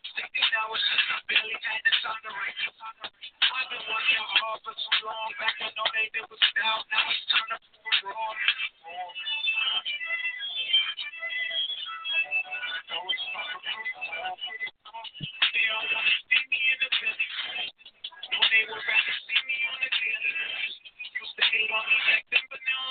Thank 0.11 0.35
hours 0.59 0.83
I 1.07 1.23
barely 1.23 1.55
had 1.55 1.81
the 1.87 1.93
to. 2.03 2.71
I've 3.07 3.67
been 3.71 3.85
working 3.87 4.25
hard 4.27 4.59
for 4.59 4.75
long. 5.07 5.31
They 5.39 6.11
did 6.11 6.27
now 6.91 7.07
it's 7.07 7.23
time 7.31 7.47
to 7.47 7.57
they 15.51 15.67
to 15.87 16.11
see 16.27 16.43
me 16.51 16.59
in 16.59 16.77
the 16.83 16.91
they 18.51 18.63
would 18.67 18.83
rather 18.83 19.15
see 19.15 19.41
me 19.47 19.57
on 19.71 19.79
the. 19.79 19.89
Used 19.91 21.35
to 21.39 21.43
hate 21.55 21.71
on 21.71 21.83
me 21.87 21.97
back 22.03 22.23
then, 22.35 22.43
but 22.51 22.59
now 22.67 22.83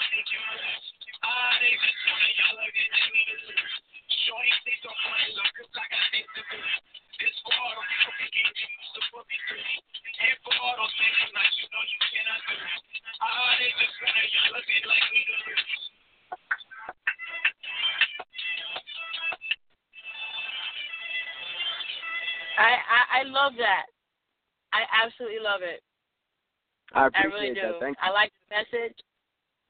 love 23.40 23.52
that. 23.58 23.86
I 24.72 24.86
absolutely 25.04 25.40
love 25.42 25.62
it. 25.62 25.82
I 26.92 27.08
I 27.14 27.24
really 27.26 27.54
do. 27.54 27.60
that. 27.62 27.80
Thank 27.80 27.96
you. 27.96 28.04
I 28.04 28.10
like 28.10 28.32
the 28.36 28.56
message. 28.56 28.98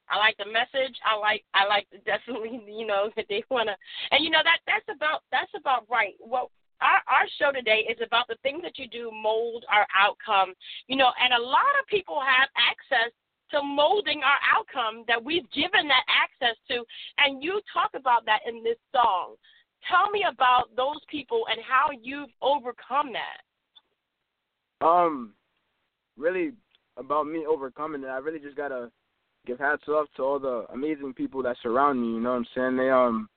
I 0.09 0.17
like 0.17 0.35
the 0.37 0.49
message. 0.51 0.95
I 1.05 1.15
like 1.15 1.43
I 1.53 1.65
like 1.65 1.87
definitely 2.05 2.61
you 2.67 2.85
know 2.85 3.09
that 3.15 3.25
they 3.29 3.43
wanna 3.49 3.75
and 4.11 4.23
you 4.23 4.29
know 4.29 4.43
that 4.43 4.59
that's 4.67 4.87
about 4.89 5.23
that's 5.31 5.51
about 5.55 5.85
right. 5.89 6.15
Well 6.19 6.51
our 6.81 7.01
our 7.07 7.25
show 7.37 7.51
today 7.51 7.85
is 7.89 7.97
about 8.03 8.27
the 8.27 8.37
things 8.43 8.61
that 8.63 8.77
you 8.77 8.87
do 8.87 9.11
mold 9.13 9.65
our 9.71 9.87
outcome. 9.95 10.53
You 10.87 10.97
know, 10.97 11.11
and 11.21 11.33
a 11.33 11.41
lot 11.41 11.73
of 11.79 11.87
people 11.87 12.19
have 12.19 12.49
access 12.57 13.13
to 13.51 13.61
molding 13.61 14.21
our 14.23 14.39
outcome 14.47 15.03
that 15.07 15.21
we've 15.21 15.49
given 15.51 15.87
that 15.87 16.07
access 16.07 16.55
to 16.69 16.83
and 17.19 17.43
you 17.43 17.61
talk 17.73 17.91
about 17.95 18.25
that 18.25 18.39
in 18.47 18.63
this 18.63 18.79
song. 18.93 19.35
Tell 19.89 20.09
me 20.11 20.25
about 20.29 20.69
those 20.77 21.01
people 21.09 21.43
and 21.49 21.59
how 21.61 21.89
you've 21.91 22.29
overcome 22.41 23.11
that. 23.13 23.41
Um, 24.81 25.33
really 26.17 26.51
about 26.97 27.27
me 27.27 27.45
overcoming 27.45 28.03
it. 28.03 28.07
I 28.07 28.17
really 28.17 28.39
just 28.39 28.57
gotta 28.57 28.91
give 29.45 29.59
hats 29.59 29.87
off 29.87 30.07
to 30.15 30.23
all 30.23 30.39
the 30.39 30.65
amazing 30.73 31.13
people 31.13 31.43
that 31.43 31.57
surround 31.61 32.01
me. 32.01 32.07
You 32.07 32.19
know 32.19 32.31
what 32.31 32.37
I'm 32.37 32.47
saying? 32.55 32.77
They 32.77 32.89
um, 32.89 33.29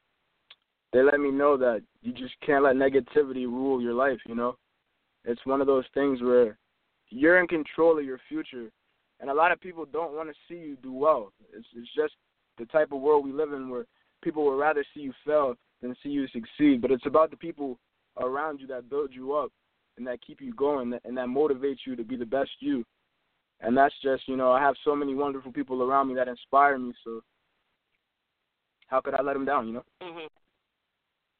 they 0.93 1.03
let 1.03 1.21
me 1.21 1.31
know 1.31 1.57
that 1.57 1.83
you 2.03 2.13
just 2.13 2.35
can't 2.45 2.65
let 2.65 2.77
negativity 2.77 3.47
rule 3.47 3.81
your 3.81 3.95
life. 3.95 4.19
You 4.27 4.35
know, 4.35 4.57
it's 5.25 5.45
one 5.45 5.61
of 5.61 5.67
those 5.67 5.85
things 5.95 6.21
where 6.23 6.57
you're 7.11 7.41
in 7.41 7.47
control 7.47 7.99
of 7.99 8.05
your 8.05 8.21
future, 8.29 8.71
and 9.21 9.31
a 9.31 9.35
lot 9.35 9.53
of 9.53 9.61
people 9.61 9.85
don't 9.85 10.15
want 10.15 10.29
to 10.29 10.35
see 10.49 10.61
you 10.61 10.77
do 10.83 10.93
well. 10.93 11.33
It's 11.53 11.67
it's 11.77 11.95
just 11.95 12.15
the 12.59 12.67
type 12.67 12.93
of 12.93 13.01
world 13.01 13.25
we 13.25 13.33
live 13.33 13.53
in 13.53 13.69
where 13.69 13.85
people 14.23 14.45
would 14.45 14.59
rather 14.59 14.85
see 14.95 15.01
you 15.01 15.13
fail 15.27 15.55
than 15.83 15.95
see 16.03 16.09
you 16.09 16.27
succeed. 16.29 16.81
But 16.81 16.91
it's 16.91 17.07
about 17.07 17.31
the 17.31 17.37
people 17.37 17.79
around 18.19 18.61
you 18.61 18.67
that 18.69 18.89
build 18.89 19.11
you 19.13 19.35
up 19.35 19.51
and 19.97 20.07
that 20.07 20.23
keep 20.27 20.41
you 20.41 20.53
going 20.55 20.99
and 21.05 21.17
that 21.17 21.29
motivate 21.29 21.79
you 21.87 21.97
to 21.97 22.05
be 22.05 22.17
the 22.17 22.27
best 22.27 22.51
you. 22.61 22.85
And 23.61 23.77
that's 23.77 23.95
just, 24.03 24.27
you 24.27 24.37
know, 24.37 24.53
I 24.53 24.61
have 24.61 24.75
so 24.85 24.95
many 24.95 25.15
wonderful 25.15 25.53
people 25.53 25.83
around 25.83 26.09
me 26.09 26.15
that 26.17 26.29
inspire 26.29 26.79
me. 26.79 26.93
So 27.05 27.23
how 28.89 29.01
could 29.01 29.15
I 29.15 29.23
let 29.23 29.35
them 29.35 29.45
down, 29.45 29.67
you 29.67 29.75
know? 29.75 29.85
hmm 30.03 30.27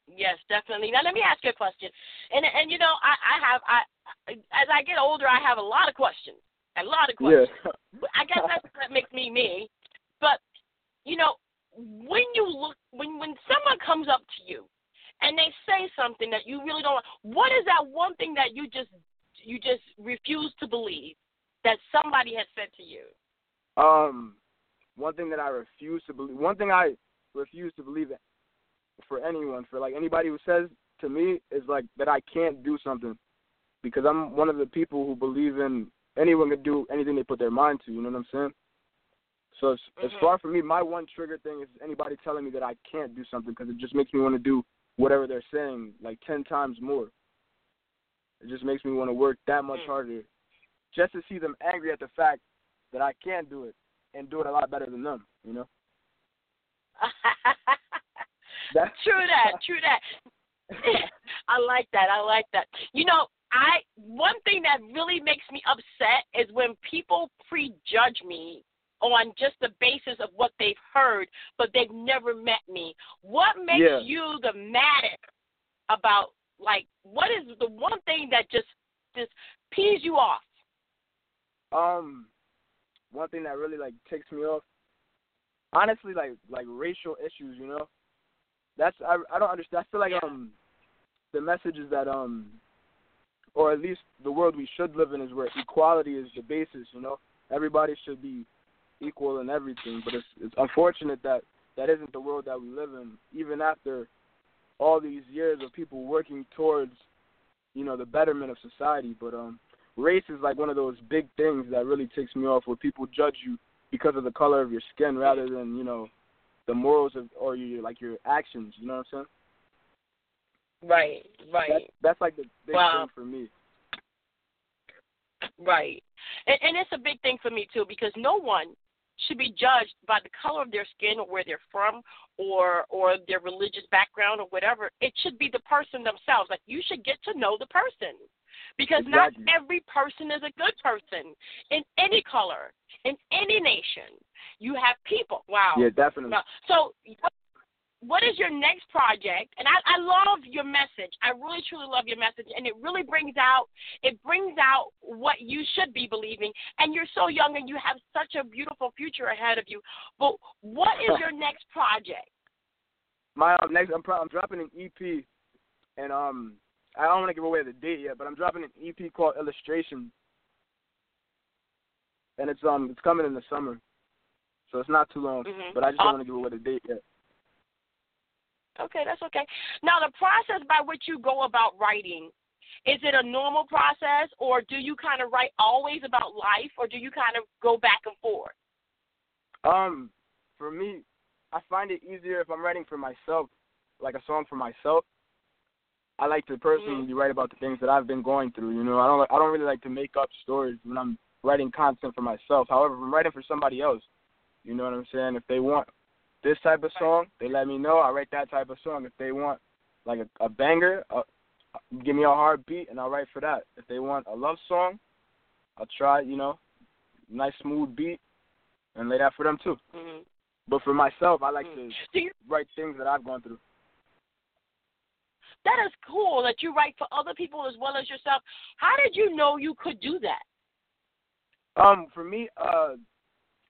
Yes, 0.07 0.37
definitely. 0.49 0.91
Now 0.91 1.01
let 1.03 1.15
me 1.15 1.23
ask 1.25 1.43
you 1.43 1.51
a 1.51 1.55
question, 1.55 1.89
and 2.31 2.45
and 2.45 2.71
you 2.71 2.77
know 2.77 2.93
I 3.01 3.17
I 3.17 3.37
have 3.41 3.61
I 3.65 3.81
as 4.53 4.69
I 4.69 4.83
get 4.83 4.99
older 5.01 5.25
I 5.27 5.41
have 5.41 5.57
a 5.57 5.63
lot 5.63 5.89
of 5.89 5.95
questions, 5.95 6.37
a 6.77 6.85
lot 6.85 7.09
of 7.09 7.17
questions. 7.17 7.49
Yeah. 7.65 8.05
I 8.21 8.25
guess 8.27 8.45
that's 8.47 8.69
that 8.77 8.93
makes 8.93 9.11
me 9.13 9.31
me. 9.31 9.71
But 10.21 10.45
you 11.05 11.17
know 11.17 11.41
when 11.73 12.23
you 12.35 12.45
look 12.45 12.77
when 12.91 13.19
when 13.19 13.35
someone 13.49 13.79
comes 13.81 14.07
up 14.13 14.21
to 14.21 14.41
you 14.45 14.69
and 15.25 15.39
they 15.39 15.51
say 15.67 15.91
something 15.97 16.31
that 16.31 16.47
you 16.47 16.63
really 16.65 16.83
don't 16.83 16.95
want. 16.95 17.07
what 17.23 17.51
is 17.53 17.65
that 17.65 17.87
one 17.87 18.15
thing 18.17 18.35
that 18.35 18.55
you 18.55 18.69
just 18.69 18.91
you 19.43 19.59
just 19.59 19.83
refuse 19.99 20.53
to 20.61 20.67
believe 20.67 21.17
that 21.65 21.79
somebody 21.91 22.35
has 22.37 22.47
said 22.55 22.69
to 22.77 22.83
you? 22.83 23.03
Um, 23.77 24.35
one 24.97 25.15
thing 25.15 25.31
that 25.31 25.41
I 25.41 25.49
refuse 25.49 26.03
to 26.07 26.13
believe, 26.13 26.37
one 26.37 26.57
thing 26.57 26.71
I 26.71 26.95
refuse 27.35 27.73
to 27.77 27.83
believe 27.83 28.09
for 29.09 29.25
anyone, 29.25 29.67
for 29.71 29.81
like 29.81 29.95
anybody 29.97 30.29
who 30.29 30.39
says 30.47 30.69
to 31.01 31.09
me 31.09 31.41
is 31.51 31.63
like 31.69 31.85
that 31.97 32.09
I 32.09 32.21
can't 32.33 32.63
do 32.63 32.79
something 32.85 33.17
because 33.83 34.05
I'm 34.09 34.37
one 34.37 34.49
of 34.49 34.57
the 34.57 34.67
people 34.67 35.07
who 35.07 35.17
believe 35.17 35.59
in 35.59 35.89
anyone 36.19 36.51
can 36.51 36.63
do 36.63 36.87
anything 36.93 37.17
they 37.17 37.25
put 37.25 37.39
their 37.39 37.51
mind 37.51 37.81
to. 37.87 37.93
You 37.93 38.03
know 38.03 38.11
what 38.11 38.19
I'm 38.19 38.27
saying? 38.31 38.51
So 39.61 39.73
as, 39.73 39.81
as 40.03 40.11
Mhm. 40.13 40.21
far 40.21 40.39
from 40.39 40.53
me, 40.53 40.63
my 40.63 40.83
one 40.83 41.07
trigger 41.07 41.39
thing 41.39 41.63
is 41.63 41.69
anybody 41.83 42.17
telling 42.23 42.45
me 42.45 42.51
that 42.51 42.63
I 42.63 42.75
can't 42.91 43.15
do 43.15 43.25
something 43.25 43.53
because 43.53 43.69
it 43.69 43.79
just 43.79 43.95
makes 43.95 44.13
me 44.13 44.21
want 44.21 44.35
to 44.35 44.39
do 44.39 44.65
whatever 44.97 45.27
they're 45.27 45.43
saying 45.53 45.93
like 46.03 46.19
ten 46.27 46.45
times 46.45 46.79
more. 46.81 47.09
It 48.41 48.49
just 48.49 48.65
makes 48.65 48.85
me 48.85 48.93
want 48.93 49.09
to 49.09 49.15
work 49.15 49.39
that 49.47 49.65
much 49.65 49.81
Mm. 49.81 49.87
harder, 49.87 50.23
just 50.95 51.13
to 51.13 51.23
see 51.29 51.39
them 51.39 51.57
angry 51.63 51.91
at 51.93 51.99
the 52.01 52.09
fact 52.09 52.41
that 52.93 53.01
I 53.01 53.13
can 53.15 53.45
do 53.47 53.65
it 53.65 53.75
and 54.13 54.29
do 54.29 54.41
it 54.41 54.47
a 54.47 54.51
lot 54.51 54.71
better 54.71 54.87
than 54.87 55.03
them. 55.03 55.27
You 55.45 55.55
know? 55.55 55.69
That's 58.75 58.95
true 59.05 59.27
that, 59.27 59.53
true 59.65 59.81
that. 59.81 60.01
I 61.49 61.59
like 61.59 61.89
that. 61.93 62.09
I 62.11 62.21
like 62.21 62.47
that. 62.53 62.67
You 62.93 63.05
know, 63.05 63.27
I 63.53 63.81
one 63.97 64.41
thing 64.45 64.63
that 64.63 64.81
really 64.93 65.21
makes 65.21 65.45
me 65.53 65.63
upset 65.67 66.25
is 66.35 66.53
when 66.53 66.75
people 66.89 67.31
prejudge 67.49 68.23
me 68.27 68.65
on 69.13 69.33
just 69.39 69.55
the 69.61 69.71
basis 69.81 70.19
of 70.21 70.31
what 70.35 70.53
they've 70.59 70.77
heard, 70.93 71.29
but 71.59 71.71
they've 71.75 71.91
never 71.93 72.35
met 72.35 72.61
me. 72.69 72.95
What 73.23 73.57
makes 73.59 73.81
Yeah. 73.81 73.99
you 74.01 74.39
the 74.43 74.53
maddest 74.53 75.23
about 75.89 76.33
like 76.59 76.87
what 77.03 77.31
is 77.31 77.57
the 77.59 77.69
one 77.69 78.01
thing 78.03 78.29
that 78.31 78.49
just 78.51 78.69
just 79.15 79.33
pees 79.71 80.03
you 80.03 80.17
off? 80.17 80.43
Um, 81.73 82.29
one 83.13 83.29
thing 83.29 83.43
that 83.45 83.57
really 83.59 83.77
like 83.77 83.95
takes 84.09 84.31
me 84.33 84.43
off, 84.43 84.63
honestly, 85.73 86.15
like 86.15 86.37
like 86.49 86.67
racial 86.69 87.17
issues. 87.21 87.59
You 87.59 87.67
know, 87.67 87.89
that's 88.77 88.97
I 89.01 89.19
I 89.33 89.39
don't 89.39 89.51
understand. 89.51 89.85
I 89.87 89.91
feel 89.91 90.01
like 90.01 90.13
Yeah. 90.13 90.21
um, 90.23 90.53
the 91.33 91.41
message 91.41 91.77
is 91.79 91.91
that 91.91 92.09
um, 92.09 92.61
or 93.55 93.73
at 93.73 93.81
least 93.81 94.01
the 94.23 94.31
world 94.31 94.57
we 94.57 94.69
should 94.77 94.95
live 94.97 95.13
in 95.13 95.21
is 95.21 95.33
where 95.33 95.49
equality 95.57 96.17
is 96.17 96.29
the 96.37 96.43
basis. 96.43 96.87
You 96.93 97.01
know, 97.01 97.19
everybody 97.51 97.95
should 98.05 98.23
be 98.23 98.47
equal 99.05 99.41
in 99.41 99.51
everything. 99.51 100.03
But 100.05 100.15
it's 100.15 100.27
it's 100.41 100.55
unfortunate 100.59 101.23
that 101.23 101.43
that 101.77 101.91
isn't 101.91 102.13
the 102.13 102.21
world 102.21 102.45
that 102.47 102.61
we 102.61 102.69
live 102.69 102.91
in. 102.95 103.13
Even 103.33 103.61
after 103.61 104.09
all 104.79 105.01
these 105.01 105.23
years 105.31 105.61
of 105.63 105.73
people 105.73 106.05
working 106.05 106.45
towards, 106.57 106.93
you 107.75 107.85
know, 107.85 107.97
the 107.97 108.07
betterment 108.07 108.51
of 108.51 108.57
society. 108.71 109.15
But 109.19 109.35
um, 109.35 109.59
race 109.97 110.25
is 110.29 110.41
like 110.43 110.59
one 110.59 110.71
of 110.71 110.77
those 110.77 110.97
big 111.09 111.29
things 111.37 111.67
that 111.71 111.87
really 111.87 112.09
takes 112.15 112.35
me 112.35 112.47
off, 112.47 112.65
where 112.67 112.77
people 112.77 113.07
judge 113.07 113.37
you 113.45 113.59
because 113.91 114.17
of 114.17 114.25
the 114.25 114.33
color 114.33 114.61
of 114.61 114.73
your 114.73 114.83
skin 114.95 115.17
rather 115.17 115.49
than 115.49 115.77
you 115.77 115.85
know 115.85 116.09
the 116.67 116.75
morals 116.75 117.13
of 117.15 117.29
or 117.39 117.57
your 117.57 117.83
like 117.83 118.01
your 118.01 118.17
actions. 118.25 118.75
You 118.79 118.87
know 118.87 118.95
what 118.95 119.07
I'm 119.13 119.27
saying? 120.85 120.91
Right, 120.91 121.27
right. 121.53 121.71
That's, 121.71 121.85
that's 122.03 122.21
like 122.21 122.37
the 122.37 122.45
big 122.67 122.75
Wow. 122.75 123.07
thing 123.07 123.09
for 123.15 123.25
me. 123.25 123.49
Right. 125.59 126.03
And, 126.47 126.59
and 126.63 126.77
it's 126.77 126.91
a 126.93 126.99
big 126.99 127.21
thing 127.23 127.39
for 127.41 127.51
me 127.51 127.67
too 127.73 127.85
because 127.89 128.13
no 128.17 128.39
one 128.39 128.69
should 129.27 129.39
be 129.39 129.51
judged 129.51 129.95
by 130.07 130.19
the 130.23 130.31
color 130.41 130.63
of 130.63 130.71
their 130.71 130.87
skin 130.97 131.19
or 131.19 131.27
where 131.27 131.45
they're 131.47 131.59
from 131.71 132.03
or 132.37 132.85
or 132.89 133.17
their 133.29 133.41
religious 133.41 133.85
background 133.91 134.41
or 134.41 134.47
whatever. 134.51 134.91
It 135.01 135.13
should 135.23 135.39
be 135.39 135.51
the 135.53 135.61
person 135.61 136.03
themselves. 136.03 136.51
Like 136.51 136.63
you 136.67 136.81
should 136.87 137.05
get 137.05 137.19
to 137.25 137.39
know 137.39 137.57
the 137.59 137.67
person. 137.67 138.17
Because 138.79 139.03
Exactly. 139.07 139.45
not 139.45 139.55
every 139.55 139.81
person 139.87 140.31
is 140.31 140.43
a 140.43 140.51
good 140.59 140.75
person 140.83 141.35
in 141.71 141.83
any 141.99 142.23
color, 142.23 142.73
in 143.05 143.15
any 143.31 143.61
nation. 143.61 144.19
You 144.59 144.75
have 144.75 144.97
people. 145.05 145.45
Wow. 145.49 145.75
Yeah, 145.79 145.91
definitely. 145.91 146.37
So, 146.67 146.95
what, 148.07 148.23
is 148.23 148.39
your 148.39 148.51
next 148.51 148.89
project? 148.91 149.55
And 149.59 149.67
I, 149.69 149.77
I 149.87 149.97
love 150.01 150.41
your 150.45 150.65
message. 150.65 151.13
I 151.23 151.31
really 151.31 151.63
truly 151.69 151.87
love 151.89 152.07
your 152.07 152.19
message, 152.19 152.47
and 152.57 152.67
it 152.67 152.75
really 152.81 153.03
brings 153.03 153.37
out 153.37 153.69
it 154.03 154.23
brings 154.23 154.57
out 154.59 154.93
what 155.01 155.41
you 155.41 155.63
should 155.75 155.93
be 155.93 156.07
believing. 156.07 156.53
And 156.79 156.95
you're 156.95 157.11
so 157.15 157.29
young, 157.29 157.57
and 157.57 157.69
you 157.69 157.77
have 157.83 157.97
such 158.13 158.35
a 158.41 158.45
beautiful 158.45 158.93
future 158.97 159.27
ahead 159.27 159.59
of 159.59 159.65
you. 159.69 159.81
But 160.19 160.35
what 160.61 161.01
is 161.03 161.19
your 161.19 161.33
next 161.33 161.65
project? 161.73 162.29
My 163.35 163.57
um, 163.63 163.73
next, 163.73 163.91
I'm, 163.93 164.03
pro- 164.03 164.21
I'm 164.21 164.29
dropping 164.29 164.61
an 164.61 164.71
EP, 164.79 165.25
and 165.97 166.13
um, 166.13 166.55
I 166.97 167.05
don't 167.05 167.21
want 167.21 167.31
to 167.31 167.35
give 167.35 167.45
away 167.45 167.63
the 167.63 167.73
date 167.73 168.01
yet, 168.01 168.19
but 168.19 168.27
I'm 168.27 168.37
dropping 168.37 168.65
an 168.65 168.71
EP 168.85 169.13
called 169.13 169.35
Illustration, 169.39 170.11
and 172.39 172.49
it's 172.49 172.63
um, 172.63 172.89
it's 172.91 173.01
coming 173.01 173.27
in 173.27 173.35
the 173.35 173.43
summer, 173.51 173.81
so 174.71 174.79
it's 174.79 174.89
not 174.89 175.11
too 175.11 175.21
long. 175.21 175.45
Mhm. 175.45 175.75
But 175.75 175.85
I 175.85 175.91
just 175.91 175.99
don't 175.99 176.15
want 176.15 176.21
to 176.21 176.25
give 176.25 176.35
away 176.35 176.51
the 176.51 176.59
date 176.59 176.83
yet. 176.89 177.01
Okay, 178.81 179.03
that's 179.05 179.23
okay. 179.23 179.47
Now, 179.83 179.99
the 180.01 180.13
process 180.19 180.67
by 180.69 180.83
which 180.85 181.05
you 181.07 181.19
go 181.19 181.45
about 181.45 181.79
writing. 181.81 182.31
Is 182.87 182.99
it 183.03 183.15
a 183.15 183.23
normal 183.23 183.65
process, 183.65 184.29
or 184.39 184.61
do 184.69 184.77
you 184.77 184.95
kind 184.97 185.23
of 185.23 185.33
write 185.33 185.51
always 185.59 186.03
about 186.05 186.35
life, 186.35 186.71
or 186.77 186.87
do 186.87 186.99
you 186.99 187.11
kind 187.11 187.37
of 187.37 187.45
go 187.63 187.79
back 187.79 188.01
and 188.05 188.15
forth? 188.21 188.53
Um, 189.65 190.11
for 190.59 190.71
me, 190.71 191.01
I 191.53 191.61
find 191.71 191.91
it 191.91 192.03
easier 192.03 192.41
if 192.41 192.51
I'm 192.51 192.63
writing 192.63 192.85
for 192.87 192.99
myself, 192.99 193.49
like 194.01 194.15
a 194.15 194.23
song 194.27 194.45
for 194.49 194.57
myself. 194.57 195.05
I 196.19 196.27
like 196.27 196.47
to 196.47 196.59
personally 196.59 197.13
write 197.13 197.31
about 197.31 197.51
the 197.51 197.57
things 197.57 197.79
that 197.81 197.89
I've 197.89 198.07
been 198.07 198.23
going 198.23 198.53
through. 198.53 198.75
You 198.75 198.85
know, 198.85 199.01
I 199.01 199.07
don't 199.07 199.31
I 199.31 199.39
don't 199.39 199.53
really 199.53 199.65
like 199.65 199.81
to 199.83 199.89
make 199.89 200.13
up 200.19 200.29
stories 200.43 200.79
when 200.85 200.99
I'm 200.99 201.19
writing 201.43 201.71
content 201.71 202.15
for 202.15 202.23
myself. 202.23 202.69
However, 202.69 202.95
if 202.95 203.01
I'm 203.01 203.13
writing 203.13 203.33
for 203.33 203.43
somebody 203.47 203.81
else, 203.81 204.03
you 204.65 204.75
know 204.75 204.85
what 204.85 204.95
I'm 204.95 205.07
saying. 205.13 205.37
If 205.37 205.43
they 205.49 205.59
want 205.59 205.89
this 206.45 206.59
type 206.63 206.85
of 206.85 206.93
song, 206.99 207.27
they 207.41 207.49
let 207.49 207.67
me 207.67 207.79
know. 207.79 207.99
I 207.99 208.11
write 208.11 208.29
that 208.31 208.51
type 208.51 208.71
of 208.71 208.79
song. 208.85 209.05
If 209.07 209.13
they 209.19 209.33
want 209.33 209.59
like 210.07 210.21
a, 210.21 210.45
a 210.45 210.49
banger, 210.49 211.03
uh, 211.11 211.23
give 212.05 212.15
me 212.15 212.25
a 212.25 212.29
hard 212.29 212.65
beat, 212.67 212.89
and 212.91 213.01
I'll 213.01 213.11
write 213.11 213.27
for 213.33 213.41
that. 213.41 213.65
If 213.77 213.87
they 213.89 213.99
want 213.99 214.27
a 214.31 214.35
love 214.37 214.57
song, 214.69 214.99
I'll 215.79 215.89
try, 215.99 216.21
you 216.21 216.37
know, 216.37 216.59
nice 217.31 217.55
smooth 217.63 217.97
beat, 217.97 218.21
and 218.95 219.09
lay 219.09 219.19
that 219.19 219.33
for 219.35 219.45
them 219.45 219.59
too. 219.65 219.77
Mm-hmm. 219.97 220.23
But 220.69 220.83
for 220.83 220.95
myself, 220.95 221.43
I 221.43 221.51
like 221.51 221.67
Mm. 221.67 221.93
to 222.15 222.31
write 222.49 222.69
things 222.77 222.97
that 222.99 223.07
I've 223.07 223.25
gone 223.25 223.43
through. 223.43 223.59
that 225.65 225.79
is 225.87 225.93
cool 226.07 226.43
that 226.43 226.57
you 226.63 226.75
write 226.75 226.95
for 226.99 227.07
other 227.11 227.33
people 227.35 227.67
as 227.67 227.75
well 227.81 227.97
as 227.97 228.09
yourself. 228.11 228.43
How 228.77 228.95
did 229.03 229.17
you 229.17 229.35
know 229.35 229.57
you 229.57 229.75
could 229.83 229.99
do 230.01 230.19
that? 230.21 230.43
Um, 231.83 232.07
for 232.13 232.23
me, 232.23 232.49
uh, 232.59 232.95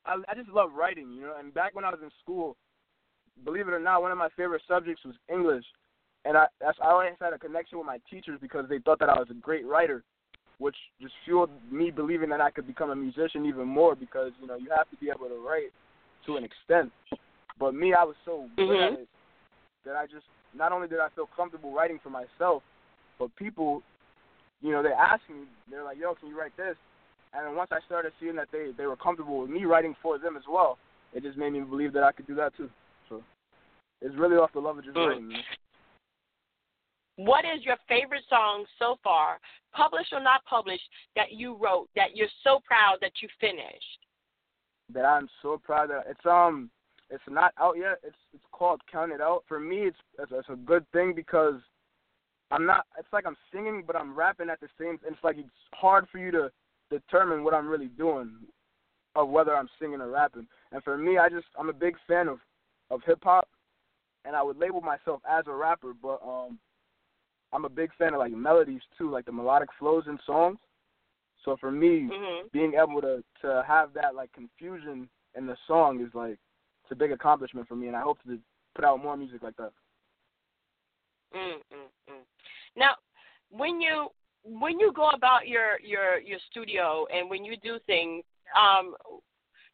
I, 0.04 0.16
I 0.28 0.34
just 0.34 0.50
love 0.50 0.72
writing, 0.74 1.12
you 1.12 1.22
know. 1.22 1.36
And 1.38 1.54
back 1.54 1.74
when 1.74 1.84
I 1.84 1.90
was 1.90 2.00
in 2.02 2.10
school, 2.20 2.56
believe 3.44 3.68
it 3.68 3.74
or 3.74 3.80
not, 3.80 4.02
one 4.02 4.12
of 4.12 4.18
my 4.18 4.28
favorite 4.36 4.62
subjects 4.68 5.02
was 5.04 5.14
English, 5.28 5.64
and 6.24 6.36
I 6.36 6.46
that's 6.60 6.78
I 6.82 6.90
always 6.90 7.12
had 7.20 7.32
a 7.32 7.38
connection 7.38 7.78
with 7.78 7.86
my 7.86 7.98
teachers 8.10 8.38
because 8.40 8.68
they 8.68 8.78
thought 8.78 8.98
that 9.00 9.08
I 9.08 9.18
was 9.18 9.28
a 9.30 9.34
great 9.34 9.66
writer, 9.66 10.02
which 10.58 10.76
just 11.00 11.14
fueled 11.24 11.50
me 11.70 11.90
believing 11.90 12.30
that 12.30 12.40
I 12.40 12.50
could 12.50 12.66
become 12.66 12.90
a 12.90 12.96
musician 12.96 13.46
even 13.46 13.66
more 13.66 13.94
because 13.94 14.32
you 14.40 14.46
know 14.46 14.56
you 14.56 14.68
have 14.76 14.88
to 14.90 14.96
be 14.96 15.08
able 15.10 15.28
to 15.28 15.44
write 15.46 15.72
to 16.26 16.36
an 16.36 16.44
extent. 16.44 16.92
But 17.58 17.74
me, 17.74 17.94
I 17.94 18.04
was 18.04 18.16
so 18.24 18.48
good 18.56 18.78
Mhm. 18.78 18.86
at 18.86 18.92
it 19.00 19.08
that 19.84 19.96
I 19.96 20.06
just 20.06 20.26
not 20.54 20.72
only 20.72 20.88
did 20.88 21.00
I 21.00 21.08
feel 21.10 21.26
comfortable 21.26 21.72
writing 21.72 21.98
for 21.98 22.10
myself, 22.10 22.62
but 23.18 23.34
people, 23.36 23.82
you 24.60 24.72
know, 24.72 24.82
they 24.82 24.92
asked 24.92 25.28
me, 25.28 25.46
they're 25.68 25.84
like, 25.84 25.98
"Yo, 25.98 26.14
can 26.14 26.28
you 26.28 26.38
write 26.38 26.56
this?" 26.56 26.76
And 27.32 27.46
then 27.46 27.56
once 27.56 27.70
I 27.72 27.80
started 27.80 28.12
seeing 28.20 28.36
that 28.36 28.50
they 28.50 28.70
they 28.72 28.86
were 28.86 28.96
comfortable 28.96 29.40
with 29.40 29.50
me 29.50 29.64
writing 29.64 29.94
for 30.00 30.18
them 30.18 30.36
as 30.36 30.46
well, 30.48 30.78
it 31.12 31.22
just 31.22 31.36
made 31.36 31.52
me 31.52 31.60
believe 31.60 31.92
that 31.92 32.04
I 32.04 32.12
could 32.12 32.26
do 32.26 32.34
that 32.36 32.54
too. 32.56 32.70
So 34.04 34.08
it's 34.10 34.18
really 34.18 34.36
off 34.36 34.52
the 34.52 34.60
love 34.60 34.76
of 34.78 34.84
just 34.84 34.96
Mm. 34.96 35.06
writing. 35.06 35.44
What 37.16 37.44
is 37.44 37.64
your 37.64 37.76
favorite 37.88 38.24
song 38.28 38.66
so 38.78 38.96
far, 38.96 39.40
published 39.72 40.12
or 40.12 40.20
not 40.20 40.44
published, 40.44 40.88
that 41.14 41.32
you 41.32 41.54
wrote 41.54 41.88
that 41.94 42.14
you're 42.16 42.28
so 42.42 42.60
proud 42.60 43.00
that 43.00 43.22
you 43.22 43.28
finished? 43.40 44.06
That 44.90 45.04
I'm 45.04 45.30
so 45.40 45.56
proud 45.56 45.90
that 45.90 46.06
it's 46.06 46.26
um 46.26 46.70
it's 47.08 47.26
not 47.28 47.54
out 47.56 47.78
yet. 47.78 48.00
It's 48.02 48.18
it's 48.34 48.44
called 48.52 48.84
Count 48.86 49.12
It 49.12 49.20
Out. 49.20 49.44
For 49.46 49.58
me, 49.58 49.86
it's 49.86 50.00
it's, 50.18 50.32
it's 50.32 50.48
a 50.48 50.56
good 50.56 50.86
thing 50.90 51.14
because 51.14 51.60
I'm 52.50 52.66
not. 52.66 52.86
It's 52.98 53.12
like 53.12 53.26
I'm 53.26 53.38
singing, 53.52 53.84
but 53.86 53.96
I'm 53.96 54.14
rapping 54.14 54.50
at 54.50 54.60
the 54.60 54.68
same. 54.78 55.00
It's 55.06 55.24
like 55.24 55.38
it's 55.38 55.48
hard 55.72 56.08
for 56.10 56.18
you 56.18 56.30
to 56.32 56.52
determine 56.90 57.42
what 57.42 57.54
I'm 57.54 57.68
really 57.68 57.88
doing, 57.88 58.36
of 59.14 59.28
whether 59.28 59.56
I'm 59.56 59.70
singing 59.78 60.00
or 60.02 60.10
rapping. 60.10 60.48
And 60.72 60.82
for 60.82 60.98
me, 60.98 61.16
I 61.16 61.30
just 61.30 61.46
I'm 61.56 61.70
a 61.70 61.72
big 61.72 61.96
fan 62.06 62.28
of 62.28 62.40
of 62.90 63.02
hip 63.06 63.20
hop, 63.22 63.48
and 64.24 64.34
I 64.34 64.42
would 64.42 64.58
label 64.58 64.80
myself 64.80 65.20
as 65.28 65.44
a 65.46 65.52
rapper, 65.52 65.92
but 66.00 66.20
um, 66.26 66.58
I'm 67.52 67.64
a 67.64 67.68
big 67.68 67.90
fan 67.96 68.14
of 68.14 68.18
like 68.18 68.32
melodies 68.32 68.82
too, 68.96 69.10
like 69.10 69.26
the 69.26 69.32
melodic 69.32 69.68
flows 69.78 70.04
in 70.06 70.18
songs. 70.26 70.58
So 71.44 71.56
for 71.60 71.70
me, 71.70 72.08
Mm-hmm. 72.10 72.48
being 72.52 72.74
able 72.74 73.00
to 73.02 73.22
to 73.42 73.62
have 73.66 73.92
that 73.94 74.14
like 74.14 74.32
confusion 74.32 75.08
in 75.36 75.46
the 75.46 75.56
song 75.66 76.00
is 76.00 76.14
like 76.14 76.38
it's 76.82 76.92
a 76.92 76.94
big 76.94 77.12
accomplishment 77.12 77.68
for 77.68 77.76
me, 77.76 77.86
and 77.86 77.96
I 77.96 78.00
hope 78.00 78.18
to 78.26 78.38
put 78.74 78.84
out 78.84 79.02
more 79.02 79.16
music 79.16 79.42
like 79.42 79.56
that. 79.56 79.72
Mm, 81.34 81.56
mm, 81.72 82.12
mm. 82.12 82.22
Now, 82.76 82.94
when 83.50 83.80
you 83.80 84.08
when 84.44 84.78
you 84.78 84.92
go 84.92 85.10
about 85.10 85.48
your 85.48 85.80
your 85.80 86.20
your 86.20 86.38
studio 86.50 87.06
and 87.14 87.28
when 87.28 87.44
you 87.44 87.56
do 87.56 87.78
things, 87.86 88.24
um, 88.58 88.94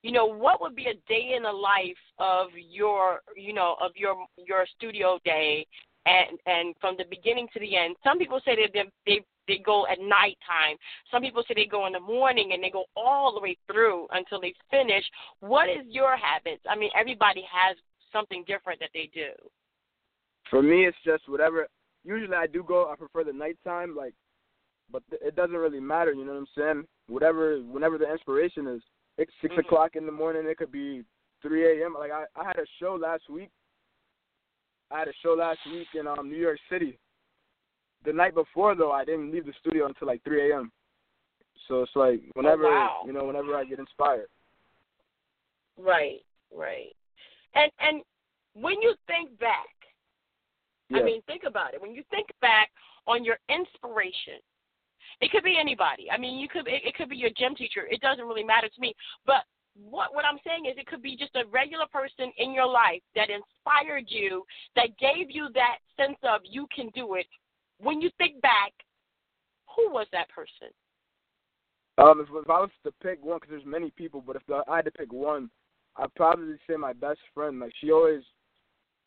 you 0.02 0.12
know, 0.12 0.27
what 0.27 0.60
would 0.60 0.74
be 0.74 0.86
a 0.86 0.94
day 1.09 1.35
in 1.36 1.43
the 1.43 1.52
life 1.52 1.97
of 2.18 2.48
your 2.55 3.20
you 3.36 3.52
know 3.52 3.77
of 3.82 3.93
your 3.94 4.16
your 4.36 4.66
studio 4.77 5.18
day, 5.24 5.66
and 6.06 6.39
and 6.47 6.74
from 6.81 6.97
the 6.97 7.05
beginning 7.10 7.48
to 7.52 7.60
the 7.60 7.77
end. 7.77 7.97
Some 8.05 8.18
people 8.18 8.40
say 8.44 8.56
they 8.56 8.85
they 9.06 9.24
they 9.47 9.59
go 9.59 9.86
at 9.86 9.98
nighttime. 10.01 10.77
Some 11.10 11.22
people 11.22 11.43
say 11.47 11.55
they 11.55 11.66
go 11.66 11.86
in 11.86 11.93
the 11.93 12.01
morning 12.01 12.52
and 12.52 12.62
they 12.62 12.70
go 12.70 12.85
all 12.97 13.35
the 13.35 13.40
way 13.40 13.56
through 13.70 14.06
until 14.12 14.40
they 14.40 14.55
finish. 14.70 15.05
What 15.40 15.68
is 15.68 15.85
your 15.89 16.16
habits? 16.16 16.62
I 16.68 16.77
mean, 16.77 16.90
everybody 16.98 17.43
has 17.51 17.77
something 18.12 18.44
different 18.47 18.81
that 18.81 18.90
they 18.94 19.10
do. 19.12 19.31
For 20.48 20.62
me, 20.62 20.86
it's 20.86 20.97
just 21.05 21.28
whatever. 21.28 21.66
Usually, 22.05 22.35
I 22.35 22.47
do 22.47 22.62
go. 22.62 22.90
I 22.90 22.97
prefer 22.97 23.24
the 23.24 23.32
nighttime, 23.32 23.94
like, 23.97 24.14
but 24.90 25.02
it 25.10 25.36
doesn't 25.36 25.56
really 25.56 25.81
matter. 25.81 26.12
You 26.12 26.24
know 26.24 26.32
what 26.32 26.39
I'm 26.39 26.47
saying? 26.56 26.85
Whatever, 27.09 27.59
whenever 27.59 27.98
the 27.98 28.10
inspiration 28.10 28.66
is. 28.66 28.82
It's 29.20 29.32
6 29.42 29.55
Mhm. 29.55 29.59
o'clock 29.59 29.97
in 29.97 30.06
the 30.06 30.12
morning. 30.12 30.47
It 30.47 30.56
could 30.56 30.72
be 30.72 31.05
3 31.42 31.82
a.m. 31.82 31.92
Like 31.92 32.10
I, 32.10 32.24
I 32.34 32.42
had 32.42 32.59
a 32.59 32.66
show 32.78 32.94
last 32.94 33.28
week. 33.28 33.51
I 34.90 34.98
had 35.01 35.09
a 35.09 35.12
show 35.22 35.34
last 35.34 35.60
week 35.66 35.88
in 35.94 36.06
um 36.06 36.30
New 36.30 36.38
York 36.38 36.59
City. 36.70 36.98
The 38.05 38.14
night 38.14 38.34
before, 38.34 38.74
though, 38.74 38.92
I 38.92 39.05
didn't 39.05 39.30
leave 39.30 39.44
the 39.44 39.52
studio 39.60 39.86
until 39.86 40.06
like 40.06 40.24
3 40.24 40.51
a.m. 40.51 40.72
So 41.68 41.82
it's 41.82 41.94
like 41.94 42.22
whenever 42.32 42.62
wow. 42.62 43.02
you 43.05 43.12
know, 43.12 43.24
whenever 43.24 43.55
I 43.55 43.64
get 43.64 43.78
inspired. 43.78 44.28
Right, 45.76 46.24
right. 46.51 46.97
And 47.55 47.70
and 47.78 48.02
when 48.55 48.80
you 48.80 48.94
think 49.06 49.38
back, 49.38 49.68
Yeah. 50.88 51.01
I 51.01 51.02
mean, 51.02 51.20
think 51.26 51.44
about 51.44 51.74
it. 51.74 51.82
When 51.82 51.94
you 51.94 52.05
think 52.10 52.28
back 52.40 52.70
on 53.06 53.22
your 53.22 53.38
inspiration, 53.51 54.40
it 55.20 55.30
could 55.30 55.44
be 55.44 55.56
anybody. 55.60 56.10
I 56.10 56.18
mean, 56.18 56.38
you 56.38 56.48
could 56.48 56.66
it, 56.66 56.82
it 56.84 56.94
could 56.94 57.10
be 57.10 57.16
your 57.16 57.30
gym 57.36 57.55
teacher. 57.55 57.86
It 57.90 58.01
doesn't 58.01 58.24
really 58.24 58.44
matter 58.44 58.68
to 58.68 58.80
me. 58.80 58.94
But 59.26 59.44
what 59.74 60.14
what 60.14 60.24
I'm 60.24 60.38
saying 60.47 60.66
is, 60.66 60.76
it 60.78 60.86
could 60.86 61.02
be 61.02 61.16
just 61.16 61.36
a 61.36 61.47
regular 61.51 61.86
person 61.92 62.32
in 62.38 62.52
your 62.52 62.66
life 62.66 63.02
that 63.14 63.28
inspired 63.30 64.05
you, 64.09 64.44
that 64.76 64.98
gave 64.98 65.30
you 65.30 65.48
that 65.55 65.78
sense 65.97 66.18
of 66.22 66.40
you 66.44 66.66
can 66.74 66.90
do 66.94 67.14
it. 67.14 67.26
When 67.78 68.01
you 68.01 68.10
think 68.18 68.40
back, 68.42 68.72
who 69.76 69.90
was 69.90 70.06
that 70.12 70.28
person? 70.28 70.68
Um, 71.98 72.20
if, 72.20 72.28
if 72.30 72.48
I 72.48 72.60
was 72.60 72.70
to 72.84 72.92
pick 73.02 73.22
one, 73.22 73.38
because 73.38 73.51
there's 73.51 73.66
many 73.66 73.90
people, 73.90 74.22
but 74.26 74.36
if 74.36 74.42
I 74.68 74.76
had 74.76 74.86
to 74.86 74.90
pick 74.90 75.12
one, 75.12 75.51
I'd 75.97 76.14
probably 76.14 76.56
say 76.68 76.76
my 76.76 76.92
best 76.94 77.20
friend. 77.34 77.60
Like 77.60 77.72
she 77.80 77.90
always, 77.92 78.22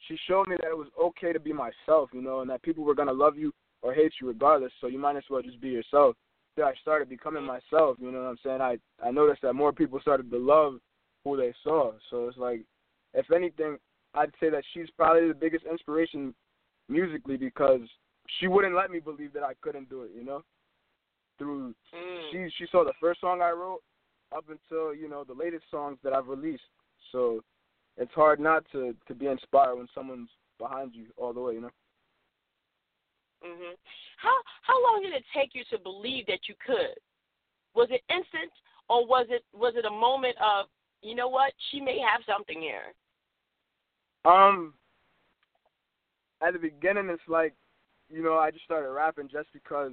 she 0.08 0.18
showed 0.28 0.48
me 0.48 0.58
that 0.62 0.70
it 0.70 0.78
was 0.78 0.90
okay 1.02 1.34
to 1.34 1.40
be 1.40 1.54
myself, 1.54 2.10
you 2.14 2.22
know, 2.22 2.42
and 2.42 2.50
that 2.50 2.62
people 2.62 2.84
were 2.84 2.96
gonna 2.96 3.14
love 3.14 3.38
you 3.38 3.52
or 3.84 3.94
hate 3.94 4.14
you 4.20 4.28
regardless. 4.28 4.72
So 4.82 4.88
you 4.88 4.98
might 4.98 5.18
as 5.18 5.24
well 5.30 5.44
just 5.44 5.62
be 5.62 5.70
yourself. 5.70 6.16
So 6.58 6.64
I 6.64 6.74
started 6.82 7.10
becoming 7.10 7.44
myself. 7.44 7.98
You 8.00 8.12
know 8.12 8.24
what 8.24 8.30
I'm 8.30 8.38
saying? 8.44 8.62
I 8.62 8.78
I 9.06 9.12
noticed 9.12 9.42
that 9.44 9.54
more 9.54 9.74
people 9.74 10.00
started 10.00 10.32
to 10.32 10.38
love 10.38 10.80
who 11.24 11.38
they 11.38 11.54
saw. 11.64 11.92
So 12.10 12.28
it's 12.28 12.38
like, 12.38 12.62
if 13.14 13.30
anything, 13.32 13.78
I'd 14.16 14.32
say 14.40 14.50
that 14.50 14.64
she's 14.74 14.90
probably 14.98 15.28
the 15.28 15.34
biggest 15.34 15.66
inspiration 15.70 16.34
musically 16.90 17.38
because 17.38 17.82
she 18.40 18.48
wouldn't 18.48 18.76
let 18.76 18.90
me 18.90 19.00
believe 19.00 19.34
that 19.34 19.44
I 19.44 19.54
couldn't 19.62 19.90
do 19.90 20.04
it. 20.04 20.12
You 20.16 20.24
know, 20.24 20.44
through 21.38 21.76
Mm. 21.94 22.32
she 22.32 22.50
she 22.58 22.68
saw 22.72 22.84
the 22.84 22.94
first 23.00 23.22
song 23.22 23.42
I 23.42 23.52
wrote 23.52 23.82
up 24.36 24.46
until 24.50 24.94
you 24.96 25.10
know 25.10 25.24
the 25.24 25.34
latest 25.34 25.66
songs 25.70 25.98
that 26.04 26.14
I've 26.14 26.28
released. 26.28 26.64
So 27.12 27.44
it's 27.98 28.14
hard 28.14 28.40
not 28.40 28.64
to 28.72 28.96
to 29.08 29.16
be 29.16 29.28
inspired 29.28 29.76
when 29.76 29.88
someone's 29.94 30.30
behind 30.60 30.96
you 30.96 31.08
all 31.18 31.34
the 31.34 31.42
way. 31.42 31.54
You 31.54 31.62
know. 31.62 31.72
Hmm 33.44 33.74
How 34.18 34.36
how 34.62 34.82
long 34.84 35.02
did 35.04 35.14
it 35.14 35.24
take 35.36 35.52
you 35.54 35.64
to 35.72 35.78
believe 35.78 36.26
that 36.28 36.48
you 36.48 36.56
could? 36.66 36.98
Was 37.76 37.90
it 37.92 38.02
instant, 38.10 38.52
or 38.90 39.06
was 39.06 39.28
it 39.30 39.44
was 39.54 39.74
it 39.76 39.86
a 39.86 39.92
moment 39.92 40.36
of 40.42 40.68
you 41.02 41.16
know 41.16 41.28
what 41.28 41.54
she 41.72 41.82
may 41.82 42.00
have 42.00 42.22
something 42.26 42.62
here? 42.62 42.94
Um, 44.26 44.74
at 46.42 46.54
the 46.54 46.60
beginning, 46.60 47.10
it's 47.10 47.22
like, 47.28 47.54
you 48.10 48.24
know, 48.24 48.36
I 48.36 48.52
just 48.52 48.64
started 48.64 48.90
rapping 48.90 49.28
just 49.30 49.48
because 49.52 49.92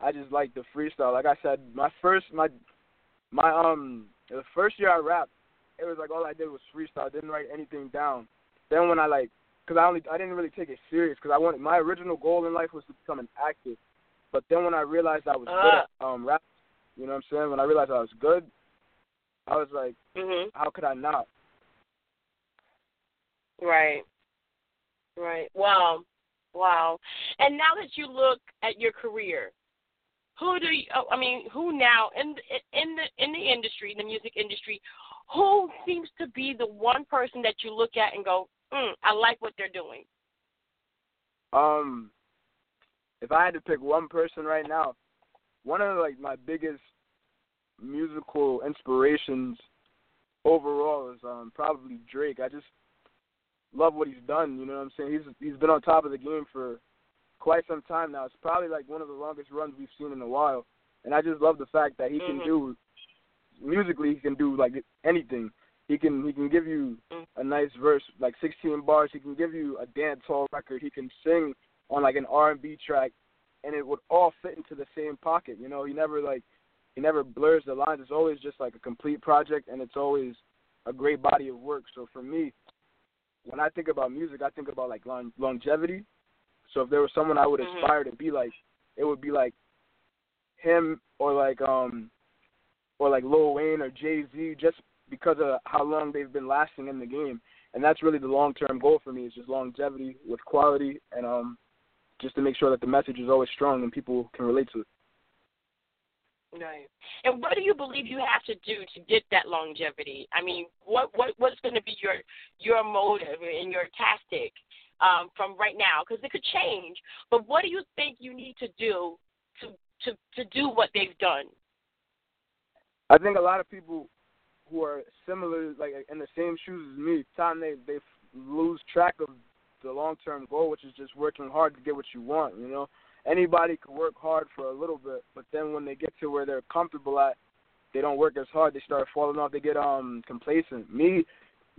I 0.00 0.12
just 0.12 0.30
like 0.30 0.52
the 0.54 0.64
freestyle. 0.74 1.12
Like 1.12 1.26
I 1.26 1.36
said, 1.42 1.60
my 1.74 1.90
first 2.02 2.26
my 2.32 2.48
my 3.30 3.50
um 3.50 4.06
the 4.28 4.42
first 4.54 4.78
year 4.78 4.90
I 4.90 4.98
rapped, 4.98 5.30
it 5.78 5.84
was 5.84 5.96
like 5.98 6.10
all 6.10 6.26
I 6.26 6.32
did 6.32 6.48
was 6.48 6.60
freestyle. 6.74 7.06
I 7.06 7.10
didn't 7.10 7.30
write 7.30 7.46
anything 7.52 7.88
down. 7.88 8.28
Then 8.70 8.88
when 8.88 8.98
I 8.98 9.06
like, 9.06 9.30
cause 9.68 9.76
I 9.78 9.86
only 9.86 10.02
I 10.10 10.16
didn't 10.16 10.32
really 10.32 10.50
take 10.50 10.70
it 10.70 10.78
serious 10.90 11.16
because 11.20 11.34
I 11.34 11.38
wanted 11.38 11.60
my 11.60 11.76
original 11.76 12.16
goal 12.16 12.46
in 12.46 12.54
life 12.54 12.72
was 12.72 12.84
to 12.86 12.94
become 12.94 13.18
an 13.18 13.28
actor. 13.38 13.74
But 14.32 14.44
then 14.48 14.64
when 14.64 14.74
I 14.74 14.80
realized 14.80 15.28
I 15.28 15.36
was 15.36 15.46
good 15.46 15.74
at 15.74 16.06
um 16.06 16.26
rap, 16.26 16.42
you 16.96 17.06
know 17.06 17.12
what 17.12 17.16
I'm 17.16 17.22
saying? 17.30 17.50
When 17.50 17.60
I 17.60 17.64
realized 17.64 17.90
I 17.90 18.00
was 18.00 18.10
good, 18.18 18.44
I 19.46 19.56
was 19.56 19.68
like, 19.72 19.94
mm-hmm. 20.16 20.48
how 20.54 20.70
could 20.70 20.84
I 20.84 20.94
not? 20.94 21.26
Right. 23.60 24.02
Right. 25.16 25.48
Wow. 25.54 26.00
Wow. 26.54 26.98
And 27.38 27.56
now 27.56 27.74
that 27.80 27.90
you 27.96 28.06
look 28.06 28.40
at 28.62 28.80
your 28.80 28.92
career, 28.92 29.52
who 30.38 30.58
do 30.60 30.66
you? 30.66 30.84
oh, 30.94 31.04
I 31.10 31.18
mean, 31.18 31.48
who 31.50 31.76
now 31.76 32.10
in 32.18 32.34
the, 32.34 32.80
in 32.80 32.96
the 32.96 33.24
in 33.24 33.32
the 33.32 33.52
industry, 33.52 33.92
in 33.92 33.98
the 33.98 34.04
music 34.04 34.32
industry, 34.36 34.80
who 35.34 35.68
seems 35.86 36.08
to 36.18 36.28
be 36.28 36.54
the 36.56 36.66
one 36.66 37.04
person 37.04 37.42
that 37.42 37.56
you 37.62 37.74
look 37.74 37.96
at 37.96 38.14
and 38.14 38.24
go, 38.24 38.48
mm, 38.72 38.92
I 39.02 39.12
like 39.12 39.40
what 39.40 39.52
they're 39.56 39.68
doing. 39.68 40.04
Um, 41.52 42.10
if 43.22 43.32
I 43.32 43.44
had 43.44 43.54
to 43.54 43.60
pick 43.60 43.80
one 43.80 44.08
person 44.08 44.44
right 44.44 44.66
now, 44.68 44.94
one 45.64 45.80
of 45.80 45.98
like 45.98 46.18
my 46.20 46.36
biggest 46.36 46.80
musical 47.80 48.62
inspirations 48.66 49.56
overall 50.44 51.10
is 51.10 51.20
um 51.24 51.52
probably 51.54 52.00
Drake. 52.10 52.40
I 52.40 52.48
just 52.48 52.66
love 53.74 53.94
what 53.94 54.08
he's 54.08 54.16
done. 54.26 54.58
You 54.58 54.66
know 54.66 54.74
what 54.74 54.82
I'm 54.82 54.90
saying? 54.96 55.12
He's 55.12 55.34
he's 55.50 55.58
been 55.58 55.70
on 55.70 55.82
top 55.82 56.04
of 56.04 56.10
the 56.10 56.18
game 56.18 56.44
for 56.52 56.80
quite 57.38 57.64
some 57.68 57.82
time 57.82 58.12
now. 58.12 58.24
It's 58.24 58.34
probably 58.42 58.68
like 58.68 58.88
one 58.88 59.02
of 59.02 59.08
the 59.08 59.14
longest 59.14 59.50
runs 59.50 59.74
we've 59.78 59.88
seen 59.98 60.12
in 60.12 60.20
a 60.20 60.26
while. 60.26 60.66
and 61.04 61.14
I 61.14 61.22
just 61.22 61.40
love 61.40 61.58
the 61.58 61.66
fact 61.66 61.96
that 61.98 62.10
he 62.10 62.18
mm-hmm. 62.18 62.38
can 62.38 62.46
do 62.46 62.76
musically. 63.62 64.14
He 64.14 64.20
can 64.20 64.34
do 64.34 64.56
like 64.56 64.72
anything. 65.04 65.50
He 65.88 65.98
can 65.98 66.24
he 66.24 66.32
can 66.32 66.48
give 66.48 66.66
you 66.66 66.98
Mm-hmm. 67.12 67.40
a 67.40 67.44
nice 67.44 67.70
verse, 67.80 68.02
like 68.20 68.34
16 68.40 68.82
bars. 68.84 69.10
He 69.12 69.18
can 69.18 69.34
give 69.34 69.54
you 69.54 69.78
a 69.78 69.86
dance 69.86 70.20
hall 70.26 70.46
record. 70.52 70.82
He 70.82 70.90
can 70.90 71.10
sing 71.24 71.54
on 71.88 72.02
like 72.02 72.16
an 72.16 72.26
R&B 72.26 72.78
track, 72.86 73.12
and 73.64 73.74
it 73.74 73.86
would 73.86 74.00
all 74.10 74.32
fit 74.42 74.56
into 74.56 74.74
the 74.74 74.86
same 74.96 75.16
pocket. 75.16 75.56
You 75.60 75.68
know, 75.68 75.84
he 75.84 75.92
never 75.94 76.20
like 76.20 76.42
he 76.94 77.00
never 77.00 77.24
blurs 77.24 77.62
the 77.66 77.74
lines. 77.74 78.00
It's 78.02 78.10
always 78.10 78.38
just 78.40 78.60
like 78.60 78.74
a 78.74 78.80
complete 78.80 79.22
project, 79.22 79.68
and 79.68 79.80
it's 79.80 79.96
always 79.96 80.34
a 80.86 80.92
great 80.92 81.22
body 81.22 81.48
of 81.48 81.56
work. 81.56 81.84
So 81.94 82.06
for 82.12 82.22
me, 82.22 82.52
when 83.44 83.60
I 83.60 83.68
think 83.70 83.88
about 83.88 84.12
music, 84.12 84.42
I 84.42 84.50
think 84.50 84.68
about 84.68 84.88
like 84.88 85.06
long, 85.06 85.32
longevity. 85.38 86.04
So 86.74 86.82
if 86.82 86.90
there 86.90 87.00
was 87.00 87.10
someone 87.14 87.38
I 87.38 87.46
would 87.46 87.60
Mhm. 87.60 87.76
aspire 87.76 88.04
to 88.04 88.12
be 88.12 88.30
like, 88.30 88.52
it 88.96 89.04
would 89.04 89.20
be 89.20 89.30
like 89.30 89.54
him 90.56 91.00
or 91.18 91.32
like 91.32 91.60
um 91.62 92.10
or 92.98 93.08
like 93.08 93.24
Lil 93.24 93.54
Wayne 93.54 93.80
or 93.80 93.90
Jay 93.90 94.24
Z, 94.34 94.56
just 94.60 94.80
because 95.10 95.36
of 95.40 95.60
how 95.64 95.84
long 95.84 96.12
they've 96.12 96.32
been 96.32 96.48
lasting 96.48 96.88
in 96.88 96.98
the 96.98 97.06
game. 97.06 97.40
And 97.74 97.84
that's 97.84 98.02
really 98.02 98.18
the 98.18 98.26
long 98.26 98.54
term 98.54 98.78
goal 98.78 99.00
for 99.04 99.12
me 99.12 99.26
is 99.26 99.34
just 99.34 99.48
longevity 99.48 100.16
with 100.26 100.44
quality 100.44 101.00
and 101.12 101.26
um 101.26 101.58
just 102.20 102.34
to 102.34 102.42
make 102.42 102.56
sure 102.56 102.70
that 102.70 102.80
the 102.80 102.86
message 102.86 103.18
is 103.18 103.28
always 103.28 103.48
strong 103.54 103.82
and 103.82 103.92
people 103.92 104.30
can 104.34 104.44
relate 104.44 104.68
to 104.72 104.80
it. 104.80 104.86
Right. 106.52 106.88
And 107.24 107.42
what 107.42 107.54
do 107.54 107.62
you 107.62 107.74
believe 107.74 108.06
you 108.06 108.18
have 108.18 108.42
to 108.44 108.54
do 108.66 108.80
to 108.94 109.00
get 109.08 109.22
that 109.30 109.48
longevity? 109.48 110.26
I 110.32 110.42
mean, 110.42 110.66
what 110.84 111.10
what 111.14 111.34
what's 111.36 111.60
going 111.60 111.74
to 111.74 111.82
be 111.82 111.96
your 112.02 112.14
your 112.58 112.82
motive 112.82 113.40
and 113.42 113.70
your 113.70 113.84
tactic 113.96 114.52
um, 115.00 115.28
from 115.36 115.58
right 115.58 115.76
now? 115.78 116.02
Because 116.08 116.24
it 116.24 116.32
could 116.32 116.44
change. 116.54 116.96
But 117.30 117.46
what 117.46 117.62
do 117.62 117.68
you 117.68 117.82
think 117.96 118.16
you 118.18 118.34
need 118.34 118.56
to 118.60 118.68
do 118.78 119.18
to 119.60 119.68
to 120.04 120.16
to 120.36 120.44
do 120.50 120.70
what 120.70 120.88
they've 120.94 121.16
done? 121.18 121.44
I 123.10 123.18
think 123.18 123.36
a 123.36 123.42
lot 123.42 123.60
of 123.60 123.68
people 123.68 124.08
who 124.70 124.84
are 124.84 125.02
similar, 125.26 125.72
like 125.78 125.92
in 126.10 126.18
the 126.18 126.26
same 126.36 126.56
shoes 126.64 126.86
as 126.92 126.98
me, 126.98 127.24
time 127.36 127.60
they 127.60 127.74
they 127.86 127.98
lose 128.34 128.80
track 128.92 129.14
of 129.20 129.28
the 129.82 129.92
long 129.92 130.16
term 130.24 130.46
goal, 130.50 130.70
which 130.70 130.84
is 130.84 130.92
just 130.96 131.16
working 131.16 131.48
hard 131.48 131.74
to 131.76 131.82
get 131.82 131.94
what 131.94 132.06
you 132.14 132.20
want. 132.22 132.58
You 132.58 132.68
know, 132.68 132.88
anybody 133.26 133.76
could 133.76 133.94
work 133.94 134.14
hard 134.16 134.48
for 134.54 134.66
a 134.66 134.72
little 134.72 134.98
bit, 134.98 135.24
but 135.34 135.44
then 135.52 135.72
when 135.72 135.84
they 135.84 135.94
get 135.94 136.12
to 136.20 136.30
where 136.30 136.46
they're 136.46 136.62
comfortable 136.72 137.18
at, 137.18 137.36
they 137.94 138.00
don't 138.00 138.18
work 138.18 138.36
as 138.36 138.46
hard. 138.52 138.74
They 138.74 138.80
start 138.80 139.08
falling 139.14 139.38
off. 139.38 139.52
They 139.52 139.60
get 139.60 139.76
um 139.76 140.22
complacent. 140.26 140.92
Me, 140.92 141.24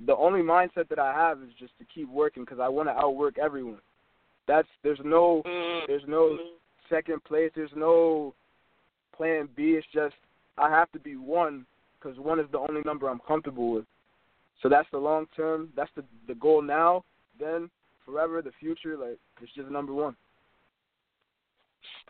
the 0.05 0.15
only 0.15 0.41
mindset 0.41 0.89
that 0.89 0.99
I 0.99 1.13
have 1.13 1.41
is 1.41 1.49
just 1.59 1.77
to 1.79 1.85
keep 1.93 2.09
working 2.09 2.43
because 2.43 2.59
I 2.59 2.69
want 2.69 2.89
to 2.89 2.93
outwork 2.93 3.37
everyone. 3.37 3.79
That's 4.47 4.67
there's 4.83 4.99
no 5.03 5.43
Mm. 5.45 5.87
there's 5.87 6.07
no 6.07 6.39
second 6.89 7.23
place. 7.23 7.51
There's 7.55 7.75
no 7.75 8.33
plan 9.15 9.49
B. 9.55 9.75
It's 9.75 9.87
just 9.93 10.15
I 10.57 10.69
have 10.69 10.91
to 10.91 10.99
be 10.99 11.15
one 11.15 11.65
because 12.01 12.17
one 12.19 12.39
is 12.39 12.47
the 12.51 12.59
only 12.59 12.81
number 12.85 13.07
I'm 13.07 13.21
comfortable 13.27 13.71
with. 13.71 13.85
So 14.61 14.69
that's 14.69 14.87
the 14.91 14.97
long 14.97 15.27
term. 15.35 15.69
That's 15.75 15.91
the 15.95 16.03
the 16.27 16.35
goal 16.35 16.61
now. 16.61 17.03
Then 17.39 17.69
forever, 18.05 18.41
the 18.41 18.51
future, 18.59 18.97
like 18.97 19.17
it's 19.41 19.53
just 19.53 19.69
number 19.69 19.93
one. 19.93 20.15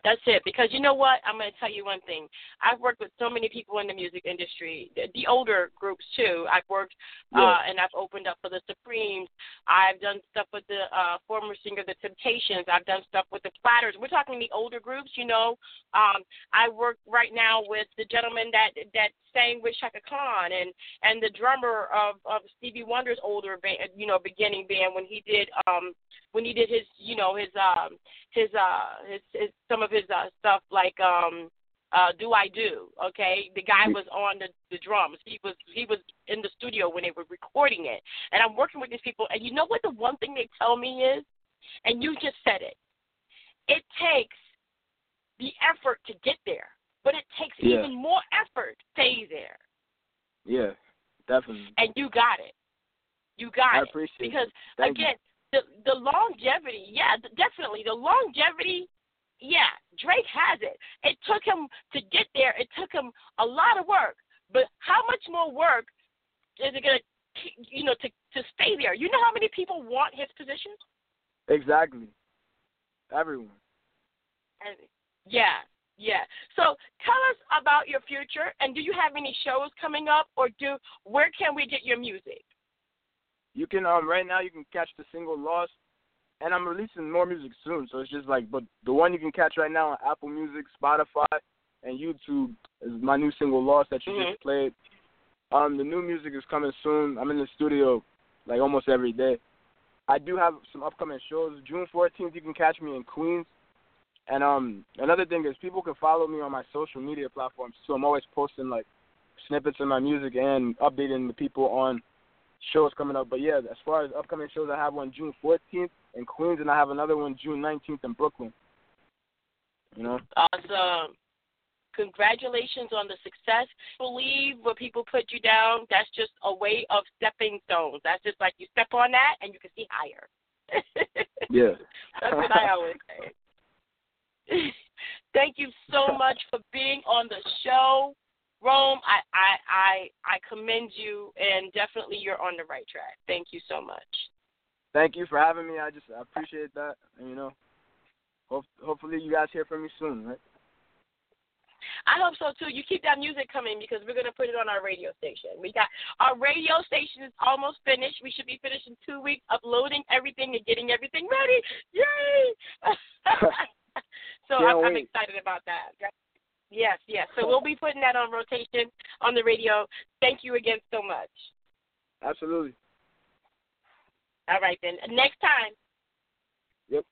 That's 0.04 0.20
it. 0.26 0.42
Because 0.44 0.68
you 0.70 0.80
know 0.80 0.94
what? 0.94 1.20
I'm 1.26 1.36
going 1.38 1.50
to 1.50 1.58
tell 1.58 1.70
you 1.70 1.84
one 1.84 2.00
thing. 2.02 2.26
I've 2.62 2.80
worked 2.80 3.00
with 3.00 3.10
so 3.18 3.28
many 3.28 3.48
people 3.48 3.78
in 3.80 3.86
the 3.86 3.94
music 3.94 4.24
industry, 4.24 4.90
the, 4.96 5.02
the 5.14 5.26
older 5.26 5.70
groups 5.78 6.04
too. 6.16 6.46
I've 6.52 6.68
worked 6.68 6.94
Yeah. 7.34 7.42
uh, 7.42 7.58
and 7.68 7.78
I've 7.78 7.94
opened 7.94 8.26
up 8.26 8.38
for 8.40 8.50
the 8.50 8.60
Supremes. 8.66 9.28
I've 9.66 10.00
done 10.00 10.20
stuff 10.30 10.46
with 10.52 10.66
the 10.68 10.88
uh, 10.92 11.18
former 11.26 11.54
singer, 11.64 11.82
the 11.86 11.94
Temptations. 12.00 12.64
I've 12.72 12.84
done 12.86 13.02
stuff 13.08 13.26
with 13.30 13.42
the 13.42 13.50
Platters. 13.62 13.94
We're 14.00 14.08
talking 14.08 14.38
the 14.38 14.50
older 14.54 14.80
groups, 14.80 15.10
you 15.16 15.26
know. 15.26 15.56
Um, 15.94 16.22
I 16.52 16.68
work 16.68 16.96
right 17.06 17.30
now 17.34 17.62
with 17.66 17.86
the 17.98 18.04
gentleman 18.06 18.50
that 18.52 18.70
that 18.94 19.10
sang 19.32 19.60
with 19.62 19.74
Chaka 19.80 20.00
Khan 20.08 20.50
and 20.52 20.72
and 21.02 21.22
the 21.22 21.30
drummer 21.38 21.88
of 21.94 22.16
of 22.24 22.42
Stevie 22.58 22.84
Wonder's 22.84 23.18
older 23.22 23.58
band, 23.62 23.90
you 23.96 24.06
know, 24.06 24.18
beginning 24.22 24.66
band 24.68 24.94
when 24.94 25.04
he 25.04 25.22
did 25.26 25.48
um 25.66 25.92
when 26.32 26.44
he 26.44 26.52
did 26.52 26.68
his 26.68 26.86
you 26.98 27.16
know 27.16 27.34
his 27.36 27.48
um 27.58 27.96
his 28.30 28.48
uh 28.54 29.02
his, 29.10 29.20
his 29.32 29.50
some 29.68 29.82
of 29.82 29.89
his 29.90 30.04
uh 30.10 30.26
stuff 30.38 30.62
like 30.70 30.98
um 31.00 31.48
uh 31.92 32.12
do 32.18 32.32
I 32.32 32.48
do 32.48 32.88
okay 33.04 33.50
the 33.54 33.62
guy 33.62 33.88
was 33.88 34.06
on 34.12 34.38
the 34.38 34.48
the 34.70 34.78
drums 34.78 35.18
he 35.24 35.40
was 35.42 35.54
he 35.74 35.86
was 35.88 35.98
in 36.28 36.40
the 36.42 36.50
studio 36.56 36.88
when 36.88 37.02
they 37.04 37.12
were 37.16 37.24
recording 37.28 37.86
it 37.86 38.02
and 38.32 38.42
I'm 38.42 38.56
working 38.56 38.80
with 38.80 38.90
these 38.90 39.00
people 39.04 39.26
and 39.30 39.42
you 39.42 39.52
know 39.52 39.66
what 39.66 39.82
the 39.82 39.90
one 39.90 40.16
thing 40.18 40.34
they 40.34 40.48
tell 40.58 40.76
me 40.76 41.02
is 41.02 41.24
and 41.84 42.02
you 42.02 42.14
just 42.14 42.36
said 42.44 42.62
it 42.62 42.76
it 43.68 43.82
takes 44.00 44.36
the 45.38 45.52
effort 45.62 45.98
to 46.06 46.14
get 46.22 46.36
there 46.46 46.68
but 47.04 47.14
it 47.14 47.24
takes 47.38 47.56
Yeah. 47.58 47.78
even 47.78 47.94
more 47.94 48.20
effort 48.32 48.76
to 48.78 48.84
stay 48.92 49.26
there 49.30 49.56
Yeah, 50.44 50.72
definitely. 51.26 51.72
and 51.78 51.92
you 51.96 52.08
got 52.10 52.38
it 52.38 52.54
you 53.40 53.50
got 53.56 53.74
I 53.74 53.78
it 53.82 53.88
appreciate 53.88 54.20
because 54.20 54.46
it. 54.46 54.52
Thank 54.76 54.98
you. 54.98 55.04
again, 55.04 55.14
the 55.52 55.60
the 55.84 55.94
longevity, 55.96 56.92
yeah, 56.92 57.16
definitely 57.36 57.82
the 57.84 57.94
longevity. 57.94 58.86
Yeah, 59.40 59.72
Drake 59.98 60.28
has 60.28 60.60
it. 60.60 60.76
It 61.02 61.16
took 61.24 61.42
him 61.44 61.66
to 61.92 62.00
get 62.12 62.26
there. 62.34 62.54
It 62.58 62.68
took 62.78 62.92
him 62.92 63.10
a 63.38 63.44
lot 63.44 63.80
of 63.80 63.86
work, 63.88 64.16
but 64.52 64.64
how 64.78 65.00
much 65.06 65.24
more 65.30 65.50
work 65.50 65.86
is 66.58 66.74
it 66.74 66.84
gonna, 66.84 67.00
you 67.70 67.84
know, 67.84 67.94
to 68.02 68.08
to 68.08 68.40
stay 68.54 68.76
there? 68.76 68.94
You 68.94 69.08
know 69.10 69.22
how 69.24 69.32
many 69.32 69.48
people 69.54 69.82
want 69.82 70.14
his 70.14 70.28
position? 70.36 70.72
Exactly. 71.48 72.08
Everyone. 73.12 73.56
And 74.60 74.76
yeah, 75.26 75.64
yeah. 75.96 76.24
So 76.54 76.76
tell 77.04 77.20
us 77.32 77.38
about 77.60 77.88
your 77.88 78.00
future, 78.00 78.52
and 78.60 78.74
do 78.74 78.80
you 78.80 78.92
have 78.92 79.16
any 79.16 79.36
shows 79.44 79.70
coming 79.80 80.08
up, 80.08 80.28
or 80.36 80.48
do 80.58 80.76
where 81.04 81.30
can 81.36 81.54
we 81.54 81.66
get 81.66 81.84
your 81.84 81.98
music? 81.98 82.44
You 83.54 83.66
can 83.66 83.86
um 83.86 84.08
right 84.08 84.26
now 84.26 84.40
you 84.40 84.50
can 84.50 84.64
catch 84.72 84.90
the 84.98 85.04
single 85.12 85.38
Lost 85.38 85.72
and 86.40 86.54
I'm 86.54 86.66
releasing 86.66 87.10
more 87.10 87.26
music 87.26 87.52
soon, 87.64 87.88
so 87.90 87.98
it's 87.98 88.10
just 88.10 88.28
like 88.28 88.50
but 88.50 88.62
the 88.84 88.92
one 88.92 89.12
you 89.12 89.18
can 89.18 89.32
catch 89.32 89.54
right 89.56 89.70
now 89.70 89.90
on 89.90 89.98
Apple 90.08 90.28
Music, 90.28 90.64
Spotify, 90.82 91.26
and 91.82 91.98
YouTube 91.98 92.52
is 92.82 92.92
my 93.02 93.16
new 93.16 93.32
single 93.38 93.62
Lost 93.62 93.90
that 93.90 94.06
you 94.06 94.12
Mhm. 94.12 94.30
just 94.30 94.40
played. 94.42 94.74
Um 95.52 95.76
the 95.76 95.84
new 95.84 96.02
music 96.02 96.34
is 96.34 96.44
coming 96.46 96.72
soon. 96.82 97.18
I'm 97.18 97.30
in 97.30 97.38
the 97.38 97.46
studio 97.54 98.02
like 98.46 98.60
almost 98.60 98.88
every 98.88 99.12
day. 99.12 99.38
I 100.08 100.18
do 100.18 100.36
have 100.36 100.54
some 100.72 100.82
upcoming 100.82 101.20
shows. 101.28 101.60
June 101.64 101.86
14th 101.92 102.34
you 102.34 102.40
can 102.40 102.54
catch 102.54 102.80
me 102.80 102.96
in 102.96 103.04
Queens. 103.04 103.46
And 104.28 104.42
um 104.44 104.84
another 104.98 105.26
thing 105.26 105.44
is 105.46 105.56
people 105.58 105.82
can 105.82 105.94
follow 105.94 106.26
me 106.26 106.40
on 106.40 106.52
my 106.52 106.64
social 106.72 107.00
media 107.00 107.28
platforms 107.28 107.74
So 107.86 107.94
I'm 107.94 108.04
always 108.04 108.24
posting 108.34 108.68
like 108.68 108.86
snippets 109.48 109.80
of 109.80 109.88
my 109.88 109.98
music 109.98 110.34
and 110.36 110.78
updating 110.78 111.26
the 111.26 111.34
people 111.34 111.66
on 111.68 112.02
shows 112.72 112.92
coming 112.96 113.16
up. 113.16 113.28
But 113.30 113.40
yeah, 113.40 113.58
as 113.58 113.76
far 113.84 114.04
as 114.04 114.10
upcoming 114.16 114.48
shows, 114.52 114.68
I 114.72 114.76
have 114.76 114.94
one 114.94 115.12
June 115.16 115.32
14th 115.42 115.90
in 116.14 116.24
Queens, 116.26 116.60
and 116.60 116.70
I 116.70 116.76
have 116.76 116.90
another 116.90 117.16
one 117.16 117.36
June 117.42 117.60
19th 117.60 118.04
in 118.04 118.12
Brooklyn. 118.12 118.52
You 119.96 120.04
know, 120.04 120.20
Awesome. 120.36 121.14
Congratulations 121.96 122.90
on 122.92 123.08
the 123.08 123.16
success. 123.22 123.66
Believe 123.98 124.56
when 124.62 124.74
people 124.76 125.04
put 125.10 125.24
you 125.30 125.40
down, 125.40 125.80
that's 125.90 126.08
just 126.14 126.30
a 126.44 126.54
way 126.54 126.86
of 126.88 127.02
stepping 127.16 127.58
stones. 127.64 128.00
That's 128.04 128.22
just 128.22 128.40
like 128.40 128.54
you 128.58 128.66
step 128.70 128.86
on 128.92 129.10
that 129.10 129.36
and 129.42 129.52
you 129.52 129.58
can 129.58 129.70
see 129.76 129.86
higher. 129.90 130.28
yeah. 131.50 131.74
That's 132.20 132.36
what 132.36 132.56
I 132.56 132.70
always 132.70 132.96
say. 133.08 133.34
Thank 135.34 135.56
you 135.58 135.68
so 135.90 136.06
much 136.18 136.38
for 136.48 136.60
being 136.72 137.02
on 137.06 137.28
the 137.28 137.42
show. 137.64 138.14
Rome, 138.62 139.00
I, 139.04 139.24
I 139.32 139.50
I 139.68 140.36
I 140.36 140.36
commend 140.48 140.92
you 140.94 141.32
and 141.40 141.72
definitely 141.72 142.18
you're 142.18 142.40
on 142.40 142.56
the 142.56 142.64
right 142.64 142.86
track. 142.88 143.16
Thank 143.26 143.48
you 143.52 143.60
so 143.68 143.80
much. 143.80 144.10
Thank 144.92 145.16
you 145.16 145.26
for 145.26 145.38
having 145.38 145.66
me. 145.66 145.78
I 145.78 145.90
just 145.90 146.06
I 146.10 146.20
appreciate 146.20 146.74
that. 146.74 146.96
And, 147.18 147.28
you 147.28 147.36
know, 147.36 147.52
hope, 148.48 148.66
hopefully 148.82 149.18
you 149.22 149.32
guys 149.32 149.48
hear 149.52 149.64
from 149.64 149.84
me 149.84 149.88
soon, 149.98 150.26
right? 150.26 150.40
I 152.06 152.20
hope 152.20 152.36
so 152.36 152.52
too. 152.58 152.72
You 152.72 152.82
keep 152.84 153.02
that 153.02 153.18
music 153.18 153.48
coming 153.52 153.80
because 153.80 154.04
we're 154.04 154.14
gonna 154.14 154.34
put 154.36 154.48
it 154.52 154.58
on 154.58 154.68
our 154.68 154.84
radio 154.84 155.10
station. 155.16 155.56
We 155.56 155.72
got 155.72 155.88
our 156.20 156.36
radio 156.36 156.84
station 156.84 157.24
is 157.24 157.32
almost 157.40 157.80
finished. 157.84 158.20
We 158.22 158.30
should 158.30 158.46
be 158.46 158.60
finished 158.60 158.88
in 158.88 158.96
two 159.04 159.20
weeks, 159.20 159.44
uploading 159.48 160.04
everything 160.12 160.54
and 160.54 160.64
getting 160.66 160.90
everything 160.90 161.28
ready. 161.28 161.58
Yay! 161.96 162.44
so 164.48 164.60
I'm, 164.60 164.84
I'm 164.84 164.96
excited 164.96 165.36
about 165.40 165.64
that. 165.64 165.96
Yes, 166.70 166.98
yes. 167.08 167.26
So 167.36 167.46
we'll 167.46 167.60
be 167.60 167.76
putting 167.76 168.00
that 168.00 168.14
on 168.16 168.30
rotation 168.30 168.90
on 169.20 169.34
the 169.34 169.42
radio. 169.42 169.86
Thank 170.20 170.40
you 170.42 170.54
again 170.54 170.78
so 170.90 171.02
much. 171.02 171.30
Absolutely. 172.22 172.74
All 174.48 174.60
right 174.60 174.78
then. 174.82 174.94
Next 175.10 175.40
time. 175.40 175.72
Yep. 176.88 177.04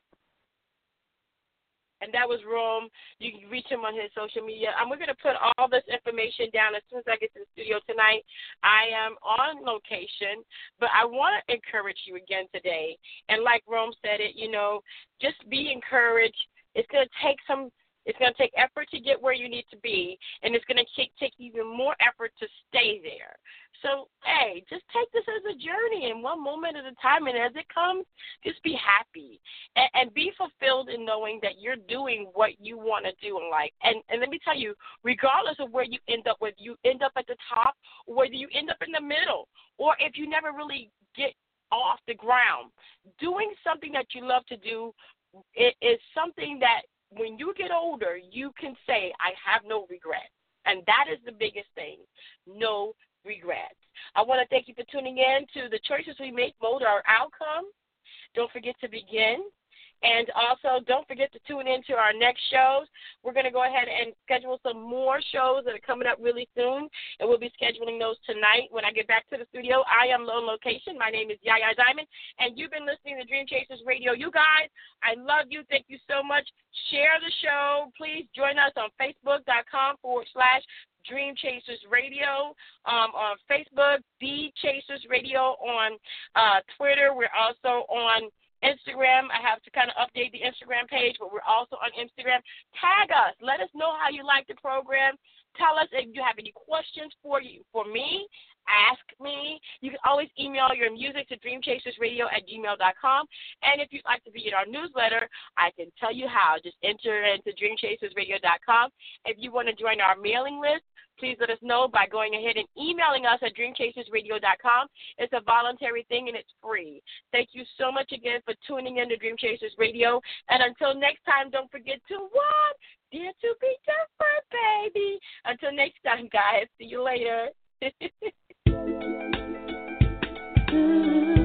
And 2.01 2.15
that 2.15 2.29
was 2.29 2.39
Rome. 2.47 2.89
You 3.19 3.33
can 3.33 3.51
reach 3.51 3.67
him 3.67 3.81
on 3.81 3.95
his 3.95 4.11
social 4.15 4.47
media. 4.47 4.71
And 4.79 4.89
we're 4.89 5.03
going 5.03 5.11
to 5.11 5.23
put 5.23 5.35
all 5.35 5.69
this 5.69 5.83
information 5.91 6.47
down 6.55 6.75
as 6.77 6.83
soon 6.91 7.01
as 7.01 7.11
I 7.11 7.17
get 7.17 7.35
to 7.35 7.41
the 7.43 7.51
studio 7.55 7.79
tonight. 7.91 8.23
I 8.63 8.87
am 8.95 9.19
on 9.27 9.67
location, 9.67 10.47
but 10.79 10.91
I 10.95 11.05
want 11.05 11.43
to 11.43 11.55
encourage 11.55 11.99
you 12.07 12.15
again 12.15 12.47
today. 12.55 12.97
And 13.29 13.43
like 13.43 13.63
Rome 13.67 13.91
said 14.07 14.23
it, 14.23 14.39
you 14.39 14.51
know, 14.51 14.83
just 15.21 15.43
be 15.51 15.73
encouraged. 15.75 16.39
It's 16.75 16.87
going 16.95 17.07
to 17.07 17.27
take 17.27 17.39
some 17.47 17.71
It's 18.09 18.19
going 18.19 18.33
to 18.33 18.39
take 18.41 18.57
effort 18.57 18.89
to 18.91 19.01
get 19.01 19.21
where 19.21 19.35
you 19.35 19.51
need 19.51 19.67
to 19.71 19.77
be, 19.85 20.19
and 20.43 20.57
it's 20.57 20.65
going 20.65 20.81
to 20.81 20.89
take, 20.97 21.13
take 21.21 21.35
even 21.37 21.69
more 21.69 21.95
effort 22.01 22.33
to 22.41 22.49
stay 22.67 23.05
there. 23.05 23.37
So, 23.85 24.09
hey, 24.25 24.65
just 24.71 24.83
take 24.89 25.13
this 25.13 25.29
as 25.29 25.45
a 25.45 25.61
journey 25.61 26.11
and 26.11 26.25
one 26.25 26.43
moment 26.43 26.81
at 26.81 26.89
a 26.89 26.97
time. 27.05 27.29
And 27.29 27.37
as 27.37 27.53
it 27.55 27.69
comes, 27.69 28.07
just 28.43 28.63
be 28.65 28.75
happy 28.81 29.39
and, 29.77 29.89
and 29.95 30.15
be 30.15 30.33
fulfilled 30.41 30.89
in 30.89 31.05
knowing 31.05 31.39
that 31.43 31.61
you're 31.61 31.77
doing 31.87 32.33
what 32.33 32.57
you 32.59 32.79
want 32.79 33.05
to 33.05 33.13
do 33.21 33.37
in 33.37 33.51
life. 33.51 33.71
And, 33.85 34.01
and 34.09 34.21
let 34.21 34.31
me 34.31 34.41
tell 34.43 34.57
you, 34.57 34.75
regardless 35.05 35.61
of 35.61 35.71
where 35.71 35.85
you 35.85 35.99
end 36.09 36.27
up, 36.27 36.41
whether 36.41 36.57
you 36.59 36.77
end 36.85 37.03
up 37.03 37.13
at 37.17 37.27
the 37.29 37.37
top 37.53 37.77
or 38.07 38.17
whether 38.17 38.35
you 38.35 38.49
end 38.57 38.71
up 38.71 38.81
in 38.81 38.91
the 38.91 39.05
middle, 39.05 39.49
or 39.77 39.95
if 40.01 40.17
you 40.17 40.27
never 40.27 40.51
really 40.57 40.91
get 41.15 41.37
off 41.71 42.01
the 42.09 42.15
ground, 42.15 42.73
doing 43.21 43.53
something 43.63 43.93
that 43.93 44.07
you 44.15 44.27
love 44.27 44.47
to 44.47 44.57
do 44.57 44.93
it 45.55 45.75
is 45.83 46.01
something 46.15 46.59
that 46.61 46.83
when 47.17 47.39
you 47.39 47.55
get 47.57 47.71
older, 47.71 48.19
you 48.31 48.53
can 48.61 48.75
say, 48.87 49.13
I 49.21 49.33
have 49.45 49.63
no 49.67 49.87
regrets. 49.89 50.33
And 50.67 50.83
that 50.87 51.07
is 51.11 51.19
the 51.25 51.33
biggest 51.33 51.69
thing 51.75 51.97
no 52.47 52.93
regrets. 53.25 53.79
I 54.15 54.23
want 54.23 54.41
to 54.41 54.49
thank 54.49 54.69
you 54.69 54.75
for 54.75 54.85
tuning 54.91 55.19
in 55.19 55.47
to 55.55 55.69
the 55.69 55.81
choices 55.85 56.17
we 56.21 56.31
make 56.31 56.55
mold 56.63 56.83
our 56.83 57.03
outcome. 57.07 57.65
Don't 58.35 58.51
forget 58.53 58.75
to 58.81 58.89
begin. 58.89 59.45
And 60.03 60.31
also, 60.31 60.85
don't 60.87 61.07
forget 61.09 61.33
to 61.33 61.41
tune 61.47 61.67
in 61.67 61.83
to 61.91 61.95
our 61.95 62.13
next 62.15 62.43
shows. 62.51 62.87
We're 63.23 63.35
going 63.35 63.51
to 63.51 63.55
go 63.55 63.67
ahead 63.67 63.91
and 63.91 64.15
schedule 64.23 64.61
some 64.63 64.79
more 64.79 65.19
shows 65.35 65.67
that 65.67 65.75
are 65.75 65.87
coming 65.87 66.07
up 66.07 66.19
really 66.21 66.49
soon, 66.55 66.87
and 67.19 67.29
we'll 67.29 67.39
be 67.43 67.51
scheduling 67.59 67.99
those 67.99 68.17
tonight 68.23 68.71
when 68.71 68.85
I 68.85 68.93
get 68.93 69.09
back 69.09 69.29
to 69.31 69.37
the 69.37 69.47
studio. 69.51 69.83
I 69.91 70.07
am 70.15 70.23
Lone 70.23 70.47
Location. 70.47 70.95
My 70.99 71.11
name 71.11 71.31
is 71.31 71.39
Yaya 71.43 71.75
Diamond, 71.75 72.07
and 72.39 72.55
you've 72.55 72.71
been 72.71 72.87
listening 72.87 73.19
to 73.19 73.27
Dream 73.27 73.47
Chasers 73.47 73.83
Radio. 73.87 74.13
You 74.15 74.31
guys, 74.31 74.71
I 75.03 75.19
love 75.19 75.51
you. 75.51 75.63
Thank 75.69 75.87
you 75.89 75.99
so 76.07 76.23
much. 76.23 76.47
Share 76.91 77.19
the 77.19 77.33
show. 77.43 77.91
Please 77.99 78.31
join 78.37 78.55
us 78.55 78.73
on 78.79 78.95
Facebook.com 79.03 79.97
forward 80.01 80.27
slash 80.33 80.63
Dream 81.09 81.35
Chasers 81.37 81.81
Radio 81.91 82.55
um, 82.87 83.11
on 83.17 83.37
Facebook, 83.51 83.99
The 84.21 84.53
Chasers 84.63 85.05
Radio 85.09 85.57
on 85.59 85.99
uh, 86.37 86.61
Twitter. 86.77 87.15
We're 87.15 87.35
also 87.35 87.87
on 87.89 88.31
Instagram. 88.65 89.31
I 89.31 89.41
have 89.43 89.63
to 89.63 89.71
kind 89.71 89.91
of 89.91 89.97
update 89.99 90.33
the 90.33 90.43
Instagram 90.43 90.89
page, 90.89 91.17
but 91.19 91.33
we're 91.33 91.47
also 91.47 91.77
on 91.77 91.91
Instagram. 91.95 92.43
Tag 92.75 93.11
us. 93.11 93.35
Let 93.41 93.61
us 93.61 93.71
know 93.75 93.95
how 93.99 94.11
you 94.11 94.25
like 94.27 94.47
the 94.47 94.59
program. 94.59 95.15
Tell 95.57 95.79
us 95.79 95.89
if 95.93 96.15
you 96.15 96.23
have 96.23 96.39
any 96.39 96.53
questions 96.55 97.13
for 97.23 97.43
you 97.43 97.63
for 97.73 97.85
me. 97.85 98.27
Ask 98.69 99.01
me. 99.19 99.59
You 99.81 99.91
can 99.91 99.99
always 100.05 100.29
email 100.39 100.69
your 100.77 100.93
music 100.93 101.29
to 101.29 101.37
dreamchasersradio 101.41 102.29
at 102.29 102.45
gmail.com. 102.45 103.27
And 103.63 103.81
if 103.81 103.89
you'd 103.91 104.05
like 104.05 104.23
to 104.25 104.31
be 104.31 104.47
in 104.47 104.55
our 104.55 104.67
newsletter, 104.67 105.29
I 105.57 105.71
can 105.73 105.91
tell 105.99 106.13
you 106.13 106.29
how. 106.29 106.57
Just 106.63 106.77
enter 106.85 107.25
into 107.25 107.51
dreamchasersradio.com. 107.57 108.91
If 109.25 109.37
you 109.41 109.53
want 109.53 109.69
to 109.69 109.75
join 109.75 110.01
our 110.01 110.17
mailing 110.21 110.61
list, 110.61 110.85
please 111.19 111.37
let 111.41 111.51
us 111.51 111.59
know 111.63 111.89
by 111.89 112.07
going 112.11 112.35
ahead 112.35 112.57
and 112.57 112.67
emailing 112.77 113.27
us 113.27 113.39
at 113.43 113.57
dreamchasersradio.com. 113.57 114.89
It's 115.19 115.33
a 115.33 115.41
voluntary 115.41 116.05
thing 116.09 116.29
and 116.29 116.37
it's 116.37 116.53
free. 116.63 117.03
Thank 117.33 117.51
you 117.53 117.65
so 117.79 117.91
much 117.93 118.13
again 118.13 118.41
for 118.45 118.55
tuning 118.67 118.99
in 118.99 119.09
to 119.09 119.17
Dream 119.17 119.37
Chasers 119.39 119.75
Radio. 119.79 120.21
And 120.49 120.63
until 120.63 120.95
next 120.99 121.25
time, 121.25 121.51
don't 121.51 121.71
forget 121.71 122.01
to 122.09 122.17
what? 122.31 122.77
Dare 123.13 123.33
to 123.41 123.55
be 123.61 123.77
different, 123.87 124.45
baby. 124.95 125.19
Until 125.45 125.73
next 125.73 126.03
time, 126.05 126.29
guys. 126.33 126.67
See 126.79 126.85
you 126.85 127.03
later. 127.03 127.49